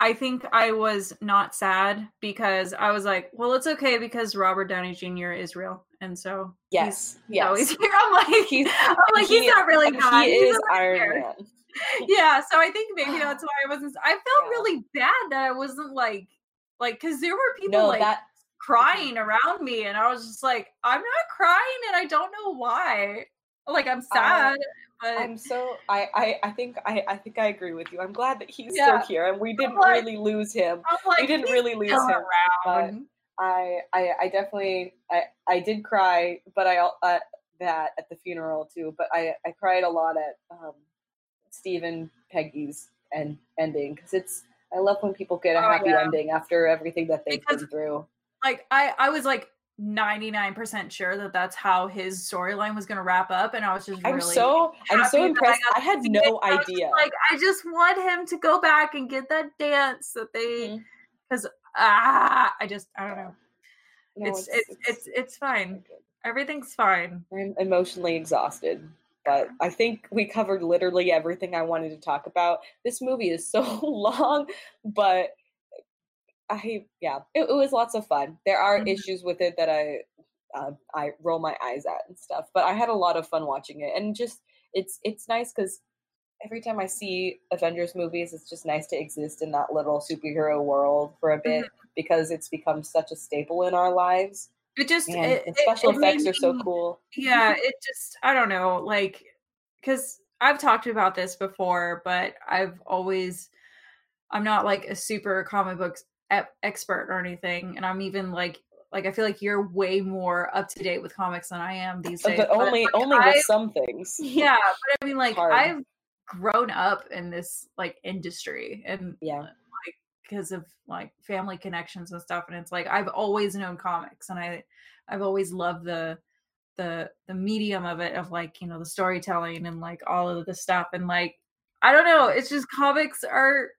I 0.01 0.12
think 0.12 0.44
I 0.52 0.72
was 0.72 1.16
not 1.20 1.55
sad 1.55 2.09
because 2.18 2.72
I 2.74 2.90
was 2.90 3.05
like, 3.05 3.30
well, 3.32 3.52
it's 3.52 3.66
okay 3.68 3.97
because 3.98 4.34
Robert 4.34 4.64
Downey 4.64 4.92
Jr. 4.94 5.30
is 5.32 5.55
real, 5.55 5.84
and 6.01 6.18
so 6.18 6.55
yes 6.70 7.18
he's, 7.28 7.36
yes 7.36 7.59
he's 7.59 7.70
here. 7.78 7.90
I'm 7.94 8.12
like, 8.12 8.47
He's- 8.47 8.70
I'm 8.89 8.97
like, 9.14 9.27
he- 9.27 9.40
he's 9.40 9.48
not 9.48 9.66
really 9.66 9.90
God. 9.90 10.24
he 10.24 10.31
is 10.31 10.59
iron 10.72 10.98
there. 10.98 11.20
man 11.20 11.35
yeah 12.09 12.40
so 12.51 12.59
i 12.59 12.70
think 12.70 12.90
maybe 12.97 13.18
that's 13.18 13.43
why 13.44 13.48
i 13.64 13.68
wasn't 13.68 13.94
i 14.05 14.10
felt 14.10 14.22
Yeah. 14.44 14.48
really 14.51 14.85
bad 14.94 15.10
that 15.31 15.43
i 15.44 15.52
wasn't 15.52 15.94
like 15.94 16.27
like 16.81 17.01
because 17.01 17.20
there 17.20 17.35
were 17.35 17.55
people 17.59 17.81
no 17.81 17.89
like 17.89 18.01
that 18.01 18.18
mm-hmm. 18.18 18.72
crying 18.72 19.18
around 19.18 19.62
me 19.62 19.85
and 19.86 19.97
i 19.97 20.10
was 20.10 20.27
just 20.27 20.43
like 20.43 20.68
i'm 20.85 21.01
not 21.01 21.36
crying 21.36 21.81
and 21.89 21.97
i 21.97 22.05
don't 22.06 22.32
know 22.32 22.55
why 22.55 23.24
like 23.68 23.86
i'm 23.86 24.02
sad 24.02 24.56
but 25.01 25.16
i'm 25.18 25.39
so 25.39 25.77
I, 25.89 26.09
I 26.14 26.36
i 26.44 26.51
think 26.51 26.77
i 26.86 27.05
i 27.06 27.16
think 27.16 27.39
i 27.39 27.47
agree 27.47 27.72
with 27.72 27.93
you 27.93 28.01
i'm 28.01 28.12
glad 28.12 28.40
that 28.40 28.51
he's 28.51 28.72
Yeah. 28.74 29.01
still 29.01 29.06
here 29.06 29.27
and 29.31 29.40
we 29.40 29.55
didn't 29.55 29.77
like- 29.77 30.02
really 30.05 30.16
lose 30.16 30.52
him 30.52 30.82
like 31.06 31.20
we 31.20 31.27
didn't 31.28 31.51
really 31.52 31.74
lose 31.77 31.93
him 31.93 32.16
around 32.66 33.06
I, 33.40 33.80
I 33.92 34.10
I 34.20 34.28
definitely 34.28 34.94
I 35.10 35.22
I 35.48 35.60
did 35.60 35.82
cry, 35.82 36.40
but 36.54 36.66
I 36.66 36.76
uh, 36.78 37.18
that 37.58 37.90
at 37.98 38.08
the 38.08 38.16
funeral 38.16 38.68
too. 38.72 38.94
But 38.98 39.08
I 39.12 39.34
I 39.46 39.50
cried 39.52 39.82
a 39.82 39.88
lot 39.88 40.16
at 40.16 40.36
um, 40.50 40.72
Stephen 41.50 42.10
Peggy's 42.30 42.90
end 43.14 43.38
ending 43.58 43.94
because 43.94 44.12
it's 44.14 44.44
I 44.72 44.78
love 44.78 44.98
when 45.00 45.14
people 45.14 45.36
get 45.38 45.56
a 45.56 45.58
Oh, 45.58 45.70
happy 45.70 45.88
yeah. 45.90 46.02
ending 46.02 46.30
after 46.30 46.66
everything 46.66 47.08
that 47.08 47.24
they've 47.26 47.40
Because- 47.40 47.62
been 47.62 47.68
through. 47.68 48.06
like 48.44 48.66
i 48.70 48.94
i 48.98 49.08
was 49.10 49.24
like 49.26 49.48
99% 49.80 50.90
sure 50.90 51.16
that 51.16 51.32
that's 51.32 51.56
how 51.56 51.86
his 51.88 52.20
storyline 52.20 52.74
was 52.74 52.84
going 52.86 52.96
to 52.96 53.02
wrap 53.02 53.30
up 53.30 53.54
and 53.54 53.64
i 53.64 53.72
was 53.74 53.86
just 53.86 54.00
I'm 54.04 54.16
really 54.16 54.34
so 54.34 54.74
I'm 54.90 55.04
so 55.06 55.16
that 55.18 55.22
I 55.22 55.26
impressed. 55.26 55.60
I, 55.74 55.80
had 55.80 56.02
see 56.02 56.08
it. 56.10 56.22
no 56.24 56.38
I 56.42 56.58
idea. 56.58 56.90
like 56.92 57.12
i 57.30 57.38
just 57.38 57.64
want 57.64 57.98
him 57.98 58.26
to 58.26 58.36
go 58.38 58.60
back 58.60 58.94
and 58.94 59.08
get 59.10 59.28
that 59.30 59.46
dance 59.58 60.12
that 60.12 60.32
they 60.32 60.68
Mhm. 60.68 60.84
because 61.28 61.46
ah 61.76 62.55
i 62.60 62.66
just 62.66 62.88
i 62.97 63.06
don't 63.06 63.16
know 63.16 63.34
No, 64.16 64.26
it's, 64.28 64.48
it's 64.48 64.76
it's 64.88 65.09
it's 65.14 65.36
fine 65.36 65.82
everything's 66.24 66.74
fine 66.74 67.24
I'm 67.32 67.55
emotionally 67.59 68.16
exhausted. 68.16 68.88
But 69.24 69.48
I 69.60 69.68
think 69.68 70.09
we 70.10 70.24
covered 70.24 70.62
literally 70.62 71.12
everything 71.12 71.55
I 71.55 71.62
wanted 71.62 71.90
to 71.90 71.97
talk 71.98 72.26
about. 72.26 72.60
This 72.84 73.01
movie 73.02 73.30
is 73.30 73.47
so 73.47 73.60
long, 73.82 74.47
but 74.84 75.30
I 76.48 76.86
yeah, 77.01 77.20
it, 77.34 77.48
it 77.48 77.55
was 77.55 77.72
lots 77.72 77.94
of 77.94 78.06
fun. 78.06 78.38
There 78.44 78.59
are 78.59 78.80
Mhm. 78.80 78.86
issues 78.86 79.22
with 79.22 79.40
it 79.40 79.55
that 79.56 79.68
I 79.68 80.01
uh, 80.55 80.72
I 80.94 81.12
roll 81.22 81.38
my 81.38 81.56
eyes 81.62 81.86
at 81.86 82.02
and 82.09 82.18
stuff, 82.18 82.47
but 82.52 82.64
I 82.64 82.72
had 82.72 82.88
a 82.88 82.94
lot 82.94 83.16
of 83.16 83.28
fun 83.28 83.47
watching 83.47 83.80
it, 83.82 83.92
and 83.97 84.16
just 84.16 84.40
it's 84.74 84.98
it's 85.05 85.28
nice 85.28 85.52
because 85.52 85.80
every 86.44 86.60
time 86.60 86.78
I 86.78 86.86
see 86.86 87.40
Avengers 87.52 87.94
movies, 87.94 88.32
it's 88.32 88.48
just 88.48 88.66
nice 88.66 88.86
to 88.88 88.96
exist 89.00 89.42
in 89.42 89.50
that 89.52 89.72
little 89.72 90.00
superhero 90.00 90.62
world 90.62 91.14
for 91.20 91.32
a 91.32 91.38
bit 91.38 91.64
mm-hmm. 91.64 91.88
because 91.96 92.30
it's 92.30 92.48
become 92.48 92.82
such 92.82 93.12
a 93.12 93.16
staple 93.16 93.66
in 93.66 93.74
our 93.74 93.92
lives, 93.92 94.50
it 94.76 94.88
just 94.88 95.08
it, 95.08 95.54
special 95.58 95.90
it 95.90 95.96
effects 95.96 96.26
are 96.26 96.34
so 96.34 96.58
cool. 96.62 97.00
yeah 97.16 97.54
it 97.56 97.74
just 97.86 98.16
i 98.22 98.32
don't 98.32 98.48
know 98.48 98.80
like 98.84 99.24
because 99.80 100.20
i've 100.40 100.58
talked 100.58 100.86
about 100.86 101.14
this 101.14 101.36
before 101.36 102.02
but 102.04 102.34
i've 102.48 102.80
always 102.86 103.50
i'm 104.30 104.44
not 104.44 104.64
like 104.64 104.86
a 104.86 104.94
super 104.96 105.44
comic 105.44 105.78
books 105.78 106.04
e- 106.32 106.40
expert 106.62 107.06
or 107.10 107.18
anything 107.18 107.74
and 107.76 107.84
i'm 107.84 108.00
even 108.00 108.30
like 108.32 108.60
like 108.92 109.06
i 109.06 109.12
feel 109.12 109.24
like 109.24 109.42
you're 109.42 109.68
way 109.68 110.00
more 110.00 110.54
up 110.56 110.68
to 110.68 110.82
date 110.82 111.02
with 111.02 111.14
comics 111.14 111.48
than 111.50 111.60
i 111.60 111.74
am 111.74 112.00
these 112.02 112.22
days 112.22 112.36
But 112.38 112.50
only 112.50 112.84
like, 112.84 112.94
only 112.94 113.16
with 113.16 113.26
I've- 113.26 113.40
some 113.40 113.72
things. 113.72 114.16
yeah 114.20 114.56
but 114.56 115.02
i 115.02 115.04
mean 115.08 115.16
like 115.18 115.36
Hard. 115.36 115.52
i've 115.52 115.84
grown 116.31 116.70
up 116.70 117.05
in 117.11 117.28
this 117.28 117.69
like 117.77 117.97
industry 118.05 118.85
and 118.86 119.16
Yeah. 119.20 119.40
Like 119.40 119.51
because 120.23 120.52
of 120.52 120.65
like 120.86 121.12
family 121.23 121.59
connections 121.59 122.12
and 122.12 122.23
stuff 122.23 122.44
and 122.48 122.57
it's 122.57 122.70
like 122.70 122.86
i've 122.86 123.09
always 123.09 123.57
known 123.57 123.77
comics 123.77 124.31
and 124.31 124.39
i 124.39 124.62
i've 125.09 125.23
always 125.23 125.52
loved 125.52 125.85
the 125.85 126.16
the 126.77 127.11
the 127.27 127.35
medium 127.35 127.85
of 127.85 127.98
it 127.98 128.15
of 128.15 128.31
like 128.31 128.61
you 128.61 128.69
know 128.69 128.78
the 128.78 128.86
storytelling 128.86 129.66
and 129.66 129.81
like 129.81 130.01
all 130.07 130.28
of 130.28 130.47
the 130.47 130.55
stuff 130.55 130.86
and 130.93 131.09
like 131.09 131.35
i 131.82 131.90
don't 131.90 132.05
know 132.05 132.28
it's 132.28 132.48
just 132.48 132.66
comics 132.70 133.24
are 133.24 133.70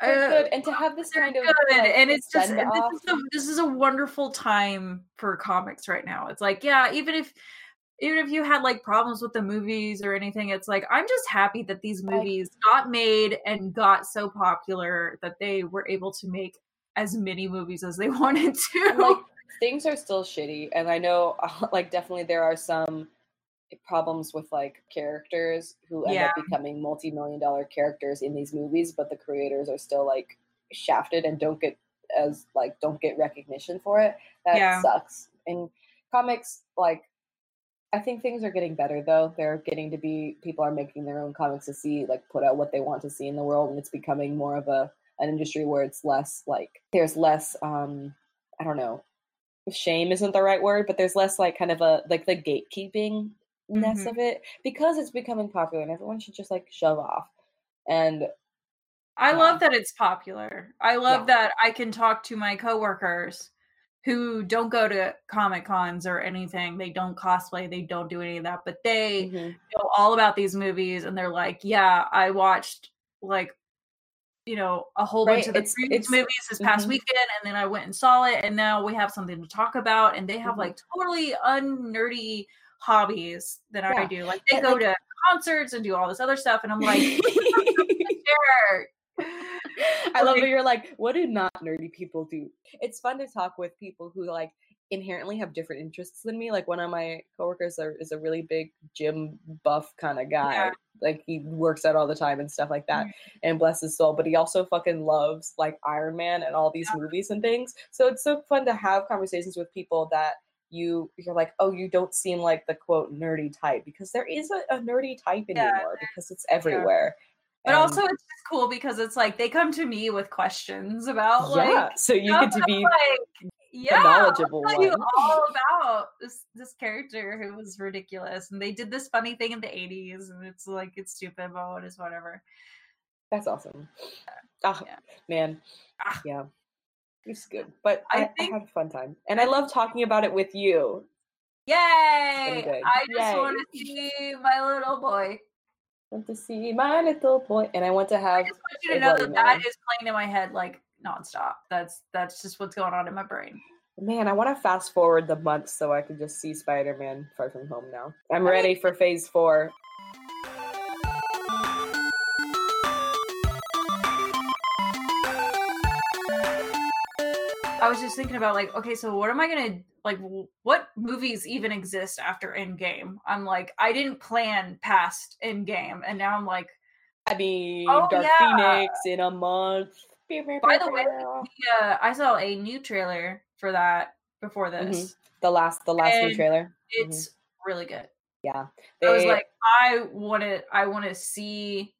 uh, 0.00 0.06
good, 0.06 0.48
and 0.52 0.64
to 0.64 0.72
have 0.72 0.96
this 0.96 1.10
kind 1.10 1.36
of 1.36 1.44
good 1.44 1.54
like, 1.70 1.92
and 1.94 2.10
it's 2.10 2.30
just 2.32 2.48
this 2.48 2.58
is, 2.58 3.00
a, 3.08 3.16
this 3.30 3.48
is 3.48 3.58
a 3.58 3.64
wonderful 3.64 4.30
time 4.30 5.04
for 5.16 5.36
comics 5.36 5.86
right 5.86 6.06
now 6.06 6.28
it's 6.28 6.40
like 6.40 6.64
yeah 6.64 6.90
even 6.92 7.14
if 7.14 7.32
even 8.00 8.18
if 8.18 8.30
you 8.30 8.42
had 8.42 8.62
like 8.62 8.82
problems 8.82 9.22
with 9.22 9.32
the 9.32 9.42
movies 9.42 10.02
or 10.02 10.14
anything 10.14 10.48
it's 10.50 10.68
like 10.68 10.84
i'm 10.90 11.06
just 11.08 11.28
happy 11.28 11.62
that 11.62 11.80
these 11.80 12.02
movies 12.02 12.50
got 12.72 12.90
made 12.90 13.38
and 13.46 13.72
got 13.72 14.06
so 14.06 14.28
popular 14.28 15.18
that 15.22 15.38
they 15.40 15.64
were 15.64 15.86
able 15.88 16.12
to 16.12 16.26
make 16.26 16.58
as 16.96 17.16
many 17.16 17.48
movies 17.48 17.82
as 17.82 17.96
they 17.96 18.08
wanted 18.20 18.54
to. 18.54 18.94
Like 18.96 19.16
things 19.60 19.86
are 19.86 19.96
still 19.96 20.24
shitty 20.24 20.68
and 20.72 20.88
i 20.88 20.98
know 20.98 21.36
like 21.72 21.90
definitely 21.90 22.24
there 22.24 22.42
are 22.42 22.56
some 22.56 23.08
problems 23.86 24.32
with 24.34 24.46
like 24.52 24.82
characters 24.92 25.76
who 25.88 26.04
end 26.04 26.22
up 26.22 26.30
becoming 26.36 26.80
multi-million 26.80 27.40
dollar 27.40 27.64
characters 27.64 28.22
in 28.22 28.34
these 28.34 28.52
movies 28.52 28.92
but 28.92 29.10
the 29.10 29.16
creators 29.16 29.68
are 29.68 29.78
still 29.78 30.06
like 30.06 30.38
shafted 30.72 31.24
and 31.24 31.38
don't 31.38 31.60
get 31.60 31.76
as 32.18 32.46
like 32.54 32.78
don't 32.80 33.00
get 33.00 33.18
recognition 33.18 33.78
for 33.78 34.00
it. 34.00 34.16
That 34.44 34.56
Yeah. 34.56 34.82
sucks. 34.82 35.28
In 35.46 35.70
comics 36.12 36.62
like 36.76 37.04
i 37.94 37.98
think 38.00 38.20
things 38.22 38.44
are 38.44 38.50
getting 38.50 38.74
better 38.74 39.02
though 39.02 39.32
they're 39.36 39.62
getting 39.66 39.90
to 39.90 39.96
be 39.98 40.36
people 40.42 40.64
are 40.64 40.70
making 40.72 41.04
their 41.04 41.20
own 41.20 41.32
comics 41.32 41.66
to 41.66 41.74
see 41.74 42.06
like 42.06 42.22
put 42.30 42.44
out 42.44 42.56
what 42.56 42.72
they 42.72 42.80
want 42.80 43.00
to 43.02 43.10
see 43.10 43.28
in 43.28 43.36
the 43.36 43.42
world 43.44 43.70
and 43.70 43.78
it's 43.78 43.90
becoming 43.90 44.36
more 44.36 44.56
of 44.56 44.68
a 44.68 44.90
an 45.20 45.28
industry 45.28 45.64
where 45.64 45.82
it's 45.84 46.04
less 46.04 46.42
like 46.46 46.82
there's 46.92 47.16
less 47.16 47.56
um 47.62 48.14
i 48.60 48.64
don't 48.64 48.76
know 48.76 49.02
shame 49.70 50.12
isn't 50.12 50.32
the 50.32 50.42
right 50.42 50.62
word 50.62 50.86
but 50.86 50.98
there's 50.98 51.16
less 51.16 51.38
like 51.38 51.56
kind 51.58 51.70
of 51.70 51.80
a 51.80 52.02
like 52.10 52.26
the 52.26 52.36
gatekeeping 52.36 53.30
ness 53.68 54.04
Mhm. 54.04 54.10
of 54.10 54.18
it 54.18 54.42
because 54.62 54.98
it's 54.98 55.10
becoming 55.10 55.48
popular 55.48 55.82
and 55.82 55.92
everyone 55.92 56.20
should 56.20 56.34
just 56.34 56.50
like 56.50 56.66
shove 56.70 56.98
off 56.98 57.28
and 57.88 58.26
i 59.16 59.30
yeah. 59.30 59.36
love 59.38 59.60
that 59.60 59.72
it's 59.72 59.92
popular 59.92 60.74
i 60.80 60.96
love 60.96 61.20
Yeah. 61.28 61.36
that 61.36 61.52
i 61.62 61.70
can 61.70 61.90
talk 61.92 62.22
to 62.24 62.36
my 62.36 62.56
coworkers 62.56 63.50
who 64.04 64.42
don't 64.42 64.68
go 64.68 64.86
to 64.86 65.14
comic 65.28 65.64
cons 65.64 66.06
or 66.06 66.20
anything 66.20 66.76
they 66.76 66.90
don't 66.90 67.16
cosplay 67.16 67.68
they 67.70 67.80
don't 67.80 68.10
do 68.10 68.20
any 68.20 68.36
of 68.36 68.44
that 68.44 68.60
but 68.64 68.76
they 68.84 69.30
mhm. 69.32 69.48
know 69.76 69.90
all 69.96 70.12
about 70.14 70.36
these 70.36 70.54
movies 70.54 71.04
and 71.04 71.16
they're 71.16 71.30
like, 71.30 71.60
yeah, 71.62 72.04
I 72.12 72.30
watched 72.30 72.90
like 73.22 73.56
you 74.46 74.56
know 74.56 74.84
a 74.98 75.06
whole 75.06 75.24
bunch 75.24 75.46
of 75.46 75.54
the 75.54 75.60
it's- 75.60 75.72
previous 75.74 76.06
it's- 76.06 76.10
movies 76.10 76.46
this 76.50 76.58
past 76.58 76.84
mhm. 76.86 76.90
weekend 76.90 77.18
and 77.42 77.48
then 77.50 77.56
I 77.56 77.64
went 77.66 77.86
and 77.86 77.96
saw 77.96 78.24
it 78.24 78.44
and 78.44 78.54
now 78.54 78.84
we 78.84 78.94
have 78.94 79.10
something 79.10 79.40
to 79.40 79.48
talk 79.48 79.74
about 79.74 80.16
and 80.18 80.28
they 80.28 80.38
have 80.38 80.56
Mhm. 80.56 80.58
like 80.58 80.76
totally 80.94 81.34
unnerdy 81.42 82.46
hobbies 82.80 83.60
that 83.70 83.84
I 83.84 84.04
do. 84.04 84.24
Like 84.24 84.42
they 84.50 84.60
go 84.60 84.72
like- 84.72 84.80
to 84.80 84.94
concerts 85.30 85.72
and 85.72 85.82
do 85.82 85.94
all 85.96 86.06
this 86.06 86.20
other 86.20 86.36
stuff 86.36 86.60
and 86.64 86.70
I'm 86.72 86.80
like, 86.80 87.00
sure. 87.00 88.88
I 90.14 90.22
love 90.22 90.36
that 90.36 90.48
you're 90.48 90.64
like, 90.64 90.94
what 90.96 91.12
do 91.12 91.26
not 91.26 91.52
nerdy 91.62 91.92
people 91.92 92.24
do? 92.24 92.50
It's 92.80 93.00
fun 93.00 93.18
to 93.18 93.26
talk 93.26 93.58
with 93.58 93.78
people 93.78 94.10
who 94.14 94.26
like 94.26 94.52
inherently 94.90 95.36
have 95.38 95.52
different 95.52 95.82
interests 95.82 96.22
than 96.22 96.38
me. 96.38 96.52
Like 96.52 96.68
one 96.68 96.80
of 96.80 96.90
my 96.90 97.22
coworkers 97.36 97.78
are, 97.78 97.94
is 98.00 98.12
a 98.12 98.18
really 98.18 98.42
big 98.42 98.72
gym 98.94 99.38
buff 99.62 99.92
kind 99.98 100.18
of 100.18 100.30
guy. 100.30 100.54
Yeah. 100.54 100.70
Like 101.02 101.22
he 101.26 101.40
works 101.40 101.84
out 101.84 101.96
all 101.96 102.06
the 102.06 102.14
time 102.14 102.40
and 102.40 102.50
stuff 102.50 102.70
like 102.70 102.86
that. 102.86 103.06
Mhm. 103.06 103.12
And 103.42 103.58
bless 103.58 103.80
his 103.80 103.96
soul, 103.96 104.12
but 104.12 104.26
he 104.26 104.36
also 104.36 104.64
fucking 104.64 105.04
loves 105.04 105.54
like 105.58 105.78
Iron 105.84 106.16
Man 106.16 106.42
and 106.42 106.54
all 106.54 106.70
these 106.70 106.88
movies 106.94 107.30
and 107.30 107.42
things. 107.42 107.74
So 107.90 108.06
it's 108.08 108.22
so 108.22 108.42
fun 108.48 108.64
to 108.66 108.74
have 108.74 109.08
conversations 109.08 109.56
with 109.56 109.72
people 109.74 110.08
that 110.12 110.34
you 110.70 111.10
you're 111.16 111.34
like, 111.34 111.52
oh, 111.58 111.72
you 111.72 111.88
don't 111.88 112.14
seem 112.14 112.38
like 112.38 112.66
the 112.66 112.74
quote 112.74 113.12
nerdy 113.14 113.52
type 113.58 113.84
because 113.84 114.12
there 114.12 114.26
is 114.26 114.50
a, 114.50 114.76
a 114.76 114.78
nerdy 114.80 115.16
type 115.22 115.44
Yeah, 115.48 115.68
anymore 115.68 115.98
because 116.00 116.30
it's 116.30 116.44
everywhere. 116.50 117.16
But 117.64 117.74
also, 117.74 118.02
it's 118.02 118.22
just 118.22 118.42
cool 118.50 118.68
because 118.68 118.98
it's 118.98 119.16
like 119.16 119.38
they 119.38 119.48
come 119.48 119.72
to 119.72 119.86
me 119.86 120.10
with 120.10 120.28
questions 120.28 121.06
about 121.06 121.50
like 121.50 121.68
yeah, 121.68 121.88
so 121.96 122.12
you 122.12 122.32
get 122.38 122.52
to 122.52 122.62
be 122.66 122.82
like, 122.84 123.52
yeah, 123.72 124.02
knowledgeable 124.02 124.62
I'll 124.66 124.74
tell 124.74 124.82
you 124.82 124.90
one. 124.90 125.00
all 125.16 125.44
about 125.48 126.08
this 126.20 126.44
this 126.54 126.74
character 126.74 127.42
who 127.42 127.56
was 127.56 127.78
ridiculous, 127.78 128.50
and 128.50 128.60
they 128.60 128.72
did 128.72 128.90
this 128.90 129.08
funny 129.08 129.34
thing 129.34 129.52
in 129.52 129.60
the 129.60 129.66
'80s, 129.68 130.30
and 130.30 130.46
it's 130.46 130.66
like 130.66 130.92
it's 130.96 131.14
stupid, 131.16 131.52
but 131.54 131.68
what 131.70 131.84
is 131.84 131.98
whatever. 131.98 132.42
That's 133.30 133.46
awesome. 133.46 133.88
Ah, 134.62 134.80
Yeah. 134.86 134.96
man. 135.28 135.60
Ah. 136.04 136.20
Yeah. 136.24 136.44
It's 137.24 137.46
good. 137.46 137.66
But 137.82 138.04
I 138.10 138.24
I, 138.24 138.30
I, 138.38 138.44
had 138.44 138.62
a 138.62 138.66
fun 138.66 138.90
time. 138.90 139.16
And 139.28 139.40
I 139.40 139.46
love 139.46 139.72
talking 139.72 140.02
about 140.02 140.24
it 140.24 140.32
with 140.32 140.54
you. 140.54 141.04
Yay! 141.66 141.74
I 142.84 143.06
just 143.10 143.36
want 143.38 143.56
to 143.58 143.78
see 143.78 144.34
my 144.42 144.64
little 144.64 145.00
boy. 145.00 145.40
Want 146.14 146.28
to 146.28 146.36
see 146.36 146.72
my 146.72 147.02
little 147.02 147.40
boy. 147.40 147.68
And 147.74 147.84
I 147.84 147.90
want 147.90 148.08
to 148.10 148.18
have. 148.18 148.44
I 148.44 148.48
just 148.48 148.52
want 148.52 148.84
you 148.84 148.94
to 148.94 149.00
know 149.00 149.16
that 149.18 149.34
that 149.34 149.46
Mary. 149.46 149.64
is 149.66 149.76
playing 149.84 150.06
in 150.06 150.12
my 150.12 150.26
head 150.26 150.52
like 150.52 150.80
nonstop. 151.04 151.54
That's 151.70 152.02
that's 152.12 152.40
just 152.40 152.60
what's 152.60 152.76
going 152.76 152.94
on 152.94 153.08
in 153.08 153.14
my 153.14 153.24
brain. 153.24 153.60
man, 154.00 154.28
I 154.28 154.32
want 154.32 154.48
to 154.48 154.62
fast 154.62 154.94
forward 154.94 155.26
the 155.26 155.34
months 155.34 155.76
so 155.76 155.92
I 155.92 156.02
can 156.02 156.16
just 156.16 156.40
see 156.40 156.54
Spider 156.54 156.96
Man 156.96 157.28
Far 157.36 157.50
From 157.50 157.66
Home 157.66 157.86
now. 157.90 158.14
I'm 158.32 158.44
ready 158.44 158.76
for 158.76 158.94
phase 158.94 159.26
four. 159.26 159.72
I 167.82 167.88
was 167.88 168.00
just 168.00 168.14
thinking 168.14 168.36
about 168.36 168.54
like, 168.54 168.72
okay, 168.76 168.94
so 168.94 169.16
what 169.16 169.30
am 169.30 169.40
I 169.40 169.48
gonna 169.48 169.78
like? 170.04 170.18
What 170.62 170.88
movies 170.96 171.46
even 171.46 171.72
exist 171.72 172.18
after 172.18 172.54
Endgame? 172.58 173.16
I'm 173.26 173.44
like, 173.44 173.72
I 173.78 173.92
didn't 173.92 174.20
plan 174.20 174.78
past 174.82 175.36
Endgame, 175.42 176.00
and 176.06 176.18
now 176.18 176.36
I'm 176.36 176.46
like, 176.46 176.68
I 177.26 177.34
mean, 177.34 177.86
Oh, 177.88 178.06
Dark 178.10 178.24
yeah. 178.24 178.56
Phoenix 178.56 178.98
in 179.06 179.20
a 179.20 179.30
month. 179.30 179.90
By 180.28 180.78
the 180.78 180.90
way, 180.90 181.04
yeah, 181.80 181.98
I 182.00 182.12
saw 182.12 182.36
a 182.36 182.56
new 182.56 182.80
trailer 182.80 183.42
for 183.58 183.72
that 183.72 184.14
before 184.40 184.70
this. 184.70 185.14
the 185.42 185.50
last, 185.50 185.84
the 185.84 185.92
last 185.94 186.22
new 186.22 186.34
trailer. 186.34 186.74
It's 186.90 187.30
really 187.66 187.84
good. 187.86 188.08
Yeah, 188.42 188.66
I 189.02 189.10
was 189.10 189.24
like, 189.24 189.46
I 189.80 190.02
want 190.12 190.42
to, 190.42 190.62
I 190.72 190.86
want 190.86 191.04
to 191.06 191.14
see 191.14 191.94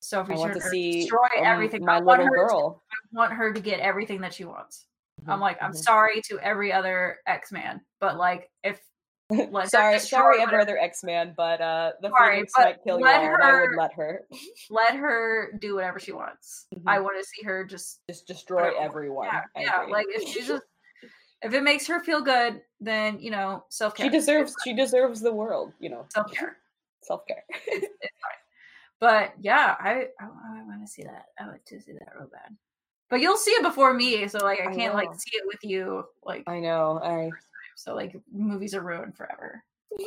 Sophie 0.00 0.34
I 0.34 0.36
want 0.36 0.52
to 0.54 0.60
see 0.60 1.00
destroy 1.00 1.26
um, 1.38 1.44
everything. 1.44 1.84
my 1.84 1.96
I 1.96 2.00
little 2.00 2.24
her 2.26 2.30
to- 2.30 2.36
girl. 2.36 2.82
I 2.90 3.16
want 3.16 3.32
her 3.32 3.52
to 3.52 3.60
get 3.60 3.80
everything 3.80 4.20
that 4.22 4.34
she 4.34 4.44
wants. 4.44 4.86
I'm 5.26 5.40
like, 5.40 5.58
I'm 5.62 5.72
mhm. 5.72 5.76
sorry 5.76 6.20
to 6.22 6.38
every 6.40 6.72
other 6.72 7.18
X 7.26 7.50
Man, 7.52 7.80
but 8.00 8.16
like, 8.16 8.50
if 8.62 8.80
sorry, 9.68 9.98
sorry, 9.98 10.40
every 10.40 10.60
other 10.60 10.78
X 10.78 11.02
Man, 11.02 11.34
but 11.36 11.60
uh, 11.60 11.92
the 12.00 12.10
Sorry, 12.10 12.36
Phoenix 12.36 12.52
might 12.56 12.76
kill 12.84 13.00
you 13.00 13.06
and 13.06 13.42
I 13.42 13.52
would 13.60 13.70
her- 13.70 13.76
let 13.76 13.92
her 13.94 14.20
let 14.70 14.94
her 14.94 15.52
do 15.58 15.74
whatever 15.74 15.98
she 15.98 16.12
wants. 16.12 16.66
Mhm. 16.74 16.82
I 16.86 17.00
want 17.00 17.20
to 17.20 17.26
see 17.26 17.44
her 17.44 17.64
just 17.64 18.00
just 18.08 18.26
destroy 18.26 18.64
Whatever. 18.66 18.84
everyone. 18.84 19.26
yeah, 19.26 19.42
yeah. 19.56 19.86
Like 19.90 20.06
if 20.10 20.28
she 20.28 20.46
just 20.46 20.62
if 21.42 21.52
it 21.54 21.62
makes 21.64 21.86
her 21.88 22.00
feel 22.00 22.20
good, 22.20 22.60
then 22.80 23.18
you 23.18 23.30
know 23.32 23.64
self 23.68 23.94
care. 23.96 24.06
she 24.06 24.10
deserves, 24.10 24.54
she 24.62 24.72
deserves 24.74 25.20
the 25.20 25.32
world. 25.32 25.72
You 25.80 25.90
know, 25.90 26.06
self 26.12 26.30
care. 26.32 26.58
self 27.02 27.26
care. 27.26 27.42
it's, 27.66 27.86
it's 28.00 28.20
fine. 28.22 29.00
But 29.00 29.32
yeah, 29.40 29.74
I 29.80 30.06
I, 30.20 30.24
I 30.24 30.62
want 30.62 30.82
to 30.82 30.88
see 30.88 31.02
that. 31.02 31.24
I 31.40 31.46
want 31.48 31.66
to 31.66 31.80
see 31.80 31.92
that 31.94 32.12
real 32.16 32.28
bad. 32.28 32.56
But 33.08 33.20
you'll 33.20 33.36
see 33.36 33.52
it 33.52 33.62
before 33.62 33.94
me, 33.94 34.26
so 34.28 34.38
like 34.38 34.60
I 34.60 34.70
I 34.70 34.74
can't 34.74 34.94
like 34.94 35.08
see 35.14 35.36
it 35.36 35.46
with 35.46 35.62
you. 35.62 36.04
Like 36.24 36.44
I 36.48 36.58
know. 36.60 37.00
I. 37.02 37.30
so 37.76 37.94
like 37.94 38.16
movies 38.32 38.74
are 38.74 38.80
ruined 38.82 39.16
forever. 39.16 39.62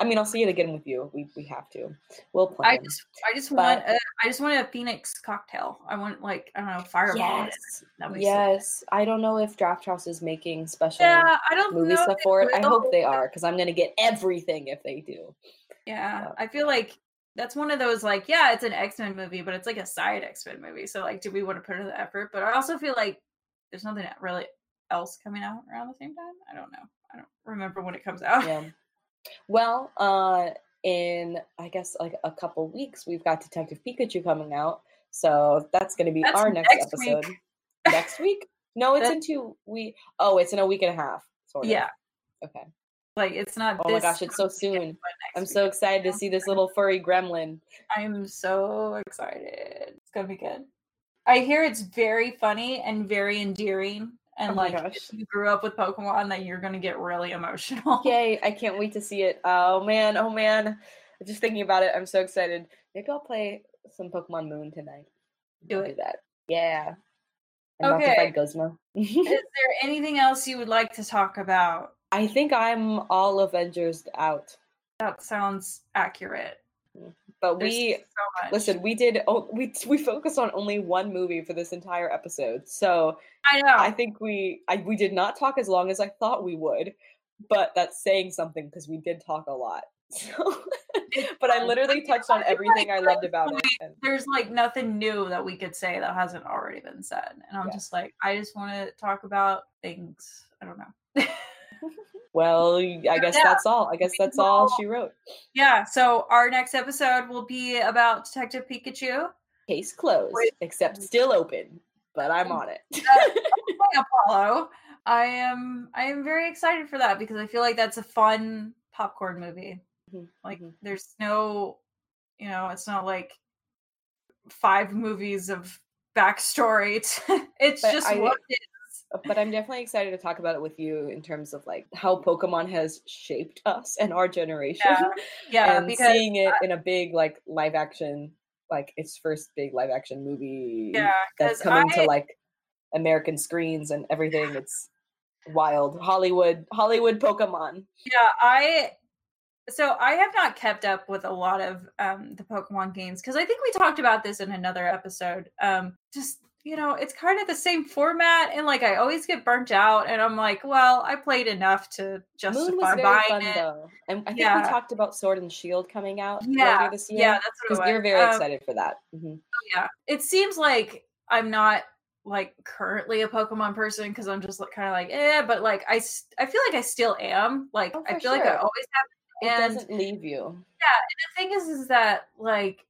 I 0.00 0.04
mean, 0.04 0.16
I'll 0.18 0.24
see 0.24 0.42
it 0.42 0.48
again 0.48 0.72
with 0.72 0.86
you. 0.86 1.10
We 1.12 1.28
we 1.36 1.44
have 1.44 1.68
to. 1.70 1.94
We'll 2.32 2.46
play. 2.48 2.66
I 2.68 2.78
just 2.78 3.04
I 3.30 3.34
just 3.36 3.50
want 3.52 3.84
But- 3.86 3.94
a, 3.94 3.98
I 4.22 4.26
just 4.26 4.40
want 4.40 4.54
a 4.58 4.64
Phoenix 4.70 5.20
cocktail. 5.20 5.78
I 5.88 5.96
want 5.96 6.22
like 6.22 6.50
I 6.56 6.60
don't 6.60 6.70
know 6.70 6.80
fireball. 6.80 7.18
yes, 7.44 7.84
That'd 7.98 8.14
be 8.14 8.20
so 8.22 8.26
good. 8.26 8.32
yes. 8.52 8.84
I 8.90 9.04
don't 9.04 9.20
know 9.20 9.38
if 9.38 9.56
Drafthouse 9.56 10.08
is 10.08 10.22
making 10.22 10.66
special 10.66 11.04
Yeah, 11.04 11.36
I 11.50 11.54
don't 11.54 11.74
movie 11.74 11.90
know 11.94 12.02
stuff 12.02 12.16
for 12.24 12.42
it. 12.42 12.48
I 12.54 12.66
hope 12.66 12.90
they 12.90 13.04
are 13.04 13.28
because 13.28 13.44
I'm 13.44 13.56
gonna 13.58 13.72
get 13.72 13.92
everything 13.98 14.68
if 14.68 14.82
they 14.82 15.00
do. 15.00 15.34
Yeah, 15.86 16.28
Uh, 16.30 16.34
I 16.38 16.46
feel 16.48 16.66
like 16.66 16.96
that's 17.36 17.56
one 17.56 17.70
of 17.70 17.78
those 17.78 18.02
like, 18.02 18.28
yeah, 18.28 18.52
it's 18.52 18.64
an 18.64 18.72
X 18.72 18.98
Men 18.98 19.16
movie, 19.16 19.42
but 19.42 19.54
it's 19.54 19.66
like 19.66 19.76
a 19.76 19.86
side 19.86 20.22
X 20.22 20.46
Men 20.46 20.60
movie. 20.60 20.86
So 20.86 21.00
like, 21.00 21.20
do 21.20 21.30
we 21.30 21.42
want 21.42 21.58
to 21.58 21.62
put 21.62 21.78
in 21.80 21.86
the 21.86 21.98
effort? 21.98 22.30
But 22.32 22.42
I 22.42 22.52
also 22.52 22.78
feel 22.78 22.94
like 22.96 23.20
there's 23.70 23.84
nothing 23.84 24.06
really 24.20 24.46
else 24.90 25.18
coming 25.22 25.42
out 25.42 25.62
around 25.70 25.88
the 25.88 25.94
same 25.98 26.14
time. 26.14 26.34
I 26.50 26.54
don't 26.54 26.70
know. 26.70 26.78
I 27.12 27.16
don't 27.18 27.28
remember 27.44 27.82
when 27.82 27.94
it 27.94 28.04
comes 28.04 28.22
out. 28.22 28.46
Yeah. 28.46 28.62
Well, 29.48 29.90
uh, 29.96 30.50
in 30.82 31.38
I 31.58 31.68
guess 31.68 31.96
like 31.98 32.14
a 32.24 32.30
couple 32.30 32.68
weeks, 32.68 33.06
we've 33.06 33.24
got 33.24 33.40
Detective 33.40 33.80
Pikachu 33.86 34.22
coming 34.22 34.52
out, 34.52 34.82
so 35.10 35.68
that's 35.72 35.96
going 35.96 36.06
to 36.06 36.12
be 36.12 36.22
That's 36.22 36.38
our 36.38 36.52
next, 36.52 36.68
next 36.70 36.98
week. 36.98 37.08
episode. 37.10 37.34
next 37.88 38.20
week? 38.20 38.46
No, 38.76 38.96
it's 38.96 39.08
in 39.08 39.20
two. 39.20 39.56
We 39.66 39.94
oh, 40.18 40.38
it's 40.38 40.52
in 40.52 40.58
a 40.58 40.66
week 40.66 40.82
and 40.82 40.92
a 40.92 41.02
half. 41.02 41.24
Sort 41.46 41.64
of. 41.64 41.70
Yeah, 41.70 41.88
Okay. 42.44 42.64
Like 43.16 43.32
it's 43.32 43.56
not. 43.56 43.80
Oh 43.84 43.92
my 43.92 44.00
gosh, 44.00 44.22
it's 44.22 44.36
so 44.36 44.48
soon. 44.48 44.96
I'm 45.36 45.46
so 45.46 45.66
excited 45.66 46.02
to 46.10 46.16
see 46.16 46.28
this 46.28 46.46
little 46.46 46.68
furry 46.68 47.00
gremlin. 47.00 47.60
I'm 47.96 48.26
so 48.26 49.00
excited. 49.06 49.94
It's 49.96 50.10
gonna 50.12 50.28
be 50.28 50.36
good. 50.36 50.64
I 51.26 51.38
hear 51.38 51.62
it's 51.64 51.82
very 51.82 52.32
funny 52.32 52.80
and 52.82 53.08
very 53.08 53.40
endearing. 53.40 54.12
Oh 54.38 54.42
and 54.44 54.52
Oh 54.52 54.54
like, 54.54 54.72
gosh. 54.76 54.96
if 54.96 55.12
you 55.12 55.24
grew 55.26 55.48
up 55.48 55.62
with 55.62 55.76
Pokemon, 55.76 56.28
that 56.30 56.44
you're 56.44 56.58
gonna 56.60 56.78
get 56.80 56.98
really 56.98 57.30
emotional. 57.32 58.02
Yay! 58.04 58.40
I 58.42 58.50
can't 58.50 58.78
wait 58.78 58.92
to 58.94 59.00
see 59.00 59.22
it. 59.22 59.40
Oh 59.44 59.84
man, 59.84 60.16
oh 60.16 60.30
man. 60.30 60.78
Just 61.24 61.40
thinking 61.40 61.62
about 61.62 61.82
it, 61.84 61.92
I'm 61.94 62.06
so 62.06 62.20
excited. 62.20 62.66
Maybe 62.94 63.08
I'll 63.08 63.20
play 63.20 63.62
some 63.96 64.10
Pokemon 64.10 64.48
Moon 64.48 64.72
tonight. 64.72 65.04
Do 65.68 65.78
I'll 65.78 65.84
it. 65.84 65.96
that. 65.98 66.16
Yeah. 66.48 66.94
I'm 67.82 67.94
Okay. 67.94 68.30
Guzma. 68.34 68.76
Is 68.94 69.14
there 69.14 69.74
anything 69.82 70.18
else 70.18 70.46
you 70.46 70.58
would 70.58 70.68
like 70.68 70.92
to 70.94 71.04
talk 71.04 71.38
about? 71.38 71.94
I 72.14 72.26
think 72.26 72.52
I'm 72.52 73.00
all 73.10 73.40
Avengers 73.40 74.06
out. 74.16 74.56
That 75.00 75.22
sounds 75.22 75.80
accurate. 75.94 76.58
But 77.40 77.58
There's 77.58 77.72
we 77.72 77.94
so 77.94 78.48
listen, 78.52 78.80
we 78.80 78.94
did 78.94 79.22
oh, 79.26 79.48
we 79.52 79.72
we 79.86 79.98
focused 79.98 80.38
on 80.38 80.50
only 80.54 80.78
one 80.78 81.12
movie 81.12 81.42
for 81.42 81.52
this 81.52 81.72
entire 81.72 82.10
episode. 82.10 82.68
So 82.68 83.18
I 83.50 83.60
know. 83.60 83.74
I 83.76 83.90
think 83.90 84.20
we 84.20 84.62
I, 84.68 84.76
we 84.76 84.96
did 84.96 85.12
not 85.12 85.38
talk 85.38 85.58
as 85.58 85.68
long 85.68 85.90
as 85.90 85.98
I 85.98 86.08
thought 86.08 86.44
we 86.44 86.56
would. 86.56 86.94
But 87.48 87.72
that's 87.74 88.02
saying 88.02 88.30
something 88.30 88.66
because 88.66 88.88
we 88.88 88.98
did 88.98 89.20
talk 89.24 89.46
a 89.48 89.52
lot. 89.52 89.84
So 90.10 90.62
but 91.40 91.50
I 91.50 91.64
literally 91.64 92.02
touched 92.02 92.30
on 92.30 92.42
everything 92.46 92.90
I 92.90 92.98
loved 92.98 93.24
about 93.24 93.52
it. 93.52 93.96
There's 94.02 94.26
like 94.26 94.50
nothing 94.50 94.96
new 94.98 95.28
that 95.28 95.44
we 95.44 95.56
could 95.56 95.74
say 95.74 95.98
that 95.98 96.14
hasn't 96.14 96.44
already 96.44 96.80
been 96.80 97.02
said. 97.02 97.32
And 97.48 97.58
I'm 97.58 97.66
Yeah. 97.66 97.72
just 97.72 97.92
like, 97.92 98.14
I 98.22 98.36
just 98.36 98.54
want 98.54 98.72
to 98.72 98.92
talk 98.92 99.24
about 99.24 99.64
things. 99.82 100.46
I 100.62 100.66
don't 100.66 100.78
know. 100.78 101.24
Well, 102.32 102.76
I 102.78 103.18
guess 103.20 103.36
Yeah. 103.36 103.44
that's 103.44 103.64
all. 103.66 103.88
I 103.92 103.96
guess 103.96 104.12
that's 104.18 104.38
all 104.38 104.68
she 104.76 104.86
wrote. 104.86 105.12
yeah. 105.54 105.84
So 105.84 106.26
our 106.30 106.50
next 106.50 106.74
episode 106.74 107.28
will 107.28 107.44
be 107.46 107.78
about 107.80 108.24
Detective 108.24 108.64
Pikachu. 108.68 109.28
Case 109.68 109.92
closed, 109.92 110.34
Wait. 110.34 110.52
except 110.60 111.00
still 111.00 111.32
open. 111.32 111.80
But 112.14 112.30
I'm 112.30 112.50
on 112.52 112.68
it. 112.68 112.80
by 112.92 114.00
Apollo. 114.26 114.70
I 115.06 115.24
am 115.26 115.90
I 115.94 116.04
am 116.04 116.24
very 116.24 116.48
excited 116.50 116.88
for 116.88 116.98
that 116.98 117.18
because 117.18 117.36
I 117.36 117.46
feel 117.46 117.60
like 117.60 117.76
that's 117.76 117.98
a 117.98 118.02
fun 118.02 118.74
popcorn 118.92 119.38
movie. 119.38 119.80
Mhm, 120.14 120.28
Like 120.42 120.60
mhm. 120.60 120.72
there's 120.82 121.14
no 121.20 121.78
you 122.38 122.48
know, 122.48 122.68
it's 122.68 122.86
not 122.88 123.04
like 123.04 123.32
five 124.48 124.92
movies 124.92 125.50
of 125.50 125.78
backstory. 126.16 127.00
to- 127.26 127.46
it's 127.60 127.82
But 127.82 127.92
just 127.92 128.06
I- 128.08 128.18
what 128.18 128.38
it 128.48 128.58
but 129.26 129.38
I'm 129.38 129.50
definitely 129.50 129.82
excited 129.82 130.10
to 130.10 130.18
talk 130.18 130.38
about 130.38 130.54
it 130.54 130.62
with 130.62 130.78
you 130.78 131.08
in 131.08 131.22
terms 131.22 131.54
of 131.54 131.66
like 131.66 131.86
how 131.94 132.20
Pokemon 132.20 132.70
has 132.70 133.00
shaped 133.06 133.60
us 133.66 133.96
and 134.00 134.12
our 134.12 134.28
generation. 134.28 134.82
Yeah, 134.86 135.02
yeah, 135.50 135.76
and 135.78 135.86
because 135.86 136.12
seeing 136.12 136.36
it 136.36 136.54
in 136.62 136.72
a 136.72 136.76
big 136.76 137.14
like 137.14 137.40
live 137.46 137.74
action, 137.74 138.32
like 138.70 138.92
its 138.96 139.16
first 139.16 139.50
big 139.56 139.74
live 139.74 139.90
action 139.90 140.24
movie 140.24 140.92
yeah, 140.94 141.12
that's 141.38 141.62
coming 141.62 141.88
I- 141.92 141.94
to 141.96 142.02
like 142.04 142.38
American 142.94 143.36
screens 143.38 143.90
and 143.90 144.06
everything. 144.10 144.54
It's 144.54 144.88
wild. 145.52 146.00
Hollywood, 146.00 146.64
Hollywood 146.72 147.20
Pokemon. 147.20 147.84
Yeah, 148.06 148.30
I 148.40 148.92
so 149.70 149.96
I 149.98 150.12
have 150.12 150.32
not 150.34 150.56
kept 150.56 150.84
up 150.84 151.08
with 151.08 151.24
a 151.24 151.32
lot 151.32 151.60
of 151.60 151.86
um 151.98 152.34
the 152.36 152.44
Pokemon 152.44 152.94
games 152.94 153.20
because 153.20 153.36
I 153.36 153.44
think 153.44 153.60
we 153.64 153.72
talked 153.72 153.98
about 153.98 154.22
this 154.22 154.40
in 154.40 154.52
another 154.52 154.86
episode. 154.86 155.50
Um 155.60 155.96
just 156.12 156.38
you 156.64 156.76
know, 156.76 156.94
it's 156.94 157.12
kind 157.12 157.38
of 157.40 157.46
the 157.46 157.54
same 157.54 157.84
format 157.84 158.50
and 158.54 158.64
like 158.66 158.82
I 158.82 158.96
always 158.96 159.26
get 159.26 159.44
burnt 159.44 159.70
out 159.70 160.08
and 160.08 160.20
I'm 160.20 160.34
like, 160.34 160.64
well, 160.64 161.02
I 161.06 161.14
played 161.14 161.46
enough 161.46 161.90
to 161.90 162.22
justify 162.38 162.96
buying 163.02 163.22
fun 163.28 163.42
it. 163.42 163.54
though, 163.54 163.90
and 164.08 164.20
I 164.26 164.32
think 164.32 164.38
Yeah. 164.40 164.62
we 164.62 164.68
talked 164.68 164.90
about 164.90 165.14
Sword 165.14 165.38
and 165.38 165.52
Shield 165.52 165.88
coming 165.90 166.20
out 166.20 166.42
Yeah, 166.48 166.88
this 166.90 167.10
year. 167.10 167.20
Yeah, 167.20 167.32
that's 167.34 167.46
what 167.68 167.78
because 167.78 167.88
you're 167.90 168.02
very 168.02 168.20
Um, 168.22 168.30
excited 168.30 168.62
for 168.64 168.72
that. 168.74 168.96
Mhm. 169.14 169.38
yeah 169.74 169.88
it 170.08 170.20
seems 170.22 170.56
like 170.58 171.04
i'm 171.30 171.48
not 171.50 171.84
like 172.24 172.54
currently 172.64 173.22
a 173.22 173.28
pokemon 173.28 173.74
person 173.74 174.08
because 174.08 174.26
i'm 174.28 174.40
just 174.40 174.58
like, 174.60 174.70
kind 174.72 174.88
of 174.88 174.92
like 174.92 175.08
eh 175.10 175.42
but 175.46 175.62
like 175.62 175.84
I, 175.88 175.96
I 176.38 176.46
feel 176.46 176.60
like 176.68 176.74
i 176.74 176.80
still 176.80 177.16
am 177.20 177.68
like 177.72 177.94
Oh, 177.94 178.04
i 178.08 178.18
feel 178.18 178.32
like 178.32 178.42
i 178.44 178.56
always 178.56 178.86
have 178.92 179.06
It 179.42 179.46
and 179.48 179.74
doesn't 179.74 179.96
leave 179.96 180.24
you. 180.24 180.64
Yeah, 180.82 180.98
and 181.00 181.18
the 181.20 181.30
thing 181.36 181.60
is 181.60 181.68
is 181.80 181.88
that 181.88 182.28
like 182.38 182.84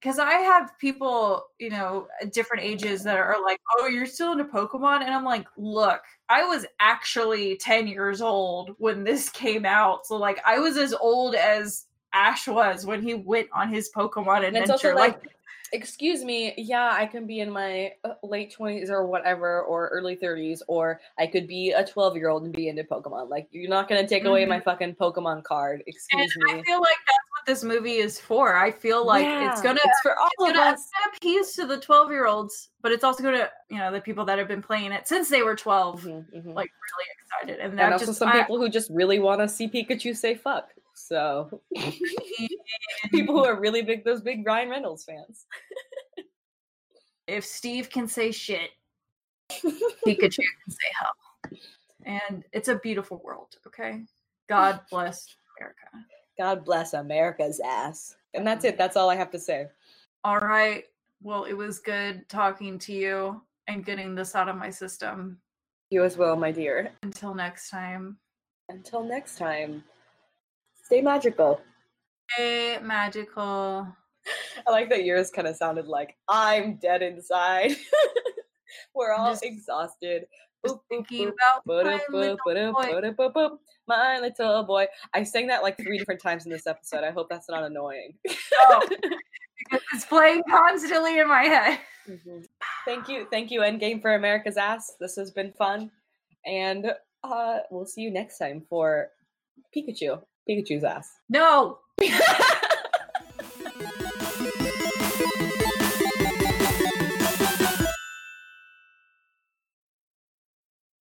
because 0.00 0.18
I 0.18 0.32
have 0.34 0.78
people, 0.78 1.46
you 1.58 1.70
know, 1.70 2.06
at 2.22 2.32
different 2.32 2.62
ages 2.64 3.02
that 3.04 3.16
are 3.18 3.36
like, 3.44 3.60
"Oh, 3.78 3.86
you're 3.86 4.06
still 4.06 4.32
into 4.32 4.44
Pokemon," 4.44 5.02
and 5.02 5.12
I'm 5.14 5.24
like, 5.24 5.46
"Look, 5.56 6.02
I 6.28 6.44
was 6.44 6.66
actually 6.80 7.56
10 7.56 7.86
years 7.88 8.20
old 8.22 8.70
when 8.78 9.04
this 9.04 9.28
came 9.30 9.64
out, 9.66 10.06
so 10.06 10.16
like 10.16 10.40
I 10.46 10.58
was 10.58 10.76
as 10.76 10.94
old 10.94 11.34
as 11.34 11.86
Ash 12.12 12.46
was 12.48 12.86
when 12.86 13.02
he 13.02 13.14
went 13.14 13.48
on 13.52 13.68
his 13.72 13.90
Pokemon 13.94 14.46
And 14.46 14.56
it's 14.56 14.70
adventure." 14.70 14.72
also 14.90 14.94
Like, 14.94 15.14
like, 15.14 15.32
excuse 15.72 16.24
me, 16.24 16.54
yeah, 16.56 16.90
I 16.92 17.06
can 17.06 17.26
be 17.26 17.40
in 17.40 17.50
my 17.50 17.92
uh, 18.04 18.14
late 18.22 18.54
20s 18.58 18.90
or 18.90 19.06
whatever, 19.06 19.62
or 19.62 19.88
early 19.88 20.16
30s, 20.16 20.60
or 20.68 21.00
I 21.18 21.26
could 21.26 21.46
be 21.46 21.72
a 21.72 21.84
12 21.84 22.16
year 22.16 22.28
old 22.28 22.44
and 22.44 22.52
be 22.52 22.68
into 22.68 22.84
Pokemon. 22.84 23.28
Like, 23.28 23.48
you're 23.50 23.68
not 23.68 23.88
going 23.88 24.00
to 24.02 24.08
take 24.08 24.24
away 24.24 24.46
my 24.46 24.60
fucking 24.60 24.94
Pokemon 24.94 25.44
card. 25.44 25.80
and 25.80 25.82
Excuse 25.86 26.34
I 26.50 26.54
me. 26.54 26.62
feel 26.64 26.80
like 26.80 26.96
this 27.48 27.64
movie 27.64 27.96
is 27.96 28.20
for. 28.20 28.54
I 28.56 28.70
feel 28.70 29.04
like 29.04 29.24
it's 29.26 29.62
gonna 29.62 29.80
it's 29.82 30.00
for 30.02 30.16
all 30.18 30.28
it's 30.38 30.50
of 30.50 30.54
gonna, 30.56 30.70
us. 30.72 30.80
it's 30.80 30.90
gonna 30.92 31.16
appease 31.16 31.52
to 31.54 31.66
the 31.66 31.80
12 31.80 32.10
year 32.10 32.26
olds, 32.26 32.68
but 32.82 32.92
it's 32.92 33.02
also 33.02 33.22
gonna, 33.24 33.48
you 33.70 33.78
know, 33.78 33.90
the 33.90 34.00
people 34.00 34.24
that 34.26 34.38
have 34.38 34.46
been 34.46 34.62
playing 34.62 34.92
it 34.92 35.08
since 35.08 35.28
they 35.30 35.42
were 35.42 35.56
12, 35.56 36.02
Mhm, 36.04 36.26
mhm. 36.30 36.54
like 36.54 36.70
really 36.70 37.08
excited. 37.48 37.60
And 37.64 37.80
and 37.80 37.92
also 37.94 38.06
just 38.06 38.18
some 38.18 38.28
I- 38.28 38.42
people 38.42 38.58
who 38.58 38.68
just 38.68 38.90
really 38.92 39.18
want 39.18 39.40
to 39.40 39.48
see 39.48 39.66
Pikachu 39.66 40.14
say 40.16 40.34
fuck. 40.34 40.68
So, 40.94 41.62
people 43.10 43.34
who 43.36 43.44
are 43.44 43.58
really 43.58 43.82
big, 43.82 44.04
those 44.04 44.20
big 44.20 44.44
Ryan 44.46 44.68
Reynolds 44.68 45.04
fans. 45.04 45.46
if 47.26 47.44
Steve 47.44 47.88
can 47.88 48.08
say 48.08 48.30
shit, 48.32 48.70
Pikachu 49.50 50.36
can 50.36 50.70
say 50.70 50.88
hell. 51.00 51.58
And 52.04 52.44
it's 52.52 52.68
a 52.68 52.76
beautiful 52.76 53.20
world, 53.24 53.56
okay? 53.66 54.02
God 54.48 54.80
bless 54.90 55.34
America. 55.58 55.86
God 56.38 56.64
bless 56.64 56.94
America's 56.94 57.60
ass. 57.60 58.16
And 58.34 58.46
that's 58.46 58.64
it. 58.64 58.78
That's 58.78 58.96
all 58.96 59.10
I 59.10 59.16
have 59.16 59.30
to 59.32 59.38
say. 59.38 59.66
All 60.24 60.38
right. 60.38 60.84
Well, 61.22 61.44
it 61.44 61.54
was 61.54 61.80
good 61.80 62.28
talking 62.28 62.78
to 62.80 62.92
you 62.92 63.42
and 63.66 63.84
getting 63.84 64.14
this 64.14 64.34
out 64.36 64.48
of 64.48 64.56
my 64.56 64.70
system. 64.70 65.38
You 65.90 66.04
as 66.04 66.16
well, 66.16 66.36
my 66.36 66.52
dear. 66.52 66.92
Until 67.02 67.34
next 67.34 67.70
time. 67.70 68.18
Until 68.68 69.02
next 69.02 69.38
time, 69.38 69.82
stay 70.84 71.00
magical. 71.00 71.60
Stay 72.30 72.78
magical. 72.82 73.88
I 74.66 74.70
like 74.70 74.90
that 74.90 75.04
yours 75.04 75.30
kind 75.30 75.48
of 75.48 75.56
sounded 75.56 75.86
like 75.86 76.16
I'm 76.28 76.76
dead 76.76 77.02
inside. 77.02 77.76
We're 78.94 79.12
all 79.12 79.30
Just- 79.32 79.44
exhausted. 79.44 80.26
Just 80.68 80.76
Boop, 80.76 80.80
boop, 80.80 80.88
thinking 80.88 81.28
about 81.28 81.66
my 81.66 82.00
little 82.10 82.36
boy. 82.44 82.92
ba-da, 82.92 83.10
ba, 83.12 83.30
boop. 83.30 83.58
My 83.86 84.18
little 84.20 84.64
boy. 84.64 84.86
I 85.14 85.22
sang 85.22 85.46
that 85.48 85.62
like 85.62 85.76
three 85.76 85.98
different 85.98 86.20
times 86.20 86.44
in 86.44 86.52
this 86.52 86.66
episode. 86.66 87.04
I 87.04 87.10
hope 87.10 87.28
that's 87.28 87.48
not 87.48 87.64
annoying. 87.64 88.14
Oh, 88.68 88.86
because 88.88 89.80
it's 89.94 90.04
playing 90.04 90.42
constantly 90.48 91.18
in 91.18 91.28
my 91.28 91.42
head. 91.44 91.78
Mhm. 92.08 92.46
Thank 92.84 93.08
you. 93.08 93.26
Thank 93.30 93.50
you, 93.50 93.60
Endgame 93.60 94.00
for 94.00 94.14
America's 94.14 94.56
Ass. 94.56 94.94
This 95.00 95.16
has 95.16 95.30
been 95.30 95.52
fun. 95.52 95.90
And 96.46 96.92
uh 97.24 97.58
we'll 97.70 97.84
see 97.86 98.02
you 98.02 98.10
next 98.10 98.38
time 98.38 98.62
for 98.68 99.08
Pikachu. 99.76 100.22
Pikachu's 100.48 100.84
ass. 100.84 101.10
No. 101.28 101.78